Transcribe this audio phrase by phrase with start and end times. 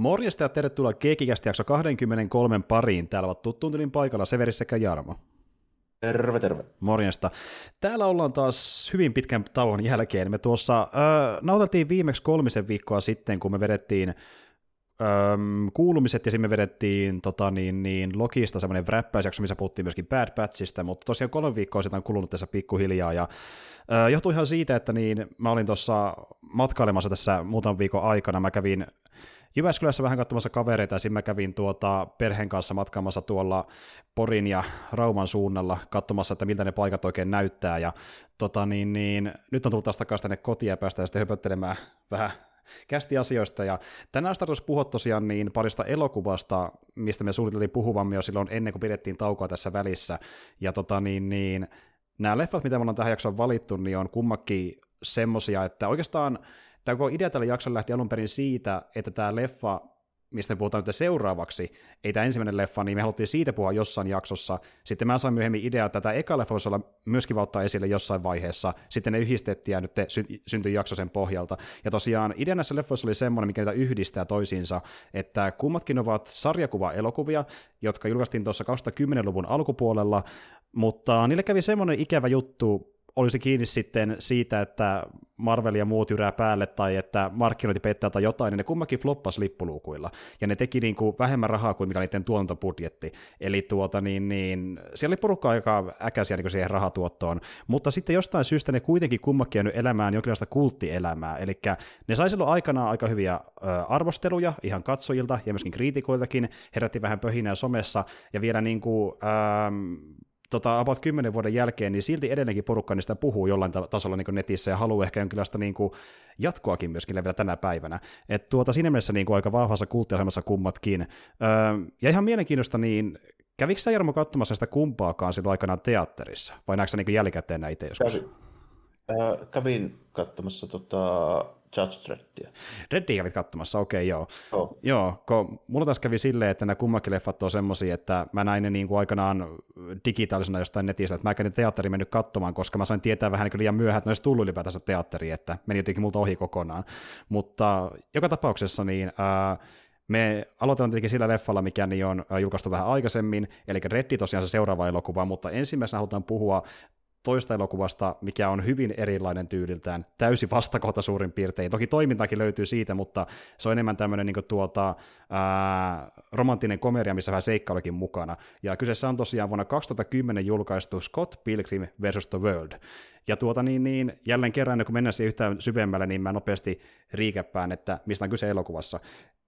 [0.00, 3.08] Morjesta ja tervetuloa Keekikästi jakso 23 pariin.
[3.08, 5.16] Täällä ovat tuttuun tylin paikalla Severi sekä Jarmo.
[6.00, 6.64] Terve, terve.
[6.80, 7.30] Morjesta.
[7.80, 10.30] Täällä ollaan taas hyvin pitkän tauon jälkeen.
[10.30, 14.08] Me tuossa äh, nauteltiin viimeksi kolmisen viikkoa sitten, kun me vedettiin
[15.02, 20.28] ähm, kuulumiset ja me vedettiin tota, niin, niin, Lokista semmoinen räppäysjakso, missä puhuttiin myöskin Bad
[20.34, 23.28] Batchista, mutta tosiaan kolme viikkoa sitten on kulunut tässä pikkuhiljaa ja
[23.92, 26.14] äh, johtui ihan siitä, että niin, mä olin tuossa
[26.52, 28.86] matkailemassa tässä muutaman viikon aikana, mä kävin
[29.56, 33.66] Jyväskylässä vähän katsomassa kavereita, ja mä kävin tuota perheen kanssa matkaamassa tuolla
[34.14, 37.92] Porin ja Rauman suunnalla katsomassa, että miltä ne paikat oikein näyttää, ja
[38.38, 41.76] tota, niin, niin, nyt on tullut taas takaisin tänne kotiin ja päästään sitten höpöttelemään
[42.10, 42.30] vähän
[42.88, 43.78] kästi asioista, ja
[44.12, 48.80] tänään tarkoitus puhua tosiaan niin parista elokuvasta, mistä me suunniteltiin puhuvamme jo silloin ennen kuin
[48.80, 50.18] pidettiin taukoa tässä välissä,
[50.60, 51.68] ja tota niin, niin
[52.18, 56.38] nämä leffat, mitä me ollaan tähän jaksoon valittu, niin on kummakin semmosia, että oikeastaan
[56.84, 59.80] Tämä koko idea tällä jaksolla lähti alun perin siitä, että tämä leffa,
[60.30, 61.72] mistä me puhutaan nyt seuraavaksi,
[62.04, 64.58] ei tämä ensimmäinen leffa, niin me haluttiin siitä puhua jossain jaksossa.
[64.84, 68.22] Sitten mä sain myöhemmin idea, että tämä eka leffa voisi olla myöskin ottaa esille jossain
[68.22, 68.74] vaiheessa.
[68.88, 71.56] Sitten ne yhdistettiin ja nyt sy- syntyi jakso sen pohjalta.
[71.84, 74.80] Ja tosiaan idea näissä leffoissa oli semmoinen, mikä niitä yhdistää toisiinsa,
[75.14, 77.44] että kummatkin ovat sarjakuva-elokuvia,
[77.82, 80.24] jotka julkaistiin tuossa 2010-luvun alkupuolella,
[80.72, 86.32] mutta niille kävi semmoinen ikävä juttu, olisi kiinni sitten siitä, että Marvel ja muut jyrää
[86.32, 90.10] päälle tai että markkinointi pettää tai jotain, niin ne kummakin floppas lippuluukuilla.
[90.40, 93.12] Ja ne teki niin kuin vähemmän rahaa kuin mikä niiden tuotantobudjetti.
[93.40, 97.40] Eli tuota, niin, niin, siellä oli porukka aika äkäisiä niin siihen rahatuottoon.
[97.66, 101.36] Mutta sitten jostain syystä ne kuitenkin kummakin jäänyt elämään jonkinlaista kulttielämää.
[101.36, 101.58] Eli
[102.08, 106.48] ne sai silloin aikanaan aika hyviä ö, arvosteluja ihan katsojilta ja myöskin kriitikoiltakin.
[106.74, 109.94] Herätti vähän pöhinää somessa ja vielä niin kuin, ähm,
[110.50, 114.70] tota, about 10 vuoden jälkeen, niin silti edelleenkin porukka niistä puhuu jollain tasolla niin netissä
[114.70, 115.92] ja haluaa ehkä jonkinlaista niin kuin,
[116.38, 118.00] jatkoakin myöskin vielä tänä päivänä.
[118.28, 121.00] Et tuota, siinä mielessä niin kuin, aika vahvassa kulttiasemassa kummatkin.
[121.00, 121.48] Öö,
[122.02, 123.18] ja ihan mielenkiintoista, niin
[123.56, 128.12] kävikö sä Jarmo katsomassa sitä kumpaakaan silloin aikanaan teatterissa, vai näetkö niin jälkikäteen näitä joskus?
[128.12, 128.30] Kävin,
[129.20, 131.44] äh, kävin katsomassa tota,
[131.76, 132.50] Judge Dreddia.
[132.90, 134.26] Dreddia olit katsomassa, okei okay, joo.
[134.52, 134.78] Oh.
[134.82, 138.62] Joo, kun mulla taas kävi silleen, että nämä kummakin leffat on semmosia, että mä näin
[138.62, 139.48] ne niin kuin aikanaan
[140.04, 143.58] digitaalisena jostain netistä, että mä kävin teatteriin mennyt katsomaan, koska mä sain tietää vähän niin
[143.58, 146.84] liian myöhään, että ne olisi tullut ylipäätänsä teatteriin, että meni jotenkin multa ohi kokonaan.
[147.28, 149.56] Mutta joka tapauksessa niin ää,
[150.08, 154.50] me aloitellaan tietenkin sillä leffalla, mikä niin on julkaistu vähän aikaisemmin, eli Reddi tosiaan se
[154.50, 156.62] seuraava elokuva, mutta ensimmäisenä halutaan puhua
[157.22, 161.70] toista elokuvasta, mikä on hyvin erilainen tyyliltään, täysi vastakohta suurin piirtein.
[161.70, 163.26] Toki toimintaakin löytyy siitä, mutta
[163.58, 164.94] se on enemmän tämmöinen niin tuota,
[165.30, 168.36] ää, romanttinen komedia, missä vähän seikkailukin mukana.
[168.62, 172.26] Ja kyseessä on tosiaan vuonna 2010 julkaistu Scott Pilgrim vs.
[172.26, 172.72] The World.
[173.28, 176.80] Ja tuota niin, niin jälleen kerran, kun mennään siihen yhtään syvemmälle, niin mä nopeasti
[177.14, 179.00] riikäppään, että mistä on kyse elokuvassa.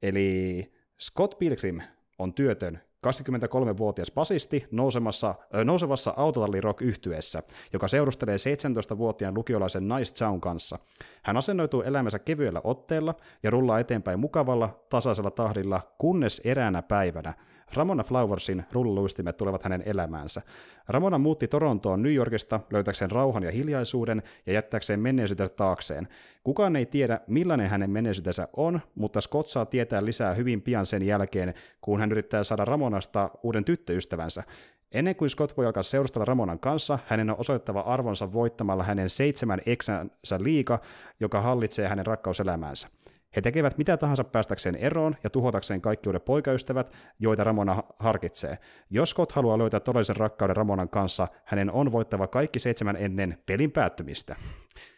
[0.02, 1.80] Eli Scott Pilgrim
[2.18, 7.42] on työtön 23-vuotias basisti nousemassa, äh, nousevassa autotallirock yhtyessä,
[7.72, 10.78] joka seurustelee 17-vuotiaan lukiolaisen Chown kanssa.
[11.22, 17.34] Hän asennoituu elämänsä kevyellä otteella ja rullaa eteenpäin mukavalla, tasaisella tahdilla, kunnes eräänä päivänä
[17.74, 20.42] Ramona Flowersin rullaluistimet tulevat hänen elämäänsä.
[20.88, 26.08] Ramona muutti Torontoon New Yorkista löytäkseen rauhan ja hiljaisuuden ja jättääkseen menneisyytensä taakseen.
[26.44, 31.02] Kukaan ei tiedä, millainen hänen menneisyytensä on, mutta Scott saa tietää lisää hyvin pian sen
[31.02, 34.42] jälkeen, kun hän yrittää saada Ramonasta uuden tyttöystävänsä.
[34.92, 39.60] Ennen kuin Scott voi alkaa seurustella Ramonan kanssa, hänen on osoittava arvonsa voittamalla hänen seitsemän
[39.66, 40.78] eksänsä liika,
[41.20, 42.88] joka hallitsee hänen rakkauselämäänsä.
[43.36, 48.58] He tekevät mitä tahansa päästäkseen eroon ja tuhotakseen kaikki uudet poikaystävät, joita Ramona harkitsee.
[48.90, 53.72] Jos Scott haluaa löytää todellisen rakkauden Ramonan kanssa, hänen on voittava kaikki seitsemän ennen pelin
[53.72, 54.36] päättymistä.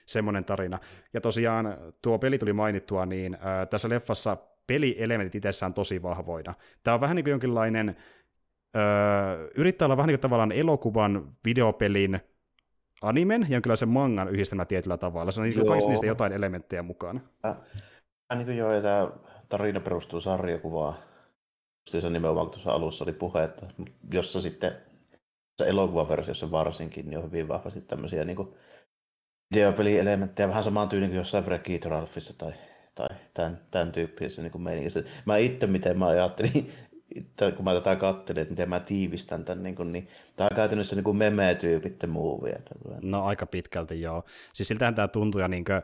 [0.06, 0.78] Semmoinen tarina.
[1.12, 4.36] Ja tosiaan tuo peli tuli mainittua, niin äh, tässä leffassa
[4.66, 6.54] pelielementit itsessään tosi vahvoina.
[6.82, 7.96] Tämä on vähän niin kuin jonkinlainen,
[8.76, 12.20] öö, yrittää olla vähän niin kuin tavallaan elokuvan, videopelin,
[13.02, 15.32] animen ja kyllä sen mangan yhdistelmä tietyllä tavalla.
[15.32, 17.20] Se on niin kaikista niistä jotain elementtejä mukana.
[17.46, 17.56] Äh,
[18.34, 19.10] niin kuin joo, ja tämä
[19.48, 20.94] tarina perustuu sarjakuvaan.
[21.90, 23.66] Se nimenomaan tuossa alussa oli puhe, että
[24.12, 24.76] jossa sitten
[25.58, 28.54] se elokuvaversiossa varsinkin niin on hyvin vahvasti tämmöisiä niin
[29.54, 32.52] videopelielementtejä, vähän samaan tyyliin kuin jossain Wreck Ralphissa tai,
[32.94, 35.02] tai tämän, tämän tyyppisessä niin meiningissä.
[35.24, 36.72] Mä itse, miten mä ajattelin,
[37.56, 40.96] kun mä tätä katselin, että miten mä tiivistän tämän, niin, kuin, niin tämä on käytännössä
[40.96, 42.62] niin kuin meme-tyypitten movie.
[43.02, 44.24] No aika pitkälti joo.
[44.52, 45.82] Siis siltähän tämä tuntuu ja niin kuin,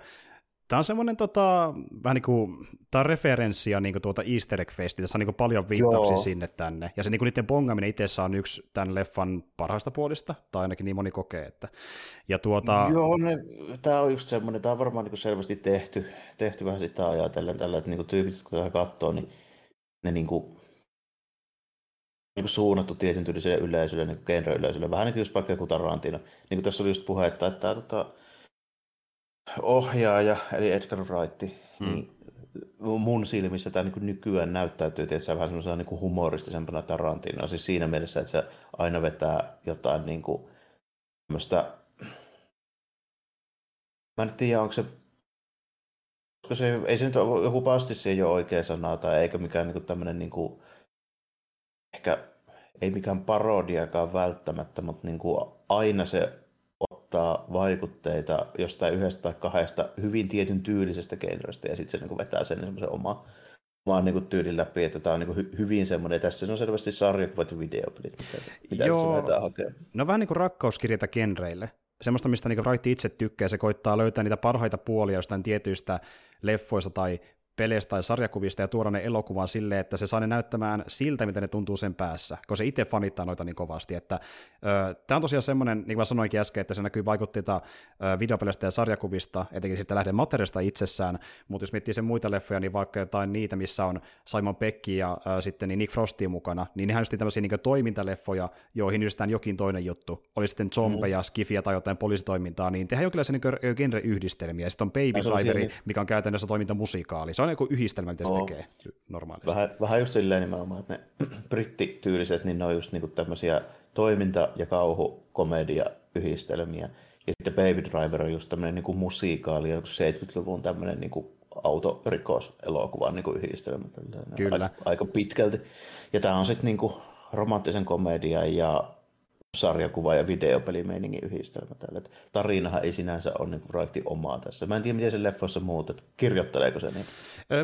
[0.70, 1.74] Tämä on semmoinen tota,
[2.04, 5.26] vähän niin kuin, tämä on referenssia niin kuin tuota Easter egg Festiltä, tässä on niin
[5.26, 6.22] kuin paljon viittauksia Joo.
[6.22, 10.34] sinne tänne, ja se niin kuin niiden bongaminen itse on yksi tämän leffan parhaista puolista,
[10.52, 11.68] tai ainakin niin moni kokee, että,
[12.28, 12.86] ja tuota...
[12.92, 13.38] Joo, ne,
[13.82, 16.06] tämä on just semmoinen, tämä on varmaan niin kuin selvästi tehty,
[16.38, 19.28] tehty vähän sitä ajatellen tällä, että niin kuin tyypit, kun tätä katsoo, niin
[20.04, 20.44] ne niin kuin,
[22.36, 24.90] niin kuin suunnattu tietyn tyyliselle yleisölle, niin genre-yleisölle.
[24.90, 26.18] Vähän niin kuin just vaikka joku Tarantino.
[26.18, 28.12] Niin kuin tässä oli just puhetta, että tämä tota,
[29.62, 31.42] ohjaaja, eli Edgar Wright,
[31.80, 31.88] hmm.
[31.88, 32.16] niin
[32.78, 37.46] mun silmissä tämä niin nykyään näyttäytyy tietysti vähän semmoisena niin humoristisempana Tarantinoa.
[37.46, 38.44] Siis siinä mielessä, että se
[38.78, 40.42] aina vetää jotain niin kuin,
[44.18, 44.84] Mä en tiedä, onko se
[46.50, 49.68] koska se, ei se nyt ole, joku pastissi ei ole oikea sana, tai eikä mikään
[49.68, 50.62] niin tämmöinen niin kuin,
[51.94, 52.28] ehkä
[52.80, 56.39] ei mikään parodiakaan välttämättä, mutta niin kuin aina se
[57.14, 62.44] ottaa vaikutteita jostain yhdestä tai kahdesta hyvin tietyn tyylisestä genrestä ja sitten se niin vetää
[62.44, 63.26] sen semmoisen oma,
[63.86, 67.50] oman niin tyylin läpi, että tämä on niin hy- hyvin semmoinen, tässä on selvästi sarjakuvat
[67.50, 69.00] ja videopelit, mitä, mitä Joo.
[69.00, 69.74] se lähdetään hakemaan.
[69.94, 71.70] No vähän niin kuin rakkauskirjata genreille.
[72.02, 76.00] Semmoista, mistä niin Wright itse tykkää, se koittaa löytää niitä parhaita puolia jostain tietyistä
[76.42, 77.20] leffoista tai
[77.60, 81.40] peleistä tai sarjakuvista ja tuoda ne elokuvaan silleen, että se saa ne näyttämään siltä, mitä
[81.40, 83.94] ne tuntuu sen päässä, kun se itse fanittaa noita niin kovasti.
[83.94, 84.20] Että,
[85.06, 87.60] tämä on tosiaan semmoinen, niin kuin mä sanoinkin äsken, että se näkyy vaikutteita
[88.18, 91.18] videopeleistä ja sarjakuvista, etenkin sitten lähden materiaalista itsessään,
[91.48, 95.12] mutta jos miettii sen muita leffoja, niin vaikka jotain niitä, missä on Simon Peck ja
[95.12, 99.56] äh, sitten niin Nick Frosty mukana, niin nehän on tämmöisiä niin toimintaleffoja, joihin yhdistetään jokin
[99.56, 100.24] toinen juttu.
[100.36, 101.22] Oli sitten zombeja, mm.
[101.22, 104.66] skifiä tai jotain poliisitoimintaa, niin tehdään jonkinlaisia niin genre-yhdistelmiä.
[104.66, 107.34] Ja sitten on Baby Driveri, mikä on käytännössä toimintamusikaali.
[107.34, 108.66] Se on joku yhdistelmä, mitä se tekee
[109.08, 109.46] normaalisti.
[109.46, 111.00] Vähän, vähän just silleen nimenomaan, että ne
[111.50, 113.60] brittityyliset, niin ne on just niinku tämmöisiä
[113.94, 116.88] toiminta- ja kauhukomedia-yhdistelmiä.
[117.26, 123.84] Ja sitten Baby Driver on just tämmöinen niinku musiikaali, 70-luvun tämmöinen niinku autorikoselokuvan niinku yhdistelmä.
[124.36, 124.64] Kyllä.
[124.64, 125.60] Aika, aika pitkälti.
[126.12, 127.00] Ja tämä on sitten niinku
[127.32, 128.84] romanttisen komedian ja
[129.56, 131.98] sarjakuva- ja videopelimeiningin yhdistelmä tällä.
[131.98, 134.66] Että tarinahan ei sinänsä ole niin projekti omaa tässä.
[134.66, 135.60] Mä en tiedä, miten se leffossa
[135.90, 137.10] että kirjoitteleeko se niitä?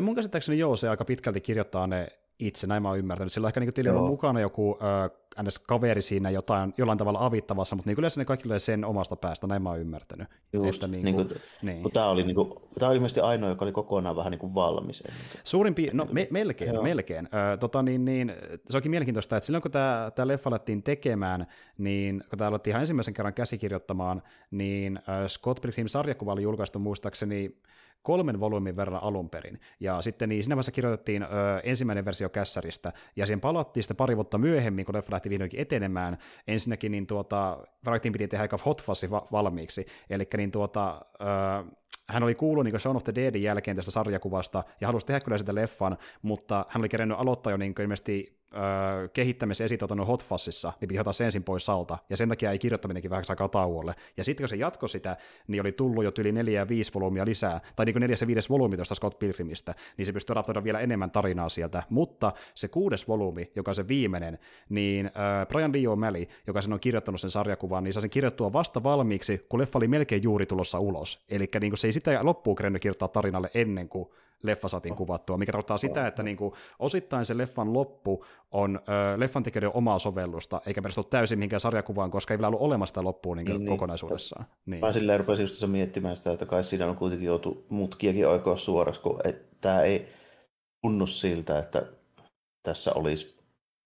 [0.01, 2.07] Mun käsittääkseni joo, se aika pitkälti kirjoittaa ne
[2.39, 3.33] itse, näin mä oon ymmärtänyt.
[3.33, 5.59] Sillä on ehkä niin on mukana joku äh, ns.
[5.59, 9.47] kaveri siinä jotain, jollain tavalla avittavassa, mutta niin yleensä ne kaikki tulee sen omasta päästä,
[9.47, 10.27] näin mä oon ymmärtänyt.
[10.53, 11.27] Just, että niin kuin,
[11.61, 14.39] niin kuin, Tämä oli, niin kuin, tämä oli ilmeisesti ainoa, joka oli kokonaan vähän niin
[14.39, 15.03] kuin valmis.
[15.43, 16.83] Suurin no me, melkein, Joo.
[16.83, 17.25] melkein.
[17.53, 18.33] Ö, tota, niin, niin,
[18.69, 21.47] se onkin mielenkiintoista, että silloin kun tämä, tämä leffa alettiin tekemään,
[21.77, 27.57] niin kun tämä alettiin ihan ensimmäisen kerran käsikirjoittamaan, niin Scott Pilgrim sarjakuva oli julkaistu muistaakseni
[28.07, 29.59] kolmen volyymin verran alun perin.
[29.79, 31.27] Ja sitten niin siinä vaiheessa kirjoitettiin ö,
[31.63, 36.17] ensimmäinen versio kässäristä, ja siihen palattiin sitten pari vuotta myöhemmin, kun leffa lähti vihdoinkin etenemään.
[36.47, 37.57] Ensinnäkin niin tuota,
[37.87, 41.25] Wrightin piti tehdä aika hot va- valmiiksi, eli niin tuota, ö,
[42.09, 45.37] hän oli kuullut niin Shaun of the Deadin jälkeen tästä sarjakuvasta ja halusi tehdä kyllä
[45.37, 48.36] sitä leffan, mutta hän oli kerennyt aloittaa jo niin ilmeisesti
[49.13, 52.59] kehittämisen esituotannon Hot Fussissa, niin piti ottaa se ensin pois salta, ja sen takia ei
[52.59, 53.95] kirjoittaminenkin vähän aikaa tauolle.
[54.17, 55.17] Ja sitten kun se jatkoi sitä,
[55.47, 58.27] niin oli tullut jo yli neljä ja viisi volyymia lisää, tai niin kuin neljäs ja
[58.27, 61.83] viides volyymi tuosta Scott Pilgrimistä, niin se pystyi adaptoida vielä enemmän tarinaa sieltä.
[61.89, 64.39] Mutta se kuudes volyymi, joka on se viimeinen,
[64.69, 68.53] niin öö, Brian Lee O'Malley, joka sen on kirjoittanut sen sarjakuvan, niin saa sen kirjoittua
[68.53, 71.25] vasta valmiiksi, kun leffa oli melkein juuri tulossa ulos.
[71.29, 74.09] Eli niin se ei sitä loppuun kirjoittaa tarinalle ennen kuin
[74.43, 79.19] leffa saatiin kuvattua, mikä tarkoittaa sitä, että niin kuin, osittain se leffan loppu on ö,
[79.19, 83.37] leffan tekijöiden omaa sovellusta, eikä perustu täysin mihinkään sarjakuvaan, koska ei vielä ollut olemassa loppuun
[83.37, 84.45] niin, niin, niin, kokonaisuudessaan.
[84.65, 84.79] Niin.
[84.79, 89.01] Mä silleen rupesin just miettimään sitä, että kai siinä on kuitenkin joutu mutkiakin oikeus suoraksi,
[89.01, 89.19] kun
[89.61, 90.07] tämä ei
[90.81, 91.85] tunnu siltä, että
[92.63, 93.37] tässä olisi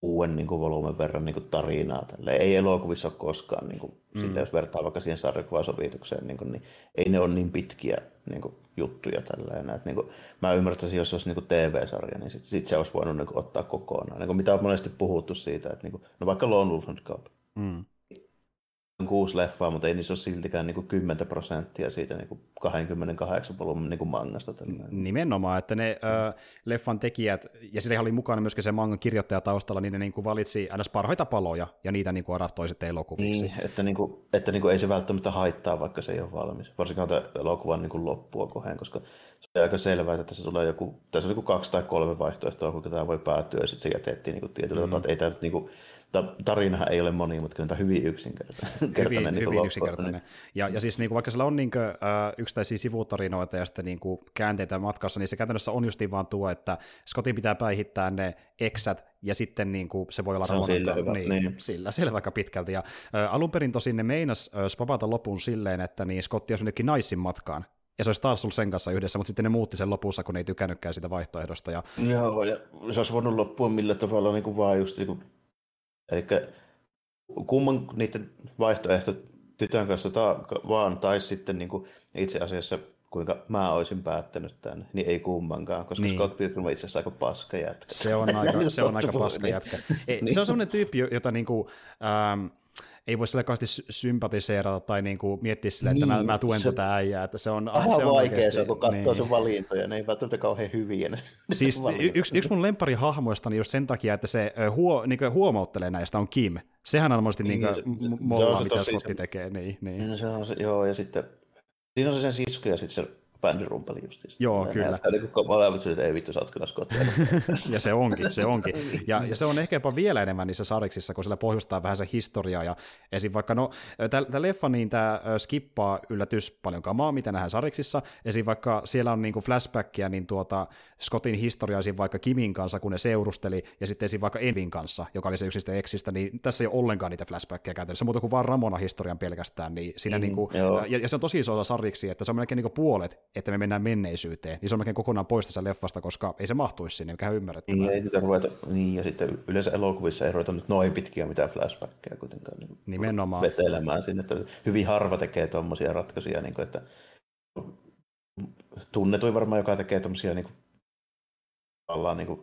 [0.02, 2.04] uuden niin kuin, verran niin kuin, tarinaa.
[2.04, 2.32] Tälle.
[2.32, 4.20] Ei elokuvissa ole koskaan, niin kuin, mm.
[4.20, 6.62] sille, jos vertaa vaikka siihen sarjakuvasovitukseen, niin, kuin, niin
[6.94, 7.96] ei ne ole niin pitkiä
[8.30, 9.74] niin kuin, juttuja tällä.
[9.74, 10.08] Että, niin kuin,
[10.42, 13.26] mä ymmärtäisin, jos se olisi niin kuin TV-sarja, niin sitten sit se olisi voinut niin
[13.26, 14.18] kuin, ottaa kokonaan.
[14.18, 16.86] Niin kuin, mitä on monesti puhuttu siitä, että niin kuin, no vaikka Lone Wolf
[17.54, 17.84] mm
[19.06, 23.58] kuusi leffaa, mutta ei niissä ole siltikään niin kuin 10 prosenttia siitä niin kuin 28
[23.58, 24.52] volyymin niin mangasta.
[24.52, 25.04] Tällainen.
[25.04, 26.32] Nimenomaan, että ne ö,
[26.64, 30.24] leffan tekijät, ja sillä oli mukana myöskin se mangan kirjoittaja taustalla, niin ne niin kuin
[30.24, 33.42] valitsi aina parhaita paloja, ja niitä niin kuin adaptoi sitten elokuviksi.
[33.42, 36.32] Niin, että, niin kuin, että niin kuin ei se välttämättä haittaa, vaikka se ei ole
[36.32, 36.72] valmis.
[36.78, 37.08] Varsinkaan
[37.40, 39.00] elokuvan niin kuin loppua kohden, koska
[39.40, 42.72] se on aika selvää, että tässä tulee joku, tässä on niin kaksi tai kolme vaihtoehtoa,
[42.72, 44.84] kuinka tämä voi päätyä, ja sitten se jätettiin niin kuin tietyllä mm.
[44.86, 45.70] tapaa, että ei tämä nyt niin kuin,
[46.44, 48.80] tarinahan ei ole moni, mutta kyllä tämä hyvin yksinkertainen.
[48.98, 50.12] Hyvin, niin hyvin yksinkertainen.
[50.12, 50.22] Niin.
[50.54, 53.84] Ja, ja siis niin kuin, vaikka sillä on niin kuin, äh, yksittäisiä sivutarinoita ja sitten
[53.84, 58.10] niin kuin, käänteitä matkassa, niin se käytännössä on justiin vaan tuo, että Scottin pitää päihittää
[58.10, 61.12] ne eksät, ja sitten niin kuin, se voi olla se on sillä, hyvä.
[61.12, 61.54] Niin, niin.
[61.58, 62.72] sillä, sillä vaikka pitkälti.
[62.72, 62.82] Ja,
[63.14, 66.86] äh, alun perin tosin ne meinas äh, spapata lopun silleen, että niin Scotti olisi mennytkin
[66.86, 67.66] naissin matkaan,
[67.98, 70.40] ja se olisi taas sen kanssa yhdessä, mutta sitten ne muutti sen lopussa, kun ne
[70.40, 71.70] ei tykännytkään sitä vaihtoehdosta.
[71.70, 71.82] Ja...
[72.08, 72.56] Joo, ja
[72.90, 75.22] se olisi voinut loppua millä tavalla niin kuin vaan just niin kuin
[76.12, 76.24] Eli
[77.46, 79.14] kumman niiden vaihtoehto
[79.58, 82.78] tytön kanssa ta- vaan, tai sitten niin kuin itse asiassa
[83.10, 86.14] kuinka mä olisin päättänyt tämän, niin ei kummankaan, koska niin.
[86.14, 87.94] Scott Pilgrim on itse asiassa aika paska jätkä.
[87.94, 89.78] Se on aika, se on aika paska jätkä.
[90.08, 90.34] Ei, niin.
[90.34, 91.70] Se on sellainen tyyppi, jota niinku,
[92.32, 92.46] ähm,
[93.06, 96.68] ei voi sille kauheasti sympatiseerata tai niinku miettiä sille, että niin, mä, mä tuen se,
[96.68, 97.24] tätä äijää.
[97.24, 99.16] Että se on, Vähän se on vaikea oikeasti, se, kun katsoo niin.
[99.16, 101.08] sun valintoja, ne ei välttämättä kauhean hyviä.
[101.08, 101.16] Ne,
[101.52, 101.82] siis
[102.14, 102.62] yksi, yksi mun
[102.96, 106.56] hahmoista niin just sen takia, että se huo, niin huomauttelee näistä on Kim.
[106.84, 109.50] Sehän on monesti niin, niin molla, mitä Scotti tekee.
[109.50, 110.18] Niin, niin.
[110.18, 111.24] Se on se, joo, ja sitten
[111.94, 114.34] siinä on se sen sisku ja sitten se bändirumpeli justiin.
[114.38, 114.86] Joo, kyllä.
[114.86, 116.66] Jotka niin kuin molemmat että ei vittu, sä oot kyllä
[117.72, 118.74] ja se onkin, se onkin.
[119.06, 122.08] Ja, ja se on ehkä jopa vielä enemmän niissä sariksissa, kun sillä pohjustaa vähän se
[122.12, 122.64] historiaa.
[122.64, 122.76] Ja
[123.12, 123.32] esim.
[123.32, 123.70] vaikka, no,
[124.10, 128.02] tämä leffa, niin tämä skippaa yllätys paljon kamaa, mitä nähdään sariksissa.
[128.24, 128.46] Esim.
[128.46, 130.66] vaikka siellä on niinku flashbackia, niin tuota,
[131.00, 131.96] Scottin historia esim.
[131.96, 134.20] vaikka Kimin kanssa, kun ne seurusteli, ja sitten esim.
[134.20, 137.74] vaikka Envin kanssa, joka oli se yksistä eksistä, niin tässä ei ole ollenkaan niitä flashbackia
[137.74, 139.74] käytännössä, muuta kuin vaan Ramona historian pelkästään.
[139.74, 140.50] Niin siinä mm, niinku,
[140.88, 143.50] ja, ja, se on tosi iso osa sariksi, että se on melkein niinku puolet että
[143.50, 146.96] me mennään menneisyyteen, niin se on melkein kokonaan pois tässä leffasta, koska ei se mahtuisi
[146.96, 147.80] sinne, mikä ymmärrettävää.
[147.80, 151.50] Niin, ei niitä ruveta, niin, ja sitten yleensä elokuvissa ei ruveta nyt noin pitkiä mitään
[151.50, 153.42] flashbackkejä kuitenkaan niin Nimenomaan.
[153.42, 154.36] vetelemään sinne, että
[154.66, 156.82] hyvin harva tekee tuommoisia ratkaisuja, niin kuin, että
[158.92, 160.56] tunnetuin varmaan, joka tekee tuommoisia niin kuin,
[162.16, 162.40] niin kuin,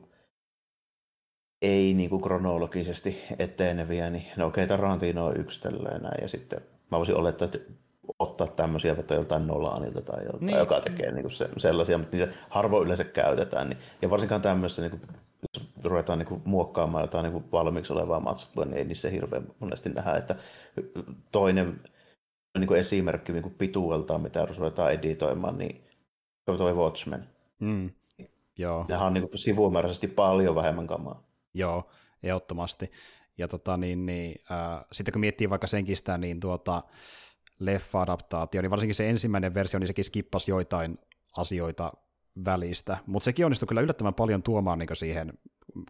[1.61, 6.61] ei niin kuin kronologisesti eteneviä, niin no okei, okay, Tarantino on yksi tällainen ja sitten
[6.91, 7.59] mä voisin olettaa, että
[8.19, 10.57] ottaa tämmöisiä vetoja joltain Nolanilta tai joltain, niin.
[10.57, 13.69] joka tekee niin kuin se, sellaisia, mutta niitä harvoin yleensä käytetään.
[13.69, 15.01] Niin, ja varsinkaan tämmöistä, niin kuin,
[15.57, 19.47] jos ruvetaan niin kuin, muokkaamaan jotain niin kuin, valmiiksi olevaa matskua, niin ei niissä hirveän
[19.59, 20.35] monesti nähdä, että
[21.31, 21.81] toinen
[22.57, 25.81] niin kuin esimerkki niin kuin pituudeltaan, mitä ruvetaan editoimaan, niin
[26.45, 27.29] se on toi Watchmen.
[27.59, 27.89] Mm.
[28.57, 28.85] Joo.
[28.87, 31.23] Nehän on niin kuin, sivumääräisesti paljon vähemmän kamaa.
[31.53, 31.89] Joo,
[32.23, 32.91] ehdottomasti.
[33.37, 36.83] Ja tota, niin, niin, äh, sitten kun miettii vaikka senkin sitä, niin tuota,
[37.59, 40.97] leffa-adaptaatio, niin varsinkin se ensimmäinen versio, niin sekin skippasi joitain
[41.37, 41.93] asioita
[42.45, 45.33] välistä, mutta sekin onnistui kyllä yllättävän paljon tuomaan niin siihen,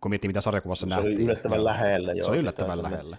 [0.01, 1.11] kun miettii mitä sarjakuvassa se nähtiin.
[1.11, 2.13] Se oli yllättävän lähellä.
[2.13, 3.17] Joo, se oli yllättävän lähellä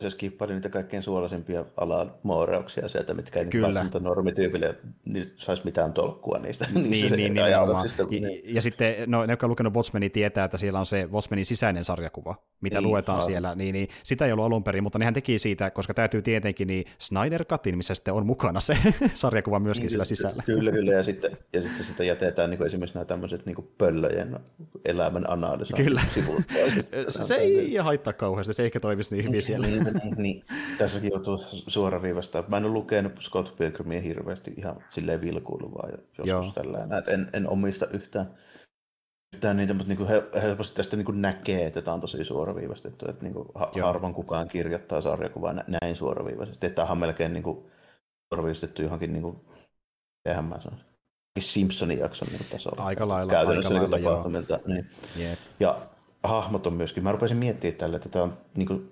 [0.00, 3.66] se skippari niitä kaikkein suolaisimpia alan mooreuksia sieltä, mitkä ei Kyllä.
[3.66, 4.74] välttämättä normityypille
[5.04, 6.66] niin saisi mitään tolkkua niistä.
[6.74, 7.62] Niin, niin, niin, niin, ja,
[8.10, 8.54] niin.
[8.54, 11.84] ja sitten no, ne, jotka on lukenut Watchmenia, tietää, että siellä on se Watchmenin sisäinen
[11.84, 13.26] sarjakuva, mitä niin, luetaan aivan.
[13.26, 16.66] siellä, niin, niin sitä ei ollut alun perin, mutta nehän teki siitä, koska täytyy tietenkin
[16.66, 18.78] niin Snyder Cutin, missä sitten on mukana se
[19.14, 20.42] sarjakuva myöskin niin, sillä sisällä.
[20.46, 23.68] Kyllä, kyllä, ja sitten, ja sitten sitä jätetään niin kuin esimerkiksi nämä tämmöiset niin kuin
[23.78, 24.36] pöllöjen
[24.84, 26.02] elämän analyysoinnit Kyllä.
[27.08, 29.66] se, se ei haittaa kauheasti, se ehkä toimisi niin hyvin siellä.
[29.66, 30.44] Niin, niin, niin,
[30.78, 32.44] tässäkin joutuu suoraviivasta.
[32.48, 36.78] Mä en ole lukenut Scott Pilgrimia hirveästi ihan silleen vilkuilu vaan joskus tällä
[37.08, 38.34] En, en omista yhtään,
[39.34, 40.08] yhtään niitä, mutta niin
[40.42, 43.06] helposti tästä niin näkee, että tämä on tosi suoraviivastettu.
[43.08, 46.66] Että niin ha- harvan kukaan kirjoittaa sarjakuvaa näin suoraviivaisesti.
[46.66, 47.58] Että tämä on melkein niin kuin
[48.34, 49.40] suoraviivastettu johonkin, niin kuin,
[50.24, 50.80] tehän mä sanon,
[51.38, 52.84] Simpsonin jakson niin tasolla.
[52.84, 53.30] Aika lailla.
[53.30, 54.60] Käytännössä aika niin tapahtumilta.
[54.66, 54.90] Niin.
[55.18, 55.38] Yep.
[55.60, 55.86] Ja
[56.24, 57.04] hahmot on myöskin.
[57.04, 58.90] Mä rupesin miettimään tälle, että tämä on niin kuin,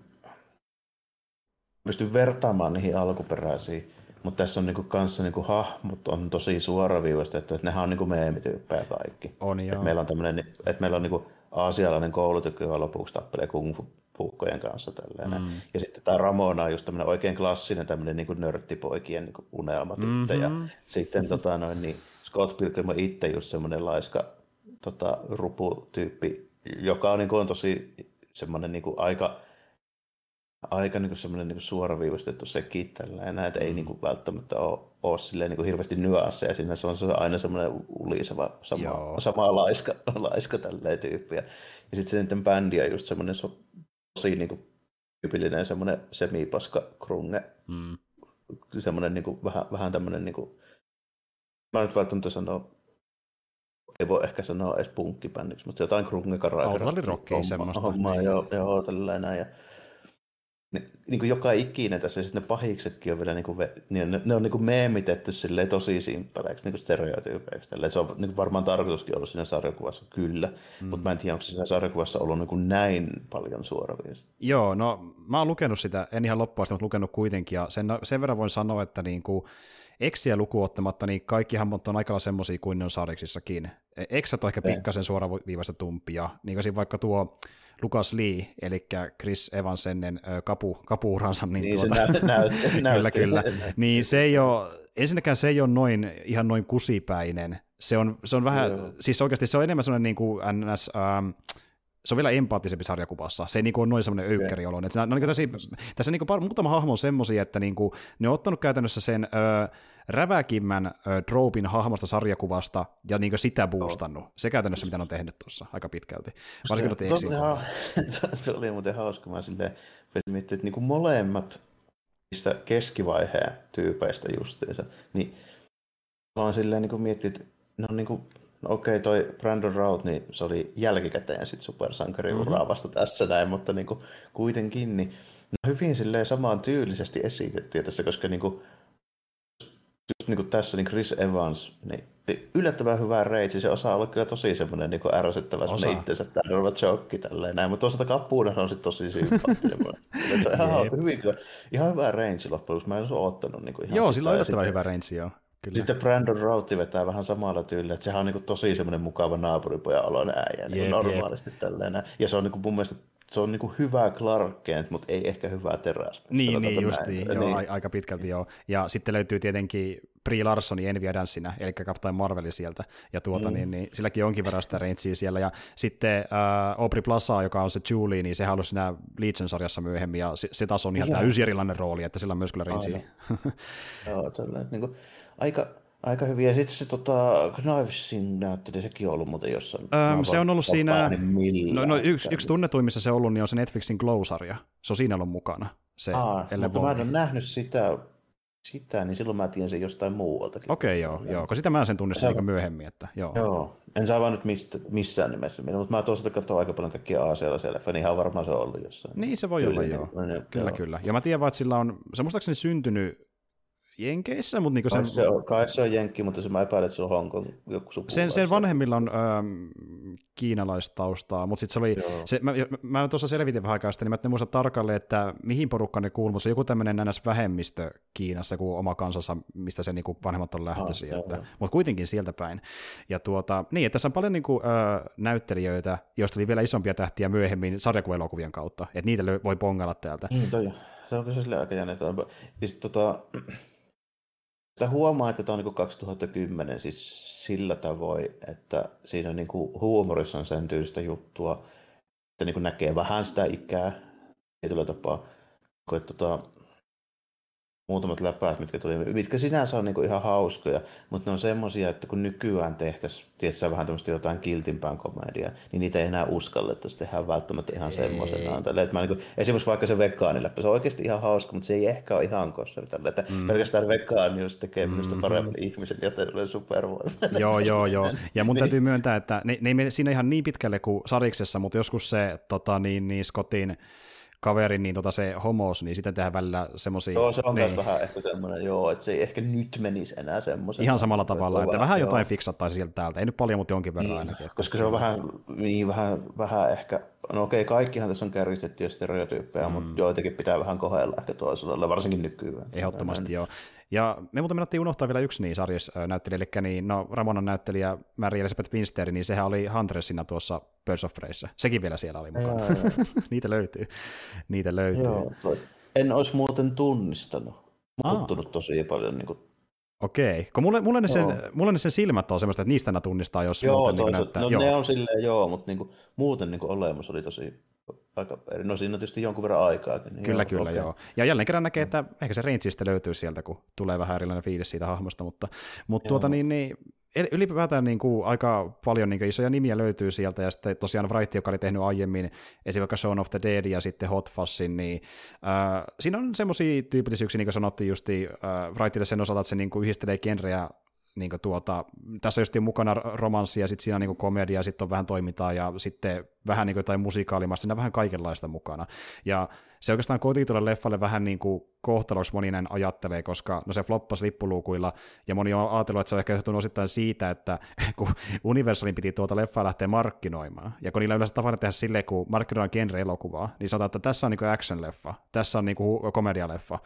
[1.86, 3.90] pysty vertaamaan niihin alkuperäisiin,
[4.22, 8.84] mutta tässä on niinku kanssa niinku hahmot on tosi suoraviivaistettu, että nehän on niinku meemityyppejä
[8.84, 9.34] kaikki.
[9.40, 9.76] On joo.
[9.76, 13.86] Et meillä on tämmöinen, että meillä on niinku aasialainen koulutykky, joka lopuksi tappelee kung fu
[14.16, 15.42] puukkojen kanssa tälleen.
[15.42, 15.48] Mm.
[15.74, 20.34] Ja sitten tämä Ramona on just tämmöinen oikein klassinen tämmöinen niin nörttipoikien niin unelmatyttö.
[20.34, 20.62] Mm-hmm.
[20.62, 24.24] Ja sitten tota, noin, niin Scott Pilgrim on itse just semmoinen laiska
[24.80, 27.94] tota, ruputyyppi, joka on, niin kuin, on tosi
[28.32, 29.40] semmoinen niin kuin, aika
[30.70, 32.94] aika niin semmoinen niin suoraviivastettu sekin
[33.26, 33.74] enää, että ei mm.
[33.76, 37.72] niin kuin välttämättä ole, ole silleen niin kuin hirveästi nyansseja siinä, se on aina semmoinen
[37.88, 41.34] uliseva, sama, sama laiska, laiska tälleen tyyppi.
[41.34, 41.42] Ja,
[41.90, 43.58] ja sitten se niiden bändi on just semmoinen so,
[44.14, 44.66] tosi niin kuin,
[45.20, 47.98] tyypillinen semmoinen semipaska krunge, mm.
[48.78, 50.50] semmoinen niin kuin, vähän, vähän tämmöinen, niin kuin,
[51.72, 52.70] mä nyt välttämättä sanoa,
[54.00, 56.88] ei voi ehkä sanoa edes punkkibändiksi, mutta jotain krunge karakteria.
[56.88, 57.80] Autolli semmoista.
[57.80, 58.24] Hommaa, niin.
[58.24, 59.38] joo, joo, tällainen.
[59.38, 59.46] Ja,
[60.78, 64.20] ne, niin kuin joka ikinen tässä, sitten ne pahiksetkin on vielä, niin kuin, niin ne,
[64.24, 67.70] ne on niin kuin meemitetty silleen tosi simppeleiksi, niin kuin stereotyypeiksi.
[67.88, 70.48] Se on niin kuin varmaan tarkoituskin ollut siinä sarjakuvassa, kyllä,
[70.80, 70.88] mm.
[70.88, 74.32] mutta mä en tiedä, onko siinä sarjakuvassa ollut niin kuin näin paljon suoraviista.
[74.40, 78.20] Joo, no mä oon lukenut sitä, en ihan loppuun mutta lukenut kuitenkin, ja sen, sen
[78.20, 79.44] verran voin sanoa, että niin kuin,
[80.00, 83.70] Eksiä lukuottamatta, niin kaikki hammot on aika semmoisia kuin ne on sariksissakin.
[84.10, 87.38] Eksät on ehkä pikkasen suoraviivasta tumpia, niin kuin vaikka tuo
[87.82, 88.86] Lukas Lee, eli
[89.20, 91.46] Chris Evans ennen kapu, kapuuransa.
[91.46, 92.52] Niin, niin tuota, se näyt,
[92.94, 93.42] kyllä, kyllä.
[93.76, 97.58] Niin se ei ole, ensinnäkään se ei ole noin, ihan noin kusipäinen.
[97.80, 98.92] Se on, se on vähän, Joo.
[99.00, 101.30] siis oikeasti se on enemmän sellainen niin kuin ns, ähm,
[102.04, 103.46] se on vielä empaattisempi sarjakuvassa.
[103.46, 104.78] Se ei niin ole noin semmoinen öykkäriolo.
[104.78, 105.06] Okay.
[105.06, 105.42] Niin tässä,
[105.96, 109.24] tässä niin kuin muutama hahmo on semmoisia, että niin kuin, ne on ottanut käytännössä sen
[109.24, 109.68] ö,
[110.08, 110.94] räväkimmän
[111.30, 114.24] Dropin hahmosta sarjakuvasta ja niin sitä boostannut.
[114.24, 114.32] No.
[114.36, 116.30] Se käytännössä, mitä ne on tehnyt tuossa aika pitkälti.
[116.68, 117.58] Varsinkin se, ihan,
[118.42, 119.30] se oli muuten hauska.
[119.30, 119.76] Mä silleen
[120.26, 121.60] miettii, että niin kuin molemmat
[122.30, 125.34] niistä keskivaiheen tyypeistä justiinsa, niin
[126.36, 127.46] oon silleen niin miettinyt, että
[127.78, 128.22] ne on niin kuin
[128.62, 132.68] No okei, okay, toi Brandon Routh, niin se oli jälkikäteen sit supersankariuraa mm-hmm.
[132.68, 134.00] vasta tässä näin, mutta niin kuin,
[134.32, 135.14] kuitenkin niin
[135.50, 138.60] no hyvin silleen samaan tyylisesti esitettiin tässä, koska niin kuin,
[140.20, 142.04] just niin kuin tässä niin Chris Evans, niin
[142.54, 147.18] yllättävän hyvä reitsi, se osaa olla kyllä tosi semmoinen niin ärsyttävä semmoinen itsensä tärvä jokki
[147.18, 149.78] tälleen näin, mutta toisaalta kappuudessa on sitten tosi sympaattinen.
[150.42, 151.22] se on ihan, hyvin,
[151.72, 153.62] ihan hyvä range loppujen mä en olisi odottanut.
[153.62, 155.30] Niin kuin ihan joo, sillä on yllättävän hyvä range, joo.
[155.62, 155.76] Kyllä.
[155.76, 160.04] Sitten Brandon Routh vetää vähän samalla tyylillä, että sehän on niin tosi semmoinen mukava naapuripojan
[160.04, 161.58] oloinen äijä niin normaalisti jep.
[161.58, 162.02] tälleen.
[162.18, 162.94] Ja se on niin mun mielestä
[163.30, 166.22] se on niin hyvä Clark Kent, mutta ei ehkä hyvää teräs.
[166.30, 167.70] Niin, niin justiin, joo, niin.
[167.70, 168.46] aika pitkälti joo.
[168.68, 173.54] Ja sitten löytyy tietenkin Brie Larsoni Envy Dancina, eli Captain Marveli sieltä, ja tuota, mm.
[173.54, 177.70] niin, niin, silläkin onkin verran sitä rangea siellä, ja sitten äh, Aubrey Plaza, joka on
[177.70, 181.08] se Julie, niin sehän on ollut siinä Legion-sarjassa myöhemmin, ja se, se taas on ihan,
[181.08, 181.20] ihan.
[181.20, 183.00] täysin erilainen rooli, että sillä on myös kyllä rangea.
[184.10, 184.94] joo, tälleen, niin kuin,
[185.38, 185.66] aika,
[186.06, 186.54] aika hyviä.
[186.54, 189.84] Sitten se tota, Knivesin näytteli, sekin on ollut muuten jossain.
[189.84, 191.10] Öm, se on ollut siinä,
[191.72, 194.56] no, no yksi, yksi tunnetuimmissa se on ollut, niin on se Netflixin Glow-sarja.
[194.82, 195.68] Se on siinä ollut mukana.
[195.96, 197.98] Se Aa, mutta mä en ole nähnyt sitä,
[198.70, 200.72] sitä, niin silloin mä tiedän sen jostain muualtakin.
[200.72, 202.86] Okei, okay, joo, joo, kun sitä mä sen tunnistin niin myöhemmin.
[202.86, 203.32] Että, joo.
[203.34, 203.76] joo.
[203.96, 207.22] En saa vaan nyt mistä, missään nimessä minä, mutta mä tuosta katsoin aika paljon kaikkia
[207.22, 209.20] Aasialaisia niin ihan varmaan se on ollut jossain.
[209.20, 210.08] Niin se voi olla, joo.
[210.26, 210.76] Niin, kyllä, joo.
[210.76, 211.00] kyllä.
[211.04, 213.25] Ja mä tiedän vaan, että sillä on, se muistaakseni syntynyt
[213.98, 214.98] Jenkeissä, mutta niinku sen...
[214.98, 217.46] Kai se, on, kai se on Jenkki, mutta se mä epäilen, että se on Hongkong
[217.66, 219.70] joku sen, sen vanhemmilla on ähm,
[220.34, 224.18] kiinalaistaustaa, mutta sitten se oli, se, mä, mä tuossa selvitin vähän aikaa sitten, niin mä
[224.24, 228.78] en muista tarkalleen, että mihin porukkaan ne kuuluu, se on joku tämmöinen NS-vähemmistö Kiinassa kuin
[228.78, 232.60] oma kansansa, mistä se niinku vanhemmat on lähtöisin, ah, mutta kuitenkin sieltä päin.
[233.08, 237.28] Ja tuota, niin, että tässä on paljon niinku, äh, näyttelijöitä, joista oli vielä isompia tähtiä
[237.28, 240.28] myöhemmin sarjakuelokuvien kautta, että niitä voi pongalla täältä.
[240.30, 240.72] Niin, toi,
[241.06, 242.26] se on kyllä sille aika jännittävää.
[242.60, 243.18] Siis, tota,
[244.78, 250.38] sitä huomaa, että tämä on niin 2010 siis sillä tavoin, että siinä niin kuin huumorissa
[250.38, 251.66] on sen tyylistä juttua,
[252.32, 253.92] että niin kuin näkee vähän sitä ikää
[254.60, 255.26] tietyllä tapaa.
[255.96, 256.38] Että tota,
[257.88, 262.06] muutamat läpäät, mitkä tuli, mitkä sinänsä on niin ihan hauskoja, mutta ne on semmoisia, että
[262.06, 267.26] kun nykyään tehtäisiin tietysti vähän tämmöistä jotain kiltimpään komediaa, niin niitä ei enää uskallettaisi tehdä
[267.26, 268.62] välttämättä ihan semmoisenaan.
[268.76, 272.16] Niin kuin, esimerkiksi vaikka se vegaaniläppä, se on oikeasti ihan hauska, mutta se ei ehkä
[272.16, 272.54] ole ihan.
[272.90, 273.46] Tälle, että mm.
[273.46, 275.20] pelkästään vegaanius tekee minusta mm-hmm.
[275.20, 277.10] paremmin ihmisen, joten olen supervoima.
[277.38, 278.10] joo, joo, joo.
[278.34, 278.60] Ja mun niin.
[278.60, 282.10] täytyy myöntää, että ne, ne ei mene siinä ihan niin pitkälle kuin sariksessa, mutta joskus
[282.10, 283.76] se tota, niin, niin Scottin
[284.46, 287.14] kaverin, niin tota se homos, niin sitten tehdään välillä semmoisia...
[287.14, 287.64] Joo, se on niin.
[287.64, 290.84] myös vähän ehkä semmoinen, joo, että se ei ehkä nyt menisi enää semmoisen.
[290.84, 292.06] Ihan samalla tavalla, että vähän joo.
[292.06, 294.50] jotain fiksattaisi sieltä täältä, ei nyt paljon, mutta jonkin verran niin, ainakin.
[294.54, 295.22] Koska se on vähän,
[295.56, 297.00] niin vähän, vähän ehkä,
[297.32, 299.72] no okei, kaikkihan tässä on kärjistettyjä stereotyyppejä, mm.
[299.72, 302.66] mutta joitakin pitää vähän kohdella ehkä toisella, varsinkin nykyään.
[302.72, 303.46] Ehdottomasti joo.
[303.90, 307.98] Ja me muuten menettiin unohtaa vielä yksi niin sarjassa näyttelijä, eli niin, no, Ramonan näyttelijä
[308.16, 311.48] Mary Elizabeth Winster, niin sehän oli Huntressina tuossa Birds of Preyssä.
[311.56, 312.66] Sekin vielä siellä oli mukana.
[312.66, 312.76] Jaa.
[313.30, 313.86] Niitä löytyy.
[314.48, 315.04] Niitä löytyy.
[315.04, 315.32] Joo,
[315.96, 317.54] en olisi muuten tunnistanut.
[318.04, 319.38] Muuttunut tosi paljon niin kuin
[320.00, 323.00] Okei, kun mulle, mulle, ne sen, mulle ne sen silmät on semmoista, että niistä ne
[323.00, 324.42] tunnistaa, jos joo, muuten niin näyttää.
[324.42, 324.62] No joo.
[324.62, 327.64] ne on silleen joo, mutta niinku, muuten niinku olemus oli tosi
[328.16, 328.64] aika eri.
[328.64, 330.00] No siinä on tietysti jonkun verran aikaa.
[330.10, 330.74] Niin kyllä, joo, kyllä, okay.
[330.74, 330.94] joo.
[331.16, 334.70] Ja jälleen kerran näkee, että ehkä se rangeista löytyy sieltä, kun tulee vähän erilainen fiilis
[334.70, 335.48] siitä hahmosta, mutta,
[335.86, 336.76] mutta tuota niin, niin
[337.32, 341.34] ylipäätään niin kuin aika paljon niin kuin isoja nimiä löytyy sieltä, ja sitten tosiaan Wright,
[341.34, 342.30] joka oli tehnyt aiemmin
[342.66, 345.02] esimerkiksi Shaun of the Dead ja sitten Hot Fussin, niin
[345.32, 349.56] äh, siinä on semmoisia tyypillisyyksiä, niin kuin sanottiin justi äh, Wrightille sen osalta, että se
[349.56, 350.68] niin kuin yhdistelee genreä
[351.16, 351.84] niin tuota,
[352.20, 355.72] tässä just mukana romanssia, ja sitten siinä on niin komedia, sitten on vähän toimintaa, ja
[355.76, 358.86] sitten vähän niin jotain musikaalimasta, siinä on vähän kaikenlaista mukana.
[359.24, 359.48] Ja
[359.86, 364.24] se oikeastaan kuitenkin tulee leffalle vähän niin kuin kohtaloksi moninen ajattelee, koska no se floppasi
[364.24, 364.92] lippuluukuilla,
[365.26, 367.58] ja moni on ajatellut, että se on ehkä johtunut osittain siitä, että
[367.96, 368.08] kun
[368.44, 372.70] Universalin piti tuota leffaa lähteä markkinoimaan, ja kun niillä yleensä tapana tehdä silleen, kun markkinoidaan
[372.72, 375.76] genre-elokuvaa, niin sanotaan, että tässä on niin action-leffa, tässä on niin
[376.12, 376.78] komedialeffa,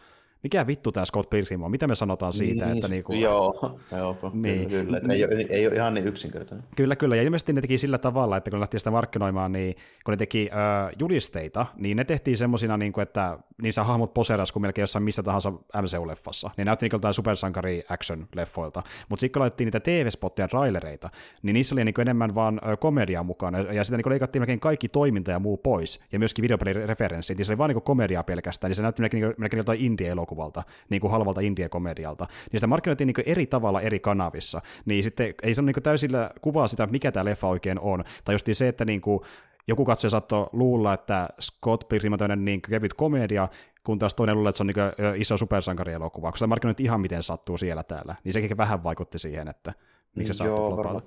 [0.42, 3.12] mikä vittu tämä Scott Pilgrim on, mitä me sanotaan siitä, niin, että niinku...
[3.12, 4.68] Joo, joo niin.
[4.68, 6.66] kyllä, että ei, ole, ei ole ihan niin yksinkertainen.
[6.76, 9.74] Kyllä, kyllä, ja ilmeisesti ne teki sillä tavalla, että kun ne lähti sitä markkinoimaan, niin
[10.04, 14.52] kun ne teki äh, julisteita, niin ne tehtiin semmoisina, niin kuin, että niissä hahmot poseras
[14.52, 16.50] kuin melkein jossain missä tahansa MCU-leffassa.
[16.56, 21.10] Ne näytti niin jotain supersankari action-leffoilta, mutta sitten kun laitettiin niitä TV-spotteja trailereita,
[21.42, 24.88] niin niissä oli niin kuin enemmän vaan komediaa mukana, ja sitä niin leikattiin melkein kaikki
[24.88, 28.76] toiminta ja muu pois, ja myöskin videopelireferenssit, niin se oli vaan niin komediaa pelkästään, niin
[28.76, 33.26] se näytti melkein, melkein jotain indie elokuvalta, niin kuin halvalta indie-komedialta, niin sitä markkinoitiin niin
[33.26, 37.24] eri tavalla eri kanavissa, niin sitten ei se ole niin täysillä kuvaa sitä, mikä tämä
[37.24, 39.20] leffa oikein on, tai just se, että niin kuin
[39.68, 43.48] joku katsoja saattoi luulla, että Scott Pilgrim on niin kevyt komedia,
[43.84, 47.22] kun taas toinen luulee, että se on niin iso supersankarielokuva, koska se markkinoit ihan miten
[47.22, 49.72] sattuu siellä täällä, niin sekin vähän vaikutti siihen, että
[50.16, 51.02] miksi se saattoi varmaan,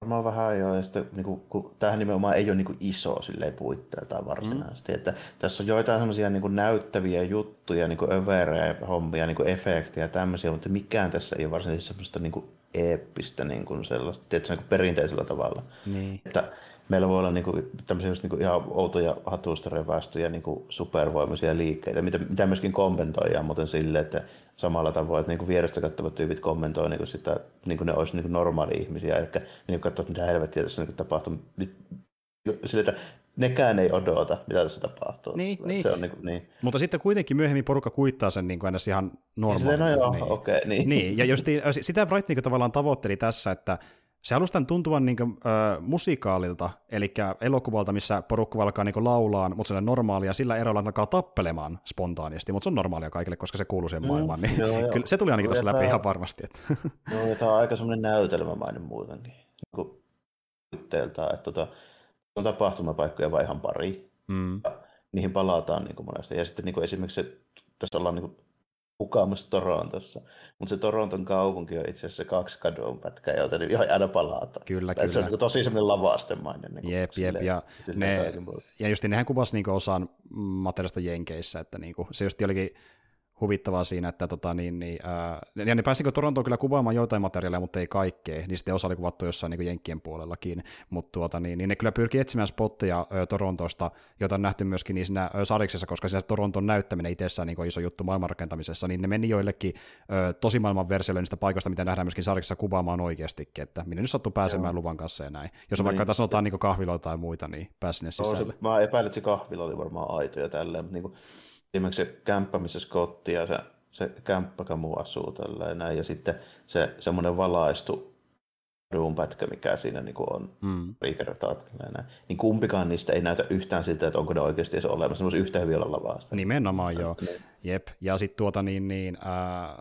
[0.00, 3.22] varmaan vähän joo, ja sitten niin kuin, kun tämähän nimenomaan ei ole niin kuin iso
[3.22, 4.96] silleen puitteeltaan varsinaisesti, mm.
[4.96, 10.04] että tässä on joitain semmoisia niin näyttäviä juttuja, niin kuin överejä, hommia, niin kuin efektejä
[10.04, 14.26] ja tämmöisiä, mutta mikään tässä ei ole varsinaisesti semmoista niin kuin eeppistä niin kuin sellaista,
[14.28, 15.62] tietysti niin kuin perinteisellä tavalla.
[15.86, 16.20] Niin.
[16.26, 16.52] Että
[16.88, 22.18] meillä voi olla niinku, tämmöisiä just niinku ihan outoja hatusta revästyjä niinku supervoimaisia liikkeitä, mitä,
[22.18, 24.24] mitä myöskin kommentoidaan muuten silleen, että
[24.56, 28.74] samalla tavoin, että niinku vierestä katsovat tyypit kommentoi niinku sitä, niinku ne olisi niinku normaali
[28.74, 31.38] ihmisiä, eli ne niinku katsovat, mitä helvettiä tässä niinku tapahtuu.
[32.64, 33.00] Sille, että
[33.36, 35.36] nekään ei odota, mitä tässä tapahtuu.
[35.36, 35.82] Niin, niin.
[35.82, 36.48] Se on niin, kuin, niin.
[36.62, 39.84] Mutta sitten kuitenkin myöhemmin porukka kuittaa sen niin kuin aina ihan normaalina.
[39.84, 40.22] No joo, niin.
[40.22, 40.56] okei.
[40.56, 40.88] Okay, niin.
[40.88, 41.18] niin.
[41.18, 41.46] ja just,
[41.80, 43.78] sitä Wright niin tavallaan tavoitteli tässä, että
[44.22, 49.48] se halusi tämän tuntuvan niin kuin, äh, musikaalilta, eli elokuvalta, missä porukka alkaa niin laulaa,
[49.48, 53.58] mutta se on normaalia, sillä erolla alkaa tappelemaan spontaanisti, mutta se on normaalia kaikille, koska
[53.58, 54.92] se kuuluu siihen mm, maailmaan, niin joo, joo.
[54.92, 56.44] kyllä se tuli ainakin tuossa läpi ihan varmasti.
[56.44, 56.58] Että.
[57.12, 59.98] Joo, ja tämä on aika semmoinen näytelmämainen muutenkin, niin
[60.92, 61.66] että tota,
[62.38, 64.60] on tapahtumapaikkoja vai ihan pari, mm.
[64.64, 64.78] ja
[65.12, 67.38] niihin palataan niin kuin monesti, ja sitten niin kuin esimerkiksi se,
[67.78, 68.36] tässä ollaan niin kuin
[68.98, 70.20] mukaamassa Torontossa.
[70.58, 74.66] Mutta se Toronton kaupunki on itse asiassa kaksi kadunpätkää, joita niin aina palataan.
[74.66, 75.08] Kyllä, kyllä.
[75.08, 76.74] Se on niin tosi semmoinen lavastemainen.
[76.74, 77.42] Niin jep, jep.
[77.42, 77.62] Ja,
[77.94, 78.34] ne,
[78.78, 82.70] ja just nehän kuvasi niin osan materiaalista Jenkeissä, että niin kuin, se just olikin
[83.40, 87.60] huvittavaa siinä, että tota, niin, niin, ää, ja ne pääsikö Torontoon kyllä kuvaamaan joitain materiaaleja,
[87.60, 91.58] mutta ei kaikkea, niin sitten osa oli kuvattu jossain niin Jenkkien puolellakin, mutta tuota, niin,
[91.58, 95.44] niin ne kyllä pyrkii etsimään spotteja ä, Torontosta, jota on nähty myöskin niin siinä ä,
[95.44, 99.74] sariksessa, koska siinä Toronton näyttäminen itsessään niin iso juttu maailmanrakentamisessa, niin ne meni joillekin
[100.28, 104.10] ä, tosi maailman versioille niistä paikoista, mitä nähdään myöskin sariksessa kuvaamaan oikeastikin, että minne nyt
[104.10, 104.80] sattuu pääsemään Joo.
[104.80, 105.50] luvan kanssa ja näin.
[105.70, 105.96] Jos on niin.
[105.98, 108.52] vaikka sanotaan niin kahviloita tai muita, niin pääsi sinne sisälle.
[108.52, 111.14] Se, mä epäilen, että se kahvila oli varmaan aito ja tälleen, mutta niin kuin
[111.74, 113.58] esimerkiksi se kämppä, missä Scotti ja se,
[113.90, 116.34] se kämppäkamu asuu tälleen näin, ja sitten
[116.66, 118.18] se semmoinen valaistu
[119.16, 120.94] pätkä, mikä siinä niin on mm.
[121.94, 122.06] näin.
[122.28, 125.58] niin kumpikaan niistä ei näytä yhtään siltä, että onko ne oikeasti edes olemassa, ne yhtä
[125.58, 126.36] hyvin olla lavasta.
[126.36, 127.42] Nimenomaan joo, niin.
[127.62, 129.78] jep, ja sitten tuota niin, niin äh,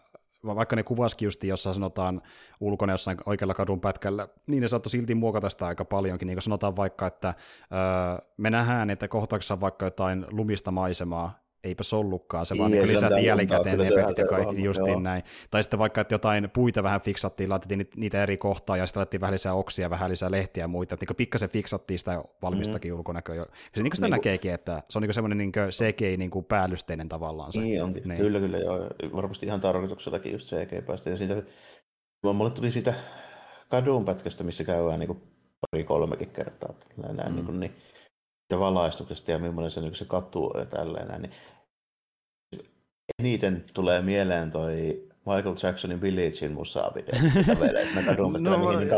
[0.56, 2.22] vaikka ne kuvaskin just, jossa sanotaan
[2.60, 6.26] ulkona jossain oikealla kadun pätkällä, niin ne saattoi silti muokata sitä aika paljonkin.
[6.28, 11.84] Niin kuin sanotaan vaikka, että öö, me nähdään, että kohtauksessa vaikka jotain lumista maisemaa, eipä
[11.84, 15.00] se ollutkaan, se vaan niin lisättiin jälkikäteen efektit ja kaikki justiin joo.
[15.00, 15.24] näin.
[15.52, 19.22] Tai sitten vaikka, että jotain puita vähän fiksattiin, laitettiin niitä eri kohtaa ja sitten laitettiin
[19.22, 22.98] vähän lisää oksia, vähän lisää lehtiä ja muita, että niin pikkasen fiksattiin sitä valmistakin mm.
[22.98, 23.36] ulkonäköä.
[23.36, 27.10] Ja se niin sitä niin näkeekin, että se on niin semmoinen niin CGI niin päällysteinen
[27.10, 27.54] tavallaan.
[27.54, 27.60] Se.
[27.60, 28.18] Niin onkin, niin.
[28.18, 28.90] kyllä kyllä joo.
[29.16, 31.10] Varmasti ihan tarkoituksellakin just CGI päästä.
[31.10, 31.44] Ja siitä,
[32.24, 32.94] mulle tuli siitä
[33.70, 35.22] kadunpätkästä, missä käydään niin
[35.62, 36.74] pari-kolmekin kertaa.
[36.98, 37.36] Näin, mm.
[37.36, 37.72] niin, kuin, niin
[38.52, 41.32] valaistuksesta ja millainen se, niin se katu ja tälleen, niin
[43.20, 48.90] eniten tulee mieleen toi Michael Jacksonin Villagein musavideo, sitä vedet, mä kadun, no, mihin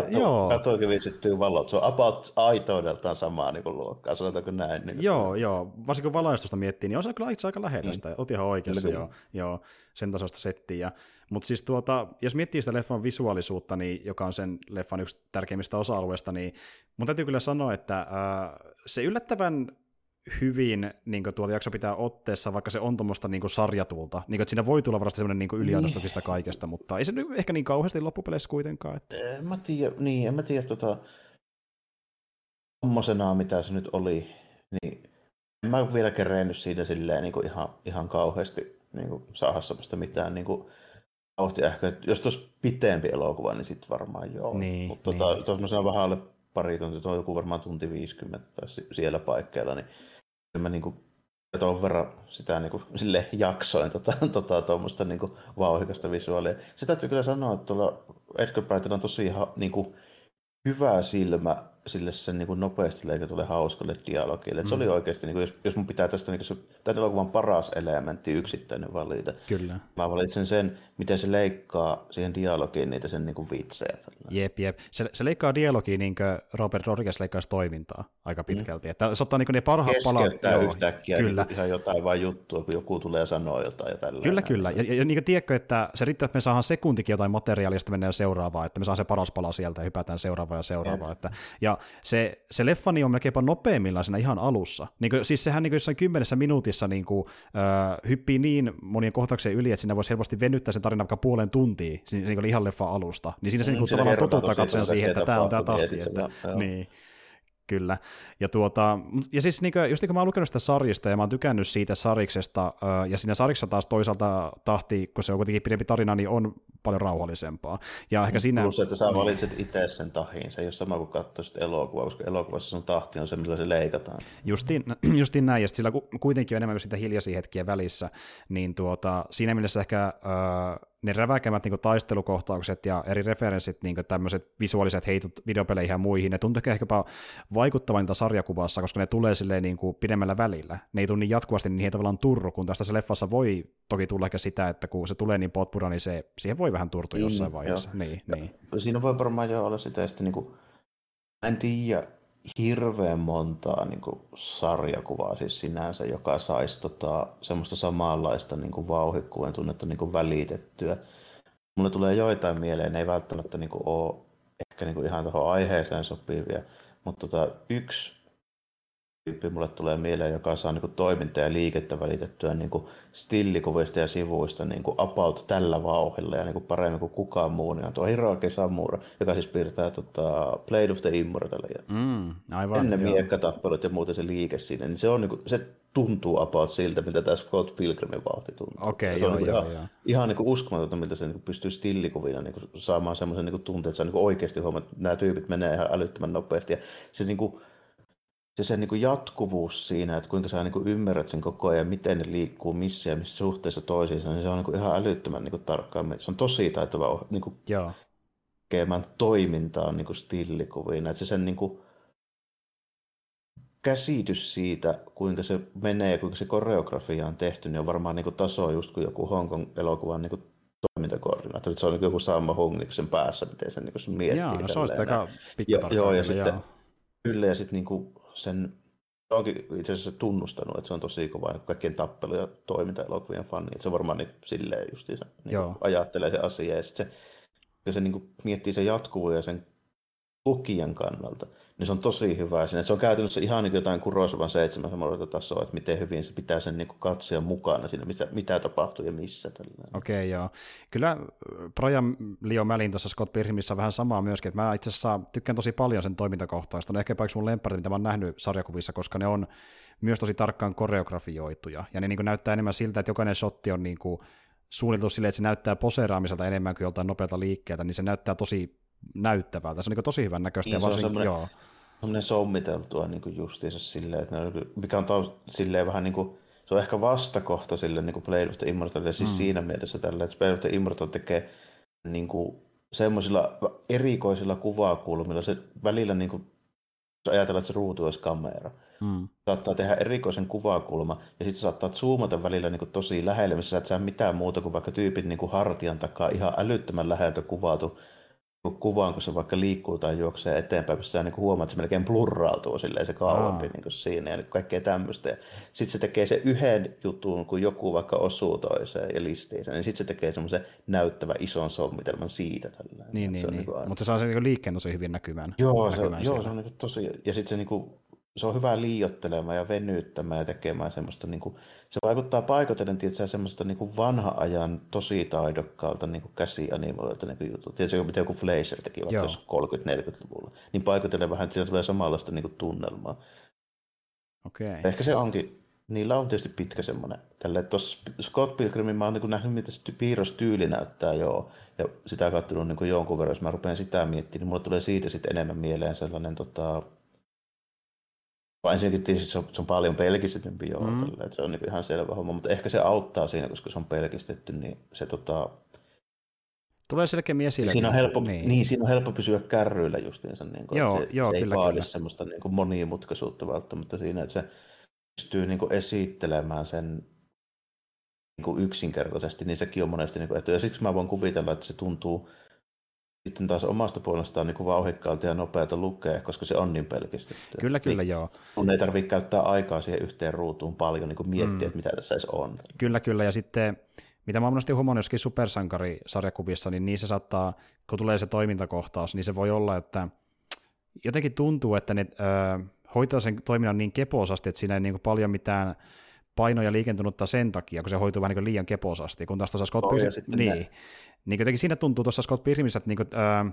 [0.50, 1.70] katsoikin viisittyy valot.
[1.70, 4.82] Se on about aitoudeltaan samaa niin luokkaa, sanotaanko näin.
[4.86, 8.10] Niin joo, joo, varsinkin kun valaistusta miettii, niin on se kyllä itse aika lähellä sitä,
[8.10, 8.16] niin.
[8.18, 9.62] oot ihan oikeassa, joo, joo,
[9.94, 10.92] sen tasosta settiä.
[11.32, 15.78] Mutta siis tuota, jos miettii sitä leffan visuaalisuutta, niin, joka on sen leffan yksi tärkeimmistä
[15.78, 16.54] osa-alueista, niin
[16.98, 18.08] mun täytyy kyllä sanoa, että äh,
[18.86, 19.68] se yllättävän
[20.42, 24.18] hyvin niin kuin, tuota jakso pitää otteessa, vaikka se on tuommoista niin sarjatulta.
[24.18, 27.28] Niin kuin, että siinä voi tulla varmasti semmoinen niin yliarvostukista kaikesta, mutta ei se nyt
[27.36, 28.98] ehkä niin kauheasti loppupeleissä kuitenkaan.
[28.98, 29.18] Että...
[29.18, 30.98] En mä tiedä, niin, en mä tiedä tota,
[32.86, 34.28] tommosenaa, mitä se nyt oli,
[34.72, 35.04] niin
[35.66, 39.96] en mä vielä kerennyt siinä silleen niin kuin ihan, ihan kauheasti niin kuin saada semmoista
[39.96, 40.66] mitään niin kuin,
[41.40, 41.94] vauhtia ehkä.
[42.08, 44.58] Jos tuossa pitempi elokuva, niin sitten varmaan joo.
[44.58, 45.44] Niin, Mutta tota, niin.
[45.44, 46.18] tuossa vähän alle
[46.54, 49.86] pari tuntia, tuo on joku varmaan tunti 50 tai siellä paikkeilla, niin
[50.58, 50.96] mä niin kuin,
[51.60, 56.56] tuon verran sitä niin kuin, sille jaksoin tota, tota, tuommoista niin kuin, vauhikasta visuaalia.
[56.76, 58.04] Se täytyy kyllä sanoa, että tuolla
[58.38, 59.96] Edgar Brighton on tosi ihan, niin kuin,
[60.68, 64.62] hyvä silmä sille sen niin kuin nopeasti leikatulle hauskalle dialogille.
[64.62, 64.68] Mm.
[64.68, 64.92] Se oli mm.
[64.92, 68.94] oikeasti, niin kuin, jos, jos mun pitää tästä niin se, tämän elokuvan paras elementti yksittäinen
[68.94, 69.34] valita.
[69.48, 69.80] Kyllä.
[69.96, 73.98] Mä valitsen sen, miten se leikkaa siihen dialogiin niitä sen niin kuin vitsejä.
[74.30, 74.80] Jep, jep.
[74.92, 78.88] Se, se leikkaa dialogia niin kuin Robert Rodriguez leikkaisi toimintaa aika pitkälti.
[78.88, 78.92] Mm.
[78.92, 80.44] Että se ottaa niin ne parhaat palat.
[80.52, 81.44] Joo, yhtäkkiä kyllä.
[81.44, 84.22] Niin ihan jotain vain juttua, kun joku tulee sanoa jotain ja tällä.
[84.22, 84.72] Kyllä, kyllä.
[84.72, 87.94] Ja, ja, ja niin tiedätkö, että se riittää, että me saadaan sekuntikin jotain materiaalia, sitten
[87.94, 91.12] mennään seuraavaan, että me saadaan se paras pala sieltä ja hypätään seuraavaan ja seuraavaan.
[91.12, 91.30] Että,
[91.62, 94.88] ja se, se leffani on melkeinpä nopeimmillaan siinä ihan alussa.
[95.00, 99.14] Niin kuin, siis sehän niin kuin jossain kymmenessä minuutissa niin kuin, äh, hyppii niin monien
[99.14, 102.50] kohtauksien yli, että siinä voisi helposti venyttää sen tarina vaikka puolen tuntia, niin, niin oli
[102.50, 103.34] ihan leffa alusta.
[103.42, 106.02] Niin siinä se mm, niin kuin, tavallaan totuttaa katsojan siihen, että tämä on tämä tahti.
[106.02, 106.88] Että, niin.
[107.70, 107.98] Kyllä.
[108.40, 109.00] Ja, tuota,
[109.32, 111.30] ja siis niin kuin, just niin kuin mä oon lukenut sitä sarjista ja mä oon
[111.30, 112.74] tykännyt siitä sariksesta,
[113.10, 116.54] ja siinä sarjassa taas toisaalta tahti, kun se on kuitenkin pidempi tarina, niin on
[116.84, 117.80] paljon rauhallisempaa.
[118.12, 118.62] Ja ehkä siinä...
[118.62, 119.16] Plus, että sä niin.
[119.16, 123.20] valitset itse sen tahin, se ei ole sama kuin katsoisit elokuvaa, koska elokuvassa sun tahti
[123.20, 124.20] on se, millä se leikataan.
[124.46, 124.84] Justiin,
[125.22, 128.10] justiin näin, ja sillä kuitenkin on enemmän myös sitä hiljaisia hetkiä välissä,
[128.50, 134.52] niin tuota, siinä mielessä ehkä äh, ne räväkemät niin taistelukohtaukset ja eri referenssit, niin tämmöiset
[134.60, 137.04] visuaaliset heitot videopeleihin ja muihin, ne tuntuu ehkäpä
[137.54, 140.78] vaikuttavanilta sarjakuvassa, koska ne tulee silleen niin kuin pidemmällä välillä.
[140.94, 144.26] Ne ei tule niin jatkuvasti, niin tavallaan turru, kun tästä se leffassa voi toki tulla
[144.26, 147.48] ehkä sitä, että kun se tulee niin potpura, niin se, siihen voi vähän turtua jossain
[147.48, 147.90] niin, vaiheessa.
[147.94, 148.52] Niin, niin.
[148.78, 150.48] Siinä voi varmaan jo olla sitä, että niin kuin,
[151.44, 152.08] en tiedä,
[152.58, 159.54] hirveän montaa niin kuin, sarjakuvaa siis sinänsä, joka saisi tota, semmoista samanlaista niin kuin, vauhikkuuden
[159.54, 160.98] tunnetta niin kuin, välitettyä.
[161.78, 164.16] Mulle tulee joitain mieleen, ne ei välttämättä niin kuin, ole
[164.72, 166.62] ehkä niin kuin, ihan tuohon aiheeseen sopivia,
[167.06, 168.19] mutta tota, yksi
[169.26, 174.00] tyyppi mulle tulee mieleen, joka saa niin kuin, toimintaa ja liikettä välitettyä niin kuin, stillikuvista
[174.00, 177.86] ja sivuista niin kuin, about tällä vauhilla ja niin kuin, paremmin kuin kukaan muu, niin
[177.86, 181.84] on tuo Hiroaki Samura, joka siis piirtää tota, Blade of the Immortalia.
[181.88, 185.68] Mm, aivan, Ennen miekkatappelut ja muuten se liike siinä, niin se, on, niin kuin, se
[185.94, 188.90] tuntuu about siltä, miltä tämä Scott Pilgrimin vauhti tuntuu.
[188.90, 189.84] Okei, okay, joo, niin joo, ihan, joo.
[190.06, 193.90] ihan niin kuin uskomatonta, miltä se niin pystyy stillikuvina niin kuin saamaan semmoisen niin tunteen,
[193.90, 196.74] että sä niin oikeasti huomaat, että nämä tyypit menee ihan älyttömän nopeasti.
[196.74, 196.80] Ja
[197.12, 197.62] se niin kuin,
[198.64, 201.88] se sen niin kuin jatkuvuus siinä, että kuinka sä niin kuin ymmärrät sen koko ajan,
[201.88, 205.44] miten ne liikkuu, missä ja missä suhteessa toisiinsa, niin se on niin kuin ihan älyttömän
[205.44, 206.16] niin kuin tarkkaan.
[206.18, 207.92] Se on tosi taitava niin kuin Joo.
[208.70, 211.10] tekemään toimintaa niin kuin stillikuvina.
[211.10, 211.80] Että se sen niin kuin
[213.82, 218.24] käsitys siitä, kuinka se menee ja kuinka se koreografia on tehty, niin on varmaan niin
[218.24, 220.44] kuin taso just kuin joku Hongkong-elokuvan niin kuin
[220.96, 221.80] toimintakoordinaattori.
[221.80, 224.40] Se on niin joku Samma Hongniksen päässä, miten se, niin kuin se miettii.
[224.40, 225.28] Joo, no se on sitä aika
[225.92, 226.54] Joo, ja sitten,
[227.24, 228.74] Kyllä, ja sitten niin sen
[229.30, 233.68] onkin itse asiassa tunnustanut, että se on tosi kova kaikkien tappelu- ja toiminta-elokuvien fani.
[233.72, 236.76] Että se varmaan niin, silleen justiinsa niin ajattelee se asia.
[236.76, 237.12] Ja sitten
[237.86, 239.68] se, se niin miettii sen jatkuvuuden ja sen
[240.46, 241.48] lukijan kannalta,
[241.80, 242.84] niin se on tosi hyvä siinä.
[242.84, 246.60] Se on käytännössä ihan niin jotain Kurosavan seitsemän samanlaista tasoa, että miten hyvin se pitää
[246.60, 249.52] sen niin katsojan mukana siinä, mitä, mitä tapahtuu ja missä.
[249.94, 250.50] Okei, okay, joo.
[250.92, 251.18] Kyllä äh,
[251.82, 255.72] Brian Leo Mälin tuossa Scott Pilgrimissä vähän samaa myöskin, että mä itse asiassa tykkään tosi
[255.72, 256.94] paljon sen toimintakohtaista.
[256.94, 259.48] Ne ehkä yksi mun lempari, mitä mä oon nähnyt sarjakuvissa, koska ne on
[260.02, 261.84] myös tosi tarkkaan koreografioituja.
[261.94, 264.20] Ja ne niin näyttää enemmän siltä, että jokainen shotti on niin kuin
[264.70, 268.80] suunniteltu silleen, että se näyttää poseeraamiselta enemmän kuin joltain nopealta liikkeeltä, niin se näyttää tosi
[269.16, 269.82] näyttävältä.
[269.82, 270.78] Se on niin tosi hyvän näköistä.
[270.78, 271.48] Niin, se on joo.
[272.00, 276.38] semmoinen sommiteltua niin kuin justiinsa silleen, että ne, mikä on taas silleen vähän niin kuin,
[276.66, 279.36] se on ehkä vastakohta sille niin Blade of the Immortal, siis mm.
[279.36, 281.50] siinä mielessä tällä, että Blade of the Immortal tekee
[282.08, 282.56] niin kuin,
[282.94, 283.58] semmoisilla
[283.90, 286.52] erikoisilla kuvakulmilla, se välillä niin kuin,
[287.26, 289.30] jos ajatellaan, että se ruutu olisi kamera, Hmm.
[289.50, 293.78] Saattaa tehdä erikoisen kuvakulma ja sitten saattaa zoomata välillä niin kuin tosi lähelle, missä sä
[293.78, 298.00] et saa mitään muuta kuin vaikka tyypin niin kuin hartian takaa ihan älyttömän läheltä kuvatu
[298.80, 302.06] kuvaan, kun se vaikka liikkuu tai juoksee eteenpäin, missä sä niin huomaat, että se melkein
[302.06, 305.38] blurrautuu silleen se kauempi niin kuin siinä ja niin kaikkea tämmöistä.
[305.74, 309.84] Sitten se tekee se yhden jutun, kun joku vaikka osuu toiseen ja listiin sen, niin
[309.84, 312.70] sitten se tekee semmoisen näyttävä ison sommitelman siitä.
[312.70, 313.06] Tällä.
[313.14, 313.66] Niin, niin, niin.
[313.88, 315.56] mutta se saa sen niin liikkeen tosi hyvin näkymään.
[315.58, 317.90] Joo, se, joo, se on niin tosi, ja sitten se niin kuin,
[318.40, 321.56] se on hyvä liiottelemaan ja venyttämään ja tekemään semmoista, niin kuin,
[321.90, 327.52] se vaikuttaa paikotellen tietysti semmoista niin kuin vanha ajan tosi taidokkaalta niin kuin käsianimoilta niin
[327.52, 327.76] jutut.
[327.76, 332.44] Tietysti mitä joku Fleischer teki vaikka 30-40-luvulla, niin paikotellen vähän, että siinä tulee samanlaista niin
[332.44, 333.22] kuin tunnelmaa.
[334.46, 334.68] Okay.
[334.84, 339.30] Ehkä se onkin, niillä on tietysti pitkä semmoinen, tälle, tuossa Scott Pilgrimin mä oon niin
[339.30, 343.78] nähnyt, mitä se piirrostyyli näyttää joo, ja sitä katsonut niin jonkun verran, jos mä rupean
[343.78, 346.84] sitä miettimään, niin mulle tulee siitä sitten enemmän mieleen sellainen tota,
[348.68, 351.00] ensinnäkin tietysti se on, se on paljon pelkistetympi joo, mm.
[351.00, 353.80] tälle, että se on niin ihan selvä homma, mutta ehkä se auttaa siinä, koska se
[353.80, 355.50] on pelkistetty, niin se tota...
[356.88, 357.72] Tulee selkeämmin esille.
[357.72, 358.48] Siinä on helppo, niin.
[358.48, 358.66] niin.
[358.66, 361.74] siinä on helppo pysyä kärryillä justiinsa, niin kuin, joo, se, joo, se kyllä, ei vaadi
[361.74, 361.86] kyllä.
[361.86, 364.44] semmoista niin kuin monimutkaisuutta välttämättä siinä, että se
[365.16, 367.06] pystyy niin kuin esittelemään sen
[368.38, 371.52] niin kuin yksinkertaisesti, niin sekin on monesti niin kuin, että, ja siksi mä voin kuvitella,
[371.52, 372.30] että se tuntuu
[373.28, 377.58] sitten taas omasta puolestaan niin vauhikkaalta ja nopeata lukea, koska se on niin pelkistetty.
[377.62, 378.30] Kyllä, kyllä, niin, joo.
[378.56, 381.66] Mun ei tarvitse käyttää aikaa siihen yhteen ruutuun paljon niin kuin miettiä, mm.
[381.66, 382.58] että mitä tässä edes on.
[382.78, 383.78] Kyllä, kyllä, ja sitten
[384.26, 387.54] mitä mä oon monesti huomannut joskin supersankarisarjakuvissa, niin niissä saattaa,
[387.90, 390.08] kun tulee se toimintakohtaus, niin se voi olla, että
[391.06, 392.64] jotenkin tuntuu, että ne ö,
[392.96, 395.76] hoitaa sen toiminnan niin keposasti, että siinä ei niin kuin paljon mitään
[396.36, 399.86] painoja liikentunutta sen takia, kun se hoituu vähän niin liian keposasti, kun taas tuossa Scott
[399.86, 400.68] oh, Pilgrim, niin,
[401.26, 403.52] niin jotenkin siinä tuntuu tuossa Scott Pilgrimissä, että niin kuin, ö,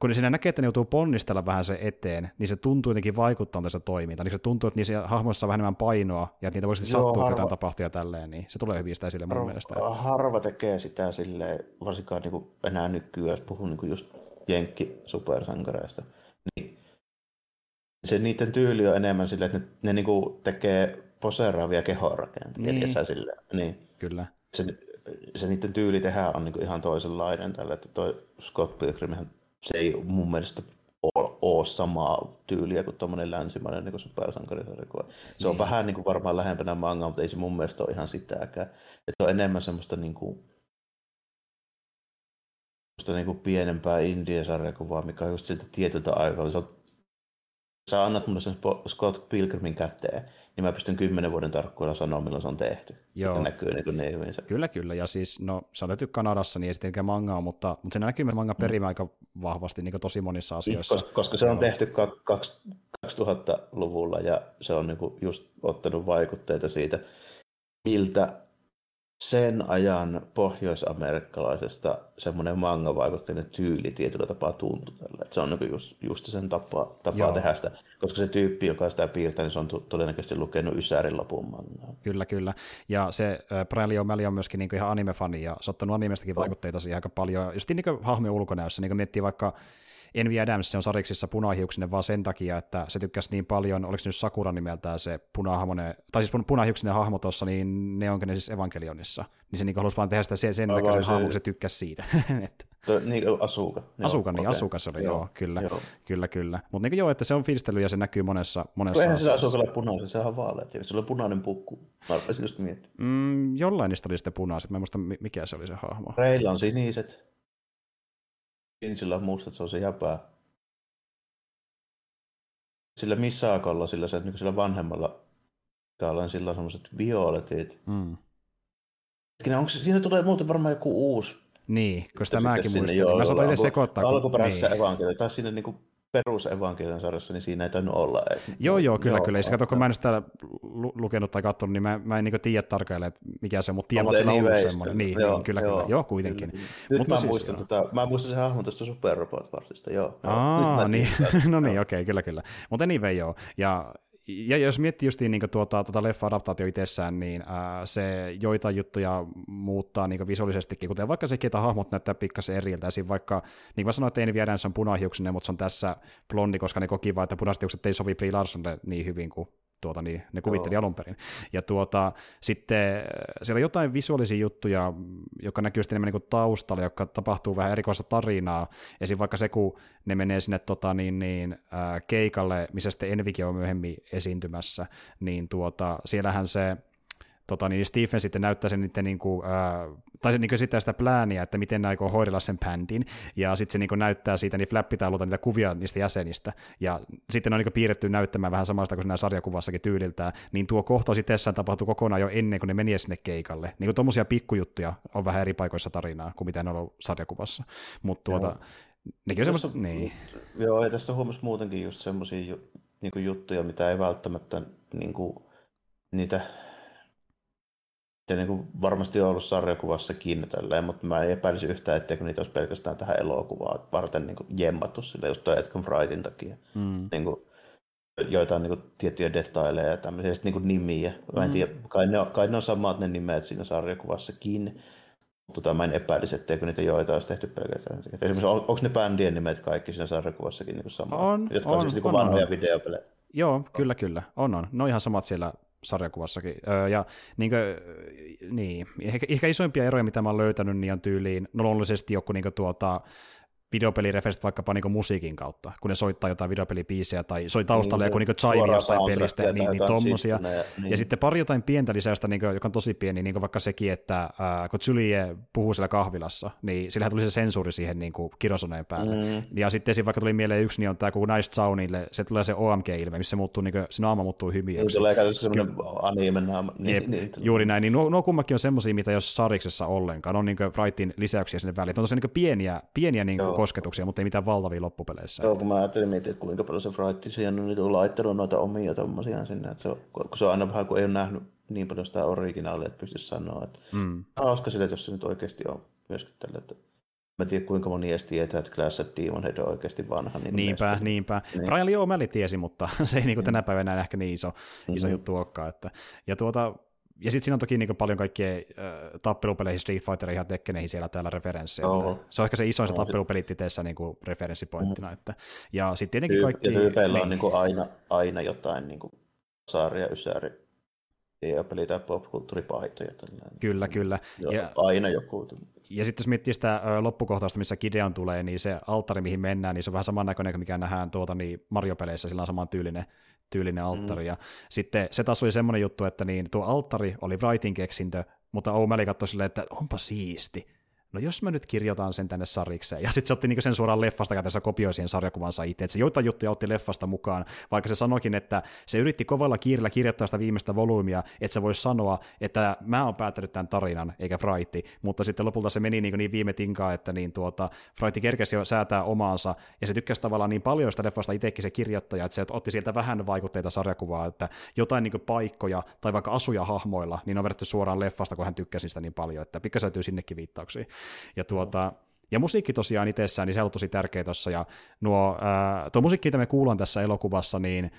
[0.00, 3.62] kun siinä näkee, että ne joutuu ponnistella vähän se eteen, niin se tuntuu jotenkin vaikuttaa
[3.62, 4.24] tässä toimintaan.
[4.24, 7.22] Niin se tuntuu, että niissä hahmoissa on vähän enemmän painoa, ja että niitä voisi sattua
[7.22, 9.74] harva, jotain tapahtua ja tälleen, niin se tulee hyvin sitä esille mun mielestä.
[9.90, 14.06] Harva tekee sitä silleen, varsinkaan niin kuin enää nykyään, jos puhun niin kuin just
[14.48, 16.02] jenkki supersankareista,
[16.56, 16.78] niin
[18.04, 22.72] se niiden tyyli on enemmän silleen, että ne, ne niin kuin tekee poseeraavia kehorakenteita.
[22.72, 22.88] Niin.
[22.88, 23.88] Silleen, niin.
[23.98, 24.26] Kyllä.
[24.56, 24.64] Se,
[25.36, 29.16] se niiden tyyli tehdä on niin kuin ihan toisenlainen tällä, että toi Scott Pilgrim
[29.62, 30.62] se ei mun mielestä
[31.42, 35.04] ole, samaa tyyliä kuin tuommoinen länsimainen niin supersankarisarjakuva.
[35.38, 35.58] Se on niin.
[35.58, 38.66] vähän niin kuin varmaan lähempänä manga, mutta ei se mun mielestä ole ihan sitäkään.
[38.66, 40.44] Että se on enemmän semmoista niin kuin,
[42.96, 46.50] semmoista niin kuin pienempää indie-sarjakuvaa, mikä on just siltä tietyltä aikaa.
[46.50, 46.68] Se on
[47.90, 48.56] sä annat mulle sen
[48.88, 50.22] Scott Pilgrimin käteen,
[50.56, 52.96] niin mä pystyn kymmenen vuoden tarkkuudella sanoa, milloin se on tehty.
[53.14, 53.36] Joo.
[53.36, 54.34] Ja näkyy niin kuin ne hyvin.
[54.46, 54.94] Kyllä, kyllä.
[54.94, 58.24] Ja siis, no, se on tehty Kanadassa, niin ei sitten mangaa, mutta, mutta se näkyy
[58.24, 58.88] manga perimä mm.
[58.88, 59.08] aika
[59.42, 60.94] vahvasti niin tosi monissa asioissa.
[60.94, 61.92] Koska, koska se on tehty
[63.06, 66.98] 2000-luvulla ja se on niin kuin just ottanut vaikutteita siitä,
[67.84, 68.43] miltä
[69.30, 75.24] sen ajan pohjoisamerikkalaisesta semmoinen manga-vaikutteinen tyyli tietyllä tapaa tuntui tällä.
[75.30, 79.08] se on niin just, just sen tapa, tapa tehdä sitä, koska se tyyppi, joka sitä
[79.08, 81.94] piirtää, niin se on todennäköisesti lukenut Ysärin lopun mangaa.
[82.02, 82.54] Kyllä, kyllä.
[82.88, 83.38] Ja se
[83.86, 87.54] Lee O'Malley on myöskin niin ihan anime-fani, ja on ottanut animestakin vaikutteita siihen aika paljon.
[87.54, 89.54] Just niin hahmojen ulkonäössä, niin miettii vaikka
[90.14, 93.98] Envy Adams, se on sariksissa punahiuksinen vaan sen takia, että se tykkäsi niin paljon, oliko
[93.98, 98.34] se nyt Sakura nimeltään se punahahmonen, tai siis punahiuksinen hahmo tuossa, niin ne onko ne
[98.34, 99.24] siis Evankelionissa.
[99.50, 101.10] Niin se niin halusi vaan tehdä sitä sen, sen näköisen se...
[101.10, 102.04] hahmon, kun se tykkäsi siitä.
[102.86, 103.80] To, niin, Asuka.
[103.80, 104.50] Joo, Asuka, niin, okay.
[104.50, 105.80] Asuka se oli, joo, joo kyllä, joo.
[106.04, 106.60] kyllä, kyllä.
[106.72, 109.72] Mutta niin joo, että se on fiilistely ja se näkyy monessa, monessa Eihän se Asukalle
[109.72, 111.78] punainen, se on vaalea, se oli punainen pukku.
[112.08, 113.10] Mä just miettimään.
[113.10, 116.14] Mm, jollain niistä oli sitten punaiset, mä en muista mikä se oli se hahmo.
[116.18, 117.33] Reillä on siniset.
[118.84, 120.18] Kinsillä on mustat, se on se jäpää.
[123.00, 125.20] Sillä Misaakolla, sillä, sen, niin sillä vanhemmalla
[126.28, 127.80] sillä on semmoiset violetit.
[127.86, 128.16] Mm.
[129.56, 132.98] Onko, siinä tulee muuten varmaan joku uusi niin, koska mäkin muistin.
[132.98, 134.04] Joo, mä saatoin itse sekoittaa.
[134.04, 134.76] Alkuperäisessä niin.
[134.76, 135.78] evankeliumissa, tai siinä niin
[136.14, 138.22] perusevankelian sarjassa, niin siinä ei tainnut olla.
[138.30, 139.38] Ei, joo, joo, kyllä, joo, kyllä.
[139.38, 140.22] Ja kato, kun mä en sitä
[140.94, 143.88] lukenut tai katsonut, niin mä, mä en niin tiedä tarkalleen, että mikä se on, mutta
[143.88, 144.98] tiedän, että on ollut semmoinen.
[144.98, 145.88] Niin, joo, niin, kyllä, joo, kyllä.
[145.88, 146.50] Joo, kuitenkin.
[146.50, 146.64] Kyllä.
[146.90, 150.18] Nyt mutta mä, siis, muistan, tota, mä muistan sen hahmon tuosta Super Robot-varsista, joo.
[150.22, 151.08] Aa, niin.
[151.46, 152.42] no niin, okei, okay, kyllä, kyllä.
[152.70, 153.34] Mutta anyway, joo.
[153.56, 153.94] Ja
[154.28, 160.08] ja jos miettii just niin tuota, tuota leffa-adaptaatio itsessään, niin ää, se joitain juttuja muuttaa
[160.08, 162.86] niin visuaalisestikin, kuten vaikka sekin, että hahmot näyttää pikkasen eriltä.
[162.86, 163.08] Esim.
[163.08, 165.96] vaikka, niin kuin mä sanoin, että Amy Adams on punahiuksinen, mutta se on tässä
[166.28, 169.48] blondi, koska ne koki vaan, että punaiset ei sovi Brie Larsonille niin hyvin kuin
[169.84, 170.78] tuota, niin ne kuvitteli Joo.
[170.78, 171.16] alun perin.
[171.52, 173.04] Ja tuota, sitten äh,
[173.42, 174.92] siellä on jotain visuaalisia juttuja,
[175.42, 178.70] joka näkyy sitten enemmän niin taustalla, joka tapahtuu vähän erikoista tarinaa.
[179.00, 179.18] Esim.
[179.18, 183.54] vaikka se, kun ne menee sinne tota, niin, niin, äh, keikalle, missä sitten Envike on
[183.54, 184.86] myöhemmin esiintymässä,
[185.20, 186.76] niin tuota, siellähän se
[187.46, 189.86] tota, niin Stephen sitten näyttää sen niiden, niin kuin, ää,
[190.22, 193.72] tai se niin sitä sitä plääniä, että miten ne aikoo hoidella sen bändin, ja sitten
[193.72, 197.58] se niin kuin, näyttää siitä niin flappitaululta niitä kuvia niistä jäsenistä, ja sitten ne on
[197.58, 201.86] niin kuin, piirretty näyttämään vähän samasta kuin siinä sarjakuvassakin tyyliltään, niin tuo kohtaus itsessään tapahtui
[201.86, 203.74] kokonaan jo ennen kuin ne meni sinne keikalle.
[203.78, 207.64] Niin kuin tuommoisia pikkujuttuja on vähän eri paikoissa tarinaa kuin mitä ne on ollut sarjakuvassa,
[208.02, 208.56] mutta tuota,
[209.26, 210.12] nekin on semmoista, niin.
[210.58, 212.56] Joo, ja tästä huomasi muutenkin just semmoisia
[213.00, 214.62] niin juttuja, mitä ei välttämättä
[214.94, 215.36] niin kuin,
[216.12, 216.40] niitä
[218.30, 222.40] ja niin kuin varmasti on ollut sarjakuvassakin tälleen, mutta mä en epäilisi yhtään, etteikö niitä
[222.40, 226.56] olisi pelkästään tähän elokuvaan varten niin kuin jemmattu sille just tuo Edgar Frightin takia.
[226.74, 227.08] Mm.
[227.12, 227.36] Niin kuin,
[228.28, 231.12] joitain niin kuin, tiettyjä detaileja ja tämmöisiä, ja niin kuin nimiä.
[231.36, 231.52] Mä en mm.
[231.52, 234.64] tiedä, kai ne, on, kai ne on samat ne nimet siinä sarjakuvassakin,
[235.46, 237.98] mutta tota, mä en epäilisi, etteikö niitä joita olisi tehty pelkästään.
[237.98, 241.20] Esimerkiksi on, onko ne bändien nimet kaikki siinä sarjakuvassakin niin samat?
[241.20, 242.50] On, jotka on, on siis niin kuin on, vanhoja on.
[242.50, 243.02] videopelejä?
[243.32, 244.22] Joo, kyllä, kyllä.
[244.36, 244.68] On, on.
[244.72, 245.52] Ne on ihan samat siellä
[245.84, 246.54] sarjakuvassakin.
[246.68, 247.04] Öö, ja
[247.36, 247.60] niin, kuin,
[248.56, 248.86] niin.
[249.00, 252.42] Ehkä, ehkä isoimpia eroja, mitä mä oon löytänyt, niin on tyyliin, no luonnollisesti joku niin
[252.42, 253.00] kuin, tuota,
[253.72, 258.18] videopelireferenssit vaikkapa niin musiikin kautta, kun ne soittaa jotain videopelibiisejä tai soi taustalla niin, joku
[258.18, 260.38] niin chime jostain pelistä, niin, niin tommosia.
[260.42, 260.90] Ja, niin.
[260.90, 263.58] ja sitten pari jotain pientä lisäystä, niin kuin, joka on tosi pieni, niin kuin vaikka
[263.58, 268.12] sekin, että äh, kun Julie puhuu siellä kahvilassa, niin sillähän tuli se sensuuri siihen niin
[268.12, 269.14] kuin kirosoneen päälle.
[269.14, 269.42] Mm.
[269.56, 272.54] Ja sitten vaikka tuli mieleen yksi, niin on tämä kun Nice Soundille, se tulee se
[272.54, 274.86] OMG-ilme, missä muuttuu, niin kuin, se naama muuttuu hymiöksi.
[274.86, 276.72] Niin tulee käytössä semmoinen anime naama.
[276.78, 280.36] Niin, Jep, niin, juuri näin, niin nuo, nuo kummakin on semmoisia, mitä jos sariksessa ollenkaan,
[280.36, 281.98] on niin Frightin lisäyksiä sinne väliin.
[281.98, 285.42] On tosiaan niin pieniä, pieniä niin kosketuksia, mutta ei mitään valtavia loppupeleissä.
[285.42, 288.58] Joo, kun mä ajattelin miettiä, että kuinka paljon se Fright siihen on niin laittanut noita
[288.58, 291.42] omia tommosia sinne, että se on, kun se on aina vähän, kun ei ole nähnyt
[291.68, 294.24] niin paljon sitä originaalia, että pystyisi sanoa, että mm.
[294.36, 296.74] hauska sille, jos se nyt oikeasti on myöskin tällä, että
[297.38, 300.38] Mä tiedän, kuinka moni edes tietää, että Class of Demon Head on oikeasti vanha.
[300.38, 301.04] Niin niinpä, mielestä.
[301.04, 301.42] niinpä.
[301.54, 301.66] Niin.
[301.66, 303.64] Brian Lee O'Malley tiesi, mutta se ei niin kuin tänä mm.
[303.64, 305.12] päivänä ehkä niin iso, iso mm-hmm.
[305.12, 305.68] juttu olekaan.
[305.68, 305.90] Että,
[306.26, 306.74] ja tuota,
[307.20, 308.62] ja sitten siinä on toki niin paljon kaikkia äh,
[309.22, 311.88] tappelupeleihin, Street Fighterin ja Tekkeneihin siellä täällä referenssejä.
[311.88, 312.20] Oh.
[312.30, 315.08] Se on ehkä se isoin se tappelupelit itseessä niin kuin referenssipointtina.
[315.08, 315.12] Mm.
[315.12, 315.34] Että,
[315.72, 316.68] ja sitten tietenkin kaikki...
[316.68, 319.12] Ja tyypeillä on niin kuin aina, aina jotain niin kuin
[319.68, 320.50] saaria, ysäri,
[321.42, 323.10] ja peli- tai popkulttuuripaitoja.
[323.60, 324.18] Kyllä, kyllä.
[324.38, 325.48] Ja, aina joku.
[325.90, 329.82] Ja sitten jos miettii sitä loppukohtausta, missä Gideon tulee, niin se alttari, mihin mennään, niin
[329.82, 333.04] se on vähän samannäköinen kuin mikä nähdään tuota, niin Mario-peleissä, sillä on saman tyylinen
[333.54, 334.22] tyylinen alttari.
[334.22, 334.26] Mm.
[334.26, 334.36] Ja
[334.68, 339.06] sitten se taas oli semmoinen juttu, että niin, tuo alttari oli Wrightin keksintö, mutta O'Malley
[339.06, 340.66] katsoi silleen, että onpa siisti
[341.14, 343.02] no jos mä nyt kirjoitan sen tänne sarikseen.
[343.02, 345.84] Ja sitten se otti niinku sen suoraan leffasta käytössä kopioi siihen sarjakuvansa itse.
[345.84, 349.90] Että se joitain juttuja otti leffasta mukaan, vaikka se sanoikin, että se yritti kovalla kiirellä
[349.90, 354.38] kirjoittaa sitä viimeistä volyymia, että se voisi sanoa, että mä oon päättänyt tämän tarinan, eikä
[354.38, 354.84] Frighti.
[355.02, 358.64] Mutta sitten lopulta se meni niin, niin viime tinkaan, että niin tuota, Frighti kerkesi jo
[358.64, 362.46] säätää omaansa, ja se tykkäsi tavallaan niin paljon sitä leffasta itsekin se kirjoittaja, että se
[362.50, 367.44] otti sieltä vähän vaikutteita sarjakuvaa, että jotain niin paikkoja tai vaikka asuja hahmoilla, niin on
[367.44, 370.84] vedetty suoraan leffasta, kun hän tykkäsi sitä niin paljon, että pikkasen sinnekin viittauksia.
[371.36, 371.92] Ja, tuota,
[372.30, 374.66] ja musiikki tosiaan itsessään, niin se on tosi tärkeä tuossa, ja
[375.00, 377.90] nuo, ää, tuo musiikki, mitä me kuullaan tässä elokuvassa, niin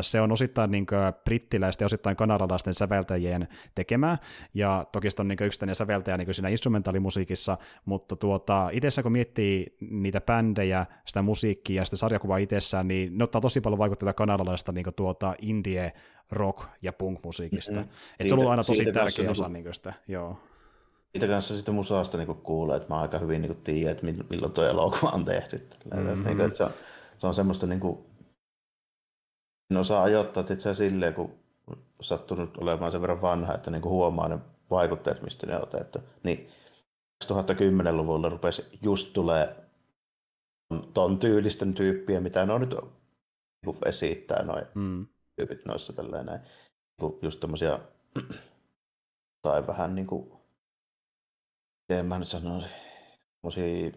[0.00, 0.86] se on osittain niin
[1.24, 4.18] brittiläisten ja osittain kanadalaisten säveltäjien tekemää,
[4.54, 9.76] ja toki se on niin yksittäinen säveltäjä niin siinä instrumentaalimusiikissa, mutta tuota, itsessään kun miettii
[9.80, 14.72] niitä bändejä, sitä musiikkia ja sitä sarjakuvaa itsessään, niin ne ottaa tosi paljon vaikutteita kanadalaista
[14.72, 15.92] niin tuota indie,
[16.30, 17.72] rock ja punk-musiikista.
[17.72, 17.90] Mm-hmm.
[18.20, 20.38] Et se on ollut aina tosi tärkeä osa niin sitä, joo
[21.16, 24.64] siitä kanssa sitten musaasta niin kuulee, että mä aika hyvin niin tiedän, että milloin tuo
[24.64, 25.68] elokuva on tehty.
[25.94, 26.24] Mm-hmm.
[26.24, 26.70] Niin, että se, on,
[27.18, 27.98] se on semmoista, niin kuin,
[29.70, 31.38] en osaa ajoittaa että silleen, kun
[32.00, 34.38] sattunut olemaan sen verran vanha, että niin huomaa ne
[34.70, 35.98] vaikutteet, mistä ne on otettu.
[36.22, 36.48] Niin
[37.24, 39.56] 2010-luvulla rupesi just tulee
[40.94, 42.74] ton tyylisten tyyppiä, mitä ne on nyt
[43.66, 45.06] niin esittää noin mm.
[45.36, 46.40] tyypit noissa tälleen näin.
[47.00, 47.78] Niin just tämmöisiä
[49.42, 50.35] tai vähän niin kuin
[51.88, 52.70] miten mä nyt sanoisin,
[53.40, 53.90] semmosia,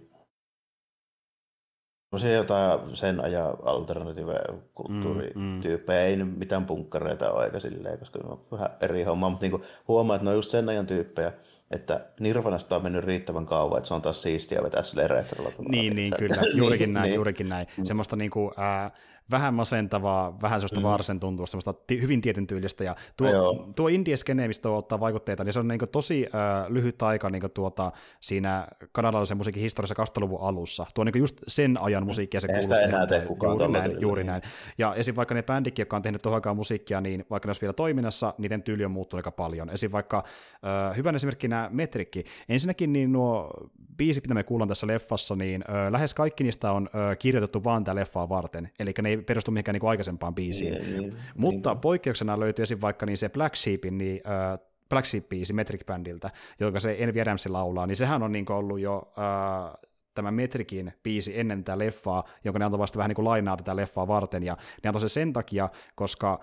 [2.09, 6.09] semmosia jotain sen ajan alternatiive-kulttuurityyppejä, mm, mm.
[6.09, 9.63] ei nyt mitään punkkareita ole eikä silleen, koska ne on vähän eri homma, mutta niinku
[9.87, 11.33] huomaa, että ne on just sen ajan tyyppejä,
[11.71, 15.51] että Nirvanasta on mennyt riittävän kauan, että se on taas siistiä vetää sille retrolla.
[15.69, 17.15] Niin, niin, kyllä, juurikin näin, niin.
[17.15, 17.67] juurikin näin.
[17.77, 17.85] Mm.
[17.85, 18.91] Semmoista niinku, äh,
[19.31, 20.83] vähän masentavaa, vähän sellaista mm.
[20.83, 22.83] varsen tuntua, semmoista t- hyvin tietyn tyylistä.
[22.83, 26.67] Ja tuo, no tuo indieskene, mistä ottaa vaikutteita, niin se on niin kuin tosi äh,
[26.69, 30.85] lyhyt aika niin kuin tuota, siinä kanadalaisen musiikin historiassa 2000-luvun alussa.
[30.93, 32.79] Tuo on niin just sen ajan musiikkia se kuulostaa.
[32.79, 34.41] enää tee kukaan juuri näin, juuri näin.
[34.77, 35.15] Ja esim.
[35.15, 38.33] vaikka ne bändikin, jotka on tehnyt tuohon aikaan musiikkia, niin vaikka ne olisi vielä toiminnassa,
[38.37, 39.69] niiden tyyli on muuttunut aika paljon.
[39.69, 39.91] Esim.
[39.91, 42.23] vaikka äh, hyvän esimerkkinä Metrikki.
[42.49, 43.51] Ensinnäkin niin nuo
[43.97, 47.83] biisit, mitä me kuullaan tässä leffassa, niin äh, lähes kaikki niistä on äh, kirjoitettu vaan
[47.83, 48.69] tätä leffaa varten.
[48.79, 50.73] Eli ne ei perustu mihinkään niin kuin aikaisempaan biisiin.
[50.73, 51.81] Niin, niin, Mutta niin.
[51.81, 52.81] poikkeuksena löytyy esim.
[52.81, 54.59] vaikka niin se Black Sheepin, niin, äh,
[54.89, 59.13] Black Sheep-biisi Metric Bandilta, joka se Envy Adams laulaa, niin sehän on niin ollut jo
[59.17, 63.57] äh, tämä Metrikin biisi ennen tätä leffaa, jonka ne antoi vasta vähän niin kuin lainaa
[63.57, 66.39] tätä leffaa varten, ja ne antoi se sen takia, koska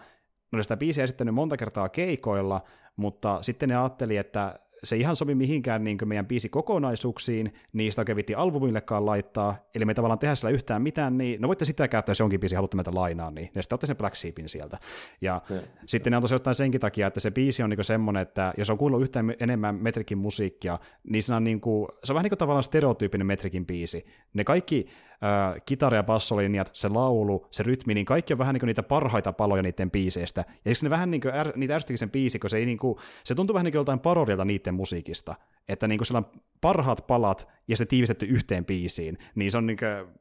[0.53, 2.62] ne oli sitä biisiä esittänyt monta kertaa keikoilla,
[2.97, 8.01] mutta sitten ne ajatteli, että se ihan sovi mihinkään niin meidän biisi kokonaisuuksiin, niin sitä
[8.01, 11.89] oikein albumillekaan laittaa, eli me ei tavallaan tehdä sillä yhtään mitään, niin no voitte sitä
[11.89, 14.78] käyttää, jos jonkin biisi haluatte meitä lainaa, niin ne sitten otti sen Black Sheepin sieltä.
[15.20, 18.55] Ja, ja sitten ne on tosiaan senkin takia, että se biisi on niin semmoinen, että
[18.59, 20.78] jos on kuullut yhtään enemmän Metrikin musiikkia,
[21.11, 24.07] niin se on, niin kuin, se on vähän niin kuin tavallaan stereotyyppinen Metrikin biisi.
[24.34, 24.87] Ne kaikki
[25.23, 28.83] äh, kitara- ja bassolinjat, se laulu, se rytmi, niin kaikki on vähän niin kuin niitä
[28.83, 30.45] parhaita paloja niiden biiseistä.
[30.64, 32.99] Ja ne vähän niin kuin är, niitä ärsytikin sen biisi, kun se, ei niin kuin,
[33.25, 35.35] se tuntuu vähän niin kuin joltain parodialta niiden musiikista.
[35.69, 39.67] Että niin kuin siellä on parhaat palat ja se tiivistetty yhteen biisiin, niin se on
[39.67, 40.17] niin kuin,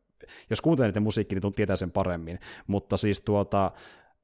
[0.49, 2.39] jos kuuntelee niiden musiikkia, niin tietää sen paremmin.
[2.67, 3.71] Mutta siis tuota,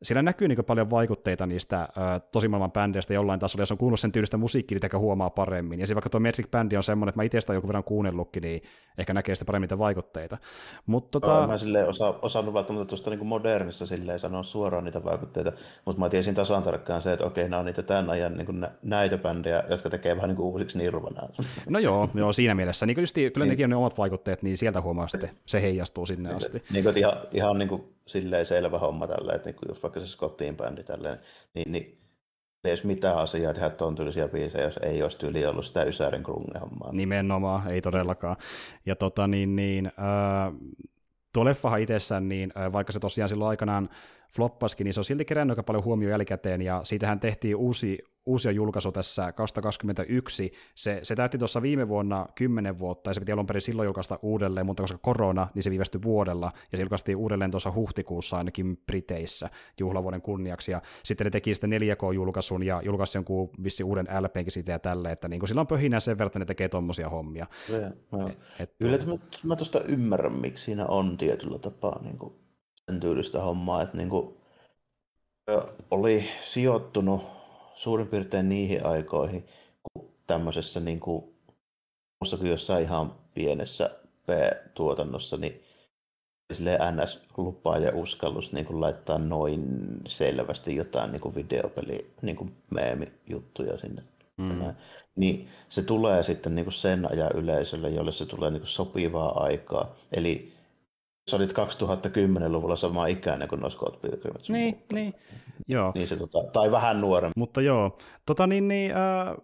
[0.03, 4.11] siellä näkyy niin paljon vaikutteita niistä ö, tosimaailman bändeistä jollain tasolla, jos on kuunnellut sen
[4.11, 5.79] tyylistä musiikkia, niin huomaa paremmin.
[5.79, 8.63] Ja vaikka tuo Metric Bandi on semmoinen, että mä itse sitä joku verran kuunnellutkin, niin
[8.97, 10.37] ehkä näkee sitä paremmin niitä vaikutteita.
[10.85, 11.47] Mut, tota...
[11.47, 15.51] mä silleen osa, osannut välttämättä tuosta niin modernista silleen sanoa suoraan niitä vaikutteita,
[15.85, 18.71] mutta mä tiesin tasan tarkkaan se, että okei, nämä on niitä tämän ajan niin nä-
[18.81, 21.29] näitä bändejä, jotka tekee vähän niin kuin uusiksi Nirvanaa.
[21.69, 22.85] No joo, joo siinä mielessä.
[22.85, 23.49] Niin just, kyllä niin.
[23.49, 26.61] nekin on ne omat vaikutteet, niin sieltä huomaa sitten, se heijastuu sinne asti.
[26.71, 30.13] Niin ihan, ihan niin kuin silleen selvä homma tällä, että niin kuin jos vaikka se
[30.13, 31.19] Scottiin bändi tälleen,
[31.53, 31.97] niin, niin
[32.63, 36.23] ei olisi mitään asiaa tehdä tuon tyylisiä biisejä, jos ei olisi tyyli ollut sitä Ysärin
[36.61, 36.91] hommaa.
[36.91, 38.35] Nimenomaan, ei todellakaan.
[38.85, 40.53] Ja tota niin, niin äh,
[41.33, 43.89] tuo leffahan itsessään, niin äh, vaikka se tosiaan silloin aikanaan
[44.35, 48.51] floppaskin, niin se on silti kerännyt aika paljon huomioon jälkikäteen, ja siitähän tehtiin uusi, uusia
[48.51, 50.51] julkaisu tässä 2021.
[50.75, 54.19] Se, se täytti tuossa viime vuonna 10 vuotta, ja se piti alun perin silloin julkaista
[54.21, 58.77] uudelleen, mutta koska korona, niin se viivästyi vuodella, ja se julkaistiin uudelleen tuossa huhtikuussa ainakin
[58.85, 64.51] Briteissä juhlavuoden kunniaksi, ja sitten ne teki sitten 4K-julkaisun, ja julkaisi jonkun vissi uuden LPnkin
[64.51, 67.09] siitä ja tälle, että niin kuin sillä on pöhinä sen verran, että ne tekee tommosia
[67.09, 67.47] hommia.
[67.69, 67.91] Ja, ja.
[68.59, 72.33] Et, Kyllä, että mä, mä tuosta ymmärrän, miksi siinä on tietyllä tapaa niin kuin
[72.89, 74.37] sen tyylistä hommaa, että niin kuin,
[75.91, 77.23] oli sijoittunut
[77.75, 79.45] suurin piirtein niihin aikoihin,
[79.83, 81.35] kun tämmöisessä niin kuin,
[82.19, 83.89] kuin jossain ihan pienessä
[84.25, 85.63] P-tuotannossa, niin
[86.53, 92.55] sille NS-lupaa ja uskallus niin kuin laittaa noin selvästi jotain niin kuin videopeli, niin kuin
[92.69, 94.01] meemi-juttuja sinne.
[94.37, 94.75] Mm.
[95.15, 99.43] Niin se tulee sitten niin kuin sen ajan yleisölle, jolle se tulee niin kuin sopivaa
[99.43, 99.95] aikaa.
[100.11, 100.53] Eli
[101.31, 104.49] sä olit 2010-luvulla sama ikäinen kuin nuo Scott Pilgrimet.
[104.49, 105.13] Niin, niin.
[105.67, 105.91] Joo.
[105.95, 107.33] Niin se, tota, tai vähän nuorempi.
[107.35, 109.37] Mutta joo, tota niin, niin äh,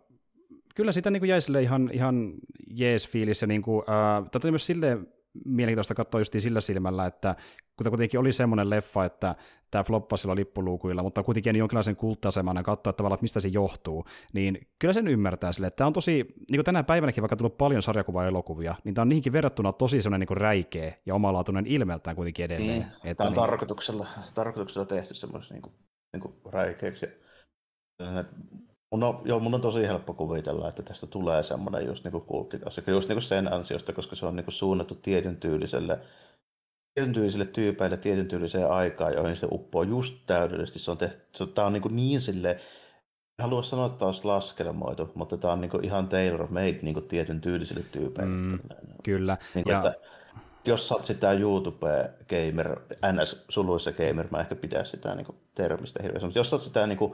[0.76, 2.34] kyllä sitä niin kuin jäi sille ihan, ihan
[2.68, 5.08] jees fiilis, ja niin kuin, äh, tätä myös silleen
[5.46, 7.36] mielenkiintoista katsoa just sillä silmällä, että
[7.78, 9.36] kun kuitenkin oli semmoinen leffa, että
[9.72, 14.06] tämä floppasi sillä lippuluukuilla, mutta kuitenkin jonkinlaisen kulttasemana katsoa että tavallaan, että mistä se johtuu,
[14.34, 16.12] niin kyllä sen ymmärtää sille, että tämä on tosi,
[16.52, 20.28] niin kuin tänä päivänäkin vaikka tullut paljon sarjakuva-elokuvia, niin tämä on niihinkin verrattuna tosi semmoinen
[20.30, 22.80] niin räikeä ja omalaatuinen ilmeltään kuitenkin edelleen.
[22.80, 23.42] Niin, että tämä on niin...
[23.42, 25.74] tarkoituksella, tarkoituksella tehty semmoisen niin kuin,
[26.14, 27.06] niin kuin räikeäksi.
[28.92, 32.92] Mun on, joo, mun on tosi helppo kuvitella, että tästä tulee semmoinen just niin kulttikassikko,
[32.92, 36.00] just niin sen ansiosta, koska se on niin suunnattu tietyn tyyliselle
[36.98, 40.80] tietyn tyylisille tyypeille tietyn tyyliseen aikaan, joihin se uppoo just täydellisesti.
[40.80, 45.12] Se on tehty, se, tämä on niin, niin sille, en halua sanoa, että olisi laskelmoitu,
[45.16, 48.34] mutta tämä on niin ihan tailor made niin tietyn tyylisille tyypeille.
[48.34, 48.60] Mm,
[49.04, 49.38] kyllä.
[49.56, 49.78] Niin kuin, ja...
[49.78, 49.93] että,
[50.66, 52.80] jos oot sitä YouTube-gamer,
[53.12, 56.98] NS-suluissa gamer, mä ehkä pidä sitä niin kuin, termistä hirveästi, mutta jos oot sitä niin
[56.98, 57.14] kuin,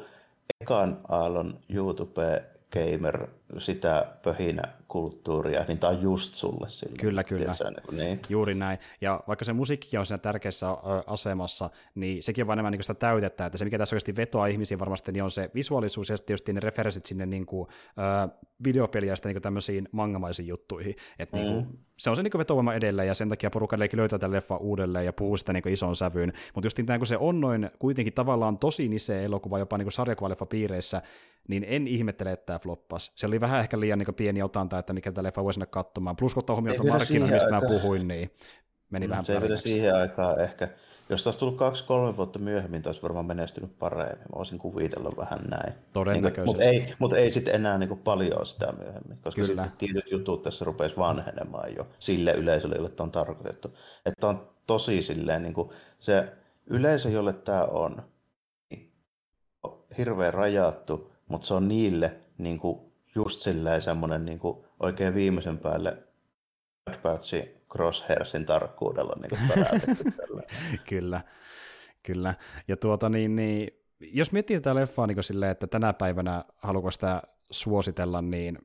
[0.61, 3.27] ekan aallon YouTube gamer,
[3.57, 4.63] sitä pöhinä
[4.93, 6.97] kulttuuria, niin tämä on just sulle sille.
[6.97, 7.53] Kyllä, kyllä.
[7.57, 8.19] Tiedätkö, niin.
[8.29, 8.79] Juuri näin.
[9.01, 10.67] Ja vaikka se musiikki on siinä tärkeässä
[11.07, 14.47] asemassa, niin sekin on vain enemmän niin sitä täytettä, että se mikä tässä oikeasti vetoaa
[14.47, 17.67] ihmisiä varmasti, niin on se visuaalisuus ja sitten just ne referenssit sinne niin kuin,
[17.99, 18.29] äh,
[18.63, 20.95] videopeliä ja niin tämmöisiin mangamaisiin juttuihin.
[21.19, 21.43] Että mm.
[21.43, 24.57] niin kuin, se on se niin vetovoima edelleen, ja sen takia porukka löytää tämän leffa
[24.57, 26.33] uudelleen ja puhuu sitä niin ison sävyyn.
[26.53, 30.45] Mutta just niin, kun se on noin kuitenkin tavallaan tosi iso elokuva, jopa niin sarjakuvaleffa
[30.45, 31.01] piireissä,
[31.47, 33.11] niin en ihmettele, että tämä floppas.
[33.15, 36.15] Se oli vähän ehkä liian niin pieni otanta, että mikä tämä leffa voisi sinne katsomaan.
[36.15, 38.31] Plus kun huomioon tuon markkinan, mistä mä puhuin, niin
[38.89, 40.69] meni mm, vähän Se ei vielä siihen aikaan ehkä.
[41.09, 44.17] Jos taas tullut kaksi-kolme vuotta myöhemmin, taisi varmaan menestynyt paremmin.
[44.17, 45.73] Mä voisin kuvitella vähän näin.
[45.93, 46.59] Todennäköisesti.
[46.59, 49.63] Niin, mutta ei, mut ei sitten enää niin paljon sitä myöhemmin, koska Kyllä.
[49.63, 53.77] sitten tietyt jutut tässä rupesi vanhenemaan jo sille yleisölle, jolle tämä on tarkoitettu.
[54.05, 55.69] Että on tosi silleen, niin kuin
[55.99, 56.33] se
[56.67, 58.03] yleisö, jolle tämä on,
[58.69, 58.91] niin
[59.97, 62.79] hirveän rajattu, mutta se on niille niin kuin
[63.15, 65.97] just silleen semmoinen niin kuin oikein viimeisen päälle
[66.85, 69.39] Bad Batchin Crosshairsin tarkkuudella niin
[70.89, 71.21] Kyllä,
[72.03, 72.35] kyllä.
[72.67, 77.21] Ja tuota niin, niin jos miettii tätä leffaa niin silleen, että tänä päivänä haluaako sitä
[77.51, 78.57] suositella, niin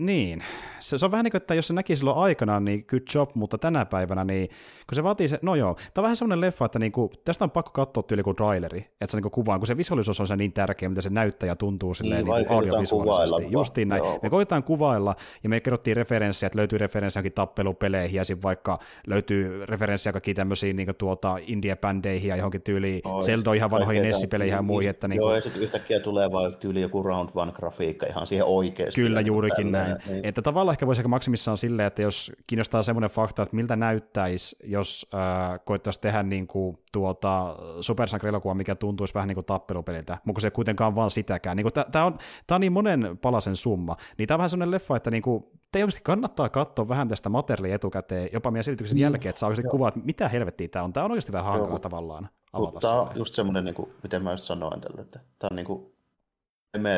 [0.00, 0.44] niin,
[0.78, 3.30] se, se on vähän niin kuin, että jos se näki silloin aikanaan, niin good job,
[3.34, 6.64] mutta tänä päivänä, niin kun se vaatii se, no joo, tämä on vähän semmoinen leffa,
[6.64, 9.60] että niin kuin, tästä on pakko katsoa tyyli kuin traileri, että se niin kuin kuvaan,
[9.60, 12.50] kun se visuaalisuus on se niin tärkeä, mitä se näyttää ja tuntuu silleen niin, niin
[12.50, 13.46] audiovisuaalisesti.
[13.50, 13.98] Justiin näin.
[13.98, 14.18] Joo.
[14.22, 19.66] Me koitetaan kuvailla, ja me kerrottiin referenssejä, että löytyy referenssejä tappelupeleihin, ja sitten vaikka löytyy
[19.66, 24.62] referenssejä kaikkiin tämmöisiin niin tuota, indie-bändeihin ja johonkin tyyliin oh, Zelda ihan vanhoihin Nessi-peleihin ja
[24.62, 24.90] muihin.
[24.90, 25.28] Että, niin kuin...
[25.28, 29.00] Joo, ja sitten yhtäkkiä tulee vaan tyyli joku round one grafiikka ihan siihen oikeasti.
[29.00, 30.12] Kyllä, juurikin näin näin.
[30.12, 30.26] Niin.
[30.26, 35.06] Että tavallaan ehkä voisi maksimissaan silleen, että jos kiinnostaa semmoinen fakta, että miltä näyttäisi, jos
[35.14, 40.46] äh, koittaisi tehdä niin kuin, tuota, supersankarielokuva, mikä tuntuisi vähän niin kuin tappelupeliltä, mutta se
[40.46, 41.56] ei kuitenkaan vaan sitäkään.
[41.56, 42.18] Niin tämä on,
[42.50, 45.78] on niin monen palasen summa, niin tämä on vähän semmoinen leffa, että niin kuin, te
[45.78, 49.02] oikeasti kannattaa katsoa vähän tästä materiaalia etukäteen, jopa meidän selityksen niin.
[49.02, 50.92] jälkeen, että saa oikeasti kuvaa, että mitä helvettiä tämä on.
[50.92, 52.28] Tämä on oikeasti vähän hankalaa tavallaan.
[52.52, 55.56] avata Tämä on just semmoinen, niin kuin, miten mä just sanoin tälle, että tämä on
[55.56, 55.92] niin kuin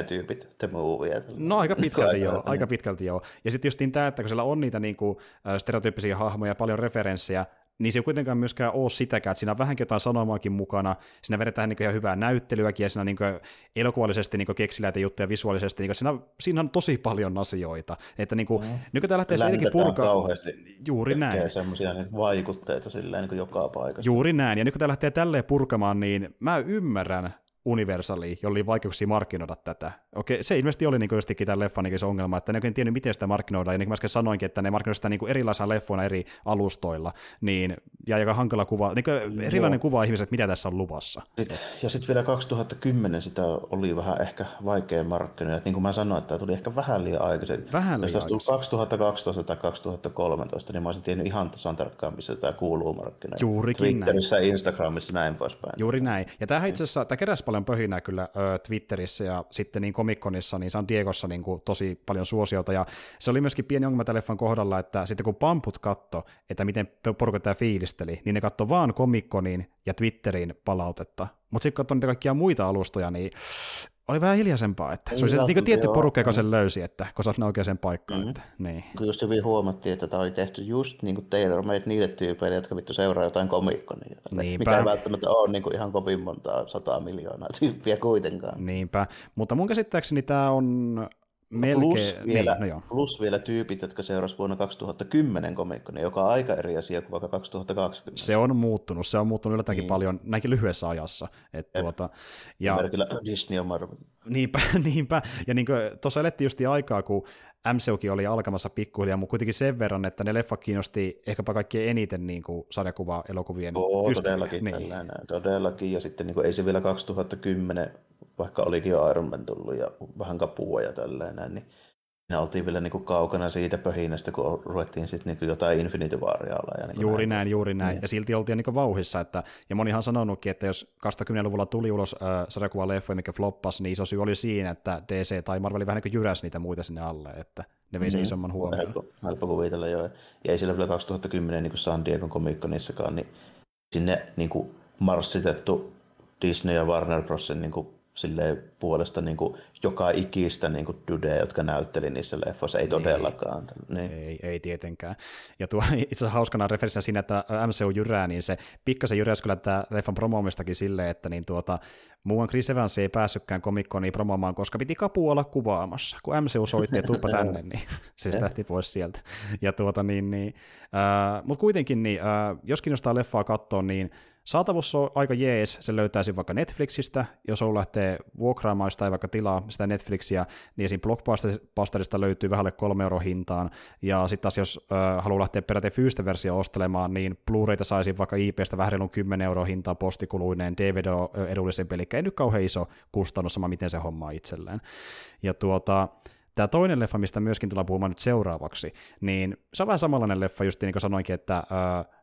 [0.08, 1.22] tyypit, the movie.
[1.36, 3.22] No aika pitkälti joo, Aika- pitkälti joo.
[3.44, 5.20] Ja sitten justiin tämä, että kun siellä on niitä niinku,
[5.58, 7.46] stereotyyppisiä hahmoja ja paljon referenssejä,
[7.78, 11.38] niin se ei kuitenkaan myöskään ole sitäkään, että siinä on vähänkin jotain sanomaakin mukana, siinä
[11.38, 13.16] vedetään niin ihan hyvää näyttelyäkin, ja siinä on niin
[13.76, 18.62] elokuvallisesti niin keksiläitä juttuja visuaalisesti, niin siinä, siinä on tosi paljon asioita, että niin kuin,
[18.62, 18.68] Mm.
[18.92, 23.68] nyt tämä lähtee jotenkin purkaa, kauheasti juuri näin, semmoisia niin vaikutteita silleen niin kuin joka
[23.68, 24.08] paikassa.
[24.08, 27.34] Juuri näin, ja nyt kun tämä lähtee tälleen purkamaan, niin mä ymmärrän
[27.64, 29.92] Universalia, jolla oli vaikeuksia markkinoida tätä.
[30.14, 32.94] Okei, se ilmeisesti oli niin jostakin tämän leffan niin se ongelma, että ne oikein tiennyt,
[32.94, 35.30] miten sitä markkinoidaan, ja niin kuin mä äsken sanoinkin, että ne markkinoivat sitä niin kuin
[35.30, 40.46] erilaisilla leffoina eri alustoilla, niin, ja aika hankala kuva, niin kuin erilainen kuva ihmiset, mitä
[40.46, 41.22] tässä on luvassa.
[41.38, 45.56] Sitten, ja sitten vielä 2010 sitä oli vähän ehkä vaikea markkinoida.
[45.56, 47.66] Et Niin kuin mä sanoin, että tämä tuli ehkä vähän liian aikaisin.
[47.72, 52.16] Vähän Jos liian tämä tuli 2012 tai 2013, niin mä olisin tiennyt ihan tasan tarkkaan,
[52.16, 53.40] missä tämä kuuluu markkinoida.
[53.40, 53.94] Juurikin näin.
[53.94, 55.74] Twitterissä, Instagramissa näin poispäin.
[55.76, 56.26] Juuri näin.
[56.40, 60.58] Ja tämähän itse asiassa, tämä keräsi paljon pöhinää kyllä ö, Twitterissä ja sitten niin Comic-Conissa,
[60.58, 62.72] niin San Diegossa niin kuin tosi paljon suosiota.
[62.72, 62.86] Ja
[63.18, 66.88] se oli myöskin pieni ongelma tämän leffan kohdalla, että sitten kun pamput katto, että miten
[67.18, 71.26] porukka tämä fiilisteli, niin ne katto vaan Comic-Conin ja Twitterin palautetta.
[71.50, 73.30] Mutta sitten katso niitä kaikkia muita alustoja, niin
[74.12, 74.92] oli vähän hiljaisempaa.
[74.92, 75.94] Että se Niin, oli se niin välttämättä tietty joo.
[75.94, 78.20] porukka, joka sen löysi, että kun saisi ne oikeaan paikkaan.
[78.20, 78.28] Mhm.
[78.28, 78.84] Että, niin.
[78.98, 82.56] Kun just hyvin huomattiin, että tämä oli tehty just niin kuin tailor made niille tyypeille,
[82.56, 83.48] jotka vittu seuraa jotain.
[84.30, 84.58] Niinpä.
[84.58, 88.66] Mikä ei välttämättä ole niin kuin ihan kovin montaa sataa miljoonaa tyyppiä kuitenkaan.
[88.66, 89.06] Niinpä.
[89.34, 91.08] Mutta mun käsittääkseni tämä on
[91.52, 91.80] melkein...
[91.80, 92.82] Plus vielä, Niin, no joo.
[92.88, 97.28] plus vielä tyypit, jotka seurasivat vuonna 2010 komikkonia, joka on aika eri asia kuin vaikka
[97.28, 98.22] 2020.
[98.24, 99.88] Se on muuttunut, se on muuttunut yllättäenkin Niin.
[99.88, 101.28] paljon näinkin lyhyessä ajassa.
[101.52, 102.08] Et tuota,
[102.60, 103.88] ja, Merkillä Disney ja Marvel.
[104.24, 105.66] niinpä, niinpä, ja niin
[106.00, 107.22] tuossa elettiin just aikaa, kun
[107.72, 112.26] MCUkin oli alkamassa pikkuhiljaa, mutta kuitenkin sen verran, että ne leffat kiinnosti ehkäpä kaikkien eniten
[112.26, 114.22] niin kuin sarjakuva-elokuvien Oo, ystäviä.
[114.32, 114.88] todellakin, Niin.
[114.88, 115.92] näin, todellakin.
[115.92, 117.90] Ja sitten niin kuin, ei se vielä 2010,
[118.38, 121.66] vaikka olikin jo Iron Man tullut ja vähän kapua ja tälleen näin, niin
[122.30, 126.58] ne oltiin vielä niin kuin kaukana siitä pöhinästä, kun ruvettiin sitten niin jotain Infinity Waria.
[126.80, 127.90] Ja niin Juuri näin, juuri näin.
[127.94, 128.02] Niin.
[128.02, 132.16] Ja silti oltiin niin vauhissa, että, ja monihan on sanonutkin, että jos 2010-luvulla tuli ulos
[132.22, 136.12] äh, sarjakuva-leffoja, mikä floppasi, niin iso syy oli siinä, että DC tai Marvel vähän niin
[136.12, 138.22] jyräsi niitä muita sinne alle, että ne vei sen Mhm.
[138.24, 138.78] isomman huomioon.
[138.78, 140.02] Helppo, helppo kuvitella joo.
[140.44, 143.26] Ja ei sillä vielä 2010 niin kuin San Diego Comic-Conissakaan, niin
[143.94, 145.92] sinne niin kuin marssitettu
[146.42, 151.36] Disney ja Warner Brosin niin kuin silleen puolesta niin kuin joka ikistä niin kuin dudea,
[151.36, 152.78] jotka näytteli niissä leffoissa.
[152.78, 153.64] Ei todellakaan.
[153.88, 154.12] Niin.
[154.12, 155.16] Ei, ei tietenkään.
[155.58, 159.56] Ja tuo itse asiassa hauskana referenssinä siinä, että MCU jyrää, niin se pikkasen jyräsi kyllä
[159.56, 161.78] tämä leffan promoomistakin silleen, että niin tuota,
[162.24, 166.18] muuan Chris Evans ei päässytkään komikkoon promoomaan, koska piti kapu olla kuvaamassa.
[166.22, 167.80] Kun MCU soitti, että tuppa tänne, niin
[168.16, 169.20] se sitten lähti pois sieltä.
[169.60, 170.54] Ja tuota, niin, niin,
[170.84, 174.10] äh, mutta kuitenkin, niin, äh, jos kiinnostaa leffaa katsoa, niin
[174.44, 179.62] Saatavuus on aika jees, se löytäisi vaikka Netflixistä, jos on lähtee vuokraamaan tai vaikka tilaa
[179.68, 181.00] sitä Netflixiä, niin esim.
[181.00, 183.70] Blockbusterista löytyy vähän alle kolme euro hintaan,
[184.02, 188.36] ja sitten taas jos äh, haluaa lähteä peräti fyysistä versiota ostelemaan, niin Blu-rayta saisi vaikka
[188.36, 192.88] IPstä vähän reilun 10 euro hintaan postikuluineen, DVD on edullisempi, eli ei nyt kauhean iso
[193.12, 194.80] kustannus, sama miten se hommaa itselleen.
[195.42, 196.08] Ja tuota,
[196.54, 200.64] Tämä toinen leffa, mistä myöskin tullaan puhumaan nyt seuraavaksi, niin se on vähän samanlainen leffa,
[200.64, 202.21] just niin kuin sanoinkin, että äh,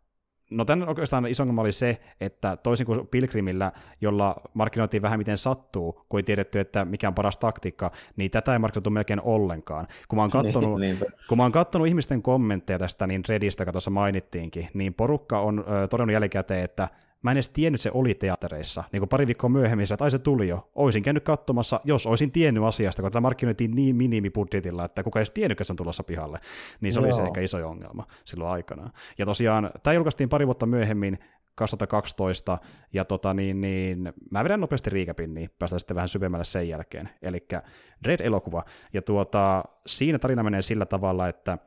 [0.50, 3.72] No tämän oikeastaan iso ongelma oli se, että toisin kuin Pilgrimillä,
[4.02, 8.54] jolla markkinoitiin vähän miten sattuu, kun ei tiedetty, että mikä on paras taktiikka, niin tätä
[8.54, 9.88] ei markkinoitu melkein ollenkaan.
[10.08, 11.06] Kun mä oon kattonut, Niinpä.
[11.28, 15.66] kun mä oon kattonut ihmisten kommentteja tästä niin Reddistä, joka tuossa mainittiinkin, niin porukka on
[15.84, 16.88] ö, todennut jälkikäteen, että
[17.22, 18.84] mä en edes tiennyt, se oli teattereissa.
[18.92, 20.70] Niin kuin pari viikkoa myöhemmin, että ai se tuli jo.
[20.76, 25.22] Oisin käynyt katsomassa, jos olisin tiennyt asiasta, kun tämä markkinoitiin niin minimibudjetilla, että kuka ei
[25.22, 26.40] edes tiennyt, että se on tulossa pihalle.
[26.82, 27.28] Niin se oli se Joo.
[27.28, 28.92] ehkä iso ongelma silloin aikanaan.
[29.18, 31.20] Ja tosiaan, tämä julkaistiin pari vuotta myöhemmin,
[31.60, 32.58] 2012,
[32.94, 37.10] ja tota, niin, niin, mä vedän nopeasti riikäpin, niin päästään sitten vähän syvemmälle sen jälkeen.
[37.22, 37.48] Eli
[38.04, 38.64] Dread-elokuva,
[38.94, 41.58] ja tuota, siinä tarina menee sillä tavalla, että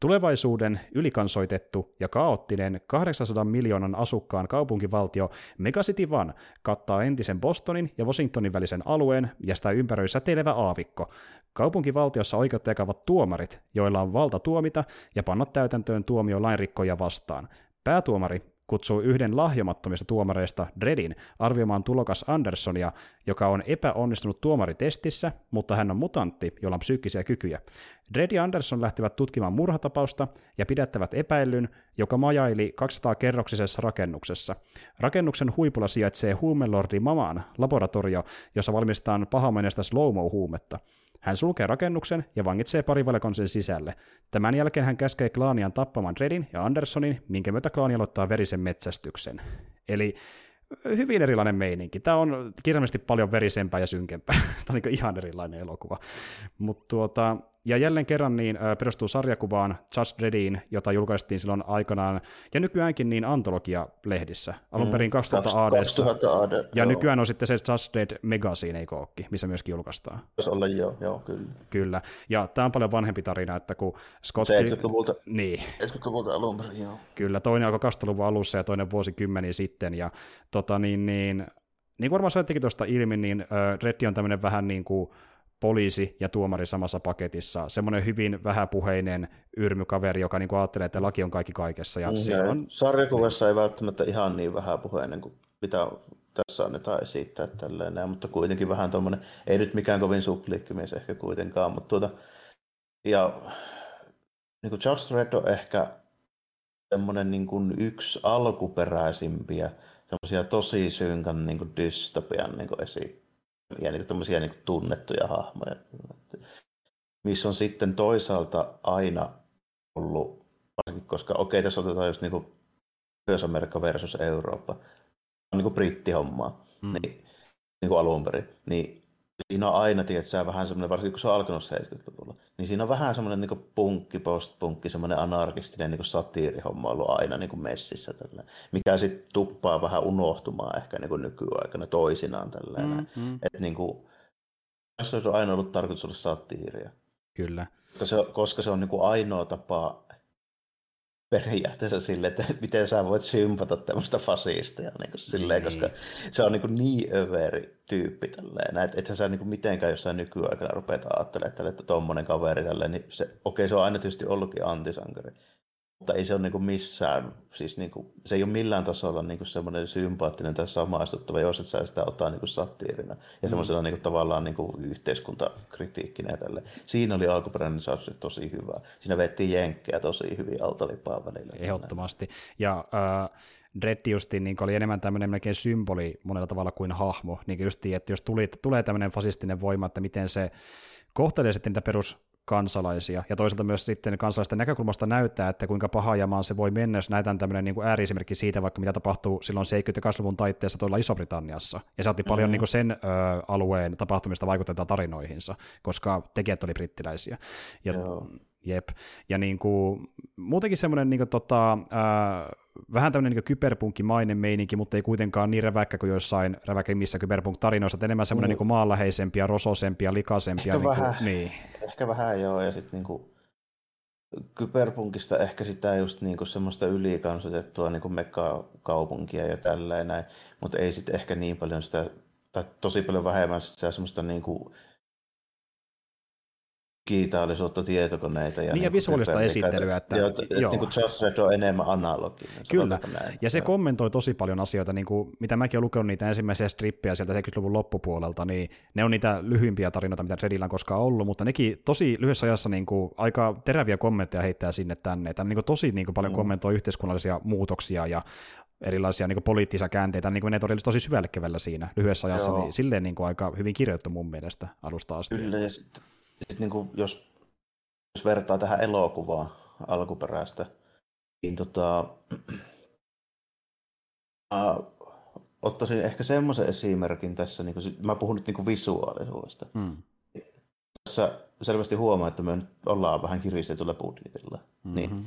[0.00, 6.32] Tulevaisuuden ylikansoitettu ja kaoottinen 800 miljoonan asukkaan kaupunkivaltio Megacity One
[6.62, 11.12] kattaa entisen Bostonin ja Washingtonin välisen alueen ja sitä ympäröi säteilevä aavikko.
[11.52, 14.84] Kaupunkivaltiossa oikeutta jakavat tuomarit, joilla on valta tuomita
[15.14, 17.48] ja panna täytäntöön tuomio lainrikkoja vastaan.
[17.84, 22.92] Päätuomari kutsuu yhden lahjomattomista tuomareista, Dredin, arvioimaan tulokas Andersonia,
[23.26, 27.60] joka on epäonnistunut tuomaritestissä, mutta hän on mutantti, jolla on psyykkisiä kykyjä.
[28.14, 31.68] Dredd ja Anderson lähtivät tutkimaan murhatapausta ja pidättävät epäillyn,
[31.98, 34.56] joka majaili 200-kerroksisessa rakennuksessa.
[35.00, 40.78] Rakennuksen huipulla sijaitsee huumelordi Maman laboratorio, jossa valmistetaan pahamaineista slow-mo-huumetta.
[41.20, 43.94] Hän sulkee rakennuksen ja vangitsee parivalkon sen sisälle.
[44.30, 49.40] Tämän jälkeen hän käskee klaanian tappamaan Dreddin ja Andersonin, minkä myötä klaani aloittaa verisen metsästyksen.
[49.88, 50.14] Eli
[50.84, 52.00] hyvin erilainen meininki.
[52.00, 54.36] Tämä on kirjallisesti paljon verisempää ja synkempää.
[54.66, 55.98] Tämä on niin ihan erilainen elokuva.
[56.58, 62.20] Mutta tuota, ja jälleen kerran niin perustuu sarjakuvaan Judge Dreddin, jota julkaistiin silloin aikanaan,
[62.54, 64.54] ja nykyäänkin niin antologia-lehdissä.
[64.72, 65.76] Alun mm, perin 2000 AD.
[65.78, 66.86] 2000 AD ja joo.
[66.86, 70.20] nykyään on sitten se Judge Dredd Magazine, eikö ookin, missä myöskin julkaistaan.
[70.36, 71.50] Voisi olla joo, joo, kyllä.
[71.70, 73.92] Kyllä, ja tämä on paljon vanhempi tarina, että kun
[74.24, 74.50] Scott...
[74.50, 75.60] 70-luvulta, niin.
[75.82, 76.98] 70-luvulta alun perin, joo.
[77.14, 80.10] Kyllä, toinen alkoi 2000-luvun alussa ja toinen vuosikymmeniä sitten, ja
[80.50, 81.46] tota niin, niin
[82.00, 85.10] niin kuin varmaan saittekin tuosta ilmi, niin uh, Reddi on tämmöinen vähän niin kuin
[85.60, 87.68] poliisi ja tuomari samassa paketissa.
[87.68, 92.00] Semmoinen hyvin vähäpuheinen yrmykaveri, joka niin ajattelee, että laki on kaikki kaikessa.
[92.00, 92.66] Ja mm, on...
[92.68, 95.88] Sarjakuvassa ei välttämättä ihan niin vähäpuheinen kuin mitä
[96.34, 101.72] tässä annetaan esittää tälleen, mutta kuitenkin vähän tuommoinen, ei nyt mikään kovin supliikkimies ehkä kuitenkaan,
[101.72, 102.10] mutta tuota,
[103.04, 103.40] ja
[104.62, 105.86] niin kuin George Red on ehkä
[106.94, 109.70] semmoinen niin kuin yksi alkuperäisimpiä
[110.10, 113.29] semmoisia tosi synkän niin kuin dystopian niin kuin esi-
[113.82, 115.76] ja niin tämmöisiä niin tunnettuja hahmoja,
[117.24, 119.32] missä on sitten toisaalta aina
[119.94, 120.46] ollut,
[120.76, 122.46] varsinkin koska okei, okay, tässä otetaan just niin
[123.26, 124.72] Pohjois-Amerikka versus Eurooppa,
[125.52, 126.92] on niin kuin brittihommaa, mm.
[126.92, 127.24] niin,
[127.80, 128.99] niin kuin alun perin, niin
[129.52, 132.88] siinä on aina, tiedätkö, vähän semmoinen, varsinkin kun se on alkanut 70-luvulla, niin siinä on
[132.88, 138.44] vähän semmoinen niin punkki, postpunkki, semmoinen anarkistinen niin satiirihomma ollut aina niin kuin messissä, tällä,
[138.72, 142.50] mikä sitten tuppaa vähän unohtumaan ehkä niin kuin nykyaikana toisinaan.
[142.50, 143.34] Tällä, mm, mm.
[143.34, 143.98] Että niin kuin,
[145.02, 146.90] se on aina ollut tarkoitus olla satiiria.
[147.34, 147.66] Kyllä.
[147.98, 150.04] Koska se, koska se on niin kuin ainoa tapa
[151.30, 155.80] periaatteessa sille, että miten sä voit sympata tämmöistä fasistia, niin kuin silleen, niin.
[155.80, 155.96] koska
[156.30, 160.16] se on niin, kuin niin överi tyyppi tälleen, että ethän sä niin kuin mitenkään jossain
[160.16, 164.66] nykyaikana rupeat ajattelemaan, että tuommoinen kaveri tälleen, niin se, okei, se on aina tietysti ollutkin
[164.66, 165.32] antisankari,
[166.00, 169.22] mutta ei se ole niin kuin missään, siis niin kuin, se ei ole millään tasolla
[169.22, 173.16] niin kuin semmoinen sympaattinen tai samaistuttava, jos et sä sitä ottaa niin kuin satiirina ja
[173.42, 173.48] mm.
[173.48, 176.62] semmoisena niin kuin, tavallaan niin kuin yhteiskuntakritiikkinä ja tälle.
[176.86, 178.80] Siinä oli alkuperäinen saus tosi hyvä.
[179.00, 181.52] Siinä vettiin jenkkejä tosi hyvin altalipaa välillä.
[181.58, 182.28] Ehdottomasti.
[182.58, 183.40] Ja äh,
[183.80, 184.06] Dredd
[184.40, 187.38] niin oli enemmän tämmöinen melkein symboli monella tavalla kuin hahmo.
[187.46, 190.50] Niin justi, että jos tuli, tulee tämmöinen fasistinen voima, että miten se
[191.12, 196.16] kohtelee sitten niitä perus kansalaisia, ja toisaalta myös sitten kansalaisten näkökulmasta näyttää, että kuinka paha
[196.16, 200.36] jamaan se voi mennä, jos näytään tämmöinen niin ääriesimerkki siitä, vaikka mitä tapahtuu silloin 70-luvun
[200.36, 202.28] taitteessa tuolla Iso-Britanniassa, ja se otti mm-hmm.
[202.28, 202.96] paljon niin kuin sen ö,
[203.48, 207.38] alueen tapahtumista vaikutetaan tarinoihinsa, koska tekijät oli brittiläisiä.
[207.84, 208.26] Ja, Joo.
[208.66, 208.88] Jep.
[209.28, 212.52] Ja niin kuin, muutenkin semmoinen niin kuin, tota, ää,
[212.92, 218.06] vähän tämmöinen niin kyberpunkkimainen meininki, mutta ei kuitenkaan niin räväkkä kuin joissain räväkimmissä kyberpunk-tarinoissa, että
[218.06, 218.58] enemmän semmoinen mm.
[218.58, 220.74] niin maanläheisempia, rososempia, likaisempia.
[220.74, 221.52] Ehkä, niin vähän, kuin, niin.
[221.82, 223.30] ehkä vähän joo, ja sitten niin kuin,
[224.54, 230.24] kyberpunkista ehkä sitä just niin kuin semmoista ylikansotettua niin kuin mekkakaupunkia ja tälleen näin,
[230.60, 232.10] mutta ei sitten ehkä niin paljon sitä,
[232.52, 234.72] tai tosi paljon vähemmän sitä semmoista niin kuin,
[237.10, 238.62] digitaalisuutta, tietokoneita.
[238.62, 239.96] Ja, niin, niin visuaalista esittelyä.
[239.96, 240.70] Että, joo, että, joo.
[240.70, 242.66] Niin kuin Just Red on enemmän analoginen.
[242.70, 243.38] Kyllä, näin.
[243.42, 247.14] ja se kommentoi tosi paljon asioita, niin kuin, mitä mäkin olen lukenut niitä ensimmäisiä strippejä
[247.14, 251.44] sieltä 70-luvun loppupuolelta, niin ne on niitä lyhyimpiä tarinoita, mitä Redillä on koskaan ollut, mutta
[251.44, 255.34] nekin tosi lyhyessä ajassa niin kuin, aika teräviä kommentteja heittää sinne tänne.
[255.34, 256.36] Tämä niin kuin, tosi niin kuin, paljon mm.
[256.36, 258.22] kommentoi yhteiskunnallisia muutoksia ja
[258.80, 262.50] erilaisia niin kuin, poliittisia käänteitä, niin kuin ne todella tosi syvälle kevellä siinä lyhyessä ajassa,
[262.50, 262.60] Joo.
[262.60, 265.34] niin silleen niin kuin, aika hyvin kirjoittu mun mielestä alusta asti.
[265.34, 266.02] Kyllä, ja sitten
[266.48, 267.30] sit, niin kuin, jos
[268.14, 269.50] jos vertaa tähän elokuvaan
[269.86, 270.66] alkuperäistä,
[271.42, 272.00] niin tota,
[274.54, 274.76] äh,
[275.62, 279.66] ottaisin ehkä semmoisen esimerkin tässä, niin kuin, mä puhun nyt niin kuin visuaalisuudesta.
[279.74, 279.96] Mm.
[281.04, 284.94] Tässä selvästi huomaa, että me nyt ollaan vähän kiristetyllä budjetilla, mm-hmm.
[284.94, 285.26] niin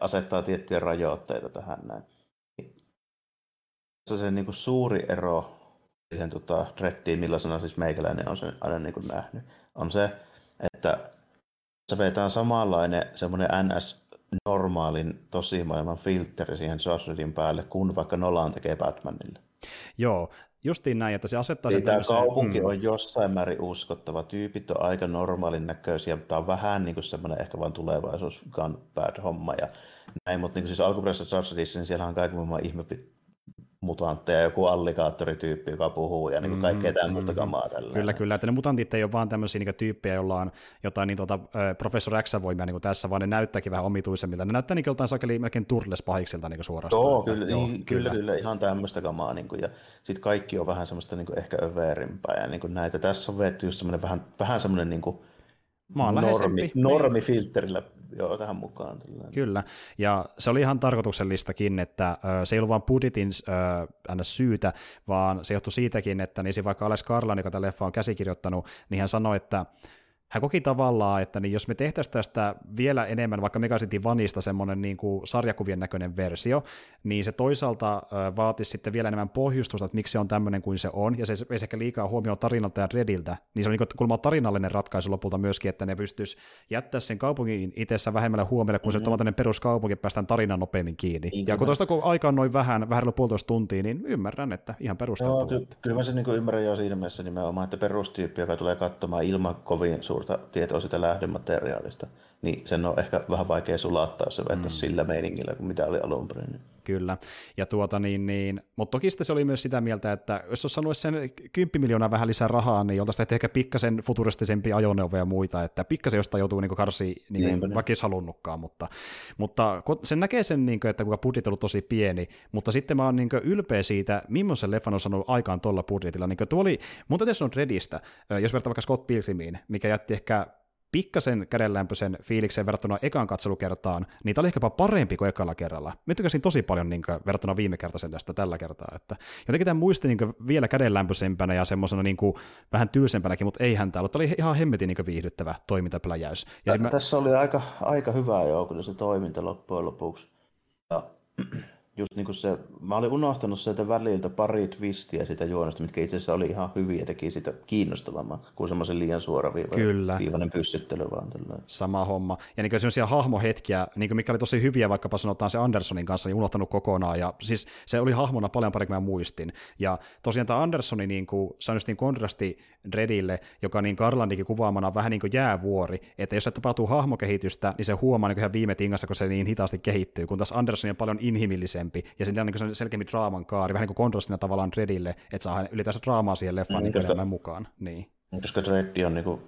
[0.00, 2.02] asettaa tiettyjä rajoitteita tähän näin.
[4.10, 5.56] Tässä se niin kuin suuri ero
[6.14, 9.44] siihen tota, Dreddiin, millaisena siis meikäläinen on sen aina niin kuin nähnyt,
[9.74, 10.10] on se,
[10.62, 10.98] että
[11.88, 14.02] se vetää samanlainen semmoinen NS
[14.44, 19.40] normaalin tosimaailman filteri siihen Josh päälle, kun vaikka Nolan tekee Batmanille.
[19.98, 20.30] Joo,
[20.64, 22.66] justiin näin, että se asettaa sen Tämä kaupunki mm.
[22.66, 24.22] on jossain määrin uskottava.
[24.22, 26.16] Tyypit on aika normaalin näköisiä.
[26.16, 29.68] Tämä on vähän niin kuin semmoinen ehkä vain tulevaisuus gun bad homma ja
[30.26, 32.84] näin, mutta niin kuin siis alkuperäisessä Josh niin siellä on kaiken maailman ihme
[33.82, 37.94] mutantteja, joku alligaattorityyppi, joka puhuu ja niin kaikkea mm, tämmöistä mm, kamaa tällä.
[37.94, 40.52] Kyllä, kyllä, että ne mutantit ei ole vaan tämmöisiä niin tyyppejä, joilla on
[40.82, 41.38] jotain niin tuota,
[41.78, 44.44] professor X-voimia niin tässä, vaan ne näyttääkin vähän omituisemmilta.
[44.44, 47.02] Ne näyttää niin jotain sakeli melkein turles pahiksilta niin suorastaan.
[47.02, 49.34] Joo, kyllä, Joo, niin, kyllä, kyllä, kyllä, ihan tämmöistä kamaa.
[49.34, 49.68] Niin kuin, ja
[50.02, 52.98] sitten kaikki on vähän semmoista niin kuin ehkä överimpää ja niin kuin näitä.
[52.98, 55.18] Tässä on vetty just semmoinen vähän, vähän semmoinen niin kuin
[55.96, 57.82] normi, normifilterillä
[58.18, 58.98] joo, tähän mukaan.
[58.98, 59.32] Tällainen.
[59.32, 59.64] Kyllä,
[59.98, 63.30] ja se oli ihan tarkoituksellistakin, että se ei ollut vain budjetin
[64.08, 64.72] ö, syytä,
[65.08, 69.00] vaan se johtui siitäkin, että niin vaikka Alex Karlan, joka tätä leffa on käsikirjoittanut, niin
[69.00, 69.66] hän sanoi, että
[70.32, 74.40] hän koki tavallaan, että niin jos me tehtäisiin tästä vielä enemmän, vaikka Mega City Vanista
[74.40, 76.64] semmoinen niin kuin sarjakuvien näköinen versio,
[77.04, 78.02] niin se toisaalta
[78.36, 81.32] vaatisi sitten vielä enemmän pohjustusta, että miksi se on tämmöinen kuin se on, ja se
[81.50, 85.38] ei ehkä liikaa huomioon tarinalta ja Rediltä, niin se on niin kulma tarinallinen ratkaisu lopulta
[85.38, 86.36] myöskin, että ne pystyisi
[86.70, 89.04] jättää sen kaupungin itsessä vähemmällä huomioon, kun mm-hmm.
[89.04, 91.28] se on tämmöinen peruskaupunki, päästään tarinan nopeammin kiinni.
[91.28, 94.74] Niin, ja kun tuosta kun aika on noin vähän, vähän puolitoista tuntia, niin ymmärrän, että
[94.80, 95.38] ihan perusteltua.
[95.38, 98.76] Joo, ky- kyllä mä sen niin ymmärrän jo siinä mielessä nimenomaan, että perustyyppi, joka tulee
[98.76, 102.06] katsomaan ilman kovin suur suurta tietoa siitä lähdemateriaalista,
[102.42, 104.68] niin sen on ehkä vähän vaikea sulattaa, jos se mm.
[104.68, 106.60] sillä meiningillä kuin mitä oli alun perin.
[106.84, 107.18] Kyllä,
[107.56, 110.74] ja tuota niin, niin mutta toki sitten se oli myös sitä mieltä, että jos olisi
[110.74, 111.14] sanonut sen
[111.52, 116.18] 10 miljoonaa vähän lisää rahaa, niin oltaisiin ehkä pikkasen futuristisempi ajoneuvoja ja muita, että pikkasen
[116.18, 118.88] jostain joutuu niin karsi, niin kuin, vaikka olisi halunnutkaan, mutta,
[119.38, 122.96] mutta sen näkee sen, niin kuin, että kuinka budjetti on ollut tosi pieni, mutta sitten
[122.96, 126.26] mä oon niin ylpeä siitä, millaisen leffan on sanonut aikaan tuolla budjetilla.
[126.26, 126.78] Niin tuo oli,
[127.08, 128.00] mun täytyy sanoa Redistä,
[128.40, 130.46] jos vertaa vaikka Scott Pilgrimiin, mikä jätti ehkä
[130.92, 135.92] pikkasen kädenlämpöisen fiiliksen verrattuna ekaan katselukertaan, niin tämä oli ehkäpä parempi kuin ekalla kerralla.
[136.06, 138.92] Mä tykkäsin tosi paljon niin kuin, verrattuna viime kertaisen tästä tällä kertaa.
[138.94, 139.16] Että
[139.48, 142.34] jotenkin tämä muisti niin kuin, vielä kädenlämpöisempänä ja semmoisena niin kuin,
[142.72, 144.12] vähän tylsempänäkin, mutta eihän tämä ollut.
[144.12, 146.46] Tämä oli ihan hemmetin niin viihdyttävä toimintapläjäys.
[146.66, 146.88] Ja mä...
[146.88, 150.26] Tässä oli aika, aika hyvä jo, kyllä se toiminta loppujen lopuksi.
[150.90, 151.02] Ja
[151.96, 156.16] just niin kuin se, mä olin unohtanut sieltä väliltä pari twistiä sitä juonesta, mitkä itse
[156.16, 161.64] asiassa oli ihan hyviä ja teki sitä kiinnostavamman kuin semmoisen liian suoraviivainen pyssyttely vaan tällainen.
[161.66, 162.38] Sama homma.
[162.56, 166.28] Ja niin semmoisia hahmohetkiä, niin kuin mikä oli tosi hyviä, vaikkapa sanotaan se Andersonin kanssa,
[166.28, 167.18] niin unohtanut kokonaan.
[167.18, 169.52] Ja siis se oli hahmona paljon paremmin kuin mä muistin.
[169.78, 172.58] Ja tosiaan tämä Andersoni, niin kuin, se on just niin kontrasti
[172.94, 177.74] Redille, joka niin Karlandikin kuvaamana on vähän niin kuin jäävuori, että jos se tapahtuu hahmokehitystä,
[177.78, 180.90] niin se huomaa niin ihan viime tingassa, kun se niin hitaasti kehittyy, kun taas Anderson
[180.90, 184.72] on paljon inhimillisempi, ja siinä on niin selkeämmin draaman kaari, vähän niin kuin kontrastina tavallaan
[184.72, 187.68] Dreadille, että saa ylipäänsä draamaa siihen leffaan niin, niin mukaan.
[187.80, 188.06] Niin.
[188.42, 189.40] Koska Dread on niin kuin,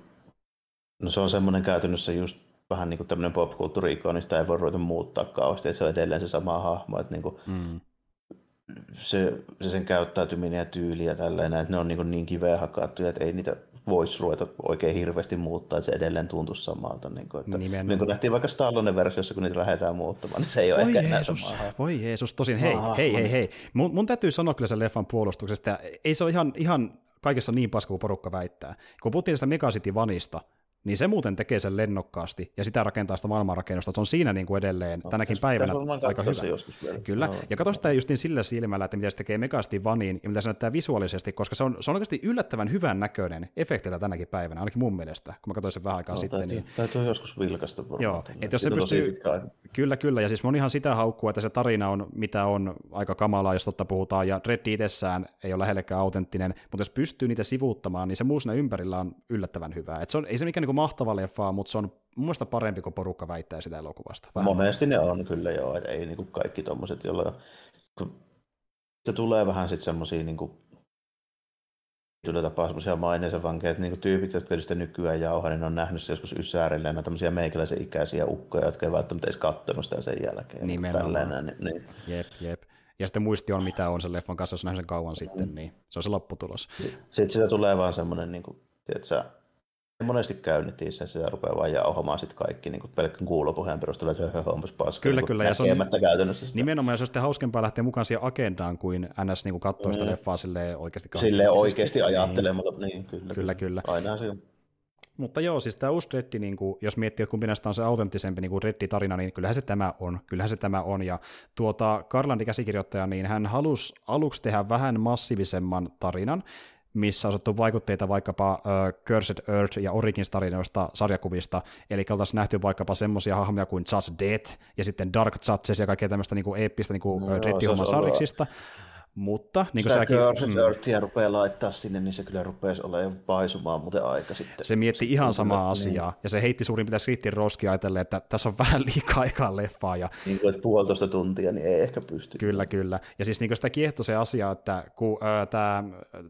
[1.02, 2.36] no se on semmoinen käytännössä just
[2.70, 5.90] vähän niin kuin tämmöinen popkulttuuri niin sitä ei voi ruveta muuttaa kauheasti, että se on
[5.90, 7.80] edelleen se sama hahmo, että niin kuin, mm
[8.92, 13.08] se, se sen käyttäytyminen ja tyyli ja tällainen, että ne on niin, niin kiveen hakattuja,
[13.08, 13.56] että ei niitä
[13.86, 17.10] voisi ruveta oikein hirveästi muuttaa, että se edelleen tuntuu samalta.
[17.10, 20.60] Niin kuin, että, niin kuin nähtiin vaikka Stallonen versiossa, kun niitä lähdetään muuttamaan, niin se
[20.60, 21.72] ei ole voi ehkä Jeesus, enää samaa.
[21.78, 23.50] Voi Jeesus, tosin hei, hei, hei, hei.
[23.72, 27.70] Mun, mun täytyy sanoa kyllä sen leffan puolustuksesta, ei se ole ihan, ihan kaikessa niin
[27.70, 28.74] paska kuin porukka väittää.
[29.02, 30.40] Kun puhuttiin tästä Megacity Vanista,
[30.84, 33.92] niin se muuten tekee sen lennokkaasti ja sitä rakentaa sitä maailmanrakennusta.
[33.94, 35.72] Se on siinä niin kuin edelleen no, tänäkin päivänä
[36.06, 36.48] aika hyvä.
[36.48, 36.98] Joskus vielä.
[36.98, 40.20] Kyllä, no, ja katso sitä just niin sillä silmällä, että mitä se tekee Megasti Vaniin
[40.22, 43.98] ja mitä se näyttää visuaalisesti, koska se on, se on oikeasti yllättävän hyvän näköinen efekteillä
[43.98, 46.38] tänäkin päivänä, ainakin mun mielestä, kun mä katsoin sen vähän aikaa no, sitten.
[46.38, 46.66] Täytyy, niin...
[46.76, 49.20] täytyy joskus vilkasta Joo, että jos se pystyy...
[49.72, 53.54] Kyllä, kyllä, ja siis monihan sitä haukkuu, että se tarina on, mitä on aika kamalaa,
[53.54, 58.08] jos totta puhutaan, ja Red itsessään ei ole lähellekään autenttinen, mutta jos pystyy niitä sivuuttamaan,
[58.08, 59.98] niin se muu ympärillä on yllättävän hyvä.
[60.02, 62.82] Et se on, ei se mikään niin mahtava leffa, mutta se on mun mielestä parempi
[62.82, 64.28] kuin porukka väittää sitä elokuvasta.
[64.34, 64.44] Vähän.
[64.44, 67.32] Monesti ne on kyllä joo, että ei niinku kaikki tommoset, joilla
[69.04, 70.64] se tulee vähän sitten semmosia niinku
[72.24, 76.02] Tulee tapaa semmoisia maineisen vankeja, että niinku tyypit, jotka sitä nykyään jauhaa, niin on nähnyt
[76.02, 80.16] se joskus Ysärillä, ja tämmöisiä meikäläisen ikäisiä ukkoja, jotka ei välttämättä edes kattonut sitä sen
[80.22, 80.66] jälkeen.
[80.66, 81.04] Nimenomaan.
[81.04, 81.88] Tällainen, niin, niin.
[82.06, 82.62] Jep, jep.
[82.98, 85.74] Ja sitten muisti on, mitä on sen leffan kanssa, jos nähnyt sen kauan sitten, niin
[85.88, 86.68] se on se lopputulos.
[87.10, 89.24] Sitten sitä tulee vaan semmoinen, niin kuin, tiedätkö,
[90.02, 94.50] monesti käy netissä, se rupeaa vaan jauhamaan sitten kaikki niin pelkkän kuulopuheen perusteella, että höhö,
[94.50, 95.02] onpas paska.
[95.02, 95.44] Kyllä, niin kyllä.
[95.44, 96.56] Ja se on käytännössä sitä.
[96.56, 100.10] Nimenomaan, se on sitten hauskempaa lähteä mukaan siihen agendaan, kuin NS niin katsoo sitä mm.
[100.10, 101.08] leffaa silleen oikeasti.
[101.16, 103.34] Silleen oikeasti ajattelematta, niin, niin kyllä.
[103.34, 103.82] Kyllä, kyllä.
[103.86, 104.38] Aina se on.
[105.16, 107.82] Mutta joo, siis tämä uusi Reddi, niin kuin, jos miettii, että kumpi näistä on se
[107.82, 110.20] autenttisempi niin Reddi-tarina, niin kyllähän se tämä on.
[110.26, 111.02] Kyllähän se tämä on.
[111.02, 111.18] Ja
[111.54, 116.42] tuota, Karlandi käsikirjoittaja, niin hän halusi aluksi tehdä vähän massiivisemman tarinan,
[116.94, 122.62] missä on otettu vaikutteita vaikkapa uh, Cursed Earth ja Origins tarinoista sarjakuvista, eli oltaisiin nähty
[122.62, 126.62] vaikkapa semmoisia hahmoja kuin Judge Death ja sitten Dark Judges ja kaikkea tämmöistä niin kuin
[126.62, 128.46] eeppistä niin kuin no, Reddi-homman sarjiksista.
[129.14, 130.16] Mutta niin kuin säkin...
[130.16, 134.66] mm, rupeaa laittaa sinne, niin se kyllä rupeaa olemaan paisumaan muuten aika sitten.
[134.66, 135.70] Se mietti ihan samaa niin.
[135.70, 139.56] asiaa, ja se heitti suurin piirtein skriittin roski ajatellen, että tässä on vähän liikaa aikaa
[139.56, 139.96] leffaa.
[139.96, 140.10] Ja...
[140.26, 142.38] Niin kuin, että puolitoista tuntia, niin ei ehkä pysty.
[142.38, 143.00] Kyllä, kyllä.
[143.18, 145.84] Ja siis niin kuin sitä kiehtoi se asia, että kun äh, tämä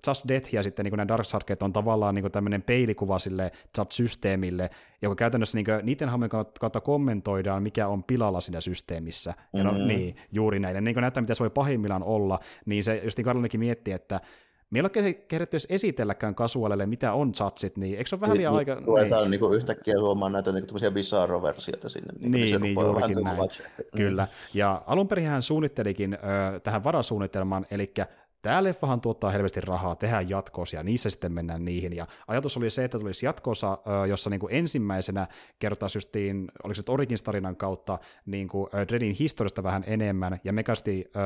[0.07, 4.71] Just Death ja sitten niin kuin Dark Sarket on tavallaan niin tämmöinen peilikuva sille Just-systeemille,
[5.03, 6.31] joka käytännössä niin kuin, niiden hahmojen
[6.61, 9.35] kautta kommentoidaan, mikä on pilalla siinä systeemissä.
[9.53, 9.89] Ja no, mm-hmm.
[9.89, 10.85] niin, juuri näin.
[10.85, 14.21] niin kuin näyttää, mitä se voi pahimmillaan olla, niin se just niin Karlanikin mietti, että
[14.71, 18.37] Me ei ole kerätty edes esitelläkään kasuaalille, mitä on chatsit, niin eikö se ole vähän
[18.37, 18.75] liian aika...
[18.75, 19.31] Niin, niin.
[19.31, 22.13] niin yhtäkkiä huomaan näitä niin bizarro-versioita sinne.
[22.19, 23.39] Niin, niin, niin juurikin näin.
[23.97, 24.29] Kyllä.
[24.55, 27.93] Ja alun perin hän suunnittelikin ö, tähän varasuunnitelmaan, eli
[28.45, 31.97] Tämä leffahan tuottaa helvesti rahaa, tehdään jatkoosia, ja niissä sitten mennään niihin.
[31.97, 33.79] Ja ajatus oli se, että tulisi jatkoosa,
[34.09, 35.27] jossa niin kuin ensimmäisenä
[35.59, 41.23] kertaisi justiin, oliko se Origins-tarinan kautta, niin kuin Dreadin historiasta vähän enemmän, ja mekasti äh,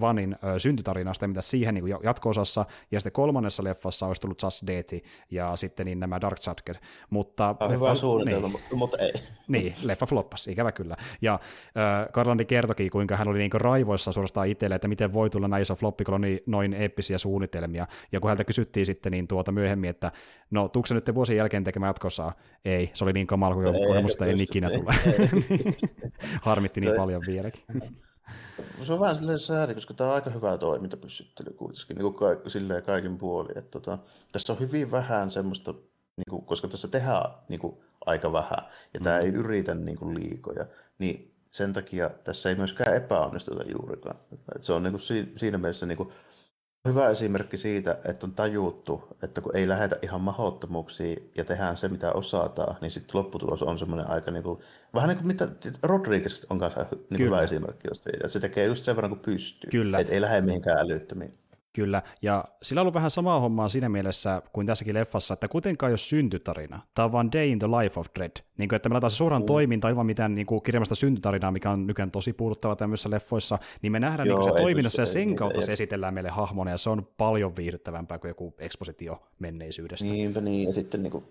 [0.00, 4.94] Vanin äh, syntytarinasta, mitä siihen niin jatkoosassa, ja sitten kolmannessa leffassa olisi tullut Just Death,
[5.30, 6.82] ja sitten niin nämä Dark Jacket.
[7.10, 9.12] Mutta ah, leffa, hyvä suunnitelma, niin, mutta ei.
[9.48, 10.96] Niin, leffa floppasi, ikävä kyllä.
[11.22, 15.48] Ja äh, Karlandi kertokin, kuinka hän oli niin raivoissa suorastaan itselle, että miten voi tulla
[15.48, 17.86] näin iso floppi, kun on niin, noin eeppisiä suunnitelmia.
[18.12, 20.12] Ja kun häntä kysyttiin sitten niin tuota myöhemmin, että
[20.50, 22.32] no tuukse se nyt vuosien jälkeen tekemään jatkossa?
[22.64, 24.94] Ei, se oli niin kamala, kun kokemusta ei ikinä tule.
[26.42, 27.64] Harmitti niin paljon vieläkin.
[28.82, 32.50] Se on vähän silleen sääli, koska tämä on aika hyvä toimintapyssyttely kuitenkin, niin kuin ka-
[32.50, 33.58] silleen kaikin puolin.
[33.58, 33.98] Että tota,
[34.32, 35.72] tässä on hyvin vähän semmoista,
[36.16, 38.58] niin kuin, koska tässä tehdään niin kuin, aika vähän,
[38.94, 39.24] ja tämä mm.
[39.24, 40.66] ei yritä niin kuin, liikoja,
[40.98, 44.16] niin sen takia tässä ei myöskään epäonnistuta juurikaan.
[44.56, 45.02] Et se on niin kuin,
[45.36, 46.12] siinä mielessä niin kuin,
[46.88, 51.88] hyvä esimerkki siitä, että on tajuttu, että kun ei lähetä ihan mahottomuuksiin ja tehdään se,
[51.88, 54.60] mitä osataan, niin sitten lopputulos on semmoinen aika niin kuin,
[54.94, 55.48] vähän niin kuin mitä
[55.82, 59.70] Rodriguez on kanssa niin hyvä esimerkki siitä, että se tekee just sen verran kuin pystyy,
[59.70, 59.98] Kyllä.
[59.98, 61.34] että ei lähde mihinkään älyttömiin.
[61.72, 65.90] Kyllä, ja sillä on ollut vähän samaa hommaa siinä mielessä kuin tässäkin leffassa, että kuitenkaan
[65.90, 66.80] ei ole syntytarina.
[66.94, 68.30] Tämä on vaan Day in the Life of Dread.
[68.58, 69.46] Niin kuin, että me laitetaan se suoraan mm.
[69.46, 73.92] toiminta ilman mitään niin kuin kirjamasta syntytarinaa, mikä on nykyään tosi puuduttava tämmöisissä leffoissa, niin
[73.92, 76.78] me nähdään Joo, niin se toiminnassa ja sen kautta ei, se esitellään meille hahmona, ja
[76.78, 80.04] se on paljon viihdyttävämpää kuin joku ekspositio menneisyydestä.
[80.04, 81.24] Niinpä niin, ja sitten niin kuin...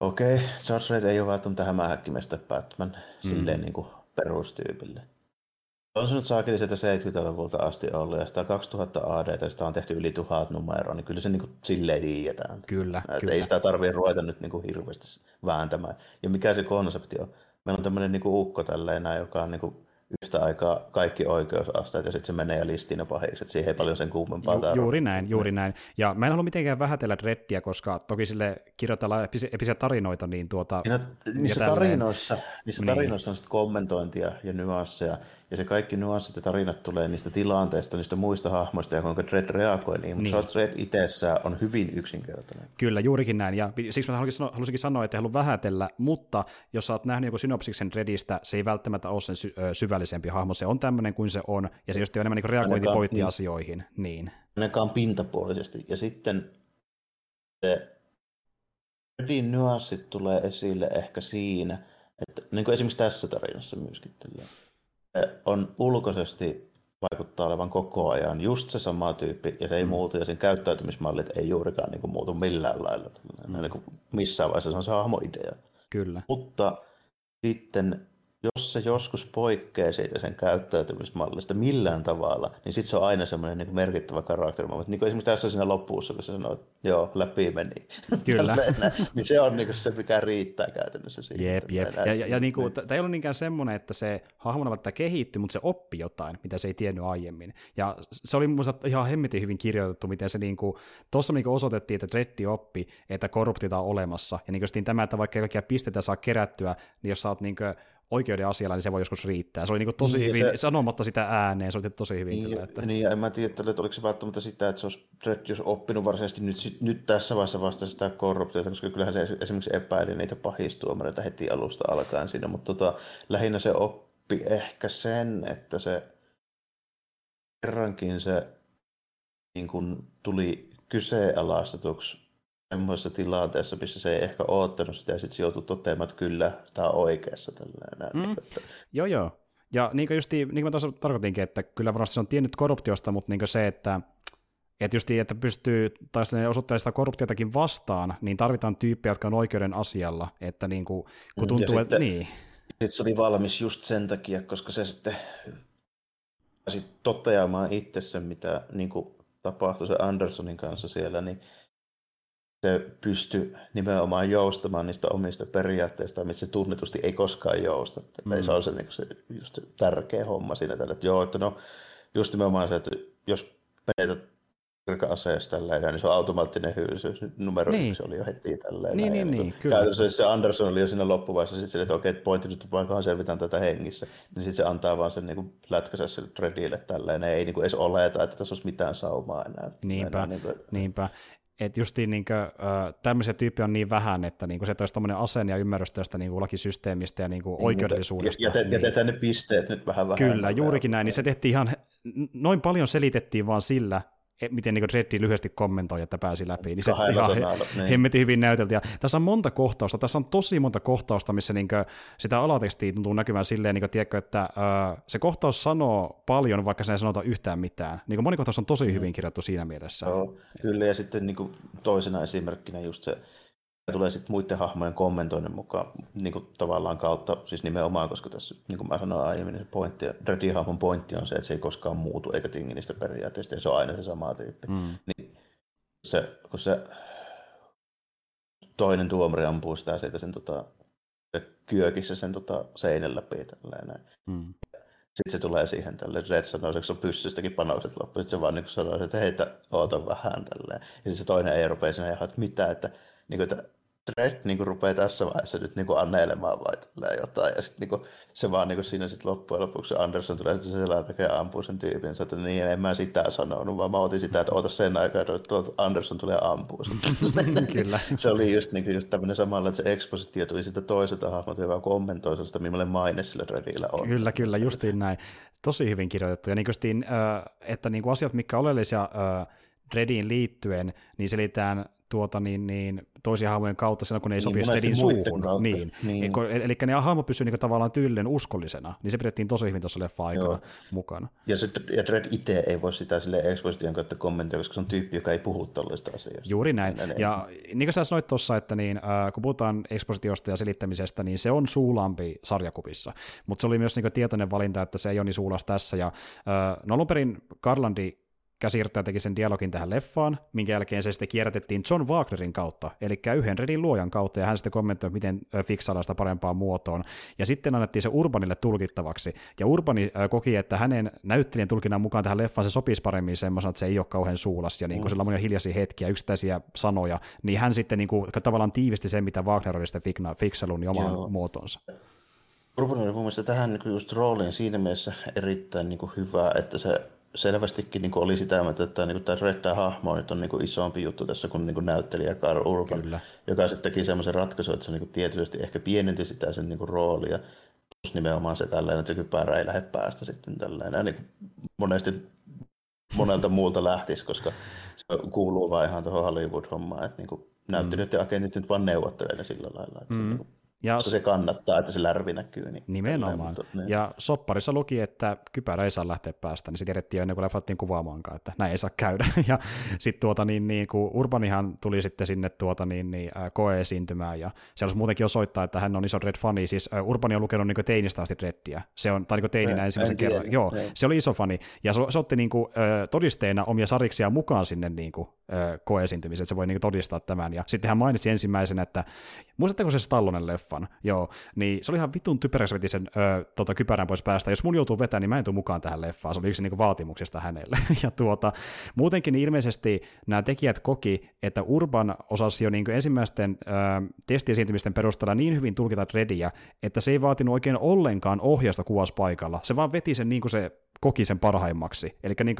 [0.00, 3.28] Okei, okay, George Red ei ole välttämättä hämähäkkimestä Batman mm.
[3.28, 3.86] silleen niin kuin
[4.16, 5.00] perustyypille.
[5.94, 9.94] On se nyt saakeli sieltä 70-luvulta asti ollut, ja sitä 2000 AD, sitä on tehty
[9.94, 12.62] yli tuhat numeroa, niin kyllä se niin kuin silleen tiedetään.
[12.66, 13.34] Kyllä, Et kyllä.
[13.34, 15.96] Ei sitä tarvitse ruveta nyt niin kuin hirveästi vääntämään.
[16.22, 17.34] Ja mikä se konsepti on?
[17.64, 19.86] Meillä on tämmöinen niin kuin ukko tälleen, joka on niin kuin
[20.22, 23.74] yhtä aikaa kaikki oikeusasteet ja sitten se menee ja listiin ne pahiksi, että siihen ei
[23.74, 25.74] paljon sen kuumempaa Ju, Juuri näin, juuri näin.
[25.96, 30.80] Ja mä en halua mitenkään vähätellä Reddiä, koska toki sille kirjoitellaan episiä tarinoita, niin tuota...
[30.82, 31.00] Siinä,
[31.34, 32.86] niissä, tarinoissa, niissä niin.
[32.86, 35.18] tarinoissa on sitten kommentointia ja nyansseja,
[35.50, 39.50] ja se kaikki nyanssit ja tarinat tulee niistä tilanteista, niistä muista hahmoista ja kuinka Dredd
[39.50, 40.48] reagoi niin, mutta niin.
[40.52, 42.68] Dredd itsessään on hyvin yksinkertainen.
[42.78, 46.44] Kyllä, juurikin näin, ja siksi mä halusinkin sanoa, halusinkin sanoa, että ei halua vähätellä, mutta
[46.72, 49.54] jos sä oot nähnyt joku synopsiksen Dreadistä, se ei välttämättä ole sen sy-
[50.06, 53.16] syvällisempi hahmo, se on tämmöinen kuin se on, ja se just on enemmän niin reagointipointti
[53.16, 53.84] niin, asioihin.
[53.96, 54.30] Niin.
[54.56, 56.50] Ainakaan pintapuolisesti, ja sitten
[57.64, 57.96] se
[59.18, 61.78] Dreadin nyanssit tulee esille ehkä siinä,
[62.28, 64.44] että niin kuin esimerkiksi tässä tarinassa myöskin tällä
[65.44, 66.72] on ulkoisesti
[67.10, 69.90] vaikuttaa olevan koko ajan just se sama tyyppi, ja se ei mm.
[69.90, 73.10] muutu, ja sen käyttäytymismallit ei juurikaan niin kuin, muutu millään lailla.
[73.48, 73.60] Mm.
[73.60, 75.52] Niin kuin missään vaiheessa se on se hahmoidea.
[75.90, 76.22] Kyllä.
[76.28, 76.78] Mutta
[77.44, 78.06] sitten
[78.42, 83.58] jos se joskus poikkeaa siitä sen käyttäytymismallista millään tavalla, niin sitten se on aina semmoinen
[83.58, 84.68] niin merkittävä karakteri.
[84.68, 87.86] Mutta niin kuin esimerkiksi tässä siinä lopussa, kun se sanoo, että joo, läpi meni.
[88.24, 88.56] Kyllä.
[89.14, 91.42] niin se on niin kuin se, mikä riittää käytännössä siitä.
[91.42, 91.94] Jep, jep.
[91.94, 95.40] Ja, ja, ja niin kuin, tämä ei ollut niinkään semmoinen, että se hahmona välttämättä kehittyy,
[95.40, 97.54] mutta se oppi jotain, mitä se ei tiennyt aiemmin.
[97.76, 100.76] Ja se oli minusta ihan hemmetin hyvin kirjoitettu, miten se niin kuin,
[101.10, 104.38] tuossa niin kuin osoitettiin, että Dreddi oppi, että korruptiota on olemassa.
[104.46, 107.56] Ja niin kuin tämä, että vaikka kaikkia pisteitä saa kerättyä, niin jos sä oot niin
[107.56, 107.74] kuin,
[108.12, 109.66] oikeuden asialla, niin se voi joskus riittää.
[109.66, 112.48] Se oli niin tosi niin, hyvin, se, sanomatta sitä ääneen, se oli tosi hyvin niin,
[112.48, 112.64] kyllä.
[112.64, 112.82] Että...
[112.82, 115.62] Niin, ja en mä tiedä, että oliko se välttämättä sitä, että se olisi Dredd, jos
[115.64, 120.36] oppinut varsinaisesti nyt, nyt tässä vaiheessa vasta sitä korruptiota, koska kyllähän se esimerkiksi epäili niitä
[120.36, 122.98] pahistuomareita heti alusta alkaen siinä, mutta tota,
[123.28, 126.02] lähinnä se oppi ehkä sen, että se
[127.66, 128.46] kerrankin se
[129.54, 132.21] niin kun tuli kyseenalaistetuksi
[132.72, 136.52] semmoisessa tilanteessa, missä se ei ehkä oottanut sitä, ja sitten se joutui toteamaan, että kyllä,
[136.74, 137.52] tämä on oikeassa.
[137.52, 138.32] Tällainen, mm.
[138.38, 138.60] että...
[138.92, 139.38] Joo, joo.
[139.72, 142.56] Ja niin kuin, justi, niin kuin mä tuossa tarkoitinkin, että kyllä varmasti se on tiennyt
[142.56, 144.00] korruptiosta, mutta niin se, että
[144.80, 149.74] että just että pystyy taistelemaan osoittamaan sitä korruptiotakin vastaan, niin tarvitaan tyyppejä, jotka on oikeuden
[149.74, 151.04] asialla, että niin kuin,
[151.38, 152.28] kun tuntuu, että niin.
[152.70, 155.16] Sitten se oli valmis just sen takia, koska se sitten
[156.64, 161.40] pääsi toteamaan itse sen, mitä niin kuin tapahtui se Andersonin kanssa siellä, niin
[162.62, 168.00] se pysty nimenomaan joustamaan niistä omista periaatteista, missä se tunnetusti ei koskaan jousta.
[168.24, 168.42] Mm.
[168.42, 171.56] Se on se, niin se, just se tärkeä homma siinä tällä, että joo, että no
[172.14, 172.90] just nimenomaan se, että
[173.26, 173.54] jos
[173.86, 174.32] menetät
[175.50, 177.20] tälleen, niin se on automaattinen hylsyys.
[177.36, 177.90] Numero niin.
[177.90, 178.96] yksi oli jo heti tälleen.
[178.96, 179.74] Niin, niin, niin, kyllä.
[179.74, 183.02] Käytännössä se Anderson oli jo siinä loppuvaiheessa, sitten sille, että okei, okay, pointti nyt vaan
[183.02, 184.06] selvitään tätä hengissä.
[184.06, 187.74] Niin sitten se antaa vaan sen niin lätkäsä sille Dreadille tälleen, ei niin kuin edes
[187.74, 189.70] oleta, että tässä olisi mitään saumaa enää.
[189.84, 190.54] Niinpä, niin kuin...
[190.70, 191.08] niinpä.
[191.66, 194.94] Että justiin niin kuin, äh, tämmöisiä tyyppejä on niin vähän, että niin kuin se, olisi
[194.94, 198.42] tämmöinen asenne ja ymmärrys tästä niin kuin lakisysteemistä ja niin kuin niin, oikeudellisuudesta.
[198.42, 200.32] Jätet, niin, jätetään ne pisteet nyt vähän vähän.
[200.32, 201.04] Kyllä, juurikin näin.
[201.04, 201.72] Niin se tehtiin ihan,
[202.32, 204.02] noin paljon selitettiin vaan sillä,
[204.50, 207.36] miten niin Reddi lyhyesti kommentoi, että pääsi läpi, niin se ihan
[207.76, 207.86] niin.
[207.86, 208.74] hemmetin hyvin näyteltiin.
[208.74, 211.68] Ja tässä on monta kohtausta, tässä on tosi monta kohtausta, missä niin
[212.18, 216.84] sitä alatekstiä tuntuu näkyvän silleen, niin kuin, tiedätkö, että uh, se kohtaus sanoo paljon, vaikka
[216.84, 218.00] se ei sanota yhtään mitään.
[218.06, 218.92] Niin moni kohtaus on tosi mm.
[218.92, 220.06] hyvin kirjattu siinä mielessä.
[220.06, 223.18] Joo, kyllä, ja sitten niin kuin toisena esimerkkinä just se
[223.92, 228.78] tulee sitten muiden hahmojen kommentoinnin mukaan niin kuin tavallaan kautta, siis nimenomaan, koska tässä, niin
[228.78, 231.96] kuin mä sanoin aiemmin, niin se pointti, Reddy-hahmon pointti on se, että se ei koskaan
[231.96, 234.68] muutu eikä tingi niistä periaatteista, ja se on aina se sama tyyppi.
[234.68, 234.88] Mm.
[235.06, 235.36] Niin
[236.04, 236.84] se, kun se
[238.76, 240.64] toinen tuomari ampuu sitä siitä sen tota,
[241.66, 244.54] kyökissä sen tota, seinän läpi tälleen Mm.
[245.16, 248.20] Sitten se tulee siihen tälle Red sanoo, että on pyssystäkin panokset loppu.
[248.20, 250.80] Sitten se vaan niin sanoo, että heitä, oota vähän tälleen.
[250.80, 252.90] Ja sitten se toinen ei rupea sinne, että mitä, että
[253.32, 253.68] niin kuin, että
[254.10, 258.00] Dredd niin kuin, rupeaa tässä vaiheessa nyt niin kuin, anneilemaan vai jotain, ja sitten niin
[258.32, 261.78] se vaan niin kuin, siinä sitten loppujen lopuksi Anderson tulee sitten takia ja ampuu sen
[261.78, 265.22] tyypin, että niin en mä sitä sanonut, vaan mä otin sitä, että oota sen aikaa,
[265.22, 266.84] että Anderson tulee ampuu
[267.76, 268.00] Kyllä.
[268.16, 271.62] se oli just, niin kuin, just tämmöinen samalla, että se ekspositio tuli sitä toiselta hahmolta,
[271.62, 274.08] joka kommentoi sellaista, millainen maine sillä Dreadillä on.
[274.08, 275.18] Kyllä, kyllä, justiin näin.
[275.62, 277.04] Tosi hyvin kirjoitettu, ja niin kuin,
[277.60, 279.08] että niin kuin asiat, mikä oleellisia
[279.94, 284.64] Dreadiin liittyen, niin selitään tuota, niin, niin, toisia hahmojen kautta silloin, kun ne ei niin,
[284.64, 285.62] sopi Dreadin suuhun.
[285.62, 285.92] Niin.
[286.02, 286.32] niin.
[286.50, 290.26] Eli ne hahmo pysyy niin tavallaan tyylinen uskollisena, niin se pidettiin tosi hyvin tuossa leffa
[290.26, 290.58] aikana
[290.90, 291.28] mukana.
[291.46, 294.86] Ja, se, ja Dredd itse ei voi sitä sille eksposition kautta kommentoida, koska se on
[294.86, 296.48] tyyppi, joka ei puhu tällaista asioista.
[296.48, 296.96] Juuri näin.
[296.96, 301.22] Ja, ja niin kuin sä sanoit tuossa, että niin, äh, kun puhutaan ekspositiosta ja selittämisestä,
[301.22, 303.12] niin se on suulampi sarjakupissa,
[303.46, 305.96] mutta se oli myös niin tietoinen valinta, että se ei ole niin suulas tässä.
[305.96, 308.21] Ja, äh, no alun perin Karlandi
[308.62, 313.20] käsikirjoittaja teki sen dialogin tähän leffaan, minkä jälkeen se sitten kierrätettiin John Wagnerin kautta, eli
[313.36, 317.04] yhden Redin luojan kautta, ja hän sitten kommentoi, miten fiksailla sitä parempaan muotoon.
[317.38, 322.38] Ja sitten annettiin se Urbanille tulkittavaksi, ja Urbani koki, että hänen näyttelijän tulkinnan mukaan tähän
[322.38, 325.10] leffaan se sopisi paremmin semmoisena, että se ei ole kauhean suulas, ja niin kuin mm.
[325.10, 329.24] sillä on monia hiljaisia hetkiä, yksittäisiä sanoja, niin hän sitten niin kuin, tavallaan tiivisti sen,
[329.24, 331.28] mitä Wagner oli sitten fiksailun niin omaan Joo.
[331.28, 331.80] muotonsa.
[332.78, 336.78] Urban oli mun mielestä tähän niin just rooliin siinä mielessä erittäin niin kuin hyvä, että
[336.78, 337.00] se
[337.34, 341.48] selvästikin niin oli sitä että niin tämä Red hahmo nyt on niin isompi juttu tässä
[341.48, 343.20] kuin, niin kuin näyttelijä Carl Urban, Kyllä.
[343.46, 347.38] joka sitten teki semmoisen ratkaisun, että se niin tietysti ehkä pienenti sitä sen niin roolia,
[348.02, 351.28] plus nimenomaan se tällainen, että kypärä ei lähde päästä sitten tällainen, ja niin
[351.76, 352.14] monesti
[353.14, 354.52] monelta muulta lähtisi, koska
[354.96, 358.26] se kuuluu vaan ihan tuohon Hollywood-hommaan, että niin näyttelijöiden mm.
[358.26, 360.28] agentit nyt vaan neuvottelee sillä lailla, että mm.
[360.28, 360.46] niin
[360.82, 362.72] ja se kannattaa, että se lärvi näkyy.
[362.72, 363.54] Niin nimenomaan.
[363.58, 363.88] Mutta, niin.
[363.88, 367.42] Ja sopparissa luki, että kypärä ei saa lähteä päästä, niin se tiedettiin jo ennen kuin
[367.42, 369.26] leffattiin kuvaamaankaan, että näin ei saa käydä.
[369.48, 369.58] Ja
[369.98, 374.84] sitten tuota, niin, niin, kun Urbanihan tuli sitten sinne tuota, niin, niin, koe-esiintymään, ja se
[374.84, 376.66] olisi muutenkin osoittaa, että hän on iso Red-fani.
[376.66, 378.82] Siis äh, Urbani on lukenut niin teinistä asti Reddiä.
[378.94, 380.40] Se on, tai niin teininä ensimmäisen kerran.
[380.40, 380.90] Tiedä, Joo, ne.
[380.94, 381.58] se oli iso fani.
[381.84, 382.66] Ja se, se otti niin kuin,
[383.10, 385.28] todisteena omia sariksia mukaan sinne niin kuin,
[385.84, 387.54] koe-esiintymiseen, että se voi niin kuin, todistaa tämän.
[387.54, 389.04] Ja sitten hän mainitsi ensimmäisenä, että
[389.56, 390.88] muistatteko se Stallonen leffan?
[391.04, 394.50] Joo, niin se oli ihan vitun typerä, veti sen ö, tota, kypärän pois päästä.
[394.50, 396.34] Jos mun joutuu vetämään, niin mä en tule mukaan tähän leffaan.
[396.34, 397.78] Se oli yksi niin vaatimuksista hänelle.
[398.02, 398.52] ja tuota,
[398.94, 403.70] muutenkin niin ilmeisesti nämä tekijät koki, että Urban osasi jo niin ensimmäisten ö,
[404.26, 406.50] testiesiintymisten perusteella niin hyvin tulkita Rediä,
[406.82, 409.60] että se ei vaatinut oikein ollenkaan ohjasta kuvauspaikalla.
[409.62, 410.72] Se vaan veti sen niin kuin se
[411.02, 412.16] koki sen parhaimmaksi.
[412.22, 412.56] Eli niin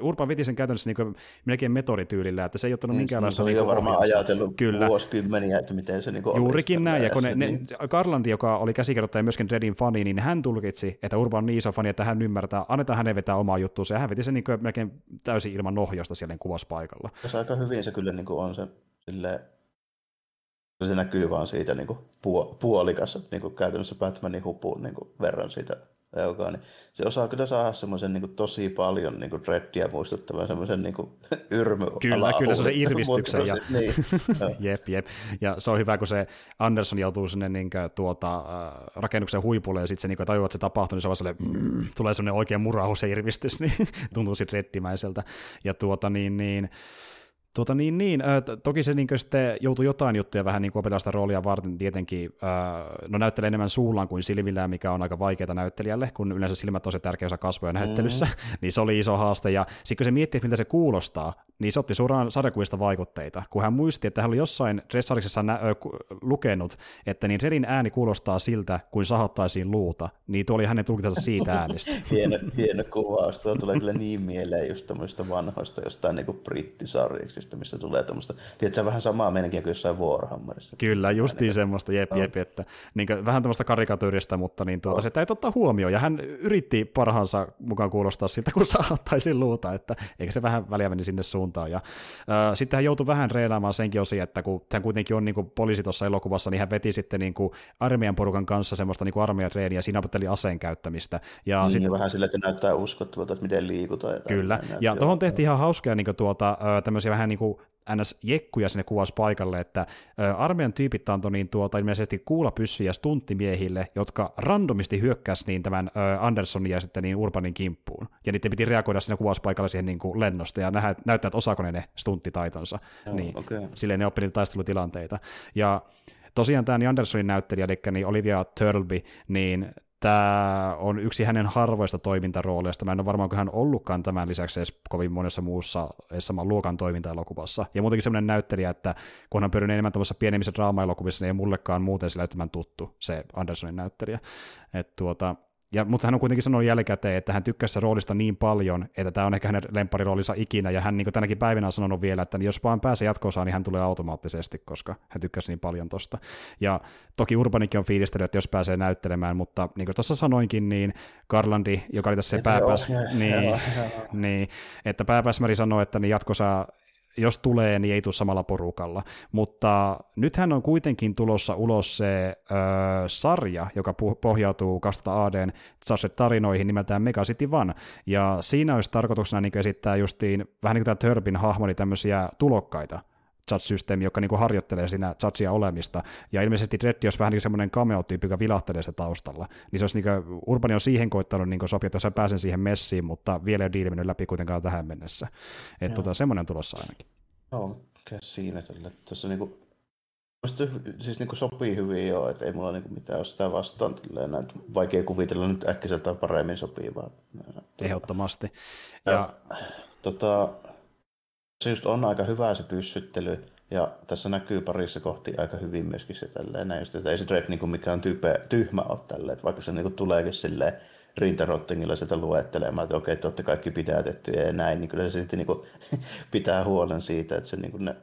[0.00, 3.36] Urban veti sen käytännössä niin melkein metodityylillä, että se ei ottanut niin, minkäänlaista...
[3.36, 4.18] Se on niin varmaan ohjausta.
[4.18, 4.88] ajatellut Kyllä.
[4.88, 7.66] vuosikymmeniä, että miten se niin Juurikin näin, ja kun ne, niin.
[7.80, 11.58] ne, Karlandi, joka oli käsikirjoittaja myöskin Redin fani, niin hän tulkitsi, että Urban on niin
[11.58, 14.44] iso fani, että hän ymmärtää, annetaan hänen vetää omaa juttuunsa, ja hän veti sen niin
[14.60, 17.10] melkein täysin ilman ohjausta siellä niin kuvauspaikalla.
[17.26, 18.66] Se aika hyvin se kyllä niin kuin on se,
[18.98, 19.40] sille,
[20.84, 21.98] se näkyy vaan siitä niin kuin
[22.60, 25.76] puolikas, niin kuin käytännössä Batmanin hupuun niin kuin verran siitä
[26.16, 30.82] joka, niin se osaa kyllä saada semmoisen niin tosi paljon niin kuin Reddiä muistuttavan semmoisen
[30.82, 30.94] niin
[31.50, 33.46] yrmy Kyllä, kyllä se on se irvistyksen.
[33.46, 33.94] ja, niin,
[34.70, 35.06] jep, jep.
[35.40, 36.26] Ja se on hyvä, kun se
[36.58, 40.46] Anderson joutuu sinne niin kuin, tuota, äh, rakennuksen huipulle ja sitten se niin kuin, tajuaa,
[40.46, 43.72] että se tapahtuu, niin se on sellainen, mm, tulee semmoinen oikein murahus ja irvistys, niin
[44.14, 45.24] tuntuu sitten reddimäiseltä.
[45.64, 46.70] Ja tuota niin, niin
[47.54, 48.22] Tuota niin, niin.
[48.62, 52.30] toki se niin sitten joutui jotain juttuja vähän niin opetella sitä roolia varten tietenkin,
[53.08, 56.92] no näyttelee enemmän suullaan kuin silmillään, mikä on aika vaikeaa näyttelijälle, kun yleensä silmät on
[56.92, 58.30] se tärkeä osa kasvoja näyttelyssä, mm.
[58.60, 61.72] niin se oli iso haaste, ja sitten kun se miettii, että miltä se kuulostaa, niin
[61.72, 65.74] se otti suoraan sarjakuvista vaikutteita, kun hän muisti, että hän oli jossain Dressariksessa nä- ö,
[66.22, 71.20] lukenut, että niin Redin ääni kuulostaa siltä, kuin sahattaisiin luuta, niin tuo oli hänen tulkintansa
[71.20, 71.92] siitä äänestä.
[72.10, 76.26] hieno, hieno kuvaus, tuo tulee kyllä niin mieleen just tämmöistä vanhoista jostain niin
[77.38, 80.76] brittisarjiksista, missä tulee tämmöistä, tiedätkö, vähän samaa meidänkin kuin jossain Warhammerissa.
[80.76, 85.02] Kyllä, justiin semmoista, jep, jep, että niin kuin, vähän tämmöistä karikatyyristä, mutta niin tuota, oh.
[85.02, 89.96] se täytyy ottaa huomioon, ja hän yritti parhaansa mukaan kuulostaa siltä, kun sahattaisiin luuta, että
[90.18, 94.00] eikä se vähän väliä meni sinne suuntaan, ja äh, sitten hän joutui vähän reenaamaan senkin
[94.00, 97.20] osia, että kun hän kuitenkin on niin kuin poliisi tuossa elokuvassa, niin hän veti sitten
[97.20, 101.20] niin kuin armeijan porukan kanssa semmoista niin armeijan treeniä, siinä opetteli aseen käyttämistä.
[101.46, 101.82] Ja, niin, sit...
[101.82, 104.14] ja vähän sille, että näyttää uskottavalta, että miten liikutaan.
[104.28, 107.58] Kyllä, ja tuohon tehtiin ihan hauskaa niin tuota, tämmöisiä vähän niin kuin
[107.94, 108.84] NS-jekkuja sinne
[109.16, 109.86] paikalle, että
[110.36, 115.90] armeijan tyypit antoi niin tuota, ilmeisesti kuulapyssyjä stunttimiehille, jotka randomisti hyökkäsi niin tämän
[116.20, 118.08] Andersonin ja sitten niin Urbanin kimppuun.
[118.26, 121.62] Ja niiden piti reagoida sinne kuvauspaikalle siihen niin kuin lennosta ja nähdä, näyttää, että osaako
[121.62, 122.78] ne ne stunttitaitonsa.
[123.06, 123.60] Joo, niin, okay.
[123.74, 125.18] Silleen ne oppi niitä taistelutilanteita.
[125.54, 125.82] Ja
[126.34, 131.98] tosiaan tämä niin Andersonin näyttelijä, eli niin Olivia Turtleby, niin tämä on yksi hänen harvoista
[131.98, 132.84] toimintarooleista.
[132.84, 136.76] Mä en ole varmaan, hän ollutkaan tämän lisäksi edes kovin monessa muussa edes saman luokan
[136.76, 137.66] toiminta-elokuvassa.
[137.74, 138.94] Ja muutenkin semmoinen näyttelijä, että
[139.30, 143.76] kun hän pyörii enemmän tuossa pienemmissä draama-elokuvissa, niin ei mullekaan muuten sillä tuttu se Andersonin
[143.76, 144.18] näyttelijä.
[144.74, 145.36] Et tuota,
[145.72, 149.26] ja, mutta hän on kuitenkin sanonut jälkikäteen, että hän tykkäsi roolista niin paljon, että tämä
[149.26, 152.64] on ehkä hänen lemppariroolinsa ikinä, ja hän niin tänäkin päivinä on sanonut vielä, että jos
[152.64, 156.18] vaan pääsee jatkoosaan, niin hän tulee automaattisesti, koska hän tykkäsi niin paljon tosta.
[156.60, 156.80] Ja
[157.16, 160.94] toki Urbanikin on fiilistellyt, että jos pääsee näyttelemään, mutta niin kuin tuossa sanoinkin, niin
[161.28, 162.88] Garlandi, joka oli tässä se pääpäs,
[163.18, 163.60] niin,
[164.12, 164.48] niin,
[164.84, 166.66] että pääpäsmäri sanoi, että niin jatkossa
[167.18, 169.02] jos tulee, niin ei tule samalla porukalla.
[169.32, 172.54] Mutta nythän on kuitenkin tulossa ulos se ö,
[173.06, 175.52] sarja, joka pohjautuu 2000 ADn
[176.16, 177.74] tarinoihin nimeltään Mega City One,
[178.06, 182.28] ja siinä olisi tarkoituksena niin esittää justiin, vähän niin kuin tämä Turbin hahmo, niin tämmöisiä
[182.38, 183.00] tulokkaita,
[183.52, 186.02] chat-systeemi, joka niin kuin harjoittelee siinä chatsia olemista.
[186.32, 189.48] Ja ilmeisesti Reddi olisi vähän niin semmoinen cameo-tyyppi, joka vilahtelee sitä taustalla.
[189.72, 192.60] Niin se olisi niin kuin, Urbani on siihen koittanut niin sopia, että jos pääsen siihen
[192.60, 195.28] messiin, mutta vielä ei ole diili läpi kuitenkaan tähän mennessä.
[195.80, 197.06] Että tota, semmoinen tulossa ainakin.
[197.52, 198.90] Joo, mikä siinä tällä.
[199.04, 199.54] Tuossa niin kuin,
[200.98, 203.94] siis niin kuin sopii hyvin jo, että ei mulla niin kuin mitään ole sitä vastaan.
[203.94, 207.10] Tälleen, vaikea kuvitella nyt äkkiseltä paremmin sopivaa.
[207.80, 208.52] Ehdottomasti.
[209.06, 209.34] Ja, ja
[210.02, 210.48] tota,
[211.64, 216.16] se just on aika hyvä se pyssyttely, ja tässä näkyy parissa kohti aika hyvin myöskin
[216.16, 219.32] se tälleen, näin just, että ei se Drake niin mikään on tyype, tyhmä ole tälleen,
[219.32, 220.72] että vaikka se niin kuin tuleekin silleen
[221.16, 225.38] rintarottingilla sieltä luettelemaan, että okei, te olette kaikki pidätettyjä ja näin, niin kyllä se sitten
[225.38, 225.62] niin kuin,
[226.30, 227.96] pitää huolen siitä, että se niin kuin ne,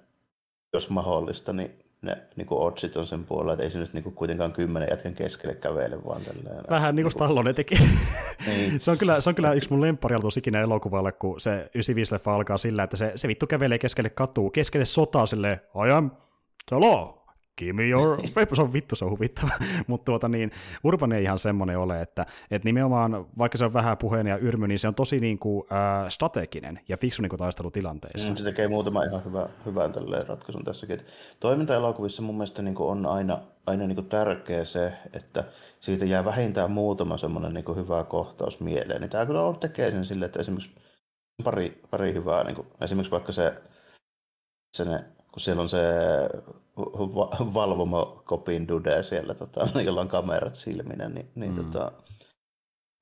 [0.74, 4.04] jos mahdollista, niin ne niin kuin otsit on sen puolella, että ei se nyt niin
[4.04, 6.64] kuin kuitenkaan kymmenen jätken keskelle kävele vaan tälleen.
[6.70, 7.76] Vähän niin kuin Stallone teki.
[8.48, 8.82] niin.
[8.82, 12.58] se, on kyllä, se on kyllä yksi mun lempparialtus ikinä elokuvalle, kun se 95-leffa alkaa
[12.58, 16.12] sillä, että se, se vittu kävelee keskelle katua, keskelle sotaa silleen, I am
[16.70, 17.25] Talo,
[17.58, 18.22] give me your
[18.54, 19.50] se on vittu, se on huvittava.
[19.88, 20.52] Mutta tuota niin,
[20.84, 24.68] Urban ei ihan semmoinen ole, että, että nimenomaan, vaikka se on vähän puheen ja yrmy,
[24.68, 27.40] niin se on tosi niin kuin, äh, strateginen ja fiksu niin kuin.
[28.30, 29.94] Mm, se tekee muutama ihan hyvä, hyvän
[30.28, 31.00] ratkaisun tässäkin.
[31.40, 35.44] Toiminta-elokuvissa mun mielestä niin kuin on aina, aina niin kuin tärkeä se, että
[35.80, 39.02] siitä jää vähintään muutama semmoinen niin kuin hyvä kohtaus mieleen.
[39.02, 40.76] Niin tämä kyllä on tekee sen silleen, että esimerkiksi
[41.44, 43.54] pari, pari hyvää, niin kuin, esimerkiksi vaikka se,
[44.78, 45.04] se ne,
[45.36, 45.80] kun siellä on se
[47.54, 51.58] valvomo kopin dude siellä, tota, jolla on kamerat silminä, niin, niin mm.
[51.58, 51.92] tota,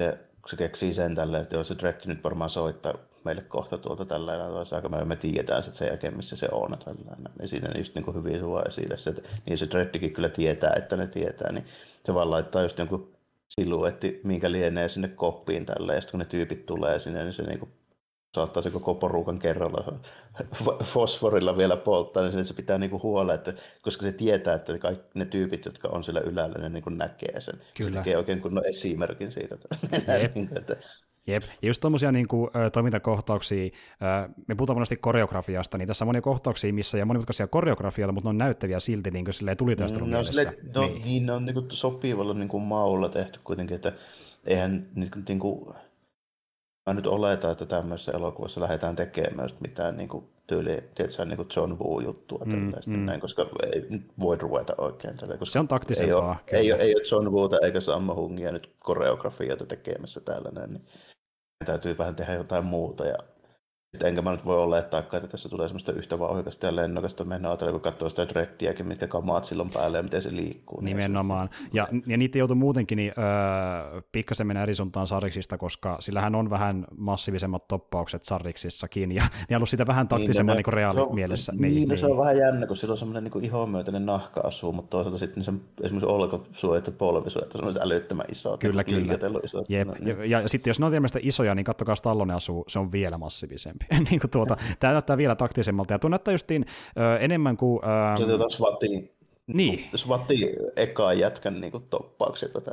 [0.04, 2.94] se, kun se keksii sen tälleen, että jos se Dredge nyt varmaan soittaa
[3.26, 4.34] meille kohta tuolta tällä
[4.76, 6.78] aika me, me tiedetään sitten sen jälkeen, missä se on.
[6.86, 7.32] Tällainen.
[7.40, 10.74] Niin siinä just niin kuin hyvin sua esille se, että niin se Dreddikin kyllä tietää,
[10.76, 11.66] että ne tietää, niin
[12.06, 13.14] se vaan laittaa just jonkun
[13.50, 17.44] siluetti, minkä lienee sinne koppiin tälleen, ja sitten kun ne tyypit tulee sinne, niin se
[17.44, 17.72] niin kuin
[18.36, 20.00] saattaa se koko porukan kerralla
[20.84, 25.26] fosforilla vielä polttaa, niin se pitää niinku huolella, että, koska se tietää, että kaikki ne
[25.26, 27.56] tyypit, jotka on siellä ylällä, ne niinku näkee sen.
[27.78, 27.90] Kyllä.
[27.92, 29.58] Se tekee oikein kunnon esimerkin siitä.
[30.22, 30.36] Jep.
[30.36, 30.76] Niinku, että,
[31.28, 33.70] Jep, ja just tuommoisia niin kuin, toimintakohtauksia,
[34.48, 38.30] me puhutaan monesti koreografiasta, niin tässä on monia kohtauksia, missä ja monimutkaisia koreografioita, mutta ne
[38.30, 41.02] on näyttäviä silti niin kuin silleen tulitaistelun no, sille, no, niin.
[41.02, 41.26] niin.
[41.26, 43.92] ne on niin kuin, sopivalla niin kuin maulla tehty kuitenkin, että
[44.46, 45.76] eihän niin kuin, niin kuin
[46.86, 51.48] Mä nyt oletan, että tämmöisessä elokuvassa lähdetään tekemään mitään niin kuin, tyyli, tiedätkö, niin kuin
[51.56, 53.06] John Woo-juttua mm, mm.
[53.06, 56.40] näin, koska ei voi ruveta oikein tälle, koska Se on taktisempaa.
[56.48, 60.50] Ei ole, ei, ole, ei ole John Woota eikä Sammo Hungia nyt koreografioita tekemässä täällä
[60.52, 60.86] näin, niin
[61.66, 63.18] täytyy vähän tehdä jotain muuta ja
[64.02, 67.72] enkä mä nyt voi olettaa, että tässä tulee semmoista yhtä vauhikasta ja lennokasta mennä ajatella,
[67.72, 70.82] kun katsoo sitä dreddiäkin, mitkä kamaat silloin päälle ja miten se liikkuu.
[70.82, 71.50] Niin Nimenomaan.
[71.74, 76.50] Ja, ja niitä joutuu muutenkin niin, öö, pikkasen mennä eri suuntaan sarjiksista, koska sillähän on
[76.50, 81.52] vähän massiivisemmat toppaukset sarjiksissakin, ja ne on sitä vähän taktisemman niin, niin reaalimielessä.
[81.52, 84.90] Niin, niin, niin, se on vähän jännä, kun sillä on semmoinen niin ihomyötäinen nahka-asu, mutta
[84.90, 85.54] toisaalta sitten se
[85.84, 88.60] esimerkiksi olkosuojat ja polvisuojat on semmoiset älyttömän isot.
[88.60, 89.14] Kyllä, kyllä.
[89.44, 89.70] Isot.
[89.70, 89.88] Jep.
[89.88, 90.18] No, niin.
[90.18, 93.83] ja, ja, sitten jos ne on isoja, niin kattokaa Stallone asuu, se on vielä massiivisempi.
[94.10, 96.66] niin kuin tuota, tämä näyttää vielä taktisemmalta, ja tuo näyttää justiin
[96.98, 97.80] ö, enemmän kuin...
[97.86, 99.10] Ö, se tuota SWATin
[99.48, 99.86] niin.
[99.96, 101.84] SWATin ekaa jätkän niin kuin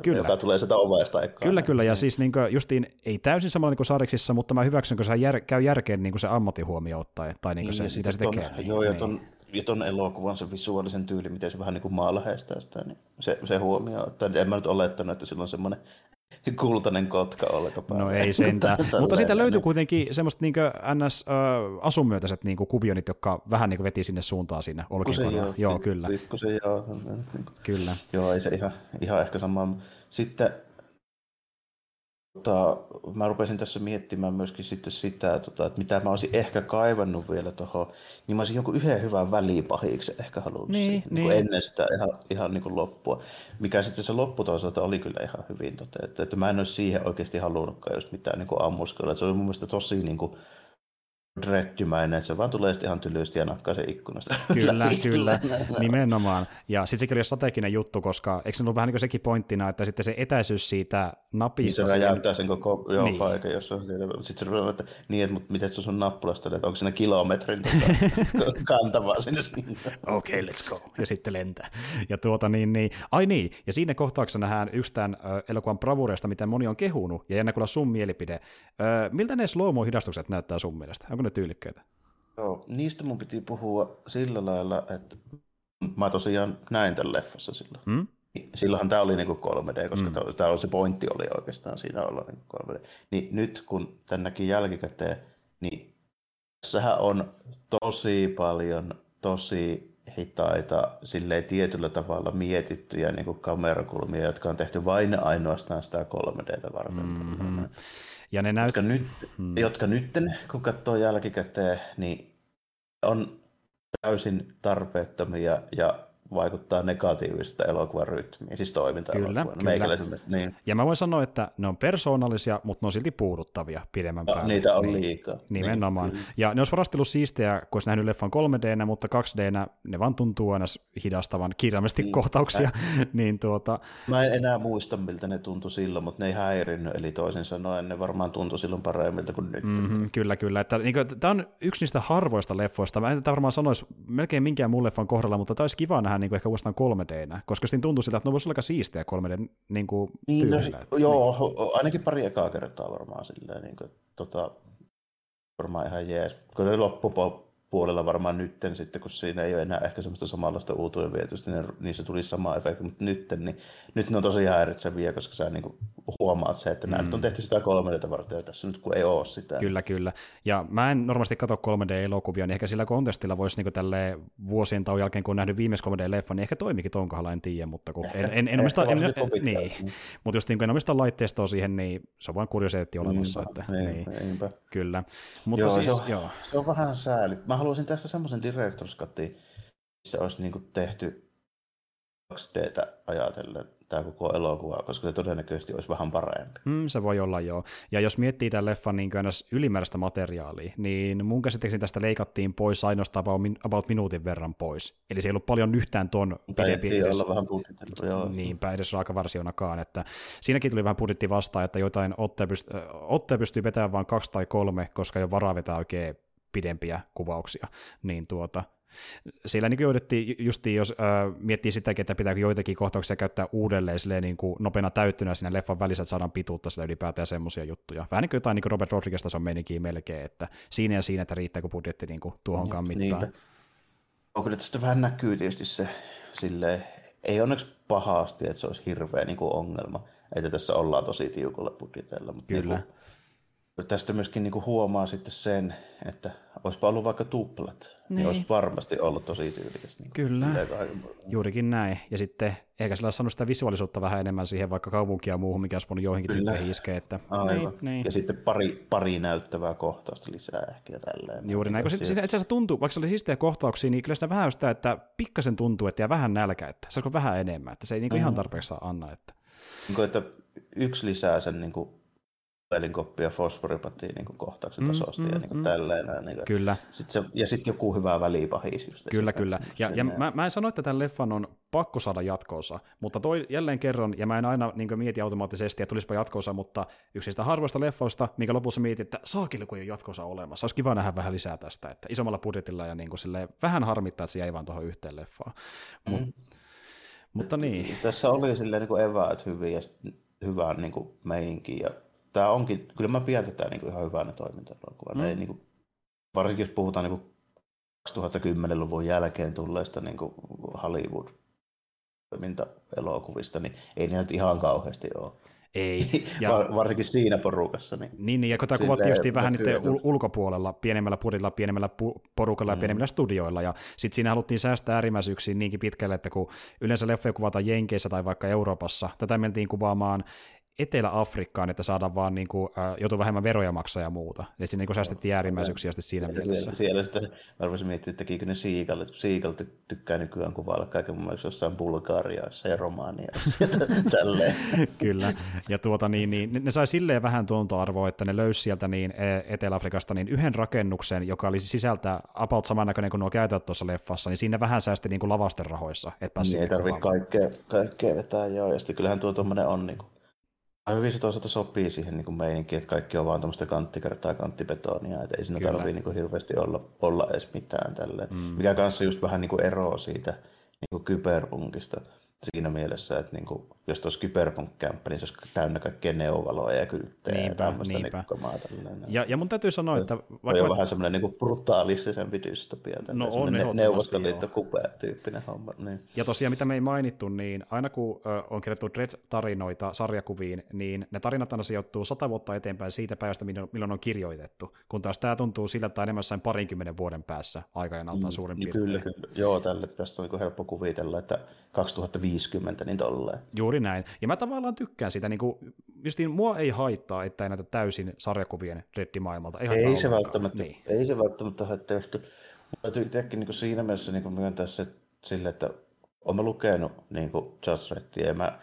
[0.02, 0.18] kyllä.
[0.18, 1.48] joka tulee sitä ovesta ekaa.
[1.48, 4.62] Kyllä, kyllä, ja siis niin kuin, justiin ei täysin samalla niin kuin Sariksissa, mutta mä
[4.64, 7.90] hyväksyn, kun se jär, käy järkeen niin kuin se ammattihuomio ottaen, tai niin kuin niin,
[7.90, 8.50] se, mitä se tekee.
[8.56, 9.20] Ton, joo, ja niin.
[9.52, 13.38] Ja ton elokuvan se visuaalisen tyyli, miten se vähän niin kuin maalaheistaa sitä, niin se,
[13.44, 15.80] se huomio, että en mä nyt olettanut, että sillä on semmoinen
[16.60, 18.04] kultainen kotka olkapäällä.
[18.04, 19.62] No ei sentään, mutta siitä löytyi niin.
[19.62, 20.54] kuitenkin semmoista niin
[20.94, 25.36] NS-asunmyötäiset niin kuvionit, jotka vähän niin veti sinne suuntaan sinne olkikohdalla.
[25.36, 26.08] Joo, joo, kyllä.
[26.08, 26.84] Pikkusen joo.
[27.04, 27.92] Niin kyllä.
[28.12, 29.76] Joo, ei se ihan, ihan ehkä sama.
[30.10, 30.50] Sitten
[32.32, 32.76] Tota,
[33.14, 37.52] mä rupesin tässä miettimään myöskin sitten sitä, tota, että mitä mä olisin ehkä kaivannut vielä
[37.52, 37.92] tuohon,
[38.26, 41.28] niin mä olisin jonkun yhden hyvän välipahiksi ehkä halunnut niin, siihen, niin.
[41.28, 43.22] Niin ennen sitä ihan, ihan niin kuin loppua.
[43.60, 47.06] Mikä sitten se loppu toisaalta oli kyllä ihan hyvin toteutettu, että mä en olisi siihen
[47.06, 49.14] oikeasti halunnutkaan just mitään niin ammuskella.
[49.14, 50.36] Se oli mun mielestä tosi niin kuin,
[51.42, 54.34] dreddymäinen, se vaan tulee sitten ihan tylysti ja nakkaa se ikkunasta.
[54.54, 55.40] Kyllä, kyllä,
[55.78, 56.46] nimenomaan.
[56.68, 59.68] Ja sitten sekin oli strateginen juttu, koska eikö se ollut vähän niin kuin sekin pointtina,
[59.68, 61.82] että sitten se etäisyys siitä napista...
[61.82, 63.18] Niin se räjäyttää sen koko joo, niin.
[63.18, 64.06] paikan, jos on siellä.
[64.22, 67.62] Sitten se rupeaa, että niin, että mutta miten se on nappulasta, että onko siinä kilometrin
[68.38, 69.40] tuota, kantavaa sinne
[70.06, 70.82] Okei, okay, let's go.
[70.98, 71.70] Ja sitten lentää.
[72.08, 75.16] Ja tuota niin, niin, ai niin, ja siinä kohtauksessa nähdään yksi tämän
[75.48, 78.40] elokuvan bravureista, mitä moni on kehunut, ja jännä kuulla sun mielipide.
[79.12, 81.08] Miltä ne slow hidastukset näyttää sun mielestä?
[81.20, 81.82] Onko ne tyylikkäitä?
[82.36, 85.16] Joo, niistä mun piti puhua sillä lailla, että
[85.96, 87.84] mä tosiaan näin tämän leffassa silloin.
[87.86, 88.06] Hmm?
[88.54, 90.34] Silloinhan tämä oli niinku 3D, koska mm.
[90.36, 92.80] tämä oli se pointti oli oikeastaan siinä olla niinku 3D.
[93.10, 95.16] Niin nyt kun tän näki jälkikäteen,
[95.60, 95.94] niin
[96.60, 97.34] tässähän on
[97.80, 105.24] tosi paljon tosi hitaita, silleen tietyllä tavalla mietittyjä niin kuin kamerakulmia, jotka on tehty vain
[105.24, 107.06] ainoastaan sitä 3Dtä varten.
[107.06, 107.68] Mm-hmm.
[108.32, 108.68] Ja ne näyt...
[108.68, 109.06] jotka, nyt,
[109.38, 109.56] hmm.
[109.58, 112.32] jotka nytten, kun katsoo jälkikäteen, niin
[113.02, 113.40] on
[114.00, 120.18] täysin tarpeettomia ja vaikuttaa negatiivista elokuvan rytmiä, siis toiminta kyllä, kyllä.
[120.30, 120.56] Niin.
[120.66, 124.34] Ja mä voin sanoa, että ne on persoonallisia, mutta ne on silti puuduttavia pidemmän no,
[124.34, 124.52] päälle.
[124.52, 125.36] Niitä on niin, liikaa.
[125.48, 126.10] Nimenomaan.
[126.10, 129.98] Niin, ja ne olisi varasti ollut siistejä, kun olisi nähnyt leffan 3D, mutta 2D ne
[129.98, 130.64] vaan tuntuu aina
[131.04, 132.12] hidastavan kirjaimellisesti niin.
[132.12, 132.70] kohtauksia.
[133.12, 133.78] niin tuota...
[134.06, 137.88] Mä en enää muista, miltä ne tuntui silloin, mutta ne ei häirinnyt, eli toisin sanoen
[137.88, 139.64] ne varmaan tuntui silloin paremmilta kuin nyt.
[139.64, 140.60] Mm-hmm, kyllä, kyllä.
[140.60, 143.00] Että, niin kuin, tämä on yksi niistä harvoista leffoista.
[143.00, 146.18] Mä en tätä varmaan sanoisi melkein minkään muun leffan kohdalla, mutta tämä olisi kiva nähdä
[146.20, 148.62] niin kuin ehkä uudestaan 3 d koska sitten tuntuu siltä, että ne voisi olla aika
[148.62, 150.58] siistiä 3D niin kuin niin, no,
[150.98, 151.70] joo, niin.
[151.74, 154.50] ainakin pari ekaa kertaa varmaan silleen, niin kuin, tota,
[155.58, 156.36] varmaan ihan jees.
[156.56, 157.10] Kun ne loppu
[157.70, 161.64] puolella varmaan nytten sitten, kun siinä ei ole enää ehkä semmoista samanlaista uutuuden vietystä, niin
[161.80, 163.58] niissä tuli sama efekti, mutta nytten, niin
[163.94, 165.78] nyt ne on tosi häiritseviä, koska sä niin
[166.20, 166.90] huomaat se, että mm.
[166.90, 169.58] nämä on tehty sitä 3D varten ja tässä nyt kun ei ole sitä.
[169.58, 170.12] Kyllä, kyllä.
[170.44, 174.18] Ja mä en normaalisti katso 3D-elokuvia, niin ehkä sillä kontestilla voisi niin tälle
[174.48, 177.66] vuosien tauon jälkeen, kun on nähnyt viimeis 3D-leffan, niin ehkä toimikin tuon kohdalla, en tiedä,
[177.66, 179.92] mutta kun en, en, en omista, en, en, niin.
[180.24, 183.40] mutta jos niin en omista laitteistoa siihen, niin se on vain kuriositeetti olemassa.
[183.40, 184.50] Niinpä, että, niin, niinpä.
[184.72, 185.04] Kyllä.
[185.44, 186.28] Mutta joo, siis, se, on, joo.
[186.50, 187.38] se on vähän sääli.
[187.46, 189.36] Mä haluaisin tästä semmoisen director's cutin,
[190.04, 191.30] missä olisi niin tehty
[192.34, 196.60] 2Dtä ajatellen tämä koko elokuva, koska se todennäköisesti olisi vähän parempi.
[196.64, 197.64] Mm, se voi olla joo.
[197.92, 199.10] Ja jos miettii tämän leffan niin
[199.52, 203.24] ylimääräistä materiaalia, niin mun käsittääkseni tästä leikattiin pois ainoastaan
[203.64, 204.94] about minuutin verran pois.
[205.10, 207.20] Eli se ei ollut paljon yhtään tuon pidempi edes.
[207.20, 207.46] olla vähän
[208.02, 208.28] joo.
[208.28, 209.78] Niinpä edes raakavarsionakaan.
[209.78, 210.04] Että
[210.40, 214.46] siinäkin tuli vähän budjetti vastaan, että jotain otteja, pyst- otteja pystyy vetämään vain kaksi tai
[214.46, 216.16] kolme, koska ei ole varaa vetää oikein
[216.52, 217.66] pidempiä kuvauksia,
[218.02, 218.64] niin tuota,
[219.46, 224.22] siellä niin jouduttiin justiin, jos äh, miettii sitäkin, että pitääkö joitakin kohtauksia käyttää uudelleen silleen,
[224.22, 228.06] niin kuin nopeana täyttynä siinä leffan välissä, että saadaan pituutta sillä ylipäätään semmoisia juttuja.
[228.10, 231.22] Vähän niin kuin jotain niin kuin Robert Rodriguez tason meininkiä melkein, että siinä ja siinä,
[231.22, 233.22] että riittääkö budjetti niin kuin tuohonkaan niin, mittaan.
[233.22, 233.38] Niinpä.
[234.34, 235.88] On kyllä tästä vähän näkyy tietysti se
[236.32, 236.82] silleen,
[237.22, 240.04] ei onneksi pahasti, että se olisi hirveä niin kuin ongelma,
[240.36, 242.32] että tässä ollaan tosi tiukalla budjetilla.
[242.32, 242.74] Mutta kyllä.
[242.74, 242.94] Niin kuin,
[243.88, 245.74] tästä myöskin niin kuin huomaa sitten sen,
[246.06, 246.30] että
[246.64, 249.98] olisipa ollut vaikka tuplat, niin, niin olisi varmasti ollut tosi tyylikäs.
[249.98, 250.46] Niin Kyllä,
[251.26, 252.00] juurikin näin.
[252.10, 255.60] Ja sitten ehkä sillä olisi saanut sitä visuaalisuutta vähän enemmän siihen vaikka kaupunkia ja muuhun,
[255.60, 256.96] mikä olisi voinut joihinkin tyyppeihin iskeä.
[256.96, 257.20] Että...
[257.28, 257.72] Aivan.
[257.72, 258.04] Niin, niin.
[258.04, 261.50] Ja sitten pari, pari näyttävää kohtausta lisää ehkä ja tälleen.
[261.50, 264.52] Juuri näin, kun itse asiassa tuntuu, vaikka se oli siistejä kohtauksia, niin kyllä sitä vähän
[264.52, 268.00] sitä, että pikkasen tuntuu, että jää vähän nälkä, että saisiko vähän enemmän, että se ei
[268.00, 268.22] niin kuin mm.
[268.22, 269.12] ihan tarpeeksi saa anna.
[269.12, 269.34] Että...
[269.88, 270.22] Niin kuin, että
[270.76, 271.99] yksi lisää sen niin kuin
[272.70, 275.62] puhelinkoppi ja fosforipatiin niin kohtauksen tasosta mm, mm, ja niin mm.
[275.62, 276.06] tälleen.
[276.06, 276.76] Niin kuin, kyllä.
[276.90, 278.88] Sit se, ja sitten joku hyvä välipahis.
[278.88, 279.60] Just kyllä, kyllä.
[279.78, 283.46] Ja, ja mä, mä en sano, että tämän leffan on pakko saada jatkoosa, mutta toi
[283.48, 287.44] jälleen kerran, ja mä en aina niin mieti automaattisesti, että tulisipa jatkoosa, mutta yksi sitä
[287.44, 290.64] harvoista leffoista, minkä lopussa mietin, että saakille kun ei ole jatkoosa olemassa.
[290.64, 294.24] Olisi kiva nähdä vähän lisää tästä, että isommalla budjetilla ja niin kuin silleen, vähän harmittaa,
[294.24, 295.52] että se jäi vaan tuohon yhteen leffaan.
[296.08, 296.32] Mut, mm.
[297.32, 297.96] Mutta niin.
[298.02, 299.80] Tässä oli silleen niin kuin eväät hyviä,
[300.44, 301.90] hyvää niin kuin meininki ja
[302.32, 305.20] tämä onkin, kyllä mä pidän tätä niin kuin ihan hyvänä toiminta-elokuvana.
[305.20, 305.28] Mm.
[305.28, 305.60] Ei, niin kuin,
[306.34, 307.34] varsinkin jos puhutaan niin kuin
[308.08, 310.34] 2010-luvun jälkeen tulleista niin kuin
[310.82, 311.28] Hollywood
[312.30, 315.32] toiminta-elokuvista, niin ei ne nyt ihan kauheasti ole.
[315.74, 316.06] Ei.
[316.40, 317.96] Ja, Varsinkin siinä porukassa.
[317.96, 321.88] Niin, niin, niin ja kun tämä kuvattiin just vähän niiden ul- ulkopuolella, pienemmällä purilla, pienemmällä
[322.02, 322.76] pu- porukalla mm.
[322.76, 326.50] ja pienemmillä studioilla, ja sitten siinä haluttiin säästää äärimmäisyyksiin niinkin pitkälle, että kun
[326.80, 330.24] yleensä leffoja kuvataan Jenkeissä tai vaikka Euroopassa, tätä mentiin kuvaamaan
[330.82, 334.44] Etelä-Afrikkaan, että saadaan vaan niin kuin, äh, joutuu vähemmän veroja maksaa ja muuta.
[334.58, 336.74] Eli siinä niin säästettiin äärimmäisyyksiä sitten siinä siellä, mielessä.
[336.74, 337.22] Siellä sitten,
[337.58, 339.06] mä rupesin miettimään, että tekikö ne siikalle.
[339.12, 343.66] Siikal ty- tykkää nykyään kuvailla kaiken muun muassa jossain Bulgariassa ja Romaniassa
[344.16, 344.54] tälleen.
[344.98, 345.32] Kyllä,
[345.68, 349.44] ja tuota, niin, niin, ne sai silleen vähän tuontoarvoa, että ne löysi sieltä niin e,
[349.54, 354.38] Etelä-Afrikasta niin yhden rakennuksen, joka oli sisältä about samannäköinen kuin nuo käytät tuossa leffassa, niin
[354.38, 356.12] siinä vähän säästi niin kuin lavasten rahoissa.
[356.20, 360.10] Niin ei tarvitse kaikkea, kaikkea vetää, joo, ja sitten kyllähän tuo tuommoinen on niin kuin
[360.94, 365.34] hyvin se toisaalta sopii siihen niin meininkiin, että kaikki on vaan tuommoista kanttikertaa kanttibetonia, että
[365.38, 368.28] ei siinä tarvitse niin hirveästi olla, olla edes mitään tälleen.
[368.30, 368.36] Mm.
[368.36, 370.30] Mikä kanssa just vähän niin kuin eroa siitä
[370.80, 372.00] niin kuin kyberpunkista
[372.44, 376.86] siinä mielessä, että niin kuin, jos tuossa Cyberpunk-kämppä, niin se olisi täynnä kaikkea neovaloja ja
[376.86, 378.54] kylttejä niinpä, ja tämmöistä nikkomaa.
[379.08, 380.16] Ja, ja mun täytyy sanoa, että...
[380.44, 380.62] Vaikka...
[380.62, 382.96] On vähän semmoinen niin kuin brutaalistisempi dystopia.
[383.12, 384.50] No on ne, neuvostoliitto
[384.98, 385.72] tyyppinen homma.
[385.78, 386.00] Niin.
[386.16, 391.06] Ja tosiaan, mitä me ei mainittu, niin aina kun ö, on kirjoittu Dread-tarinoita sarjakuviin, niin
[391.10, 394.76] ne tarinat aina sijoittuu sata vuotta eteenpäin siitä päivästä, milloin on kirjoitettu.
[394.88, 398.72] Kun taas tämä tuntuu siltä, että enemmän jossain parinkymmenen vuoden päässä aikajanaltaan mm, suurin niin
[398.72, 398.84] piirtein.
[398.84, 399.34] Kyllä, kyllä.
[399.34, 401.38] Joo, tälle tästä on niin helppo kuvitella, että
[401.72, 403.38] 2050, niin tolleen.
[403.56, 404.04] Juuri näin.
[404.22, 405.74] Ja mä tavallaan tykkään sitä, niin kuin,
[406.04, 409.58] justiin mua ei haittaa, että ei näitä täysin sarjakuvien reddimaailmalta.
[409.58, 410.76] Ei, ei se välttämättä, niin.
[410.86, 412.18] ei se välttämättä haittaa, koska
[412.82, 414.86] täytyy itsekin niin siinä mielessä niin myöntää se
[415.24, 415.70] sille, että
[416.24, 417.30] olen lukenut niin
[417.66, 418.58] Judge Reddia, ja mä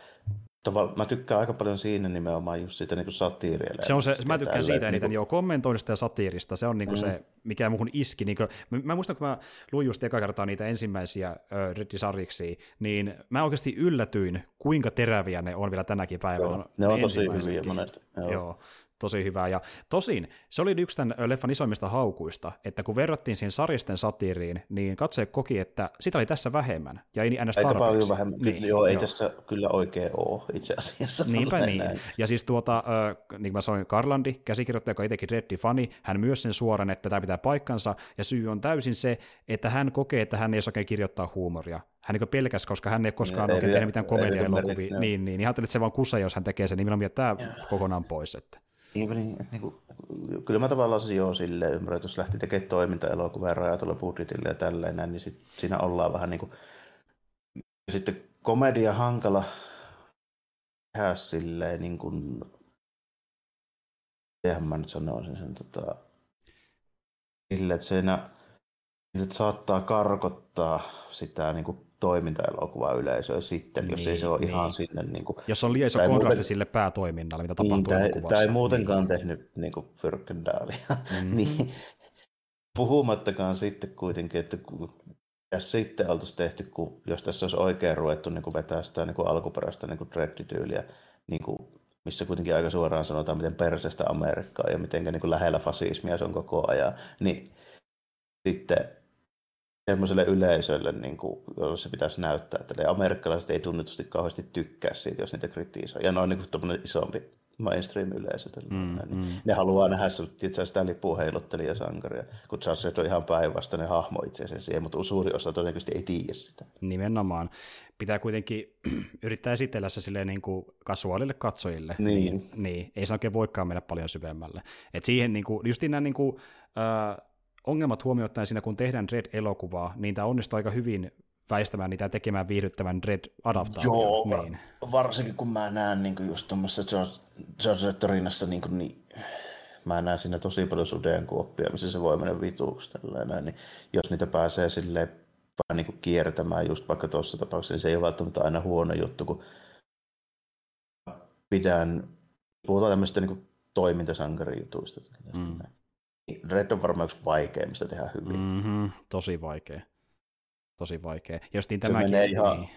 [0.71, 3.73] mä tykkään aika paljon siinä nimenomaan just siitä niin satiiria.
[3.79, 5.11] Se on se, mä tykkään siitä eniten, niin kuin...
[5.11, 7.05] joo, kommentoinnista ja satiirista, se on niin kuin mm.
[7.05, 8.25] se, mikä muuhun iski.
[8.25, 9.37] Niin kuin, mä, mä, muistan, kun mä
[9.71, 15.55] luin just eka kertaa niitä ensimmäisiä uh, Riddi-sarjiksi, niin mä oikeasti yllätyin, kuinka teräviä ne
[15.55, 16.49] on vielä tänäkin päivänä.
[16.49, 17.99] Joo, ne on tosi hyviä monesti.
[18.17, 18.31] Joo.
[18.31, 18.59] joo
[18.99, 19.47] tosi hyvää.
[19.47, 24.63] Ja tosin se oli yksi tämän leffan isoimmista haukuista, että kun verrattiin siihen saristen satiiriin,
[24.69, 27.57] niin katsoja koki, että sitä oli tässä vähemmän, ja ei ns.
[27.57, 29.01] Aika paljon vähemmän, niin, joo, ei joo.
[29.01, 31.23] tässä kyllä oikein ole itse asiassa.
[31.31, 31.77] Niinpä niin.
[31.77, 31.99] Näin.
[32.17, 36.41] Ja siis tuota, äh, niin kuin mä sanoin, Karlandi, käsikirjoittaja, joka itsekin Reddi-fani, hän myös
[36.41, 39.17] sen suoran, että tämä pitää paikkansa, ja syy on täysin se,
[39.47, 43.11] että hän kokee, että hän ei osaa kirjoittaa huumoria hän niin pelkäs, koska hän ei
[43.11, 46.35] koskaan oikein tehnyt mitään komedia-elokuvia, niin, niin, niin, niin ajattelin, että se vaan kusa, jos
[46.35, 47.35] hän tekee sen, niin minä tämä
[47.69, 48.35] kokonaan pois.
[48.35, 48.59] Että.
[48.97, 49.75] Niin, niin, että niin kuin,
[50.45, 54.95] kyllä mä tavallaan joo silleen ymmärrän, että jos lähti tekemään toiminta-elokuvaa rajatulla budjetilla ja tälleen
[54.95, 56.51] näin, niin sit siinä ollaan vähän niin kuin,
[57.87, 59.43] ja sitten komedia hankala
[60.93, 62.41] tehdä silleen niin kuin,
[64.43, 65.95] mitenhän mä nyt sanoisin sen, tota,
[67.53, 68.29] silleen, että siinä,
[69.21, 74.49] että saattaa karkottaa sitä niin kuin toimintaelokuva yleisöä sitten, niin, jos ei se ole niin.
[74.49, 75.03] ihan sinne...
[75.03, 78.35] Niin kuin, jos on liian iso kontrasti muuten, sille päätoiminnalle, mitä tapahtuu niin, elokuvassa.
[78.35, 79.07] Tai muutenkaan niin.
[79.07, 80.77] tehnyt niin kuin Fyrkendaalia.
[80.89, 81.35] Mm-hmm.
[81.37, 81.71] niin,
[82.75, 84.57] puhumattakaan sitten kuitenkin, että
[85.51, 89.15] ja sitten oltaisiin tehty, kun, jos tässä olisi oikein ruvettu niin kuin vetää sitä niin
[89.15, 90.83] kuin alkuperäistä niin kuin dread-tyyliä,
[91.27, 91.57] niin kuin,
[92.05, 96.23] missä kuitenkin aika suoraan sanotaan, miten persestä Amerikkaa ja miten niin kuin lähellä fasismia se
[96.23, 97.51] on koko ajan, niin
[98.47, 98.89] sitten
[99.91, 104.93] semmoiselle yleisölle, niin kuin, jolle se pitäisi näyttää, että ne amerikkalaiset ei tunnetusti kauheasti tykkää
[104.93, 106.03] siitä, jos niitä kritisoi.
[106.03, 107.23] Ja noin niin kuin isompi
[107.57, 108.49] mainstream-yleisö.
[108.69, 109.25] Mm, niin mm.
[109.45, 110.05] Ne haluaa nähdä
[110.39, 115.53] tietysti, sitä lipuheilottelija-sankaria, kun Charles on ihan päinvastainen hahmo itse asiassa siihen, mutta suuri osa
[115.53, 116.65] todennäköisesti ei tiedä sitä.
[116.81, 117.49] Nimenomaan.
[117.97, 118.73] Pitää kuitenkin
[119.23, 121.95] yrittää esitellä se silleen niin kuin kasuaalille katsojille.
[121.97, 122.15] Niin.
[122.23, 122.49] niin.
[122.55, 122.91] niin.
[122.95, 124.61] Ei se oikein voikaan mennä paljon syvemmälle.
[124.93, 126.35] Et siihen niin kuin, just nämä niin kuin,
[126.77, 127.27] äh,
[127.67, 131.11] ongelmat huomioittaen siinä, kun tehdään Red-elokuvaa, niin tämä onnistuu aika hyvin
[131.49, 133.83] väistämään niitä tekemään viihdyttävän Red-adaptaation.
[133.83, 134.59] Joo, niin.
[134.91, 137.13] varsinkin kun mä näen niin kuin just tuommoisessa George,
[137.63, 139.03] George Torinassa, niin, kuin, niin
[139.85, 143.55] mä näen siinä tosi paljon suden kuoppia, missä se voi mennä vituuksi tällainen, niin
[143.93, 147.95] jos niitä pääsee silleen vähän niin kuin kiertämään just vaikka tuossa tapauksessa, niin se ei
[147.95, 149.43] ole välttämättä aina huono juttu, kun
[151.49, 152.07] pidän,
[152.67, 155.01] puhutaan tämmöistä niin toimintasankarijutuista.
[155.37, 155.59] Mm.
[156.49, 158.39] Red on varmaan yksi vaikeimmista tehdä hyvin.
[158.39, 159.81] Mm-hmm, tosi vaikea.
[160.77, 161.39] Tosi vaikea.
[161.53, 162.11] Jostiin se tämäkin...
[162.11, 162.69] Menee ihan, niin.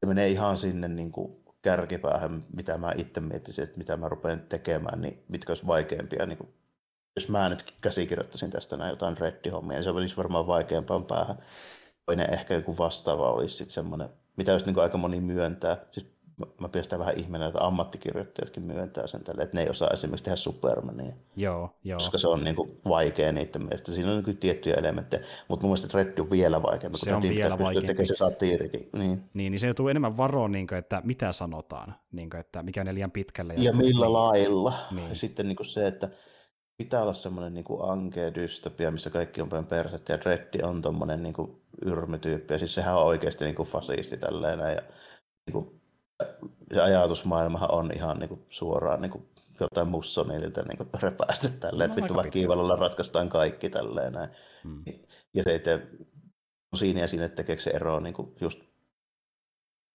[0.00, 4.40] Se menee ihan sinne niin kuin kärkipäähän, mitä mä itse miettisin, että mitä mä rupean
[4.40, 6.26] tekemään, niin mitkä olisi vaikeampia.
[6.26, 6.54] Niin kuin,
[7.16, 11.36] jos mä nyt käsikirjoittaisin tästä näin jotain reddi-hommia, niin se olisi varmaan vaikeampaan päähän.
[12.06, 15.76] Toinen ehkä joku vastaava olisi sitten semmoinen, mitä jos niin aika moni myöntää.
[15.92, 16.15] Siis
[16.60, 20.24] mä pidän sitä vähän ihmeenä, että ammattikirjoittajatkin myöntää sen tälle, että ne ei osaa esimerkiksi
[20.24, 21.12] tehdä Supermania.
[21.36, 21.98] Joo, joo.
[21.98, 23.92] Koska se on niin kuin vaikea niiden mielestä.
[23.92, 26.98] Siinä on niin tiettyjä elementtejä, mutta mun mielestä Red on vielä vaikeampi.
[26.98, 27.86] Se on vielä vaikeampi.
[27.86, 28.88] Tekee se satiirikin.
[28.92, 29.22] Niin.
[29.34, 32.80] niin, niin se joutuu enemmän varoon, niin kuin, että mitä sanotaan, niin kuin, että mikä
[32.80, 33.54] on liian pitkälle.
[33.54, 34.12] Ja, ja millä niin.
[34.12, 34.72] lailla.
[34.90, 35.08] Niin.
[35.08, 36.08] Ja sitten niin kuin se, että
[36.76, 40.82] pitää olla semmoinen niin kuin ankea dystopia, missä kaikki on päin persettä, ja Reddi on
[40.82, 44.82] tommonen niin kuin yrmytyyppi, ja siis sehän on oikeasti niin kuin fasisti tälleen, ja
[45.46, 45.75] niin kuin,
[46.74, 49.28] se ajatusmaailmahan on ihan niin kuin suoraan niin kuin
[49.60, 54.30] jotain Mussonilta niin repäästä tälleen, no, että vittu väkivallalla ratkaistaan kaikki tälleen näin.
[54.64, 54.84] Hmm.
[55.34, 55.86] Ja se ei tee
[56.74, 58.58] siinä ja siinä, tekeekö se ero niin kuin just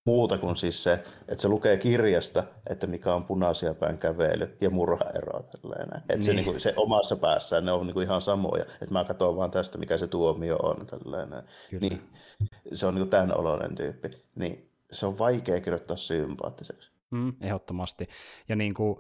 [0.06, 0.94] muuta kuin siis se,
[1.28, 5.40] että se lukee kirjasta, että mikä on punaisia päin kävely ja murhaero.
[5.40, 6.24] Että niin.
[6.24, 8.64] se, niin kuin, se omassa päässään ne on niin kuin ihan samoja.
[8.64, 10.88] Että mä katson vaan tästä, mikä se tuomio on.
[11.80, 12.02] Niin,
[12.74, 14.10] se on niin kuin tämän oloinen tyyppi.
[14.36, 16.92] Niin se on vaikea kirjoittaa sympaattiseksi.
[17.12, 18.08] Mm, ehdottomasti.
[18.50, 19.00] Ja niin kuin,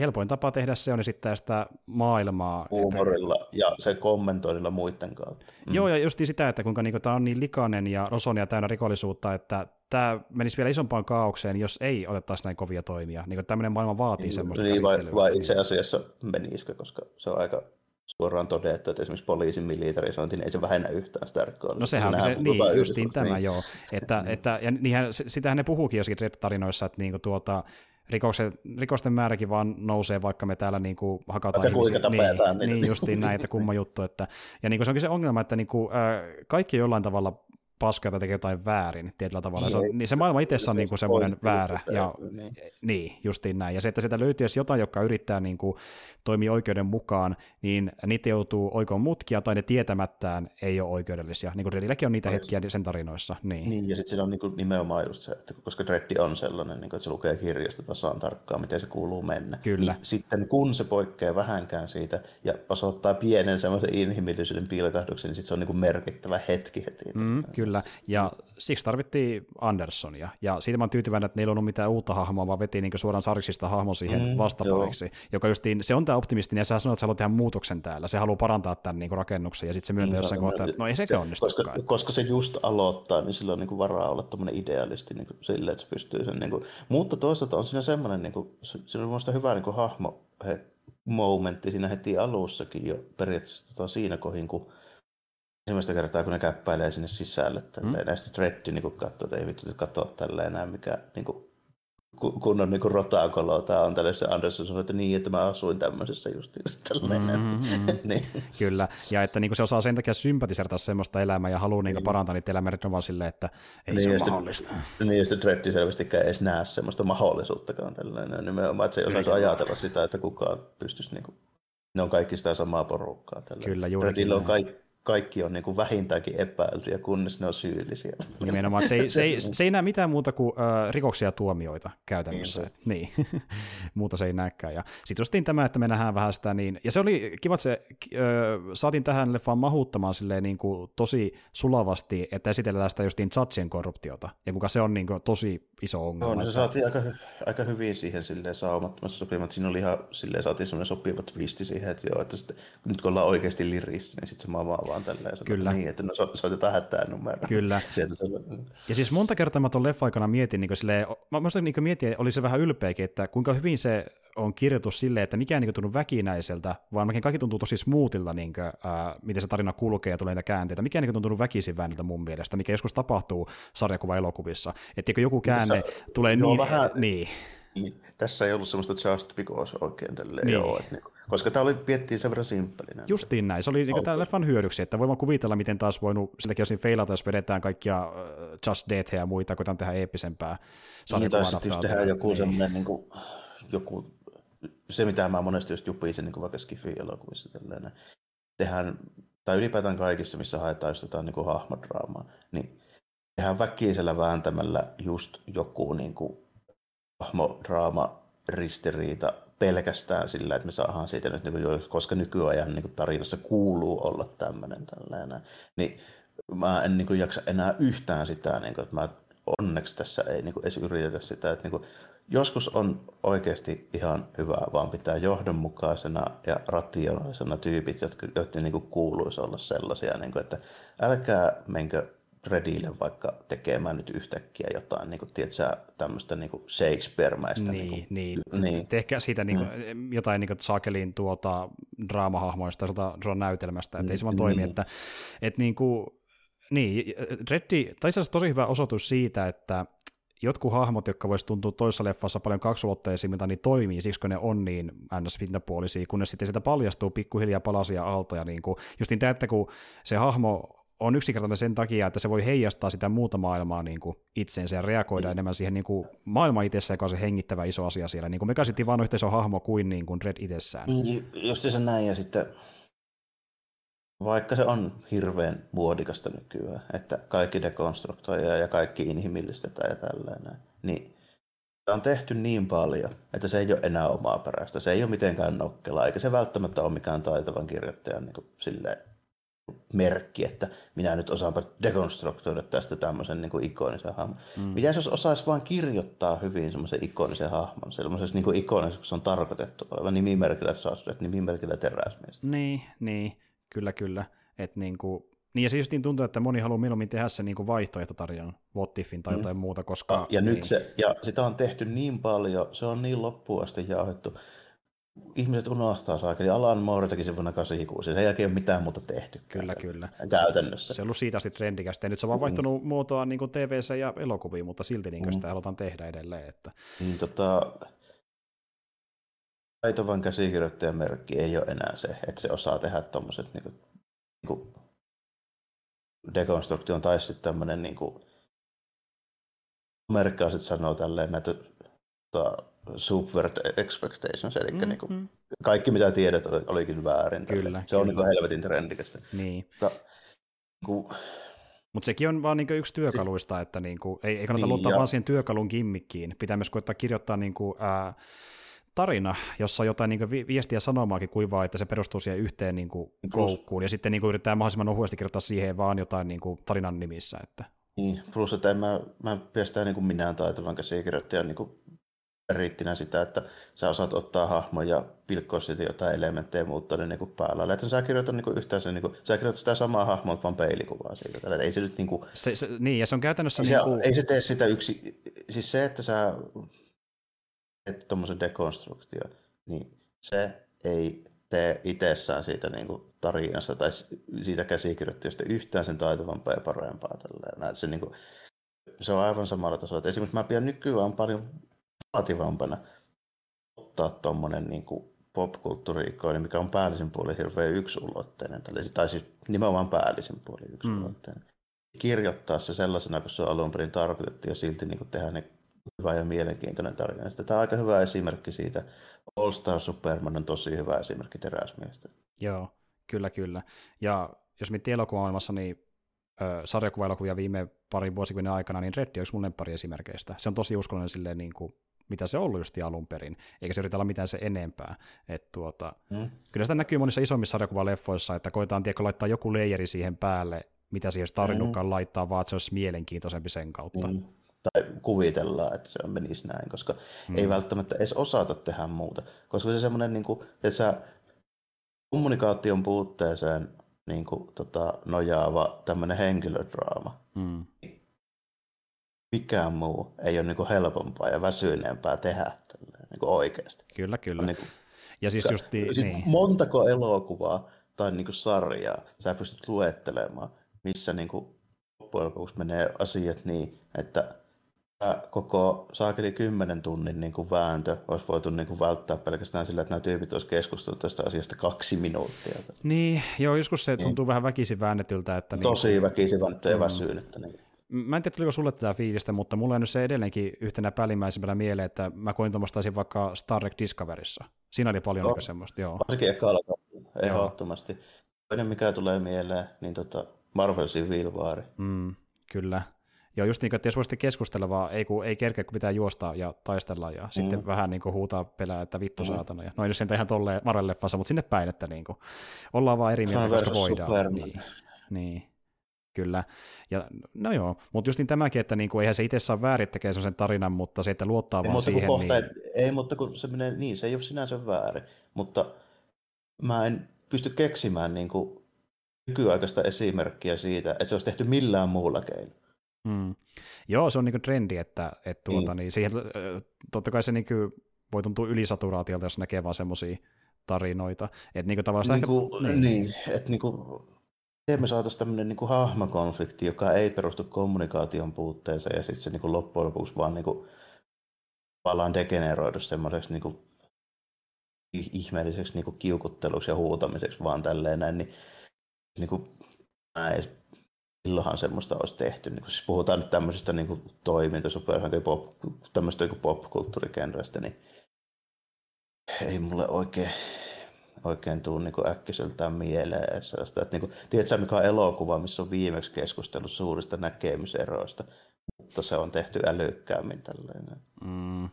[0.00, 2.66] helpoin tapa tehdä se on esittää sitä maailmaa.
[2.70, 3.56] Huumorilla että...
[3.56, 5.46] ja se kommentoinnilla muiden kautta.
[5.66, 5.74] Mm.
[5.74, 9.34] Joo, ja just sitä, että kuinka niin tämä on niin likainen ja rosonia täynnä rikollisuutta,
[9.34, 13.24] että tämä menisi vielä isompaan kaaukseen, jos ei otettaisi näin kovia toimia.
[13.26, 17.38] Niin kuin tämmöinen maailma vaatii semmoista niin, vai, vai itse asiassa menisikö, koska se on
[17.38, 17.62] aika
[18.06, 21.46] suoraan todettu, että esimerkiksi poliisin militarisointi, niin ei se vähennä yhtään sitä
[21.78, 23.44] No sehän on se, niin, justiin tämä niin.
[23.44, 23.62] joo.
[23.92, 24.32] Että, niin.
[24.32, 27.64] että, ja niinhän, sitähän ne puhuukin joskin tarinoissa, että niinku tuota,
[28.10, 32.00] rikokset, rikosten määräkin vaan nousee, vaikka me täällä niin kuin hakataan ihmisiä.
[32.00, 34.02] Tapetaan, niin, niin justiin näin, että kumma juttu.
[34.02, 34.28] Että,
[34.62, 37.44] ja niin kuin se onkin se ongelma, että niin kuin, äh, kaikki jollain tavalla
[37.78, 39.70] paskaa tai tekee jotain väärin tietyllä tavalla.
[39.70, 41.80] Se, on, niin se maailma itse on niin kuin semmoinen väärä.
[41.92, 42.56] Ja, niin.
[42.82, 43.74] niin, justiin näin.
[43.74, 45.76] Ja se, että sieltä löytyy edes jotain, joka yrittää niin kuin,
[46.26, 51.52] toimia oikeuden mukaan, niin niitä joutuu oikoon mutkia tai ne tietämättään ei ole oikeudellisia.
[51.54, 53.36] Niin kuin Reddilläkin on niitä hetkiä sen tarinoissa.
[53.42, 56.36] Niin, niin ja sitten siinä on niin kuin nimenomaan just se, että koska Reddi on
[56.36, 59.56] sellainen, niin kuin, että se lukee kirjasta tasan tarkkaan, miten se kuuluu mennä.
[59.56, 59.92] Kyllä.
[59.92, 65.48] Niin sitten kun se poikkeaa vähänkään siitä ja osoittaa pienen semmoisen inhimillisyyden piiletahduksen, niin sitten
[65.48, 67.04] se on niin kuin merkittävä hetki heti.
[67.14, 67.65] Mm, kyllä,
[68.06, 70.28] ja siksi tarvittiin Andersonia.
[70.42, 72.92] Ja siitä mä oon tyytyväinen, että niillä on ollut mitään uutta hahmoa, vaan veti niin
[72.96, 76.96] suoraan Sarksista hahmo siihen mm, vastapariksi, joka justiin, se on tämä optimistinen, ja sä sanoit,
[76.96, 78.08] että sä haluat tehdä muutoksen täällä.
[78.08, 80.86] Se haluaa parantaa tämän niin rakennuksen, ja sitten se myöntää mm, jossain kohtaa, että no
[80.86, 81.46] ei sekään onnistu.
[81.46, 85.26] Koska, koska, se just aloittaa, niin sillä on niin kuin varaa olla tämmöinen idealisti niin
[85.26, 86.36] kuin silleen, että se pystyy sen.
[86.36, 89.76] Niin kuin, mutta toisaalta on siinä semmoinen, niin kuin, siinä on minusta hyvä niin kuin
[89.76, 90.60] hahmo, he,
[91.04, 94.66] momentti siinä heti alussakin jo periaatteessa tota, siinä kohin, kun
[95.66, 98.06] ensimmäistä kertaa, kun ne käppäilee sinne sisälle, tälleen, mm.
[98.06, 101.46] näistä Dreddi niin katsoo, että ei vittu katsoa tälleen enää, mikä niin kuin,
[102.16, 106.30] kunnon niin rotakolo tämä on tällainen se Andersson sanoi, että niin, että mä asuin tämmöisessä
[106.30, 106.56] just
[106.88, 107.40] tällainen.
[107.40, 107.86] Mm-hmm.
[108.08, 108.26] niin.
[108.58, 112.32] Kyllä, ja että niin se osaa sen takia sympatisertaa semmoista elämää ja haluaa niin parantaa
[112.32, 113.48] niitä elämää vaan silleen, että
[113.86, 114.70] ei niin, se ole mahdollista.
[115.00, 119.30] Niin, ja sitten Dreddi selvästikään edes näe semmoista mahdollisuuttakaan tällainen, nimenomaan, että se ei osaisi
[119.30, 121.36] ajatella sitä, että kukaan pystyisi, niin kuin,
[121.94, 123.42] ne on kaikki sitä samaa porukkaa.
[123.42, 123.74] Tällainen.
[123.74, 124.32] Kyllä, juurikin.
[124.32, 128.12] on kaikki, kaikki on niin kuin vähintäänkin epäiltyjä, kunnes ne on syyllisiä.
[128.44, 131.90] Nimenomaan, se ei, se ei, se ei näe mitään muuta kuin äh, rikoksia ja tuomioita
[132.06, 132.70] käytännössä.
[132.84, 133.42] Niin, niin.
[133.94, 134.74] muuta se ei näkään.
[134.74, 137.62] Ja sitten justiin tämä, että me nähdään vähän sitä niin, ja se oli kiva, että
[137.62, 138.20] se, äh,
[138.74, 144.28] saatiin tähän leffaan mahuttamaan silleen niin kuin tosi sulavasti, että esitellään sitä justiin Chatsien korruptiota,
[144.46, 146.34] ja kuinka se on niin kuin tosi iso ongelma.
[146.34, 147.02] No, se saatiin aika,
[147.46, 149.52] aika hyvin siihen silleen saumattomassa sopimat.
[149.52, 153.08] Siinä oli ihan silleen, saatiin semmoinen sopiva twisti siihen, että joo, että sitten, nyt kun
[153.08, 155.36] ollaan oikeasti lirissä, niin sitten se maailma vaan tälleen.
[155.44, 155.72] Kyllä.
[155.72, 157.48] Niin, että no so, soitetaan hätää numero.
[157.48, 157.80] Kyllä.
[157.90, 158.24] Sieltä se...
[158.88, 162.14] Ja siis monta kertaa mä tuon leffa aikana mietin, niin silleen, mä muistan niin mietin,
[162.18, 164.06] oli se vähän ylpeäkin, että kuinka hyvin se
[164.36, 168.52] on kirjoitus silleen, että mikään ei niin tunnu väkinäiseltä, vaan kaikki tuntuu tosi smoothilta, niin
[168.52, 170.82] kuin, äh, miten se tarina kulkee ja tulee niitä käänteitä.
[170.82, 174.74] Mikään ei niin tuntunut väkisin väännöltä mun mielestä, mikä joskus tapahtuu sarjakuva-elokuvissa.
[174.96, 177.28] Että joku käänne Tässä, tulee niin, vähän, niin.
[177.76, 178.00] Niin.
[178.18, 180.54] Tässä ei ollut semmoista just because oikein tälleen, niin.
[180.54, 183.04] joo, että niin, koska tämä oli piettiin sen verran simppelinen.
[183.08, 186.62] Justiin näin, se oli niin tämä leffan hyödyksi, että voimme kuvitella, miten taas voinut siltäkin
[186.62, 188.12] osin feilata, jos vedetään kaikkia
[188.66, 190.58] Just Death ja muita, koitan tehdä eeppisempää
[191.18, 192.36] niin, tai sitten tehdään joku niin.
[192.36, 193.08] semmoinen niin kuin,
[193.72, 194.16] joku
[194.90, 197.92] se, mitä mä monesti just jupisin niin vaikka Skifi-elokuvissa, tällainen,
[198.58, 198.98] tehdään,
[199.44, 202.80] tai ylipäätään kaikissa, missä haetaan just jotain niin hahmodraamaa, niin
[203.36, 206.38] tehdään väkisellä vääntämällä just joku niin kuin,
[207.20, 208.18] hahmodraama
[208.48, 213.36] ristiriita pelkästään sillä, että me saadaan siitä nyt, niin kuin, koska nykyajan niin kuin, tarinassa
[213.36, 215.40] kuuluu olla tämmöinen tällainen,
[215.76, 216.00] niin
[216.54, 219.08] mä en niin kuin, jaksa enää yhtään sitä, niin kuin, että mä
[219.58, 221.82] onneksi tässä ei niin kuin, edes yritetä sitä, että niin kuin,
[222.28, 229.40] joskus on oikeasti ihan hyvä, vaan pitää johdonmukaisena ja rationaalisena tyypit, jotka, joiden niin kuuluisi
[229.40, 230.58] olla sellaisia, niin kuin, että
[231.00, 232.06] älkää menkö
[232.46, 237.72] Redille vaikka tekemään nyt yhtäkkiä jotain, niin kuin, tiedätkö, tämmöistä niin Shakespeare-mäistä.
[237.72, 238.62] Niin, niin, niin.
[238.62, 238.86] niin.
[238.86, 240.12] Tehkää siitä niin kuin, mm.
[240.12, 241.68] jotain niin kuin, Sakelin tuota,
[242.08, 244.68] draamahahmoista tai näytelmästä, että ei se vaan toimi, niin.
[244.68, 244.84] että,
[245.42, 246.06] että niin kuin,
[246.70, 247.14] niin,
[247.50, 249.86] Reddi, tai itse tosi hyvä osoitus siitä, että
[250.42, 254.64] jotkut hahmot, jotka voisi tuntua toisessa leffassa paljon kaksulotteisimmilta, niin toimii siksi, kun ne on
[254.64, 255.38] niin ns.
[255.38, 259.46] pintapuolisia, kunnes sitten sitä paljastuu pikkuhiljaa palasia alta, ja niin kuin, just niin tämä, että
[259.46, 259.70] kun
[260.04, 264.16] se hahmo on yksinkertainen sen takia, että se voi heijastaa sitä muuta maailmaa niin kuin
[264.36, 265.32] itseensä ja reagoida mm.
[265.32, 268.28] enemmän siihen niin kuin maailman itsessä, joka on se hengittävä iso asia siellä.
[268.28, 270.86] Niin kuin me käsittiin vaan yhteisö hahmo kuin, niin kuin Red itsessään.
[270.86, 272.46] Niin, just se näin, ja sitten
[274.24, 281.14] vaikka se on hirveän muodikasta nykyään, että kaikki dekonstruktoja ja kaikki inhimillistetään ja tällainen, niin
[281.84, 284.80] se on tehty niin paljon, että se ei ole enää omaa perästä.
[284.80, 288.96] Se ei ole mitenkään nokkela, eikä se välttämättä ole mikään taitavan kirjoittajan niin kuin silleen,
[289.92, 294.36] merkki, että minä nyt osaanpa dekonstruktoida tästä tämmöisen niin kuin ikonisen hahmon.
[294.56, 294.62] Mm.
[294.62, 299.20] Mitä jos osaisi vain kirjoittaa hyvin semmoisen ikonisen hahmon, semmoisen niin ikonisen, kun se on
[299.20, 302.46] tarkoitettu olevan nimimerkillä saasudet, nimimerkillä teräsmiestä.
[302.46, 303.32] Niin, niin.
[303.70, 304.24] Kyllä, kyllä.
[304.58, 305.24] Et niin kuin,
[305.54, 309.22] niin ja se just niin tuntuu, että moni haluaa mieluummin tehdä se niin vaihtoehtotarinan, Wottifin
[309.22, 309.38] tai mm.
[309.38, 310.14] jotain muuta, koska...
[310.14, 310.54] Ja, ja niin.
[310.54, 314.38] nyt se, ja sitä on tehty niin paljon, se on niin loppuun asti jauhettu.
[315.36, 316.48] Ihmiset unohtaa saakeli.
[316.48, 319.40] Alan Moore teki sen vuonna 86, sen jälkeen ei ole mitään muuta tehty.
[319.48, 320.08] Kyllä, kyllä.
[320.30, 320.94] Käytännössä.
[320.94, 322.06] Se on ollut siitä sitten trendikästä.
[322.06, 322.88] Ja nyt se on vaan vaihtunut mm.
[322.88, 325.32] muotoa niin TV- ja elokuviin, mutta silti niin mm.
[325.32, 326.48] sitä halutaan tehdä edelleen.
[326.48, 326.70] Että...
[327.00, 327.72] Niin, tota,
[329.80, 333.74] taitavan käsikirjoittajan merkki ei ole enää se, että se osaa tehdä tuommoiset niin kuin,
[334.42, 334.74] niin kuin
[336.34, 338.14] dekonstruktion tai sitten tämmöinen niin kuin,
[340.08, 341.54] amerikkalaiset sanoo tälleen näitä
[342.30, 342.62] tota,
[342.96, 345.30] subvert expectations, eli mm, niin kuin,
[345.64, 347.46] kaikki mitä tiedät olikin väärin.
[347.46, 349.18] Kyllä, se on niin kuin helvetin trendikästä.
[349.32, 349.68] Niin.
[349.80, 349.90] Mutta,
[350.86, 351.06] niin
[351.92, 354.96] mutta sekin on vaan niinku yksi työkaluista, että niinku, ei, ei kannata niin, luottaa ja...
[354.96, 356.36] vaan siihen työkalun kimmikkiin.
[356.38, 358.14] Pitää myös koettaa kirjoittaa niinku, ää,
[358.94, 363.12] tarina, jossa on jotain niin viestiä sanomaakin kuivaa, että se perustuu siihen yhteen niin kuin
[363.32, 367.00] koukkuun, ja sitten niin kuin yrittää mahdollisimman ohuesti kirjoittaa siihen vaan jotain niin kuin tarinan
[367.00, 367.38] nimissä.
[367.42, 367.64] Että.
[367.96, 371.56] Niin, plus että en mä, mä pidä niin kuin minään taitavan käsikirjoittajan niin
[372.48, 373.42] riittinä sitä, että
[373.74, 377.74] sä osaat ottaa hahmoja ja pilkkoa siitä jotain elementtejä ja muuttaa ne niin päällä.
[377.74, 381.14] Että sä kirjoitat niin yhtään sen, niin kuin, sä kirjoitat sitä samaa hahmoa, vaan peilikuvaa
[381.14, 381.40] siitä.
[381.40, 383.62] Tällä, ei se nyt niin kuin, se, se, niin, ja se on käytännössä...
[383.62, 384.00] Ei, niin kuin...
[384.00, 385.22] ei se tee sitä yksi...
[385.50, 386.34] Siis se, että sä
[388.08, 389.20] tuommoisen dekonstruktio,
[389.66, 390.50] niin se
[390.84, 393.90] ei tee itsessään siitä niin kuin tarinasta tai
[394.42, 397.16] siitä käsikirjoittajasta yhtään sen taitavampaa ja parempaa.
[397.16, 397.76] Tälleen.
[397.76, 398.12] Se, niin kuin,
[399.00, 399.98] se on aivan samalla tasolla.
[399.98, 401.50] Et esimerkiksi mä pidän nykyään paljon
[402.16, 402.76] vaativampana
[403.76, 404.84] ottaa tuommoinen niin
[405.32, 408.62] popkulttuuri mikä on päällisin puoli hirveän yksulotteinen,
[408.94, 411.44] tai siis nimenomaan päällisin puoli yksulotteinen.
[411.44, 411.98] Mm.
[411.98, 415.44] Kirjoittaa se sellaisena, kun se on alun perin tarkoitettu, ja silti niin kuin tehdä ne
[415.98, 417.28] hyvä ja mielenkiintoinen tarina.
[417.28, 418.84] Sitten tämä on aika hyvä esimerkki siitä.
[419.36, 422.08] All Star Superman on tosi hyvä esimerkki teräsmiestä.
[422.40, 422.72] Joo,
[423.06, 423.62] kyllä kyllä.
[424.00, 424.30] Ja
[424.60, 425.82] jos miettii elokuvamaailmassa, niin
[426.64, 430.34] sarjakuva-elokuvia viime parin vuosikymmenen aikana, niin Reddi on mun pari esimerkkeistä.
[430.38, 431.74] Se on tosi uskollinen silleen, niin kuin,
[432.08, 434.96] mitä se on ollut just alun perin, eikä se yritä olla mitään se enempää.
[435.28, 436.30] Et tuota, mm.
[436.52, 441.10] Kyllä sitä näkyy monissa isommissa sarjakuvaleffoissa, että koetaan tiedätkö, laittaa joku leijeri siihen päälle, mitä
[441.10, 441.90] siihen olisi tarvinnutkaan mm.
[441.90, 444.06] laittaa, vaan että se olisi mielenkiintoisempi sen kautta.
[444.06, 444.22] Mm
[444.72, 446.94] tai kuvitellaan, että se menisi näin, koska
[447.28, 447.38] mm.
[447.38, 449.22] ei välttämättä edes osata tehdä muuta.
[449.48, 451.00] Koska se semmoinen, niin kuin, että sä
[452.10, 453.68] kommunikaation puutteeseen
[454.06, 457.20] niin kuin, tota, nojaava tämmöinen henkilödraama.
[457.34, 457.66] Mm.
[459.32, 462.52] Mikään muu ei ole niin kuin helpompaa ja väsyneempää tehdä
[463.10, 463.84] niin kuin oikeasti.
[463.94, 464.40] Kyllä, kyllä.
[464.40, 464.68] On, niin kuin,
[465.20, 466.22] ja siis just siis niin.
[466.26, 470.48] Montako elokuvaa tai niin kuin sarjaa sä pystyt luettelemaan,
[470.84, 471.46] missä niin kuin
[472.00, 474.34] loppujen lopuksi menee asiat niin, että
[475.30, 479.94] koko saakeli kymmenen tunnin niin kuin vääntö olisi voitu niin kuin välttää pelkästään sillä, että
[479.94, 482.58] nämä tyypit olisivat keskustelleet tästä asiasta kaksi minuuttia.
[482.82, 484.26] Niin, joo, joskus se tuntuu niin.
[484.26, 485.36] vähän väkisin väännetyltä.
[485.36, 486.80] Että Tosi niin, väkisin väännetty ja mm.
[486.80, 487.38] väsynyttä.
[487.38, 487.60] Niin.
[487.88, 491.54] Mä en tiedä, tuliko sulle tätä fiilistä, mutta mulla on nyt se edelleenkin yhtenä päällimmäisemmällä
[491.54, 494.44] mieleen, että mä koin tuommoista vaikka Star Trek Discoverissa.
[494.70, 495.98] Siinä oli paljon no, semmoista, joo.
[495.98, 496.76] Varsinkin ekalla
[497.22, 497.98] ehdottomasti.
[498.48, 501.62] Toinen, mikä tulee mieleen, niin tota Marvel Civil War.
[501.76, 502.14] Mm,
[502.52, 502.82] kyllä.
[503.36, 505.90] Joo, just niin kuin, että jos voisitte keskustella vaan, ei, kun, ei kerkeä, kun pitää
[505.90, 507.30] juosta ja taistella ja mm.
[507.30, 509.26] sitten vähän niin kuin huutaa pelää, että vittu mm.
[509.26, 509.62] saatana.
[509.62, 512.18] Ja, no ei nyt sen ihan tolleen Marvel-leffassa, mutta sinne päin, että niin kuin,
[512.72, 514.08] ollaan vaan eri mieltä, koska voidaan.
[514.08, 514.32] Superman.
[514.32, 514.62] Niin,
[515.10, 515.42] niin,
[516.16, 516.44] kyllä.
[516.90, 519.88] Ja, no joo, mutta just niin tämäkin, että niin kuin, eihän se itse saa väärin
[519.88, 522.06] tekee sen tarinan, mutta se, että luottaa ei, vaan siihen.
[522.06, 522.50] Kohta, niin...
[522.74, 525.02] Ei, mutta kun se menee niin, se ei ole sinänsä väärin,
[525.34, 525.74] mutta
[526.62, 528.58] mä en pysty keksimään niin kuin,
[529.26, 532.66] nykyaikaista esimerkkiä siitä, että se olisi tehty millään muulla keinolla.
[533.04, 533.34] Mm.
[533.88, 535.84] Joo, se on niinku trendi, että, että tuota, niin.
[535.84, 536.12] Niin siihen,
[536.92, 537.54] totta kai se niinku
[538.12, 540.16] voi tuntua ylisaturaatiolta, jos näkee vaan semmoisia
[540.66, 541.28] tarinoita.
[541.54, 544.06] Että niinku tavallaan niinku, ehkä, niin, niin että niinku,
[544.66, 549.52] miten me saataisiin tämmöinen niinku hahmakonflikti, joka ei perustu kommunikaation puutteeseen, ja sitten se niinku
[549.52, 550.66] loppujen lopuksi vaan niinku,
[551.82, 553.66] tavallaan degeneroidu semmoiseksi niinku,
[555.12, 558.34] ihmeelliseksi niinku kiukutteluksi ja huutamiseksi vaan tälleen näin, niin
[559.18, 559.44] niinku,
[560.18, 560.44] mä en
[561.26, 562.50] milloinhan semmoista olisi tehty.
[562.50, 564.68] Niin siis puhutaan nyt tämmöisistä niin kuin toiminta,
[565.24, 565.56] pop,
[565.92, 567.76] tämmöistä niin popkulttuurikenreistä, niin
[569.42, 570.30] ei mulle oikein,
[571.26, 573.82] oikein tule niin äkkiseltään mieleen sellaista.
[573.82, 578.24] Että, niin kuin, tiedätkö, mikä on elokuva, missä on viimeksi keskustellut suurista näkemyseroista,
[578.82, 581.00] mutta se on tehty älykkäämmin tällainen.
[581.24, 581.68] Mm.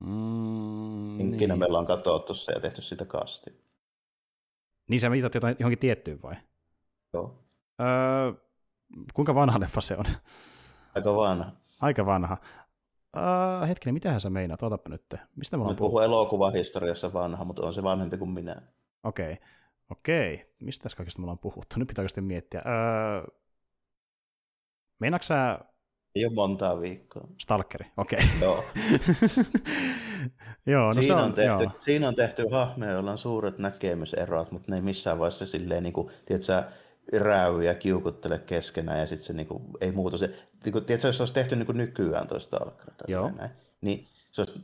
[0.00, 1.58] Mm, Ikinä niin.
[1.58, 3.60] meillä on katsottu se ja tehty sitä kasti.
[4.88, 6.34] Niin sä viitat jotain johonkin tiettyyn vai?
[7.12, 7.44] Joo.
[7.80, 8.46] Öö,
[9.14, 10.04] Kuinka vanha leffa se on?
[10.94, 11.50] Aika vanha.
[11.80, 12.36] Aika vanha.
[13.16, 14.62] Uh, hetkinen, mitähän sä meinaat?
[14.62, 15.14] Otapa nyt.
[15.36, 16.04] Mistä me ollaan puhunut?
[16.04, 18.62] elokuvahistoriassa vanha, mutta on se vanhempi kuin minä.
[19.02, 19.32] Okei.
[19.32, 19.46] Okay.
[19.90, 20.34] Okei.
[20.34, 20.46] Okay.
[20.60, 21.78] Mistä kaikesta me ollaan puhuttu?
[21.78, 22.60] Nyt pitää oikeasti miettiä.
[22.60, 23.40] Uh,
[24.98, 25.58] meinaatko sä...
[26.14, 27.28] Ei ole montaa viikkoa.
[27.38, 28.18] Stalkeri, okei.
[28.18, 28.40] Okay.
[28.40, 28.64] Joo.
[30.72, 31.72] joo, no siinä, se on, on tehty, joo.
[31.78, 35.92] siinä on tehty hahmoja, joilla on suuret näkemyserot, mutta ne ei missään vaiheessa silleen, niin
[35.92, 36.64] kuin, tiedätkö,
[37.12, 40.18] rääy ja kiukuttele keskenään ja sitten se niinku, ei muuta.
[40.18, 40.34] Se,
[40.64, 42.94] niinku, tiedätkö, jos se olisi tehty niinku nykyään toista alkaa,
[43.36, 43.50] näin,
[43.80, 44.60] niin se olisi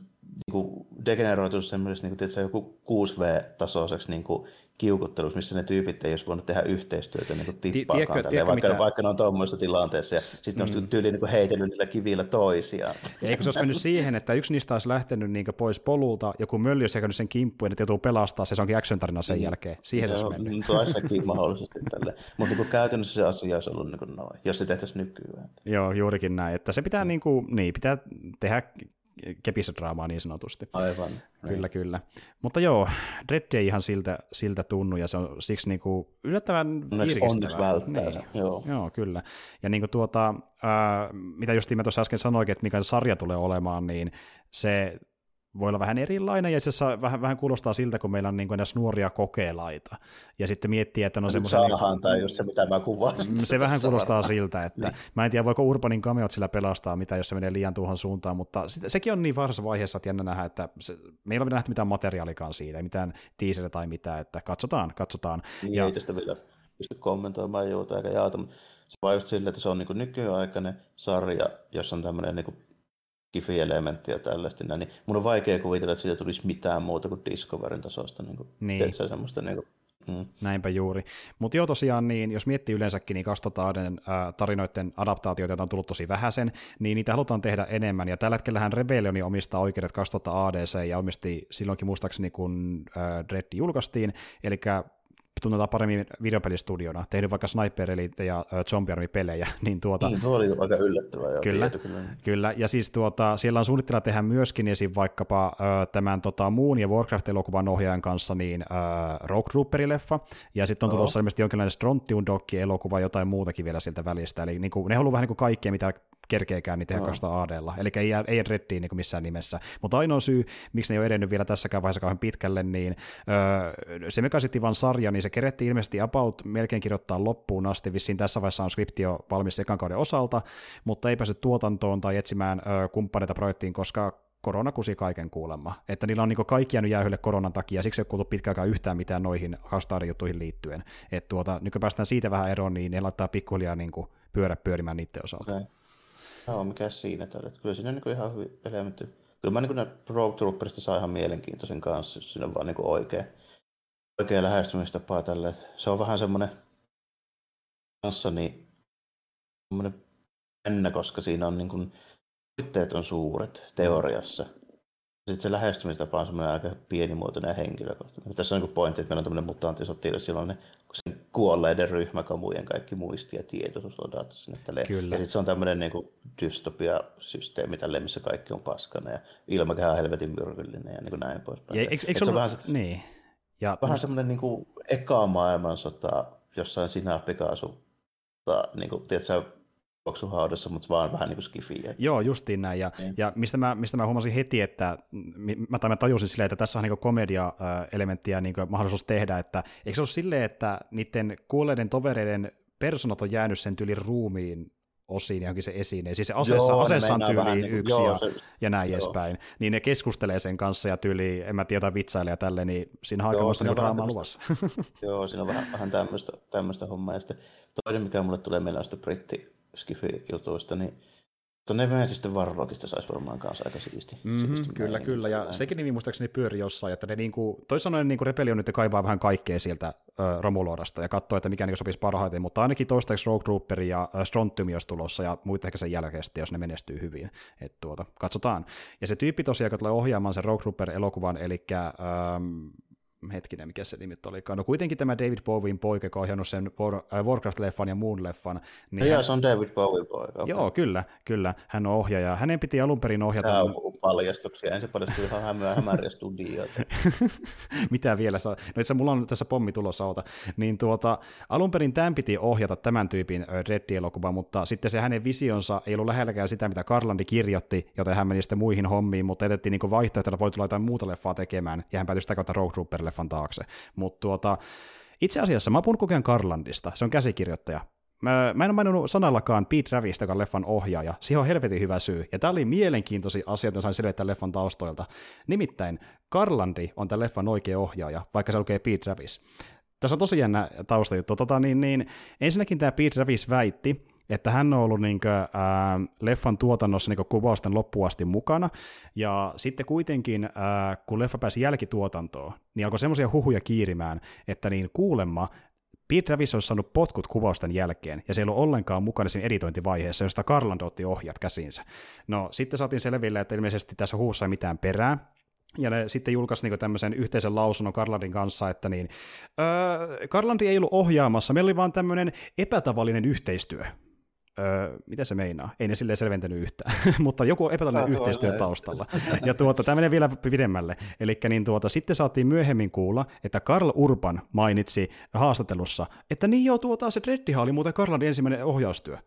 [0.47, 4.47] niinku, degeneroitunut semmoisessa niinku, tiedätkö, joku 6V-tasoiseksi niinku,
[4.77, 8.79] kiukuttelussa, missä ne tyypit ei olisi voinut tehdä yhteistyötä niin tippaakaan, tiedätkö, tiedätkö, vaikka, mitä...
[8.79, 10.87] vaikka ne on tuommoisessa tilanteessa, ja sitten ne olisi mm.
[10.87, 12.95] tyyliin niin heitellyt niillä kivillä toisiaan.
[13.21, 16.83] Eikö se olisi mennyt siihen, että yksi niistä olisi lähtenyt niin pois polulta, joku mölli
[16.83, 19.43] olisi sen kimppuun, ja ne joutuu pelastaa, se onkin action-tarina sen mm.
[19.43, 19.77] jälkeen.
[19.81, 20.65] Siihen se, se olisi mennyt.
[20.67, 22.15] Toissakin mahdollisesti tälle.
[22.37, 25.49] Mutta niin käytännössä se asia olisi ollut niin noin, jos se tehtäisiin nykyään.
[25.65, 26.55] Joo, juurikin näin.
[26.55, 27.97] Että se pitää, niin kuin, niin, pitää
[28.39, 28.61] tehdä
[29.43, 30.69] kepissä draamaa niin sanotusti.
[30.73, 31.09] Aivan.
[31.41, 31.71] Kyllä, niin.
[31.71, 31.99] kyllä.
[32.41, 32.87] Mutta joo,
[33.27, 38.03] Dread ei ihan siltä, siltä tunnu, ja se on siksi niinku yllättävän onneksi, onneksi välttää
[38.03, 38.21] niin.
[38.33, 38.63] joo.
[38.67, 38.89] joo.
[38.89, 39.23] kyllä.
[39.63, 40.33] Ja niinku tuota,
[40.63, 44.11] ää, mitä just mä tuossa äsken sanoinkin, että mikä sarja tulee olemaan, niin
[44.51, 44.99] se
[45.59, 48.47] voi olla vähän erilainen, ja itse asiassa vähän, vähän kuulostaa siltä, kun meillä on niin
[48.57, 49.95] näissä nuoria kokeilaita,
[50.39, 51.59] ja sitten miettii, että no semmoisen...
[51.59, 53.15] Saadaan, niin, tai just se, mitä mä kuvaan.
[53.15, 54.95] Mm, se vähän kuulostaa siltä, että niin.
[55.15, 58.37] mä en tiedä, voiko Urbanin kameot sillä pelastaa, mitä jos se menee liian tuohon suuntaan,
[58.37, 61.71] mutta sit, sekin on niin varhaisessa vaiheessa, että jännä nähdä, että se, meillä on nähty
[61.71, 65.41] mitään materiaalikaan siitä, ei mitään teaseria tai mitään, että katsotaan, katsotaan.
[65.61, 65.85] Niin, ja...
[65.85, 66.35] ei tästä vielä
[66.77, 68.37] pysty kommentoimaan juuta eikä jaata,
[68.87, 72.57] se vaan just silleen, että se on niin nykyaikainen sarja, jossa on tämmöinen niin
[73.33, 78.23] kifi-elementtiä tällaista, niin mun on vaikea kuvitella, että siitä tulisi mitään muuta kuin Discoverin tasosta.
[78.23, 78.93] Niin kuin, niin.
[78.93, 79.67] Se semmoista, niin kuin,
[80.07, 80.25] mm.
[80.41, 81.03] Näinpä juuri.
[81.39, 85.87] Mutta joo tosiaan, niin jos miettii yleensäkin niin 2000 äh, tarinoiden adaptaatioita, joita on tullut
[85.87, 88.07] tosi vähäisen, niin niitä halutaan tehdä enemmän.
[88.07, 93.45] Ja tällä hetkellähän Rebellioni omistaa oikeudet 2000 ADC ja omisti silloinkin muistaakseni, kun äh, Dread
[93.53, 94.13] julkaistiin.
[94.43, 94.59] Eli
[95.43, 97.91] tunnetaan paremmin videopelistudiona, tehnyt vaikka Sniper
[98.25, 99.47] ja Zombie Army-pelejä.
[99.63, 101.31] Niin, tuota, niin, tuo oli aika yllättävää.
[101.31, 102.03] Jo, kyllä, tieto, kyllä.
[102.23, 104.91] kyllä, ja siis tuota, siellä on suunnitteilla tehdä myöskin esim.
[104.95, 110.19] vaikkapa uh, tämän tota, Moon ja Warcraft-elokuvan ohjaajan kanssa niin uh, Rogue Trooper-leffa,
[110.55, 110.95] ja sitten on no.
[110.97, 115.11] tulossa ilmeisesti jonkinlainen Strontium elokuva jotain muutakin vielä sieltä välistä, eli niin kuin, ne haluaa
[115.11, 115.93] vähän niin kuin kaikkea, mitä
[116.33, 117.41] kerkeekään niitä tehdä no.
[117.41, 119.59] ADlla, eli ei, ei Reddiin niin missään nimessä.
[119.81, 120.43] Mutta ainoa syy,
[120.73, 122.95] miksi ne ei ole edennyt vielä tässäkään vaiheessa kauhean pitkälle, niin
[123.29, 127.93] öö, se Mega City Van sarja, niin se kerettiin ilmeisesti about melkein kirjoittaa loppuun asti,
[127.93, 130.41] vissiin tässä vaiheessa on skripti jo valmis ekan kauden osalta,
[130.85, 135.75] mutta ei päässyt tuotantoon tai etsimään öö, kumppaneita projektiin, koska korona kusi kaiken kuulemma.
[135.89, 138.97] Että niillä on niin kaikki jäänyt jäähylle koronan takia, siksi ei ole kuultu pitkään yhtään
[138.97, 140.83] mitään noihin Hastaarin juttuihin liittyen.
[141.11, 143.91] Että tuota, nyt kun päästään siitä vähän eroon, niin ne laittaa pikkuhiljaa niin
[144.33, 145.51] pyörä pyörimään niiden osalta.
[145.55, 145.65] Okay.
[146.47, 147.51] Joo, mikä siinä tällä.
[147.61, 149.05] Kyllä siinä niin ihan hyvin elementti.
[149.41, 152.75] Kyllä mä niin ne Rogue Trooperista saa ihan mielenkiintoisen kanssa, jos siinä on vaan niin
[152.81, 153.23] oikea,
[154.21, 155.53] oikea lähestymistapa tälle.
[155.77, 156.49] Se on vähän semmoinen
[158.01, 158.67] kanssa niin
[159.69, 160.03] semmoinen
[160.65, 161.93] ennä, koska siinä on niin kuin,
[162.93, 164.45] on suuret teoriassa.
[165.27, 168.35] Sitten se lähestymistapa on semmoinen aika pienimuotoinen ja henkilökohtainen.
[168.35, 170.57] Tässä on niin pointti, että meillä on tämmöinen mutanttisotilas, silloin ne
[170.93, 174.87] sen kuolleiden ryhmäkamujen kaikki muisti ja tietoisuus on sinne tälleen.
[174.87, 175.15] Kyllä.
[175.15, 175.91] Ja sitten se on tämmöinen niin
[176.41, 181.41] dystopia-systeemi, tälleen, missä kaikki on paskana ja ilmakehä on helvetin myrkyllinen ja niin kuin näin
[181.41, 181.79] poispäin.
[181.79, 182.35] Ja, eikö, eikö se, ollut...
[182.35, 183.03] vähän, niin.
[183.61, 186.25] ja, vähän semmoinen niin kuin eka maailmansota
[186.55, 187.77] jossain sinä Pikasu,
[188.75, 189.43] niin kuin, tiedätkö,
[190.05, 191.95] juoksuhaudassa, mutta vaan vähän niin kuin skifiä.
[191.97, 192.79] Joo, justiin näin.
[192.79, 193.13] Ja, mm.
[193.17, 194.97] ja mistä, mä, mistä mä huomasin heti, että
[195.69, 199.95] mä, tai mä tajusin silleen, että tässä on niin komedia-elementtiä niin mahdollisuus tehdä, että eikö
[199.95, 204.71] se ole silleen, että niiden kuolleiden tovereiden personat on jäänyt sen tyylin ruumiin
[205.07, 206.13] osiin johonkin se esine.
[206.15, 208.97] Siis se aseessa, joo, aseessa on tyyliin niin yksi joo, ja, se, ja näin joo.
[208.97, 209.37] edespäin.
[209.59, 213.29] Niin ne keskustelee sen kanssa ja tyyli, en mä tiedä, vitsailee tälle, niin siinä on
[213.29, 214.39] aikamoista niin draamaa luvassa.
[215.01, 217.13] joo, siinä on vähän, vähän tämmöistä, tämmöistä hommaa.
[217.13, 217.37] Ja sitten
[217.83, 220.93] toinen, mikä mulle tulee mieleen britti Skifi-jutuista, niin
[221.67, 224.15] Tuonne Nemeasisten Warlockista saisi varmaan kanssa aika siisti.
[224.23, 225.29] Mm-hmm, siisti kyllä, kyllä.
[225.29, 225.53] Ja näin.
[225.53, 229.19] sekin nimi muistaakseni pyöri jossain, että ne niinku, toisin sanoen niinku Rebellion nyt kaivaa vähän
[229.19, 233.43] kaikkea sieltä ö, Romulodasta ja katsoo, että mikä niinku sopisi parhaiten, mutta ainakin toistaiseksi Rogue
[233.43, 237.31] Trooper ja ö, Strontium olisi tulossa ja muita ehkä sen jälkeen jos ne menestyy hyvin.
[237.61, 238.65] Et tuota, katsotaan.
[239.01, 241.65] Ja se tyyppi tosiaan, joka tulee ohjaamaan sen Rogue Trooper-elokuvan, eli
[243.31, 244.57] hetkinen, mikä se nimi olikaan.
[244.57, 246.71] No kuitenkin tämä David Bowien poika, joka on ohjannut sen
[247.13, 248.61] äh, Warcraft-leffan ja muun leffan.
[248.91, 249.23] Niin ja hän...
[249.23, 250.31] se on David Bowien poika.
[250.35, 250.45] Okay.
[250.47, 251.53] Joo, kyllä, kyllä.
[251.67, 252.35] Hän on ohjaaja.
[252.35, 253.47] Hänen piti alun perin ohjata...
[253.47, 254.75] Tämä on paljastuksia.
[254.75, 256.81] Ensin paljastui ihan hämöä hämäriä studioita.
[257.91, 258.55] Mitä vielä saa?
[258.75, 260.23] No itse mulla on tässä pommi tulossa auta.
[260.57, 261.17] Niin tuota,
[261.49, 266.07] alun perin tämän piti ohjata tämän tyypin Reddi-elokuva, mutta sitten se hänen visionsa ei ollut
[266.07, 270.33] lähelläkään sitä, mitä Karlandi kirjoitti, joten hän meni sitten muihin hommiin, mutta etettiin niin vaihtoehtoja,
[270.33, 273.29] että voi tulla jotain muuta leffaa tekemään, ja hän päätyi sitä kautta Rogue Trooperille leffan
[273.29, 273.63] taakse.
[273.95, 274.57] Mutta tuota,
[275.21, 277.81] itse asiassa mä puhun kokeen Karlandista, se on käsikirjoittaja.
[278.21, 281.13] Mä, mä en ole maininnut sanallakaan Pete Travis, joka on leffan ohjaaja.
[281.19, 282.25] Siihen on helvetin hyvä syy.
[282.31, 285.05] Ja tämä oli mielenkiintoisia asioita, sain selvittää leffan taustoilta.
[285.47, 285.99] Nimittäin
[286.29, 289.41] Karlandi on tämän leffan oikea ohjaaja, vaikka se lukee Pete Travis.
[289.99, 291.35] Tässä on tosi jännä taustajuttu.
[291.35, 292.05] Tota, niin, niin,
[292.41, 297.25] ensinnäkin tämä Pete Travis väitti, että hän on ollut niin kuin, ää, leffan tuotannossa niin
[297.29, 298.69] kuvausten loppuasti mukana,
[299.15, 304.89] ja sitten kuitenkin, ää, kun leffa pääsi jälkituotantoon, niin alkoi semmoisia huhuja kiirimään, että niin
[304.93, 305.49] kuulemma
[306.07, 310.25] Pete Travis olisi saanut potkut kuvausten jälkeen, ja se ei ollut ollenkaan mukana siinä editointivaiheessa,
[310.25, 311.83] josta Karland otti ohjat käsinsä.
[312.27, 315.33] No, sitten saatiin selville, että ilmeisesti tässä huussa ei mitään perää,
[315.77, 319.09] ja ne sitten julkaisi niin tämmöisen yhteisen lausunnon Karlandin kanssa, että niin,
[319.59, 323.85] öö, Karlandi ei ollut ohjaamassa, meillä oli vaan tämmöinen epätavallinen yhteistyö.
[324.59, 325.69] Öö, mitä se meinaa?
[325.79, 329.05] Ei ne silleen selventänyt yhtään, mutta joku epätavallinen yhteistyö taustalla.
[329.45, 330.97] Ja tuota, tämä menee vielä pidemmälle.
[331.19, 336.77] Eli niin tuota, sitten saatiin myöhemmin kuulla, että Karl Urban mainitsi haastattelussa, että niin joo,
[336.77, 339.17] tuota, se Dreddihan oli muuten Karlandin ensimmäinen ohjaustyö.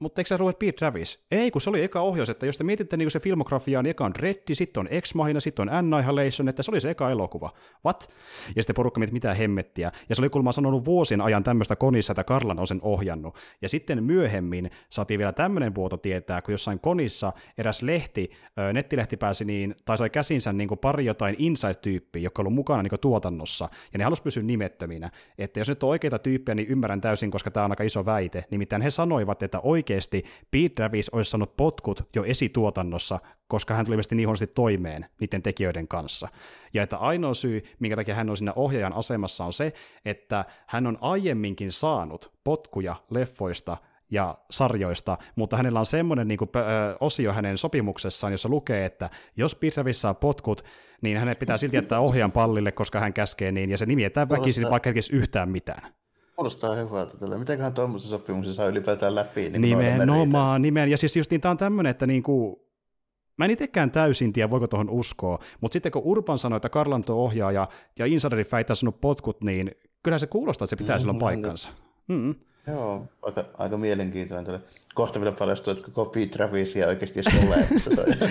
[0.00, 1.24] Mutta eikö se Robert Pete Travis?
[1.30, 4.04] Ei, kun se oli eka ohjaus, että jos te mietitte niin se filmografiaa, niin eka
[4.04, 7.52] on Reddi, sitten on Ex Machina, sitten on Annihilation, että se oli se eka elokuva.
[7.84, 8.10] What?
[8.56, 9.92] Ja sitten porukka mietti, mitä hemmettiä.
[10.08, 13.36] Ja se oli kuulemma sanonut vuosien ajan tämmöistä konissa, että Karlan on sen ohjannut.
[13.62, 18.30] Ja sitten myöhemmin saatiin vielä tämmöinen vuoto tietää, kun jossain konissa eräs lehti,
[18.72, 22.82] nettilehti pääsi niin, tai sai käsinsä niin kuin pari jotain inside-tyyppiä, joka on ollut mukana
[22.82, 25.10] niin tuotannossa, ja ne halusi pysyä nimettöminä.
[25.38, 28.44] Että jos nyt on oikeita tyyppejä, niin ymmärrän täysin, koska tämä on aika iso väite.
[28.50, 33.84] Nimittäin he sanoivat, että oikein oikeasti Pete Travis olisi saanut potkut jo esituotannossa, koska hän
[33.84, 36.28] tuli ilmeisesti niin huonosti toimeen niiden tekijöiden kanssa.
[36.74, 39.72] Ja että ainoa syy, minkä takia hän on siinä ohjaajan asemassa, on se,
[40.04, 43.76] että hän on aiemminkin saanut potkuja leffoista
[44.10, 49.10] ja sarjoista, mutta hänellä on semmoinen niin kuin, ö, osio hänen sopimuksessaan, jossa lukee, että
[49.36, 50.64] jos Travis saa potkut,
[51.02, 54.28] niin hänen pitää silti jättää ohjaan pallille, koska hän käskee niin, ja se nimi jättää
[54.28, 55.94] väkisin, vaikka ei yhtään mitään.
[56.36, 57.38] Kuulostaa hyvältä tällä.
[57.38, 59.40] Mitenköhän tuommoisen sopimuksen saa ylipäätään läpi?
[59.40, 60.90] Niin Nimenomaan, nimen.
[60.90, 62.64] Ja siis justiin tämä on tämmöinen, että niinku,
[63.36, 67.24] Mä en itsekään täysin tiedä, voiko tuohon uskoa, mutta sitten kun Urban sanoi, että Karlanto
[67.24, 69.70] ohjaaja ja Insiderin väittää sanonut potkut, niin
[70.02, 71.70] kyllä se kuulostaa, että se pitää silloin paikkansa.
[72.08, 72.34] Mm-hmm.
[72.66, 74.60] Joo, aika, aika mielenkiintoinen.
[74.94, 77.80] Kohta vielä paljastuu, että koko Pete Travisia oikeasti edes ole.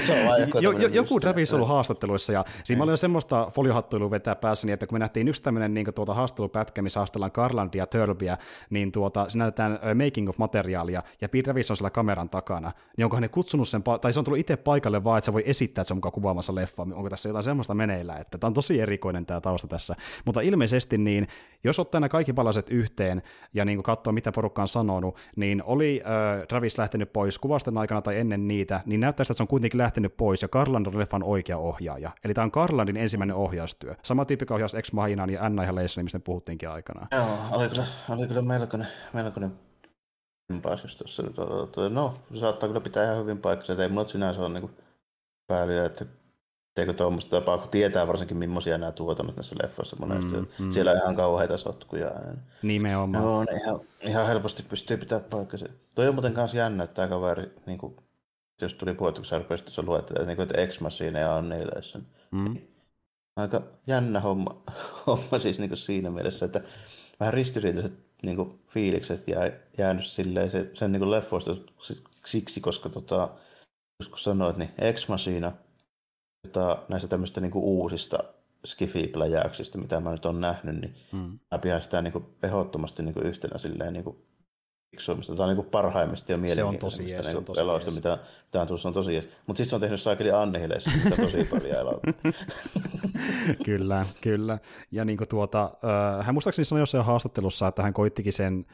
[0.08, 2.84] se on joku, jo, jo, joku Travis on ollut haastatteluissa, ja siinä mm.
[2.84, 6.14] oli jo semmoista foliohattuilua vetää päässä, niin että kun me nähtiin yksi tämmöinen niin tuota
[6.14, 8.38] haastattelupätkä, missä haastellaan Garlandia ja Turbia,
[8.70, 13.06] niin tuota, se näytetään making of materiaalia, ja Pete Travis on siellä kameran takana, niin
[13.06, 15.82] onko ne kutsunut sen, tai se on tullut itse paikalle vaan, että se voi esittää,
[15.82, 18.80] että se on mukaan kuvaamassa leffa, onko tässä jotain semmoista meneillä, että tämä on tosi
[18.80, 19.96] erikoinen tämä tausta tässä,
[20.26, 21.28] mutta ilmeisesti niin,
[21.64, 23.22] jos ottaa nämä kaikki palaset yhteen,
[23.54, 28.02] ja niin katsoo, mitä porukka on sanonut, niin oli äh, Travis lähtenyt pois kuvasten aikana
[28.02, 31.24] tai ennen niitä, niin näyttää että se on kuitenkin lähtenyt pois, ja Karland on leffan
[31.24, 32.12] oikea ohjaaja.
[32.24, 33.96] Eli tämä on Karlandin ensimmäinen ohjaustyö.
[34.04, 37.08] Sama tyyppi ohjaus Ex Machinaan ja Anna ja Leissonin, mistä puhuttiinkin aikanaan.
[37.12, 39.52] Joo, oli kyllä, oli kyllä melkoinen, melkoinen
[40.98, 41.24] tuossa.
[41.90, 43.84] No, saattaa kyllä pitää ihan hyvin paikkansa.
[43.84, 44.70] Ei mulla sinänsä ole niin
[45.48, 46.06] päälyä, että
[46.76, 50.36] Teikö tuommoista tapaa, kun tietää varsinkin millaisia nämä tuotannot näissä leffoissa monesti.
[50.36, 50.72] Mm, mm.
[50.72, 52.12] Siellä on ihan kauheita sotkuja.
[52.62, 53.24] Nimenomaan.
[53.24, 55.66] Joo, ihan, ihan helposti pystyy pitää paikkansa.
[55.96, 57.96] Toi on muuten kanssa jännä, että tämä kaveri, niin kuin,
[58.62, 62.04] jos tuli puhuttu, kun sä rupesit tuossa luettelemaan, että, niin että Ex Machine ja Annihilation.
[62.32, 62.58] Mm.
[63.36, 64.62] Aika jännä homma,
[65.08, 66.62] homma siis niin kuin siinä mielessä, että
[67.20, 67.94] vähän ristiriitaiset
[68.24, 71.56] niin kuin, fiilikset jää, jäänyt silleen se, sen niin kuin leffoista
[72.26, 73.30] siksi, koska tota,
[74.10, 75.52] kun sanoit, niin Ex Machina–
[76.44, 78.24] tota, näistä tämmöistä niin kuin uusista
[78.66, 81.40] skifi-pläjäyksistä, mitä mä nyt olen nähnyt, niin mm.
[81.52, 84.18] mä pidän sitä niin kuin ehdottomasti niin kuin yhtenä silleen niin kuin
[84.92, 85.36] fiksuimmista.
[85.36, 87.96] Tämä on niin parhaimmista ja mielenkiintoisista niin se on tosi eloista, jees.
[87.96, 89.28] mitä, mitä on on tosi jees.
[89.48, 92.34] Mutta sitten se on tehnyt Saakeli Annihileissä, mitä tosi paljon elokuvia.
[93.66, 94.60] kyllä, kyllä.
[94.92, 98.66] Ja niin kuin tuota, äh, hän muistaakseni sanoi jossain haastattelussa, että hän koittikin sen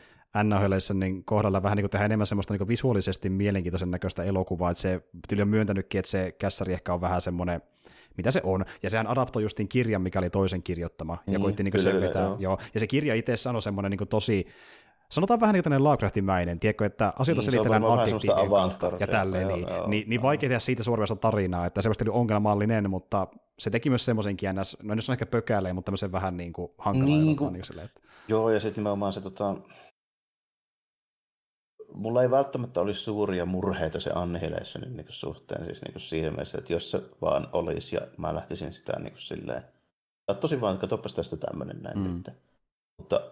[0.94, 5.02] niin kohdalla vähän niin kuin tehdä enemmän semmoista niin visuaalisesti mielenkiintoisen näköistä elokuvaa, että se
[5.28, 7.62] tyyli on myöntänytkin, että se kässäri ehkä on vähän semmoinen
[8.18, 8.66] mitä se on.
[8.84, 12.20] Ja sehän adaptoi justiin kirjan, mikä oli toisen kirjoittama, ja niin, koitti niin selvitä.
[12.20, 12.38] Joo.
[12.40, 12.58] joo.
[12.74, 14.48] Ja se kirja itse on semmoinen niin tosi,
[15.12, 18.70] sanotaan vähän niin kuin Lovecraftin-mäinen, tiedätkö, että asioita niin, selitellään adjektiivilla
[19.00, 22.10] ja tälleen, joo, niin, joo, niin, niin vaikea tehdä siitä suorasta tarinaa, että se oli
[22.12, 23.28] ongelmallinen, mutta
[23.60, 26.72] se teki myös semmoisenkin ns, no nyt on ehkä pökäleen, mutta tämmöisen vähän niin kuin
[26.78, 27.08] hankalaa.
[27.08, 28.02] Niin kuin, niin sille, että...
[28.28, 29.56] Joo, ja sitten nimenomaan se tota,
[31.94, 36.74] mulla ei välttämättä olisi suuria murheita se Annihilationin niin suhteen siis niin siinä mielessä, että
[36.74, 39.64] jos se vaan olisi ja mä lähtisin sitä niin kuin silleen,
[40.28, 42.04] katsoisin vaan, että katsopas tästä tämmöinen näin mm.
[42.04, 42.30] nyt.
[42.98, 43.32] Mutta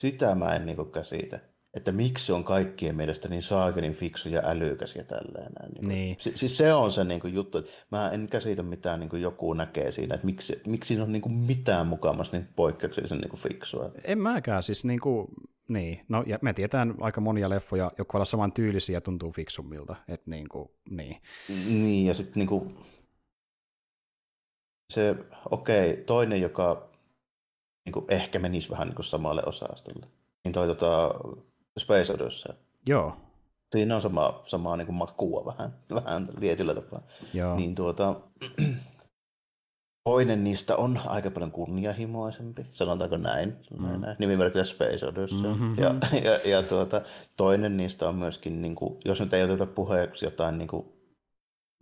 [0.00, 1.40] sitä mä en niin kuin käsitä,
[1.74, 5.52] että miksi on kaikkien mielestä niin saakelin fiksu ja älykäs ja tälleen.
[5.60, 6.16] Näin, niin niin.
[6.20, 9.22] Si- siis se on se niin kuin, juttu, että mä en käsitä mitään niin kuin
[9.22, 13.30] joku näkee siinä, että miksi, miksi siinä on niin kuin mitään mukamassa niin poikkeuksellisen niin
[13.30, 13.90] kuin fiksua.
[14.04, 15.28] En mäkään, siis niin kuin,
[15.72, 19.96] niin, no ja me tietään aika monia leffoja, jotka ovat saman tyylisiä ja tuntuu fiksummilta,
[20.08, 21.22] että niin kuin, niin.
[21.48, 22.74] Niin, ja sitten niin kuin,
[24.92, 25.16] se,
[25.50, 26.88] okei, okay, toinen, joka
[27.84, 30.06] niin kuin ehkä menisi vähän niin kuin samalle osastolle,
[30.44, 31.14] niin toi tota,
[31.78, 32.54] Space Odyssey.
[32.86, 33.16] Joo.
[33.72, 35.74] Siinä on sama, samaa niin kuin makua vähän,
[36.04, 37.02] vähän tietyllä tapaa.
[37.34, 37.56] Joo.
[37.56, 38.20] Niin tuota,
[40.04, 44.00] Toinen niistä on aika paljon kunnianhimoisempi, sanotaanko näin, mm.
[44.00, 45.38] näin nimimerkillä Space Odyssey.
[45.38, 45.74] Mm-hmm.
[45.78, 47.02] Ja, ja, ja tuota,
[47.36, 50.86] toinen niistä on myöskin, niin kuin, jos nyt ei oteta puheeksi jotain niin kuin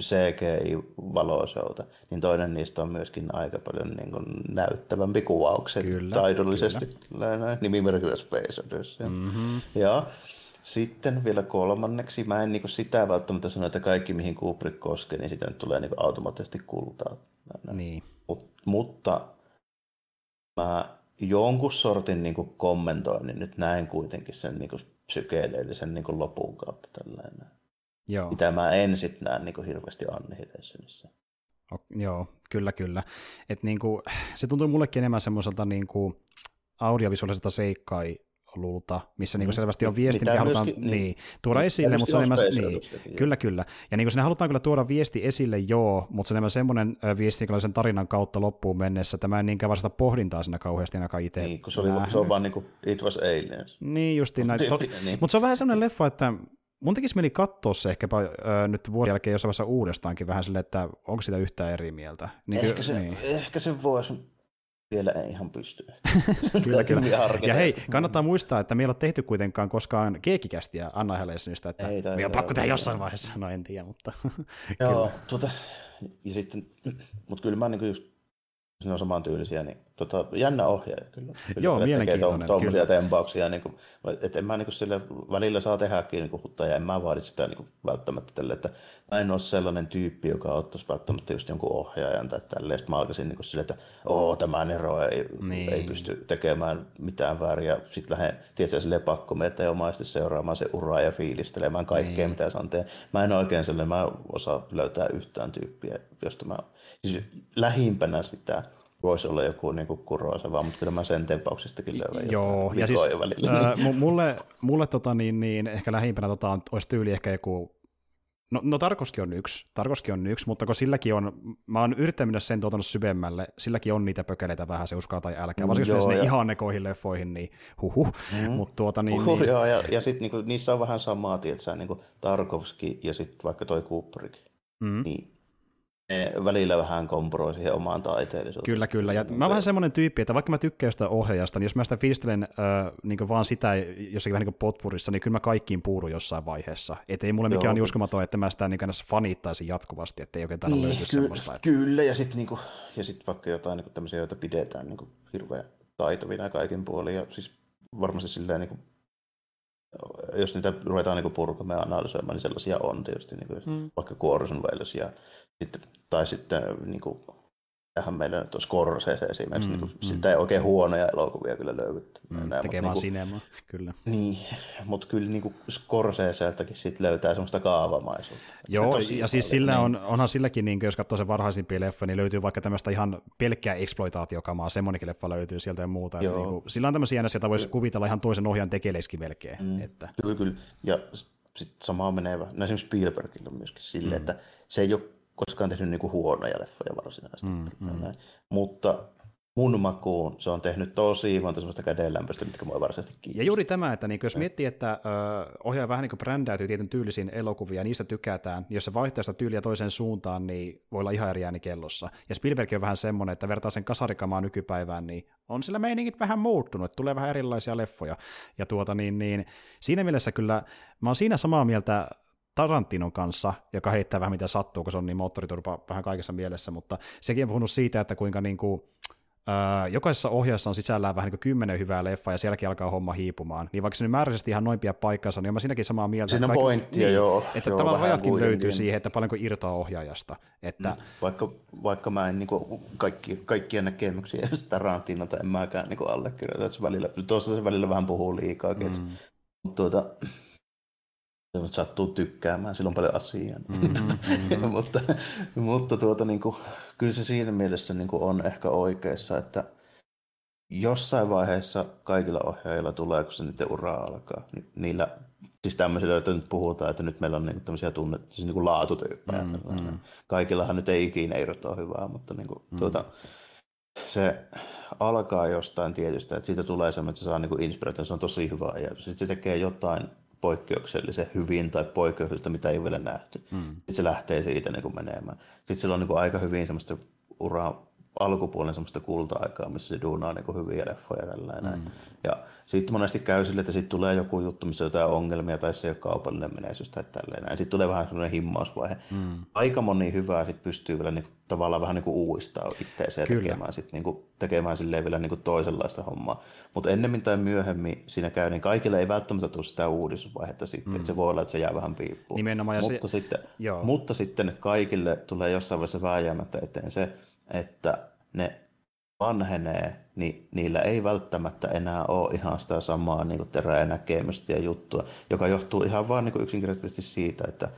[0.02, 6.86] CGI-valosouta, niin toinen niistä on myöskin aika paljon niin kuin, näyttävämpi kuvauksen kyllä, taidollisesti.
[6.86, 7.58] Kyllä.
[7.60, 9.08] Nimimerkillä Space Odyssey.
[9.08, 9.60] Mm-hmm.
[9.74, 10.06] Ja
[10.62, 15.18] sitten vielä kolmanneksi, mä en niin kuin sitä välttämättä sano, että kaikki mihin Kubrick koskee,
[15.18, 17.16] niin sitä nyt tulee niin kuin automaattisesti kultaa.
[17.72, 18.02] Niin.
[18.28, 19.28] Mut, mutta
[20.60, 26.18] mä jonkun sortin niin kuin kommentoinnin nyt näin kuitenkin sen niin kuin psykedeellisen niin kuin
[26.18, 27.46] lopun kautta tällainen.
[28.08, 28.30] Joo.
[28.30, 31.08] Mitä mä en sit näe niin kuin hirveästi Annihilationissa.
[31.90, 33.02] Joo, kyllä, kyllä.
[33.48, 34.02] Et niin kuin,
[34.34, 36.16] se tuntuu mullekin enemmän semmoiselta niin kuin
[36.80, 38.18] audiovisuaaliselta seikkai
[38.56, 39.56] lulta, missä niin kuin mm.
[39.56, 43.36] selvästi on viesti, mikä halutaan niin, niin, tuoda esille, mutta se on enemmän, niin, kyllä,
[43.36, 43.64] kyllä.
[43.90, 47.44] Ja niin sinne halutaan kyllä tuoda viesti esille, joo, mutta se on enemmän semmoinen viesti,
[47.44, 49.18] mikä sen tarinan kautta loppuun mennessä.
[49.18, 51.40] Tämä en niinkään vastata pohdintaa siinä kauheasti ainakaan itse.
[51.40, 53.76] Niin, kun se, oli, se on vaan niin kuin It was Aliens.
[53.80, 54.60] Niin, justiin näin.
[55.04, 55.18] niin.
[55.20, 56.32] Mutta se on vähän semmoinen leffa, että
[56.80, 60.60] mun tekisi mieli katsoa se ehkäpä äh, nyt vuoden jälkeen jossain vaiheessa uudestaankin vähän silleen,
[60.60, 62.28] että onko sitä yhtään eri mieltä.
[62.46, 63.16] Niin, ehkä, se, niin.
[63.22, 64.12] ehkä se voisi
[64.90, 65.86] vielä ei ihan pysty.
[66.64, 67.06] kyllä, kyllä.
[67.42, 72.02] Ja hei, kannattaa muistaa, että meillä on tehty kuitenkaan koskaan keekikästiä Anna Helesonista, että ei,
[72.16, 74.12] me on pakko tehdä jossain vaiheessa, no en tiedä, mutta
[74.80, 75.50] Joo, tuota,
[76.24, 76.66] ja sitten,
[77.28, 78.02] mutta kyllä mä niin just
[78.84, 81.32] ne on samantyylisiä, niin tota, jännä ohjaaja kyllä.
[81.46, 82.46] kyllä Joo, mielenkiintoinen.
[82.46, 83.74] Tuommoisia tempauksia, niin kuin,
[84.20, 85.00] että en mä niin kuin sille
[85.30, 88.68] välillä saa tehdäkin niin kuin, ja en mä vaadi sitä niin kuin, välttämättä tälle, että
[89.10, 92.78] mä en ole sellainen tyyppi, joka ottaisi välttämättä just jonkun ohjaajan tai tälleen.
[92.78, 93.74] Sitten mä alkaisin niin sille, että
[94.06, 95.72] oo, tämä Nero ei, niin.
[95.72, 100.66] ei pysty tekemään mitään väärin, ja sitten lähden, tietysti silleen pakko meitä omaisesti seuraamaan se
[100.72, 102.30] uraa ja fiilistelemään kaikkea, niin.
[102.30, 102.90] mitä saan tehdä.
[103.12, 106.56] Mä en oikein sellainen, mä osaa löytää yhtään tyyppiä, josta mä,
[106.98, 107.24] siis
[107.56, 108.62] lähimpänä sitä
[109.02, 113.00] voisi olla joku niin kuroasava, mutta kyllä mä sen tempauksistakin löydän Joo, ja siis
[113.48, 117.80] ää, mulle, mulle tota, niin, niin, ehkä lähimpänä tota, olisi tyyli ehkä joku
[118.50, 121.32] No, no Tarkoski on yksi, Tarkoski on yksi, mutta kun silläkin on,
[121.66, 125.68] mä oon yrittänyt sen tuotanut syvemmälle, silläkin on niitä pökeleitä vähän, se uskaa tai älkää,
[125.68, 127.50] varsinkin jos ne ihan nekoihin leffoihin, niin
[127.82, 128.50] huhu, mm.
[128.50, 129.22] mutta tuota niin...
[129.22, 129.48] Uhuh, niin...
[129.48, 133.64] Joo, ja, ja sitten niinku, niissä on vähän samaa, tietysti, niinku Tarkovski ja sitten vaikka
[133.64, 134.34] toi Kubrick,
[134.80, 135.02] mm.
[135.04, 135.39] niin
[136.44, 138.74] välillä vähän komproi siihen omaan taiteellisuuteen.
[138.74, 139.12] Kyllä, kyllä.
[139.12, 141.84] Ja mä oon vähän semmoinen tyyppi, että vaikka mä tykkään sitä ohjaajasta, niin jos mä
[141.84, 146.08] sitä fiilistelen äh, niin vaan sitä jossakin vähän niin potpurissa, niin kyllä mä kaikkiin puuru
[146.08, 146.96] jossain vaiheessa.
[147.08, 147.58] Että ei mulle Joo.
[147.58, 150.98] mikään niin uskomaton, että mä sitä niin fanittaisin jatkuvasti, että ei oikein tähän niin, löydy
[150.98, 151.54] ky- semmoista.
[151.54, 151.70] Että...
[151.70, 152.58] Kyllä, ja sitten niinku,
[152.96, 155.64] ja sit vaikka jotain niinku tämmöisiä, joita pidetään niinku hirveän
[155.96, 157.50] taitavina kaikin puolin, ja siis
[158.00, 158.78] varmasti silleen niinku,
[160.36, 163.90] jos niitä ruvetaan niinku purkamaan ja analysoimaan, niin sellaisia on tietysti, niinku, mm.
[163.96, 165.12] vaikka Cuorson Welles ja
[165.62, 167.20] sitten, tai sitten niin kuin,
[167.94, 169.98] tähän meillä nyt on Scorsese esimerkiksi, mm, niin kuin, mm.
[170.00, 172.10] siltä ei oikein huonoja elokuvia kyllä löydy.
[172.28, 173.94] Mm, tekee vaan niin kuin, kyllä.
[174.04, 174.38] Niin,
[174.84, 178.54] mutta kyllä niin Scorseseltakin sit löytää semmoista kaavamaisuutta.
[178.68, 179.80] Joo, ja siis sillä niin.
[179.80, 183.74] on, onhan silläkin, niin jos katsoo sen varhaisimpia leffoja, niin löytyy vaikka tämmöistä ihan pelkkää
[183.74, 186.20] exploitaatiokamaa, semmoinenkin leffa löytyy sieltä ja muuta.
[186.20, 189.58] Että niin kuin, sillä on tämmöisiä joita voisi kuvitella ihan toisen ohjaan tekeleiskin melkein.
[189.60, 190.08] Mm, että.
[190.22, 190.54] Kyllä, kyllä.
[190.82, 190.98] Ja
[191.56, 194.16] sitten samaa menevä, no esimerkiksi Spielbergillä myöskin sille, mm.
[194.16, 194.36] että
[194.68, 195.02] se ei ole
[195.46, 197.46] koskaan tehnyt niinku huonoja leffoja varsinaisesti.
[197.46, 198.12] Mm, mm.
[198.50, 198.98] Mutta
[199.54, 203.42] mun makuun se on tehnyt tosi monta sellaista kädenlämpöistä, mitkä mua varsinaisesti kiinnostaa.
[203.42, 204.98] Ja juuri tämä, että niin, jos miettii, että ö,
[205.64, 209.38] ohjaaja vähän niin brändäytyy tietyn tyylisiin elokuvia, ja niistä tykätään, niin jos se vaihtaa sitä
[209.38, 212.10] tyyliä toiseen suuntaan, niin voi olla ihan eri ääni kellossa.
[212.28, 216.38] Ja Spielberg on vähän semmoinen, että vertaa sen kasarikamaa nykypäivään, niin on sillä meiningit vähän
[216.38, 218.16] muuttunut, että tulee vähän erilaisia leffoja.
[218.58, 219.46] Ja tuota, niin, niin,
[219.80, 220.62] siinä mielessä kyllä,
[221.00, 222.08] mä oon siinä samaa mieltä
[222.54, 226.70] Tarantinon kanssa, joka heittää vähän mitä sattuu, kun se on niin moottoriturpa vähän kaikessa mielessä,
[226.70, 228.82] mutta sekin on puhunut siitä, että kuinka niin kuin,
[229.48, 233.12] Öö, jokaisessa ohjaajassa on sisällään vähän niin kuin kymmenen hyvää leffaa ja sielläkin alkaa homma
[233.12, 233.70] hiipumaan.
[233.72, 236.30] Niin vaikka se nyt määräisesti ihan noin pidä paikkansa, niin olen siinäkin samaa mieltä.
[236.30, 237.44] Siinä on pointtia, niin, joo.
[237.54, 240.36] Että joo, tavallaan rajatkin löytyy siihen, että paljonko irtoa ohjaajasta.
[240.62, 240.88] Että...
[240.88, 241.52] Mm, vaikka,
[241.82, 246.82] vaikka mä en niin kuin, kaikki, kaikkia näkemyksiä Tarantinolta en mäkään niin allekirjoita, että se
[246.82, 248.74] välillä, tuossa se välillä vähän puhuu liikaa.
[248.74, 249.10] Mm.
[249.62, 250.10] Mutta tuota,
[251.70, 253.58] sattuu tykkäämään, sillä on paljon asiaa.
[253.68, 254.70] Mm-hmm.
[254.76, 255.00] mutta
[255.54, 256.56] mutta tuota, niin kuin,
[256.98, 259.64] kyllä se siinä mielessä niin kuin on ehkä oikeassa, että
[260.70, 264.42] jossain vaiheessa kaikilla ohjaajilla tulee, kun se niiden ura alkaa.
[264.76, 265.08] Niillä,
[265.62, 268.64] siis tämmöisillä, joita nyt puhutaan, että nyt meillä on niin tämmöisiä tunne, siis niin kuin
[268.64, 269.42] laatutyyppejä.
[269.42, 269.98] Mm-hmm.
[270.26, 272.78] Kaikillahan nyt ei ikinä irroa hyvää, mutta niin kuin, mm-hmm.
[272.78, 273.04] tuota,
[274.06, 274.44] se
[275.00, 278.50] alkaa jostain tietystä, että siitä tulee semmoinen, että se saa niin inspiraatio, se on tosi
[278.50, 283.44] hyvä ja sitten se tekee jotain poikkeuksellisen hyvin tai poikkeuksellista, mitä ei vielä nähty.
[283.50, 283.74] Mm.
[283.74, 285.38] Sitten se lähtee siitä niin kuin menemään.
[285.56, 286.96] Sitten sillä on niin kuin aika hyvin semmoista
[287.40, 287.89] uraa
[288.20, 291.78] alkupuolen semmoista kulta-aikaa, missä se duunaa niin hyviä leffoja tällainen.
[291.78, 291.90] Mm.
[292.24, 292.32] Ja
[292.66, 295.88] sitten monesti käy sille, että sitten tulee joku juttu, missä on jotain ongelmia tai se
[295.88, 297.48] ei ole kaupallinen menestys tai tälleen.
[297.48, 298.96] Sitten tulee vähän semmoinen himmausvaihe.
[299.10, 299.44] Mm.
[299.54, 303.72] Aika moni hyvää sitten pystyy vielä niin, tavallaan vähän niin kuin uudistaa itseänsä ja tekemään,
[303.72, 306.42] sit, niin kuin, tekemään silleen vielä niin kuin toisenlaista hommaa.
[306.74, 310.94] Mutta ennemmin tai myöhemmin siinä käy, niin kaikille ei välttämättä tule sitä uudistusvaihetta sitten.
[311.00, 311.04] Mm.
[311.04, 312.36] Se voi olla, että se jää vähän piippuun.
[312.36, 312.80] Nimenomaan.
[312.80, 313.10] Mutta, se...
[313.10, 313.38] sitten,
[313.82, 317.12] mutta sitten kaikille tulee jossain vaiheessa vääjäämättä eteen se,
[317.50, 318.60] että ne
[319.20, 325.04] vanhenee, niin niillä ei välttämättä enää ole ihan sitä samaa niin terää näkemystä ja juttua,
[325.30, 327.68] joka johtuu ihan vaan niin kuin yksinkertaisesti siitä, että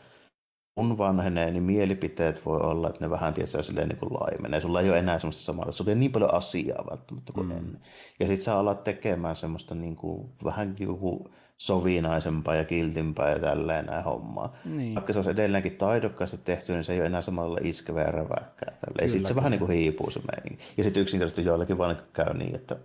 [0.74, 4.60] kun vanhenee, niin mielipiteet voi olla, että ne vähän tietysti silleen niin kuin laimenee.
[4.60, 7.56] Sulla ei ole enää semmoista samaa, sulla ei niin paljon asiaa välttämättä kuin mm.
[7.56, 7.80] ennen.
[8.20, 11.24] Ja sitten sä alat tekemään semmoista niin kuin, vähän niin kuin
[11.58, 14.56] sovinaisempaa ja kiltimpää ja tälleen näin hommaa.
[14.64, 14.94] Niin.
[14.94, 18.74] Vaikka se olisi edelleenkin taidokkaasti tehty, niin se ei ole enää samalla iskevä ja räväkkää.
[19.06, 20.64] Sitten se vähän niin kuin hiipuu se meininki.
[20.76, 22.76] Ja sitten yksinkertaisesti joillekin vaan käy niin, että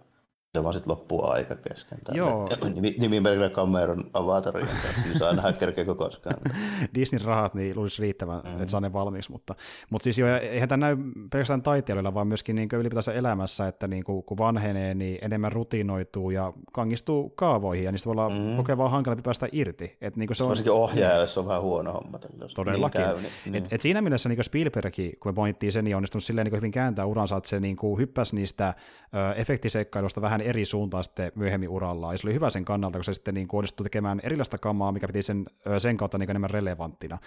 [0.57, 1.97] se vaan sitten loppuu aika kesken.
[2.13, 2.47] Joo.
[2.73, 6.35] Nimi, nimimerkillä Cameron avatarin kanssa, niin saa nähdä kerkeekö koskaan.
[6.95, 8.51] Disneyn rahat niin luulisi riittävän, mm.
[8.51, 9.55] että saa ne valmiiksi, mutta,
[9.89, 10.97] mutta siis jo, eihän tämä näy
[11.31, 16.29] pelkästään taiteilijoilla, vaan myöskin niin ylipäätänsä elämässä, että niin kuin, kun vanhenee, niin enemmän rutinoituu
[16.29, 18.57] ja kangistuu kaavoihin, ja niistä voi olla mm.
[18.57, 19.97] kokea vaan hankalampi päästä irti.
[20.01, 20.47] Et, niin kuin se on...
[20.47, 22.19] Varsinkin ohjaajalle se on vähän huono homma.
[22.55, 23.01] Todellakin.
[23.01, 23.63] Niin käy, niin, niin.
[23.63, 26.71] Et, et siinä mielessä niin Spielbergkin, kun me pointtiin sen, niin onnistunut silleen niin hyvin
[26.71, 28.73] kääntää uransa, että se niin kuin hyppäsi niistä
[29.13, 32.13] ö, efektiseikkailusta vähän eri suuntaan sitten myöhemmin urallaan.
[32.13, 35.07] Ja se oli hyvä sen kannalta, kun se sitten niin onnistui tekemään erilaista kamaa, mikä
[35.07, 35.45] piti sen,
[35.77, 37.17] sen kautta niin enemmän relevanttina.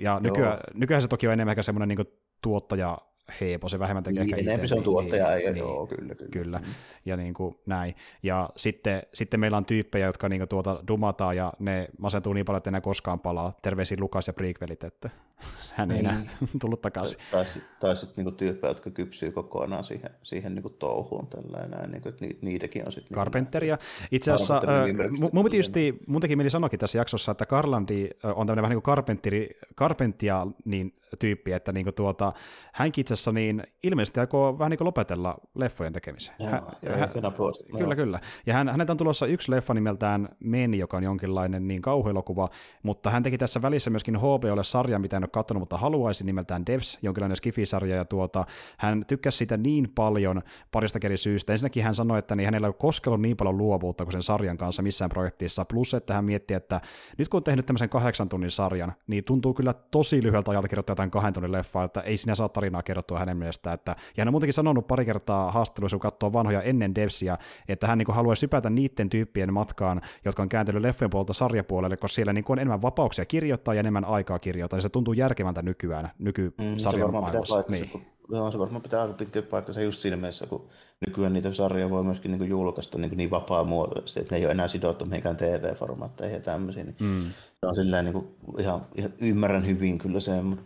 [0.00, 2.06] Ja nykyään, nykyään se toki on enemmän ehkä semmoinen niin
[2.42, 2.98] tuottaja
[3.40, 6.30] Heepo, se vähemmän tekee niin, enemmän se on tuottaja, niin, niin, joo, kyllä, kyllä.
[6.30, 6.58] kyllä.
[6.58, 6.64] Mm.
[7.04, 7.94] Ja niin kuin näin.
[8.22, 12.44] Ja sitten, sitten meillä on tyyppejä, jotka niin kuin tuota dumataan ja ne masentuu niin
[12.44, 13.56] paljon, että enää koskaan palaa.
[13.62, 15.10] Terveisiä Lukas ja Prequelit, että
[15.74, 16.06] hän ei niin.
[16.06, 16.20] enää
[16.60, 17.18] tullut takaisin.
[17.30, 21.26] Tai, tai, tai sitten niin tyyppejä, jotka kypsyy kokonaan siihen, siihen niin kuin touhuun.
[21.26, 23.14] Tällainen, niin kuin, että niitäkin on sitten...
[23.14, 23.76] Carpenteria.
[23.76, 28.08] Niin Itse asiassa äh, mun, piti justi, mun teki mieli sanoakin tässä jaksossa, että Karlandi
[28.22, 29.46] on tämmöinen vähän niin kuin
[29.76, 32.32] Carpentia, niin tyyppi, että niin kuin tuota,
[32.72, 36.34] hänkin itse asiassa niin ilmeisesti aikoo vähän niin lopetella leffojen tekemisen.
[36.38, 36.62] Joo, hän,
[36.98, 37.32] hän, kyllä,
[37.78, 37.94] joo.
[37.96, 38.20] kyllä.
[38.46, 42.48] Ja hän, häneltä on tulossa yksi leffa nimeltään Meni, joka on jonkinlainen niin kauhuelokuva,
[42.82, 46.66] mutta hän teki tässä välissä myöskin HBOlle sarja, mitä en ole katsonut, mutta haluaisin nimeltään
[46.66, 48.44] Devs, jonkinlainen skifisarja, ja tuota,
[48.78, 50.42] hän tykkäsi sitä niin paljon
[50.72, 51.52] parista eri syystä.
[51.52, 54.58] Ensinnäkin hän sanoi, että niin hänellä ei ole koskenut niin paljon luovuutta kuin sen sarjan
[54.58, 56.80] kanssa missään projektissa, plus että hän mietti, että
[57.18, 60.95] nyt kun on tehnyt tämmöisen kahdeksan tunnin sarjan, niin tuntuu kyllä tosi lyhyeltä ajalta kirjoittaa
[60.96, 63.74] jotain kahden tunnin leffaa, että ei sinä saa tarinaa kerrottua hänen mielestään.
[63.74, 67.86] Että, ja hän on muutenkin sanonut pari kertaa haastatteluissa, kun katsoo vanhoja ennen Devsiä, että
[67.86, 72.32] hän niin haluaisi sypätä niiden tyyppien matkaan, jotka on kääntynyt leffojen puolelta sarjapuolelle, koska siellä
[72.32, 77.10] niin on enemmän vapauksia kirjoittaa ja enemmän aikaa kirjoittaa, ja se tuntuu järkevältä nykyään, nykysarjan
[77.10, 77.64] mm, maailmassa.
[77.68, 77.90] Niin.
[78.28, 80.68] Joo, se varmaan pitää aika pitkä paikkansa just siinä mielessä, kun
[81.06, 84.52] nykyään niitä sarjoja voi myöskin niin julkaista niin, niin vapaa muodollisesti, että ne ei ole
[84.52, 86.86] enää sidottu mihinkään TV-formaatteihin ja tämmöisiin.
[86.86, 87.30] Niin mm.
[87.60, 88.28] Se on silleen niin kuin,
[88.58, 90.64] ihan, ihan, ymmärrän hyvin kyllä se, mutta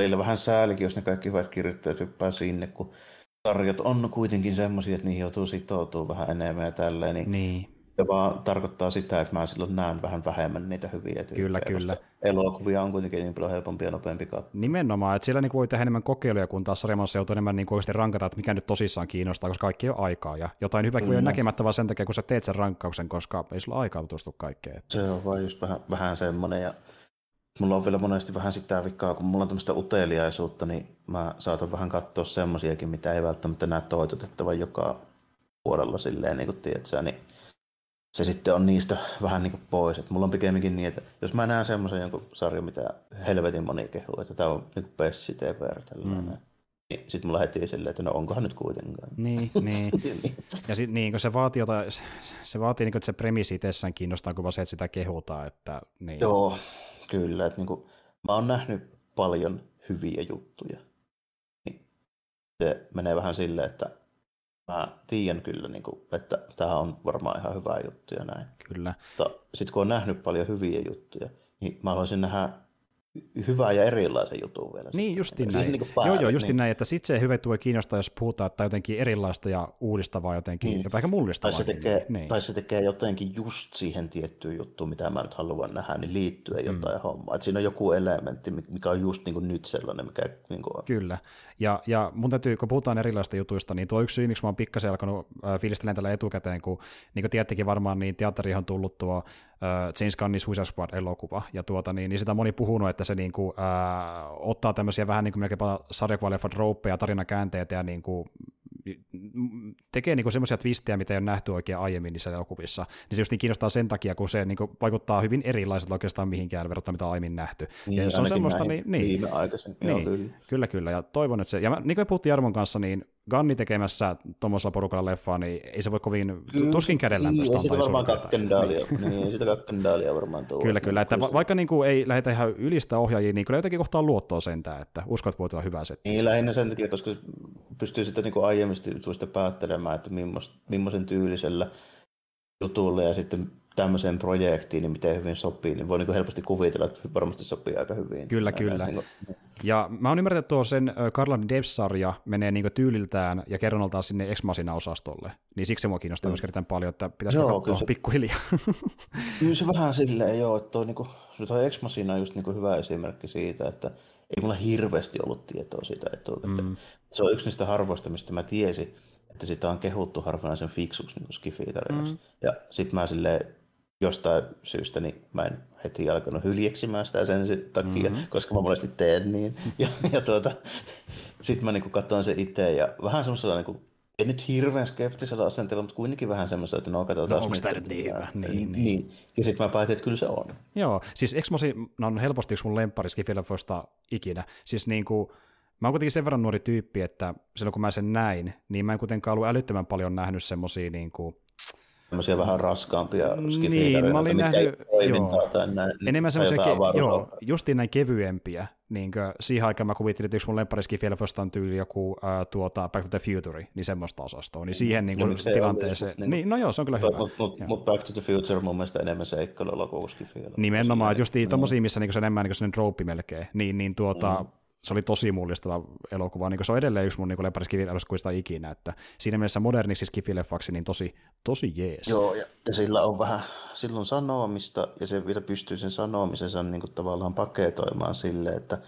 [0.00, 2.90] Teillä vähän säälikin, jos ne kaikki hyvät kirjoittajat hyppää sinne, kun
[3.48, 7.14] sarjat on kuitenkin semmoisia, että niihin joutuu sitoutumaan vähän enemmän ja tälleen.
[7.14, 7.68] Niin, niin.
[7.96, 11.36] Se vaan tarkoittaa sitä, että mä silloin näen vähän vähemmän niitä hyviä tyyppejä.
[11.36, 11.96] Kyllä, kyllä.
[12.22, 14.50] Elokuvia on kuitenkin niin paljon helpompi ja nopeampi katsoa.
[14.52, 17.92] Nimenomaan, että siellä niin voi tehdä enemmän kokeiluja, kun taas sarjamassa joutuu enemmän niin oikeasti
[17.92, 20.36] rankata, että mikä nyt tosissaan kiinnostaa, koska kaikki on aikaa.
[20.36, 23.60] Ja jotain hyvää voi näkemättä vaan sen takia, kun sä teet sen rankkauksen, koska ei
[23.60, 24.82] sulla aikaa tutustua kaikkeen.
[24.88, 26.62] Se on vaan just vähän, vähän semmoinen.
[26.62, 26.74] Ja
[27.60, 31.72] Mulla on vielä monesti vähän sitä vikkaa, kun mulla on tämmöistä uteliaisuutta, niin mä saatan
[31.72, 35.00] vähän katsoa semmosiakin, mitä ei välttämättä näe toitotettavan joka
[35.64, 37.14] puolella silleen, niin kuin tiedätkö, niin
[38.12, 39.98] se sitten on niistä vähän niin kuin pois.
[39.98, 42.94] Et mulla on pikemminkin niin, että jos mä näen semmoisen jonkun sarjan, mitä
[43.26, 46.36] helvetin moni kehuu, että tämä on niin Pessi TVR tällainen, mm.
[46.90, 49.08] niin sitten mulla heti silleen, että no onkohan nyt kuitenkaan.
[49.16, 49.90] Niin, niin.
[50.68, 51.84] ja sitten niin, kun se vaatii, jota,
[52.42, 55.46] se vaatii niin kuin, että se premissi itsessään kiinnostaa, kun vaan se, että sitä kehutaan.
[55.46, 56.20] Että, niin.
[56.20, 56.58] Joo,
[57.10, 57.84] Kyllä, että niin kuin,
[58.28, 60.78] mä oon nähnyt paljon hyviä juttuja.
[61.64, 61.86] Niin
[62.62, 63.90] se menee vähän silleen, että
[64.68, 68.46] mä tiedän kyllä, niin kuin, että tämä on varmaan ihan hyvä juttu ja näin.
[68.68, 68.94] Kyllä.
[69.08, 71.30] Mutta sitten kun on nähnyt paljon hyviä juttuja,
[71.60, 72.48] niin mä haluaisin nähdä
[73.46, 74.90] hyvää ja erilaisen jutun vielä.
[74.94, 75.72] Niin, justin näin.
[75.72, 76.56] Niin päälle, joo, joo, justin niin.
[76.56, 80.70] näin, että sitten se hyvä tulee kiinnostaa, jos puhutaan, että jotenkin erilaista ja uudistavaa jotenkin,
[80.70, 80.84] niin.
[80.84, 81.52] jopa ehkä mullistavaa.
[81.52, 82.28] Tai se, tekee, niin.
[82.28, 86.64] tai se tekee jotenkin just siihen tiettyyn juttuun, mitä mä nyt haluan nähdä, niin liittyen
[86.64, 86.74] mm.
[86.74, 87.34] jotain hommaa.
[87.34, 90.76] Että siinä on joku elementti, mikä on just niin kuin nyt sellainen, mikä niin kuin
[90.76, 90.84] on.
[90.84, 91.18] Kyllä,
[91.60, 94.56] ja, ja mun täytyy, kun puhutaan erilaisista jutuista, niin tuo yksi syy, miksi mä oon
[94.56, 96.78] pikkasen alkanut äh, fiilistellä tällä etukäteen, kun
[97.14, 99.24] niin kuin tiedättekin varmaan, niin teatteriin on tullut tuo
[99.62, 103.14] äh, James Gunnin Suicide Squad-elokuva, ja tuota, niin, niin sitä on moni puhunut, että se
[103.14, 108.30] niin kuin, äh, ottaa tämmöisiä vähän niin kuin melkeinpä sarjakuvaleffat rouppeja, tarinakäänteitä ja niin kuin,
[109.92, 113.30] tekee niin semmoisia twistejä, mitä ei ole nähty oikein aiemmin niissä elokuvissa, niin se just
[113.30, 117.06] niin kiinnostaa sen takia, kun se niin kuin vaikuttaa hyvin erilaiselta oikeastaan mihinkään verrattuna, mitä
[117.06, 117.68] on aiemmin nähty.
[117.86, 119.76] Niin, ja jos on semmoista, niin, niin, aikaisin.
[119.84, 120.30] Niin, Joo, kyllä.
[120.48, 123.54] kyllä, kyllä, ja toivon, että se, ja niin kuin me puhuttiin Jarmon kanssa, niin Ganni
[123.54, 128.04] tekemässä tuommoisella porukalla leffaa, niin ei se voi kovin, tuskin kädellä niin, ei sitä varmaan
[128.04, 130.62] kakkendaalia, niin, sitä kakkendaalia varmaan tuo.
[130.62, 133.78] Kyllä, kyllä, että va- vaikka niin kuin ei lähdetä ihan ylistä ohjaajia, niin kyllä jotenkin
[133.78, 136.10] kohtaa luottoa sentään, että uskot voi olla hyvä setti.
[136.10, 137.10] Niin, lähinnä sen takia, koska
[137.78, 138.76] pystyy sitten niin aiemmin
[139.32, 140.10] päättelemään, että
[140.68, 141.70] millaisen tyylisellä
[142.60, 147.00] jutulla ja sitten tämmöiseen projektiin, niin miten hyvin sopii, niin voi niin helposti kuvitella, että
[147.14, 148.28] varmasti sopii aika hyvin.
[148.28, 148.86] Kyllä, kyllä.
[148.86, 149.36] Niin kuin...
[149.62, 154.30] Ja mä oon ymmärtänyt, että tuo sen Karlan Devs-sarja menee niin tyyliltään ja kerronnaltaan sinne
[154.30, 156.32] Ex Machina-osastolle, niin siksi se mua kiinnostaa mm.
[156.32, 157.84] myös erittäin paljon, että pitäisikö joo, katsoa se...
[157.84, 158.40] pikkuhiljaa.
[159.40, 161.08] kyllä se vähän silleen joo, että toi, niin kuin,
[161.48, 161.80] toi Ex
[162.12, 163.90] on just niin kuin hyvä esimerkki siitä, että
[164.36, 166.68] ei mulla hirveästi ollut tietoa siitä etukäteen.
[166.68, 166.76] Mm.
[167.12, 168.94] Se on yksi niistä harvoista, mistä mä tiesin,
[169.30, 172.12] että sitä on kehuttu harvinaisen fiksuksi niin skifi-tarinaksi.
[172.12, 172.18] Mm.
[172.42, 173.59] Ja sitten mä silleen
[174.00, 178.26] jostain syystä niin mä en heti alkanut hyljeksimään sitä sen takia, mm-hmm.
[178.28, 179.56] koska mä monesti teen niin.
[179.78, 180.52] Ja, ja tuota,
[181.40, 183.80] sitten mä niin katsoin sen itse ja vähän semmoisella niin
[184.18, 187.40] ei nyt hirveän skeptisellä asenteella, mutta kuitenkin vähän semmoista, että no katsotaan.
[187.40, 188.28] No, onko tämä niin hyvä?
[188.34, 188.72] Niin, niin.
[188.72, 189.10] niin.
[189.36, 190.54] Ja sitten mä päätin, että kyllä se on.
[190.74, 194.44] Joo, siis Exmosi on helposti yksi mun lemppariski Philadelphiasta ikinä.
[194.64, 195.28] Siis niin kuin,
[195.80, 198.92] mä oon kuitenkin sen verran nuori tyyppi, että silloin kun mä sen näin, niin mä
[198.92, 201.36] en kuitenkaan ollut älyttömän paljon nähnyt semmosia niin kuin,
[202.10, 203.26] Tämmöisiä vähän raskaampia
[203.68, 204.74] Niin, mä olin nähnyt,
[205.08, 209.94] joo, tai näin, enemmän semmoisia, ke- joo, justiin näin kevyempiä, niin kuin, siihen aikaan mä
[209.94, 212.16] kuvittelin, että yksi mun lemppariski Fielfosta on tyyli joku uh,
[212.50, 216.48] tuota, Back to the Future, niin semmoista osastoa, niin siihen niin kuin, tilanteeseen, niin, niin,
[216.48, 217.18] no joo, se on kyllä hyvä.
[217.18, 221.48] Mutta mut, mut Back to the Future mun mielestä enemmän seikkailuelokuva kuin Nimenomaan, että justiin
[221.48, 225.02] tommosia, missä niin se enemmän niin sellainen trooppi melkein, niin, niin tuota, mm se oli
[225.02, 226.50] tosi mullistava elokuva.
[226.50, 230.84] Niin se on edelleen yksi mun niin lemppariskifileffoista ikinä, että siinä mielessä moderniksi skifileffaksi niin
[230.84, 232.08] tosi, tosi jees.
[232.08, 233.40] Joo, ja, ja, sillä on vähän
[233.74, 238.78] silloin sanomista, ja se vielä pystyy sen sanomisensa niin kuin tavallaan paketoimaan silleen, että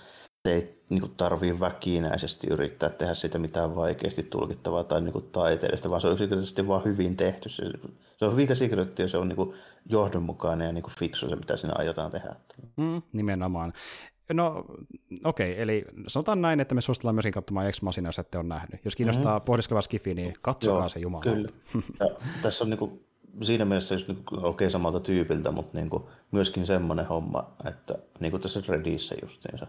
[0.48, 5.30] se ei niin kuin tarvii väkinäisesti yrittää tehdä sitä mitään vaikeasti tulkittavaa tai niin kuin
[5.32, 7.48] taiteellista, vaan se on yksinkertaisesti vaan hyvin tehty.
[7.48, 7.62] Se,
[8.18, 9.54] se on hyvin käsikirjoittu ja se on niin kuin
[9.88, 12.34] johdonmukainen ja niin kuin fiksu se, mitä siinä aiotaan tehdä.
[12.76, 13.72] Mm, nimenomaan.
[14.34, 14.64] No
[15.24, 18.46] okei, okay, eli sanotaan näin, että me suositellaan myöskin katsomaan Ex Machina, jos ette ole
[18.46, 18.84] nähnyt.
[18.84, 19.44] Jos kiinnostaa mm-hmm.
[19.44, 21.22] pohdiskeleva skifi, niin katsokaa Joo, se jumala.
[21.22, 21.48] Kyllä.
[22.00, 22.06] Ja
[22.42, 23.04] tässä on niinku,
[23.42, 28.38] siinä mielessä just niinku, okei okay, samalta tyypiltä, mutta niinku, myöskin semmoinen homma, että niinku
[28.38, 29.66] tässä Redissä justiinsa,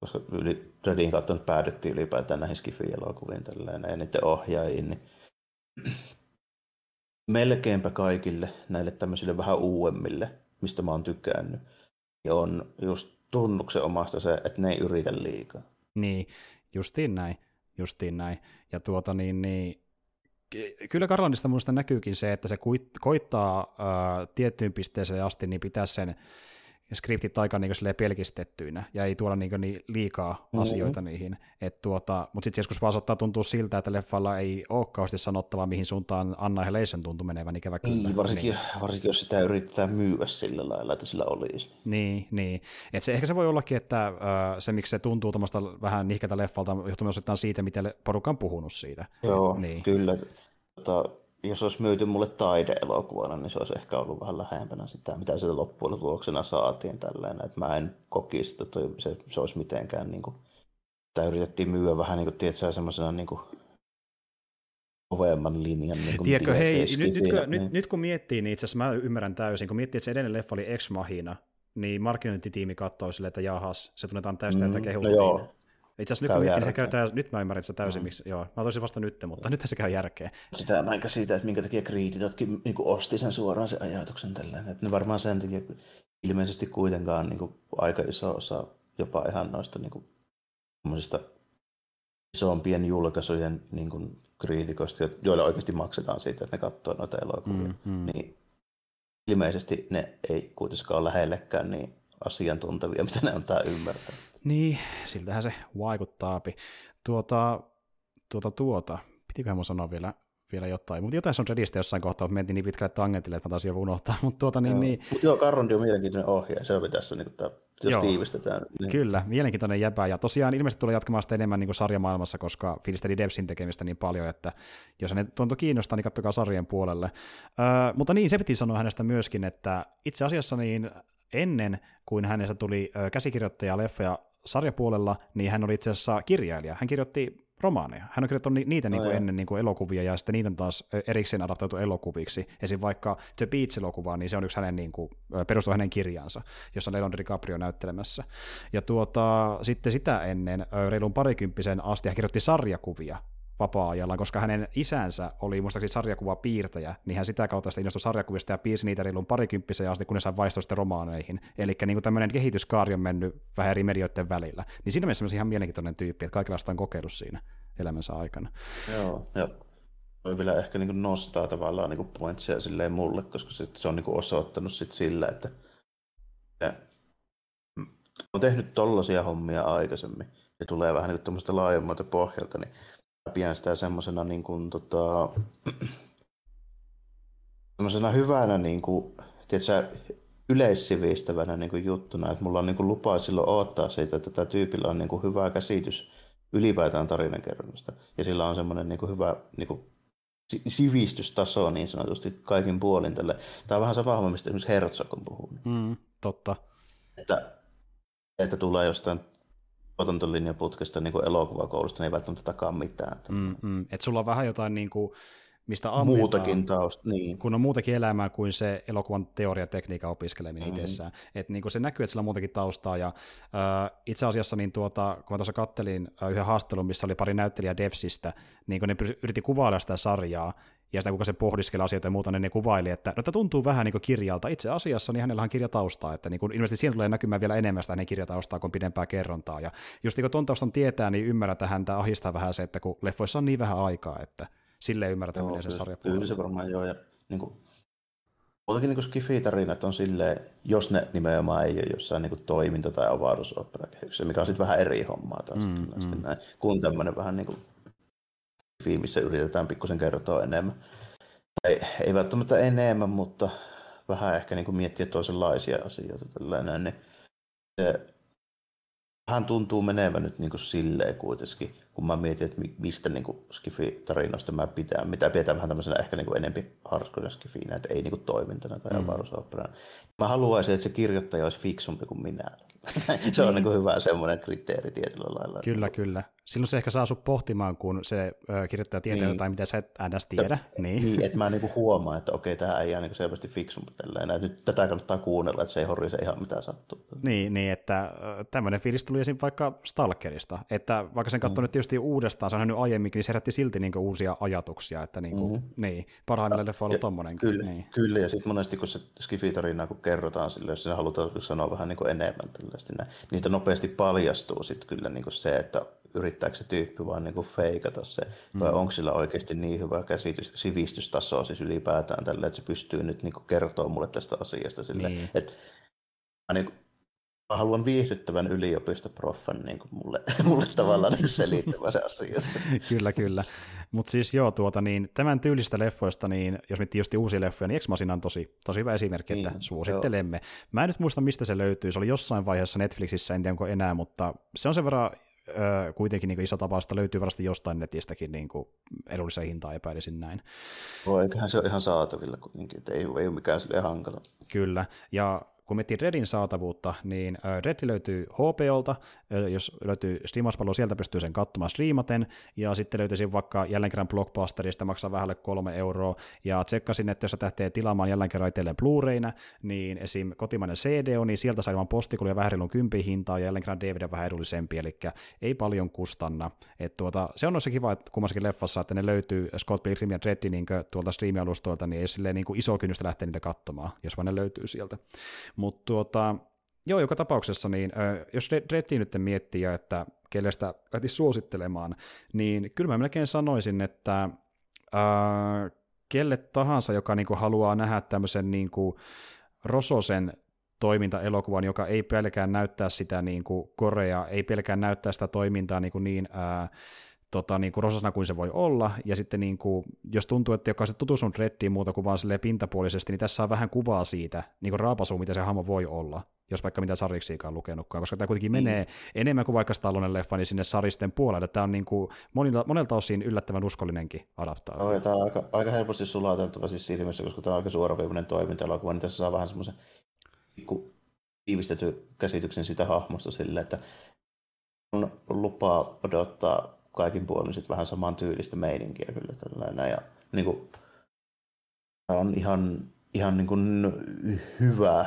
[0.00, 3.42] koska yli, Redin kautta nyt päädyttiin ylipäätään näihin skifi-elokuviin
[3.88, 5.00] ja niiden ohjaajiin, niin
[7.30, 10.30] melkeinpä kaikille näille tämmöisille vähän uudemmille,
[10.60, 11.60] mistä mä oon tykännyt,
[12.24, 15.62] ja on just tunnuksen omasta se, että ne ei yritä liikaa.
[15.94, 16.26] Niin,
[16.74, 17.36] justiin näin,
[17.78, 18.38] justiin näin.
[18.72, 19.82] Ja tuota niin, niin
[20.90, 22.56] kyllä Karlandista minusta näkyykin se, että se
[23.00, 26.14] koittaa ää, tiettyyn pisteeseen asti, niin pitää sen
[26.94, 30.62] skriptit aika niin pelkistettyinä ja ei tuoda niin niin liikaa mm-hmm.
[30.62, 31.36] asioita niihin.
[31.60, 35.66] Et tuota, mutta sitten joskus vaan saattaa tuntua siltä, että leffalla ei ole kauheasti sanottavaa,
[35.66, 37.96] mihin suuntaan Anna ja Leisen tuntuu menevän ikävä kyllä.
[37.96, 38.80] Niin, varsinkin, niin.
[38.80, 41.70] varsinkin jos sitä yrittää myyä sillä lailla, että sillä olisi.
[41.84, 42.60] Niin, niin.
[42.92, 44.14] Et se, ehkä se voi ollakin, että äh,
[44.58, 48.72] se miksi se tuntuu tuommoista vähän nihketä leffalta johtuu osittain siitä, miten porukka on puhunut
[48.72, 49.04] siitä.
[49.22, 49.82] Joo, niin.
[49.82, 50.16] kyllä.
[50.74, 51.04] Tota,
[51.42, 55.46] jos olisi myyty mulle taideelokuvana, niin se olisi ehkä ollut vähän lähempänä sitä, mitä se
[55.46, 57.36] loppujen lopuksena saatiin tälleen.
[57.44, 60.36] Että mä en kokisi, että toi, se, se olisi mitenkään, niin kuin,
[61.14, 63.40] tämä yritettiin myyä vähän niin kuin, tiedätkö, semmoisena niin kuin,
[65.08, 65.98] kovemman linjan.
[65.98, 67.50] Niin Tiedätkö, hei, nyt, nyt, niin.
[67.50, 70.32] nyt, nyt, kun miettii, niin itse asiassa mä ymmärrän täysin, kun miettii, että se edellinen
[70.32, 71.36] leffa oli Ex Machina,
[71.74, 75.16] niin markkinointitiimi katsoi silleen, että jahas, se tunnetaan tästä, mm, että kehuttiin.
[75.16, 75.54] No joo,
[75.98, 78.04] itse asiassa nyt, kun se käy täys, nyt mä ymmärrän, että se täysin, mm.
[78.04, 80.30] miksi, joo, mä toisin vasta nyt, mutta nyt se käy järkeä.
[80.54, 84.72] Sitä mä enkä siitä, että minkä takia kriititotkin niin osti sen suoraan sen ajatuksen tällainen,
[84.72, 85.60] että ne varmaan sen takia
[86.22, 88.66] ilmeisesti kuitenkaan niin kuin, aika iso osa
[88.98, 90.04] jopa ihan noista niin kuin,
[92.34, 97.92] isompien julkaisujen niin kuin, kriitikoista, joille oikeasti maksetaan siitä, että ne katsoo noita elokuvia, mm,
[97.92, 98.06] mm.
[98.14, 98.36] niin
[99.28, 101.94] ilmeisesti ne ei kuitenkaan ole lähellekään niin
[102.24, 104.14] asiantuntevia, mitä ne antaa ymmärtää.
[104.44, 106.40] Niin, siltähän se vaikuttaa.
[107.06, 107.60] Tuota,
[108.28, 108.98] tuota, tuota,
[109.28, 110.14] pitiköhän mun sanoa vielä,
[110.52, 113.48] vielä jotain, mutta jotain se on Redistä jossain kohtaa, mutta mentiin niin pitkälle tangentille, että
[113.48, 114.72] mä taisin jo unohtaa, mutta tuota niin...
[114.72, 114.80] Joo.
[114.80, 115.00] niin...
[115.12, 117.50] Mut joo, Karrondi on mielenkiintoinen ohjaaja, se oli tässä, niin kuin,
[117.84, 118.00] jos joo.
[118.00, 118.62] tiivistetään.
[118.80, 118.90] Niin...
[118.90, 123.16] Kyllä, mielenkiintoinen jäbä, ja tosiaan ilmeisesti tulee jatkamaan sitä enemmän niin kuin sarjamaailmassa, koska filisteli
[123.16, 124.52] Devsin tekemistä niin paljon, että
[125.02, 127.10] jos ne tuntuu kiinnostaa, niin katsokaa sarjan puolelle.
[127.58, 130.90] Öö, mutta niin, se piti sanoa hänestä myöskin, että itse asiassa niin
[131.32, 136.76] ennen kuin hänestä tuli käsikirjoittaja leffoja sarjapuolella, niin hän oli itse asiassa kirjailija.
[136.80, 138.04] Hän kirjoitti romaaneja.
[138.10, 141.42] Hän on kirjoittanut niitä niin kuin ennen niin kuin elokuvia ja sitten niitä taas erikseen
[141.42, 142.48] adaptoitu elokuviksi.
[142.62, 142.80] Esim.
[142.80, 145.10] vaikka The Beach-elokuva, niin se on yksi hänen niin kuin,
[145.46, 146.42] perustuu hänen kirjansa,
[146.74, 148.24] jossa on Leonardo DiCaprio näyttelemässä.
[148.72, 153.18] Ja tuota, sitten sitä ennen, reilun parikymppisen asti, hän kirjoitti sarjakuvia
[153.58, 158.58] vapaa-ajalla, koska hänen isänsä oli muistaakseni sarjakuvapiirtäjä, niin hän sitä kautta sitten innostui sarjakuvista ja
[158.58, 161.40] piirsi niitä reilun parikymppisen asti, kunnes hän vaihtoi sitten romaaneihin.
[161.58, 164.64] Eli niin tämmöinen kehityskaari on mennyt vähän eri medioiden välillä.
[164.84, 167.42] Niin siinä mielessä ihan mielenkiintoinen tyyppi, että kaikenlaista on kokeillut siinä
[167.78, 168.50] elämänsä aikana.
[168.94, 169.48] Joo, ja
[170.24, 174.04] voi vielä ehkä niin nostaa tavallaan niin pointsia silleen mulle, koska se, se on niin
[174.08, 175.50] osoittanut sit sillä, että
[178.32, 180.28] on tehnyt tollaisia hommia aikaisemmin,
[180.60, 182.74] ja tulee vähän niin tuommoista laajemmalta pohjalta, niin
[183.28, 185.28] pidän sitä semmoisena niin kuin, tota,
[187.76, 189.14] semmoisena hyvänä niin kuin,
[189.48, 189.98] tiedätkö,
[190.48, 194.50] yleissivistävänä niin kuin juttuna, että mulla on niin kuin lupa silloin odottaa siitä, että tätä
[194.50, 196.10] tyypillä on niin kuin hyvä käsitys
[196.52, 197.92] ylipäätään tarinankerronnasta.
[198.18, 199.80] Ja sillä on semmoinen niin kuin hyvä niin kuin
[200.68, 203.36] sivistystaso niin sanotusti kaikin puolin tälle.
[203.66, 205.64] Tämä on vähän sama homma, mistä esimerkiksi Herzog on puhunut.
[205.64, 206.56] Mm, totta.
[207.16, 207.52] Että,
[208.38, 209.20] että tulee jostain
[209.98, 213.20] tuotantolinjaputkesta niin elokuvakoulusta, niin ei välttämättä takaa mitään.
[213.28, 213.80] Mm, mm.
[213.80, 215.12] Että sulla on vähän jotain niin kuin,
[215.66, 217.38] mistä ammentaa, Muutakin tausta, niin.
[217.38, 220.80] kun on muutakin elämää kuin se elokuvan teoriatekniikan opiskeleminen mm-hmm.
[220.80, 221.12] itsessään.
[221.34, 225.16] Että niin se näkyy, että sillä on muutakin taustaa, ja äh, itse asiassa niin tuota,
[225.26, 228.32] kun mä tuossa kattelin äh, yhden haastelun, missä oli pari näyttelijää Devsistä,
[228.66, 230.52] niin kun ne yritti kuvailla sitä sarjaa,
[230.92, 233.64] ja sitä kuinka se pohdiskelee asioita ja muuta, niin ne kuvaili, että no, tämä tuntuu
[233.64, 234.48] vähän niin kuin kirjalta.
[234.48, 237.82] Itse asiassa niin hänellä on kirjataustaa, että niin kuin, ilmeisesti siihen tulee näkymään vielä enemmän
[237.82, 239.60] sitä hänen kirjataustaa kuin pidempää kerrontaa.
[239.60, 239.70] Ja
[240.02, 243.38] just niin kuin ton taustan tietää, niin ymmärretään häntä ahistaa vähän se, että kun leffoissa
[243.38, 244.46] on niin vähän aikaa, että
[244.80, 246.94] silleen ymmärretään, miten se sarja Kyllä se varmaan joo, ja
[247.28, 247.52] niin kuin,
[248.66, 254.24] muutenkin niin skifi-tarinat on silleen, jos ne nimenomaan ei ole jossain niin toiminta- tai avaruusoperakehyksessä,
[254.24, 256.22] mikä on sitten vähän eri hommaa taas, mm, mm.
[256.22, 257.58] Näin, kuin tämmöinen vähän niin kuin
[258.84, 260.74] missä yritetään pikkusen kertoa enemmän.
[261.62, 263.48] Tai ei välttämättä enemmän, mutta
[264.08, 266.24] vähän ehkä niin kuin miettiä toisenlaisia asioita.
[266.38, 266.94] Tällainen, niin
[267.80, 268.06] se
[269.30, 274.52] vähän tuntuu menevän nyt niin kuin silleen kuitenkin, kun mä mietin, että mistä niin Skifi-tarinoista
[274.52, 278.10] mä pidän, mitä pidetään vähän tämmöisenä ehkä niin kuin enempi harskoinen Skifiinä, että ei niin
[278.10, 279.04] kuin toimintana tai mm.
[279.04, 279.72] avaruusoperana.
[280.18, 282.44] Mä haluaisin, että se kirjoittaja olisi fiksumpi kuin minä.
[283.32, 285.60] se on niin kuin hyvä semmoinen kriteeri tietyllä lailla.
[285.64, 289.38] Kyllä, kyllä silloin se ehkä saa sut pohtimaan, kun se ö, kirjoittaa tietää niin.
[289.38, 290.26] tai mitä sä et ns.
[290.26, 290.58] tiedä.
[290.78, 294.38] Niin, niin että mä niinku huomaan, että okei, tämä ei ole niinku selvästi fiksumpi tällä
[294.38, 297.06] Nyt tätä kannattaa kuunnella, että se ei horrise ihan mitä sattuu.
[297.22, 298.12] Niin, niin että
[298.50, 299.36] tämmöinen fiilis tuli esim.
[299.42, 301.70] vaikka Stalkerista, että vaikka sen katsoi mm.
[301.70, 305.56] tietysti uudestaan, se on nyt aiemminkin, niin se herätti silti niinku uusia ajatuksia, että niinku,
[305.56, 305.62] mm.
[305.76, 307.38] niin, parhaimmillaan leffa on ollut tommonen.
[307.38, 307.86] Kyllä, niin.
[307.94, 309.52] kyllä, ja sitten monesti kun se skifi
[309.88, 314.62] kun kerrotaan sille, jos sinä halutaan sanoa vähän niinku enemmän tällaista, niin niistä nopeasti paljastuu
[314.62, 318.22] sitten kyllä niinku se, että yrittääkö se tyyppi vaan niin kuin feikata se,
[318.52, 318.60] mm.
[318.60, 323.22] vai onko sillä oikeasti niin hyvä käsitys, sivistystaso siis ylipäätään tällä, että se pystyy nyt
[323.22, 325.30] niin kuin kertoa mulle tästä asiasta sille, niin.
[325.34, 325.52] että
[326.48, 326.78] mä, niin kuin,
[327.52, 332.42] mä haluan viihdyttävän yliopistoproffan niin kuin mulle, mulle tavallaan niin selittämään se asia.
[332.88, 333.44] kyllä, kyllä.
[333.92, 337.76] Mutta siis joo, tuota, niin, tämän tyylistä leffoista, niin jos miettii just uusia leffoja, niin
[337.76, 340.36] Ex on tosi, tosi hyvä esimerkki, niin, että suosittelemme.
[340.36, 340.68] Joo.
[340.72, 341.92] Mä en nyt muista, mistä se löytyy.
[341.92, 345.10] Se oli jossain vaiheessa Netflixissä, en tiedä onko enää, mutta se on sen verran
[345.48, 348.68] öö, kuitenkin niin iso tapausta löytyy varmasti jostain netistäkin niin kuin
[349.06, 350.42] edullisen hintaan epäilisin näin.
[351.06, 354.20] Voi, eiköhän se ole ihan saatavilla kuitenkin, että ei, ei ole mikään hankala.
[354.52, 358.96] Kyllä, ja kun miettii Redin saatavuutta, niin Red löytyy HPOlta,
[359.50, 362.26] jos löytyy Steam-palvelu, sieltä pystyy sen katsomaan striimaten,
[362.56, 367.36] ja sitten löytyisi vaikka jälleen kerran Blockbusterista, maksaa vähälle kolme euroa, ja tsekkasin, että jos
[367.38, 369.32] tähtee tilaamaan jälleen kerran itselleen Blu-rayna,
[369.62, 370.32] niin esim.
[370.36, 373.80] kotimainen CD on, niin sieltä saa ilman postikuluja vähän reilun kympi hintaa, ja jälleen kerran
[373.80, 374.98] DVD on vähän edullisempi, eli
[375.42, 376.50] ei paljon kustanna.
[376.80, 380.18] Et tuota, se on noissa kiva, että kummassakin leffassa, että ne löytyy Scott Pilgrim ja
[380.24, 384.34] Reddy niin tuolta striimialustoilta, niin ei niin iso kynnystä lähteä niitä katsomaan, jos vaan ne
[384.34, 384.98] löytyy sieltä.
[385.58, 386.34] Mutta tuota,
[386.86, 387.92] joo, joka tapauksessa, niin
[388.32, 391.96] jos Reddi nyt miettii, että kelle sitä lähtisi suosittelemaan,
[392.32, 394.30] niin kyllä mä melkein sanoisin, että äh,
[396.08, 398.98] kelle tahansa, joka niinku haluaa nähdä tämmöisen niinku
[399.64, 400.32] Rososen
[400.80, 405.92] toimintaelokuvan, joka ei pelkään näyttää sitä niin kuin Korea, ei pelkään näyttää sitä toimintaa niin,
[405.92, 406.68] kuin niin ää,
[407.30, 410.70] tota, niin kuin rosasena kuin se voi olla, ja sitten niin kuin, jos tuntuu, että
[410.70, 414.70] joka on tutustunut Reddiin muuta kuin vaan pintapuolisesti, niin tässä on vähän kuvaa siitä, niin
[414.70, 418.52] kuin raapasu, mitä se hahmo voi olla, jos vaikka mitä sariksiikaan lukenutkaan, koska tämä kuitenkin
[418.52, 418.64] niin.
[418.64, 421.48] menee enemmän kuin vaikka Stallonen leffa, niin sinne saristen puolelle.
[421.48, 424.86] Tämä on niin kuin monilta, monelta osin yllättävän uskollinenkin adaptaatio.
[424.86, 428.26] Oh, tämä on aika, aika helposti sulateltava siis siinä mielessä, koska tämä on aika suoraviivainen
[428.26, 429.74] toiminta-elokuva, niin tässä saa vähän semmoisen
[431.44, 433.78] tiivistetty käsityksen sitä hahmosta sille, että
[434.92, 439.90] on lupaa odottaa kaikin puolin sit vähän saman tyylistä meininkiä kyllä tällainen.
[439.90, 439.98] Ja
[440.32, 440.68] niin kuin,
[442.08, 442.78] on ihan,
[443.14, 443.92] ihan niin kuin
[444.60, 445.06] hyvä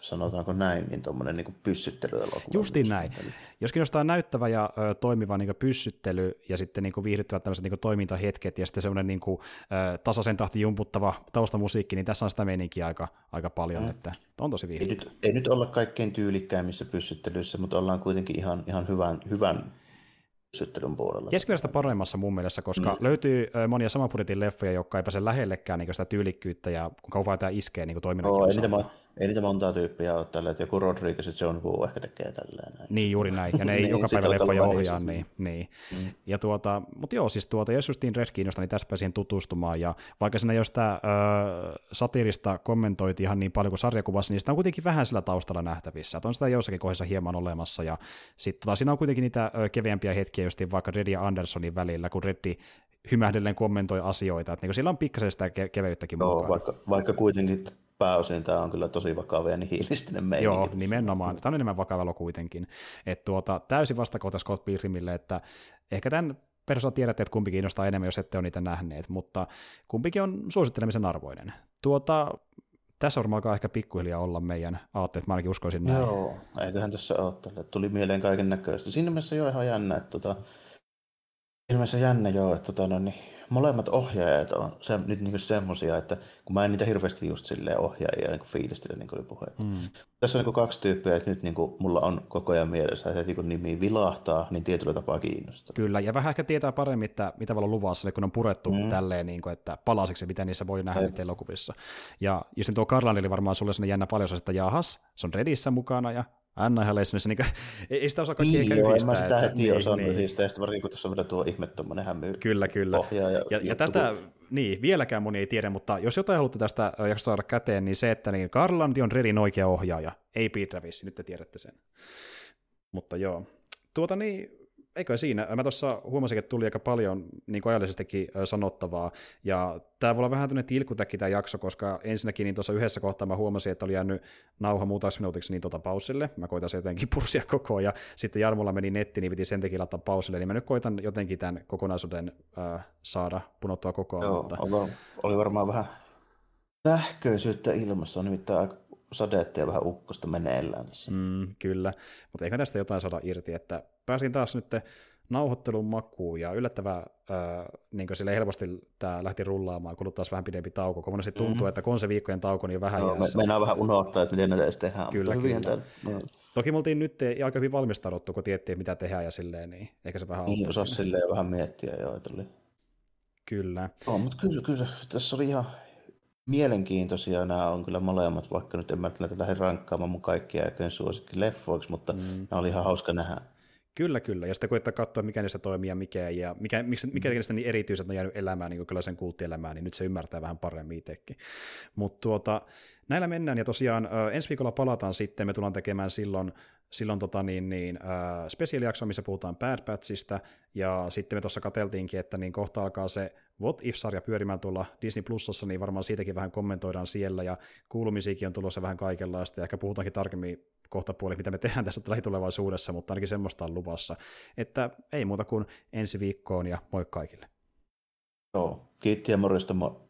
[0.00, 2.44] sanotaanko näin, niin tuommoinen niin pyssyttelyelokuva.
[2.52, 3.12] Justiin näin.
[3.60, 8.58] Jos kiinnostaa näyttävä ja ö, toimiva niin pyssyttely ja sitten niin viihdyttävät tämmöiset niin toimintahetket
[8.58, 9.38] ja sitten semmoinen niin kuin,
[9.94, 13.90] ö, tasaisen tahti jumputtava taustamusiikki, niin tässä on sitä meininkiä aika, aika paljon, mm.
[13.90, 15.10] että on tosi viihdyttävä.
[15.10, 19.72] Ei nyt, ei nyt olla kaikkein tyylikkäimmissä pyssyttelyissä, mutta ollaan kuitenkin ihan, ihan hyvän, hyvän
[20.56, 21.30] syttelyn puolella.
[21.30, 22.96] Keskiverstä paremmassa mun mielestä, koska mm.
[23.00, 27.38] löytyy monia saman budjetin leffoja, jotka ei pääse lähellekään niin sitä tyylikkyyttä ja kun kauan
[27.38, 28.84] tämä iskee niin toiminnan oh, ei, niitä,
[29.20, 32.72] ei niitä montaa tyyppiä ole tällä, että joku Rodriguez ja John Woo ehkä tekee tälleen.
[32.78, 32.88] Näin.
[32.90, 35.68] Niin, juuri näin, ja ne ei niin, joka päivä leffoja ohjaa, niin, niin.
[35.92, 36.10] Mm.
[36.26, 39.94] Ja tuota, mutta joo, siis tuota, jos justiin Red kiinnostaa, niin tässä pääsin tutustumaan, ja
[40.20, 41.00] vaikka siinä jos tämä
[41.92, 46.18] satirista kommentoiti ihan niin paljon kuin sarjakuvassa, niin sitä on kuitenkin vähän sillä taustalla nähtävissä,
[46.18, 47.98] että on sitä jossakin kohdassa hieman olemassa, ja
[48.36, 52.08] sitten tota, siinä on kuitenkin niitä ö, keveämpiä hetkiä justiin vaikka Reddy ja Andersonin välillä,
[52.08, 52.54] kun Reddy
[53.10, 56.48] hymähdellen kommentoi asioita, että niin siellä on pikkasen sitä ke- keveyttäkin Joo, mukaan.
[56.48, 57.64] vaikka, vaikka kuitenkin
[57.98, 60.44] pääosin tämä on kyllä tosi vakava ja nihilistinen meininki.
[60.44, 61.36] Joo, nimenomaan.
[61.36, 62.66] Tämä on enemmän vakava kuitenkin.
[63.06, 65.40] Että tuota, täysin vastakohta Scott Pilgrimille, että
[65.90, 66.36] ehkä tämän
[66.66, 69.46] persoon tiedätte, että kumpikin kiinnostaa enemmän, jos ette ole niitä nähneet, mutta
[69.88, 71.52] kumpikin on suosittelemisen arvoinen.
[71.82, 72.38] Tuota,
[72.98, 75.98] tässä varmaan alkaa ehkä pikkuhiljaa olla meidän aatteet, mä ainakin uskoisin näin.
[75.98, 77.64] Joo, eiköhän tässä ole tälle.
[77.64, 78.90] Tuli mieleen kaiken näköistä.
[78.90, 80.36] Siinä mielessä jo ihan jännä, että tota,
[81.72, 86.16] mielessä jännä joo, että tota, no, niin, molemmat ohjaajat on se, nyt niin semmoisia, että
[86.44, 89.46] kun mä en niitä hirveästi just silleen ohjaajia niin fiilistele, niin kuin oli puhe.
[89.64, 89.88] Mm.
[90.20, 93.34] Tässä on niin kaikki tyyppiä, että nyt niin kuin, mulla on koko ajan mielessä, että
[93.34, 95.74] kun nimi vilahtaa, niin tietyllä tapaa kiinnostaa.
[95.74, 98.90] Kyllä, ja vähän ehkä tietää paremmin, että mitä voi olla luvassa, kun on purettu mm.
[98.90, 101.74] tälleen, niin kuin, että palasiksi, mitä niissä voi nähdä niitä elokuvissa.
[102.20, 105.70] Ja just tuo Karlan oli varmaan sulle sellainen jännä paljon, että jahas, se on Redissä
[105.70, 106.24] mukana, ja
[106.92, 107.38] Leissonissä, niin
[107.90, 110.18] ei, ei sitä osaa kaikkea niin, joo, en mä sitä heti niin, osannut niin.
[110.18, 112.98] yhdistää, ja sitten varsinkin kun tuossa on vielä tuo ihme tuommoinen hämy Kyllä, kyllä.
[113.10, 114.14] Ja, ja, ja tätä,
[114.50, 118.10] niin, vieläkään moni ei tiedä, mutta jos jotain haluatte tästä jaksoa saada käteen, niin se,
[118.10, 121.74] että niin Karlandi on Redin oikea ohjaaja, ei Pete Travis, nyt te tiedätte sen.
[122.92, 123.46] Mutta joo.
[123.94, 124.65] Tuota niin,
[124.96, 125.48] eikö siinä?
[125.56, 129.10] Mä tuossa huomasin, että tuli aika paljon niin ajallisestikin sanottavaa,
[129.44, 133.26] ja tämä voi olla vähän tämmöinen tilkutäkki tämä jakso, koska ensinnäkin niin tuossa yhdessä kohtaa
[133.26, 134.22] mä huomasin, että oli jäänyt
[134.60, 138.72] nauha muutaksi minuutiksi niin tuota pausille, mä koitan se jotenkin pursia koko ja sitten Jarmolla
[138.72, 142.32] meni netti, niin piti sen takia laittaa pausille, niin mä nyt koitan jotenkin tämän kokonaisuuden
[142.58, 144.32] äh, saada punottua koko ajan.
[144.32, 144.56] Joo, mutta...
[144.60, 144.90] oli,
[145.22, 145.84] oli varmaan vähän
[146.88, 148.76] sähköisyyttä ilmassa, on nimittäin aika
[149.12, 151.10] sadetta ja vähän ukkosta meneillään tässä.
[151.10, 151.92] Mm, kyllä,
[152.32, 154.66] mutta eikä tästä jotain saada irti, että pääsin taas nyt
[155.28, 158.64] nauhoittelun makuun ja yllättävää, äh, niin sille helposti
[158.98, 161.68] tämä lähti rullaamaan, kun taas vähän pidempi tauko, kun monesti tuntuu, mm-hmm.
[161.68, 164.64] että kun se viikkojen tauko, niin vähän no, me, Meinaa vähän unohtaa, että miten näitä
[164.64, 166.14] edes tehdään, kyllä, mutta kyllä.
[166.14, 166.20] No.
[166.54, 170.18] Toki me oltiin nyt aika hyvin valmistauduttu, kun tiettiin, mitä tehdään ja silleen, niin eikä
[170.18, 172.46] se vähän Niin, osasi silleen vähän miettiä joo, että oli.
[173.46, 173.90] Kyllä.
[174.06, 175.64] Oh, mutta kyllä, kyllä, tässä oli ihan
[176.48, 180.90] mielenkiintoisia nämä on kyllä molemmat, vaikka nyt en mä näitä lähde rankkaamaan mun kaikkia aikojen
[180.90, 182.46] suosikki leffoiksi, mutta mm.
[182.50, 183.36] nämä oli ihan hauska nähdä.
[183.96, 184.46] Kyllä, kyllä.
[184.46, 187.54] Ja sitten koittaa katsoa, mikä niistä toimii ja mikä ei, ja mikä, mikä, mikä niistä
[187.54, 190.58] niin erityiset on jäänyt elämään, niin kuin kyllä sen kulttielämään, niin nyt se ymmärtää vähän
[190.58, 191.36] paremmin itsekin.
[191.94, 192.62] Mutta tuota,
[193.08, 196.52] näillä mennään, ja tosiaan ensi viikolla palataan sitten, me tullaan tekemään silloin,
[196.90, 200.40] silloin tota niin, niin, äh, spesiaalijakso, missä puhutaan Bad Batchista,
[200.74, 205.22] ja sitten me tuossa kateltiinkin, että niin kohta alkaa se What If-sarja pyörimään tuolla Disney
[205.22, 207.56] Plusassa, niin varmaan siitäkin vähän kommentoidaan siellä, ja
[207.88, 212.00] kuulumisiakin on tulossa vähän kaikenlaista, ja ehkä puhutaankin tarkemmin kohta puoli, mitä me tehdään tässä
[212.08, 214.16] lähitulevaisuudessa, mutta ainakin semmoista on luvassa.
[214.56, 217.48] Että ei muuta kuin ensi viikkoon, ja moi kaikille.
[218.54, 220.05] Joo, kiitti ja morjesta, moi.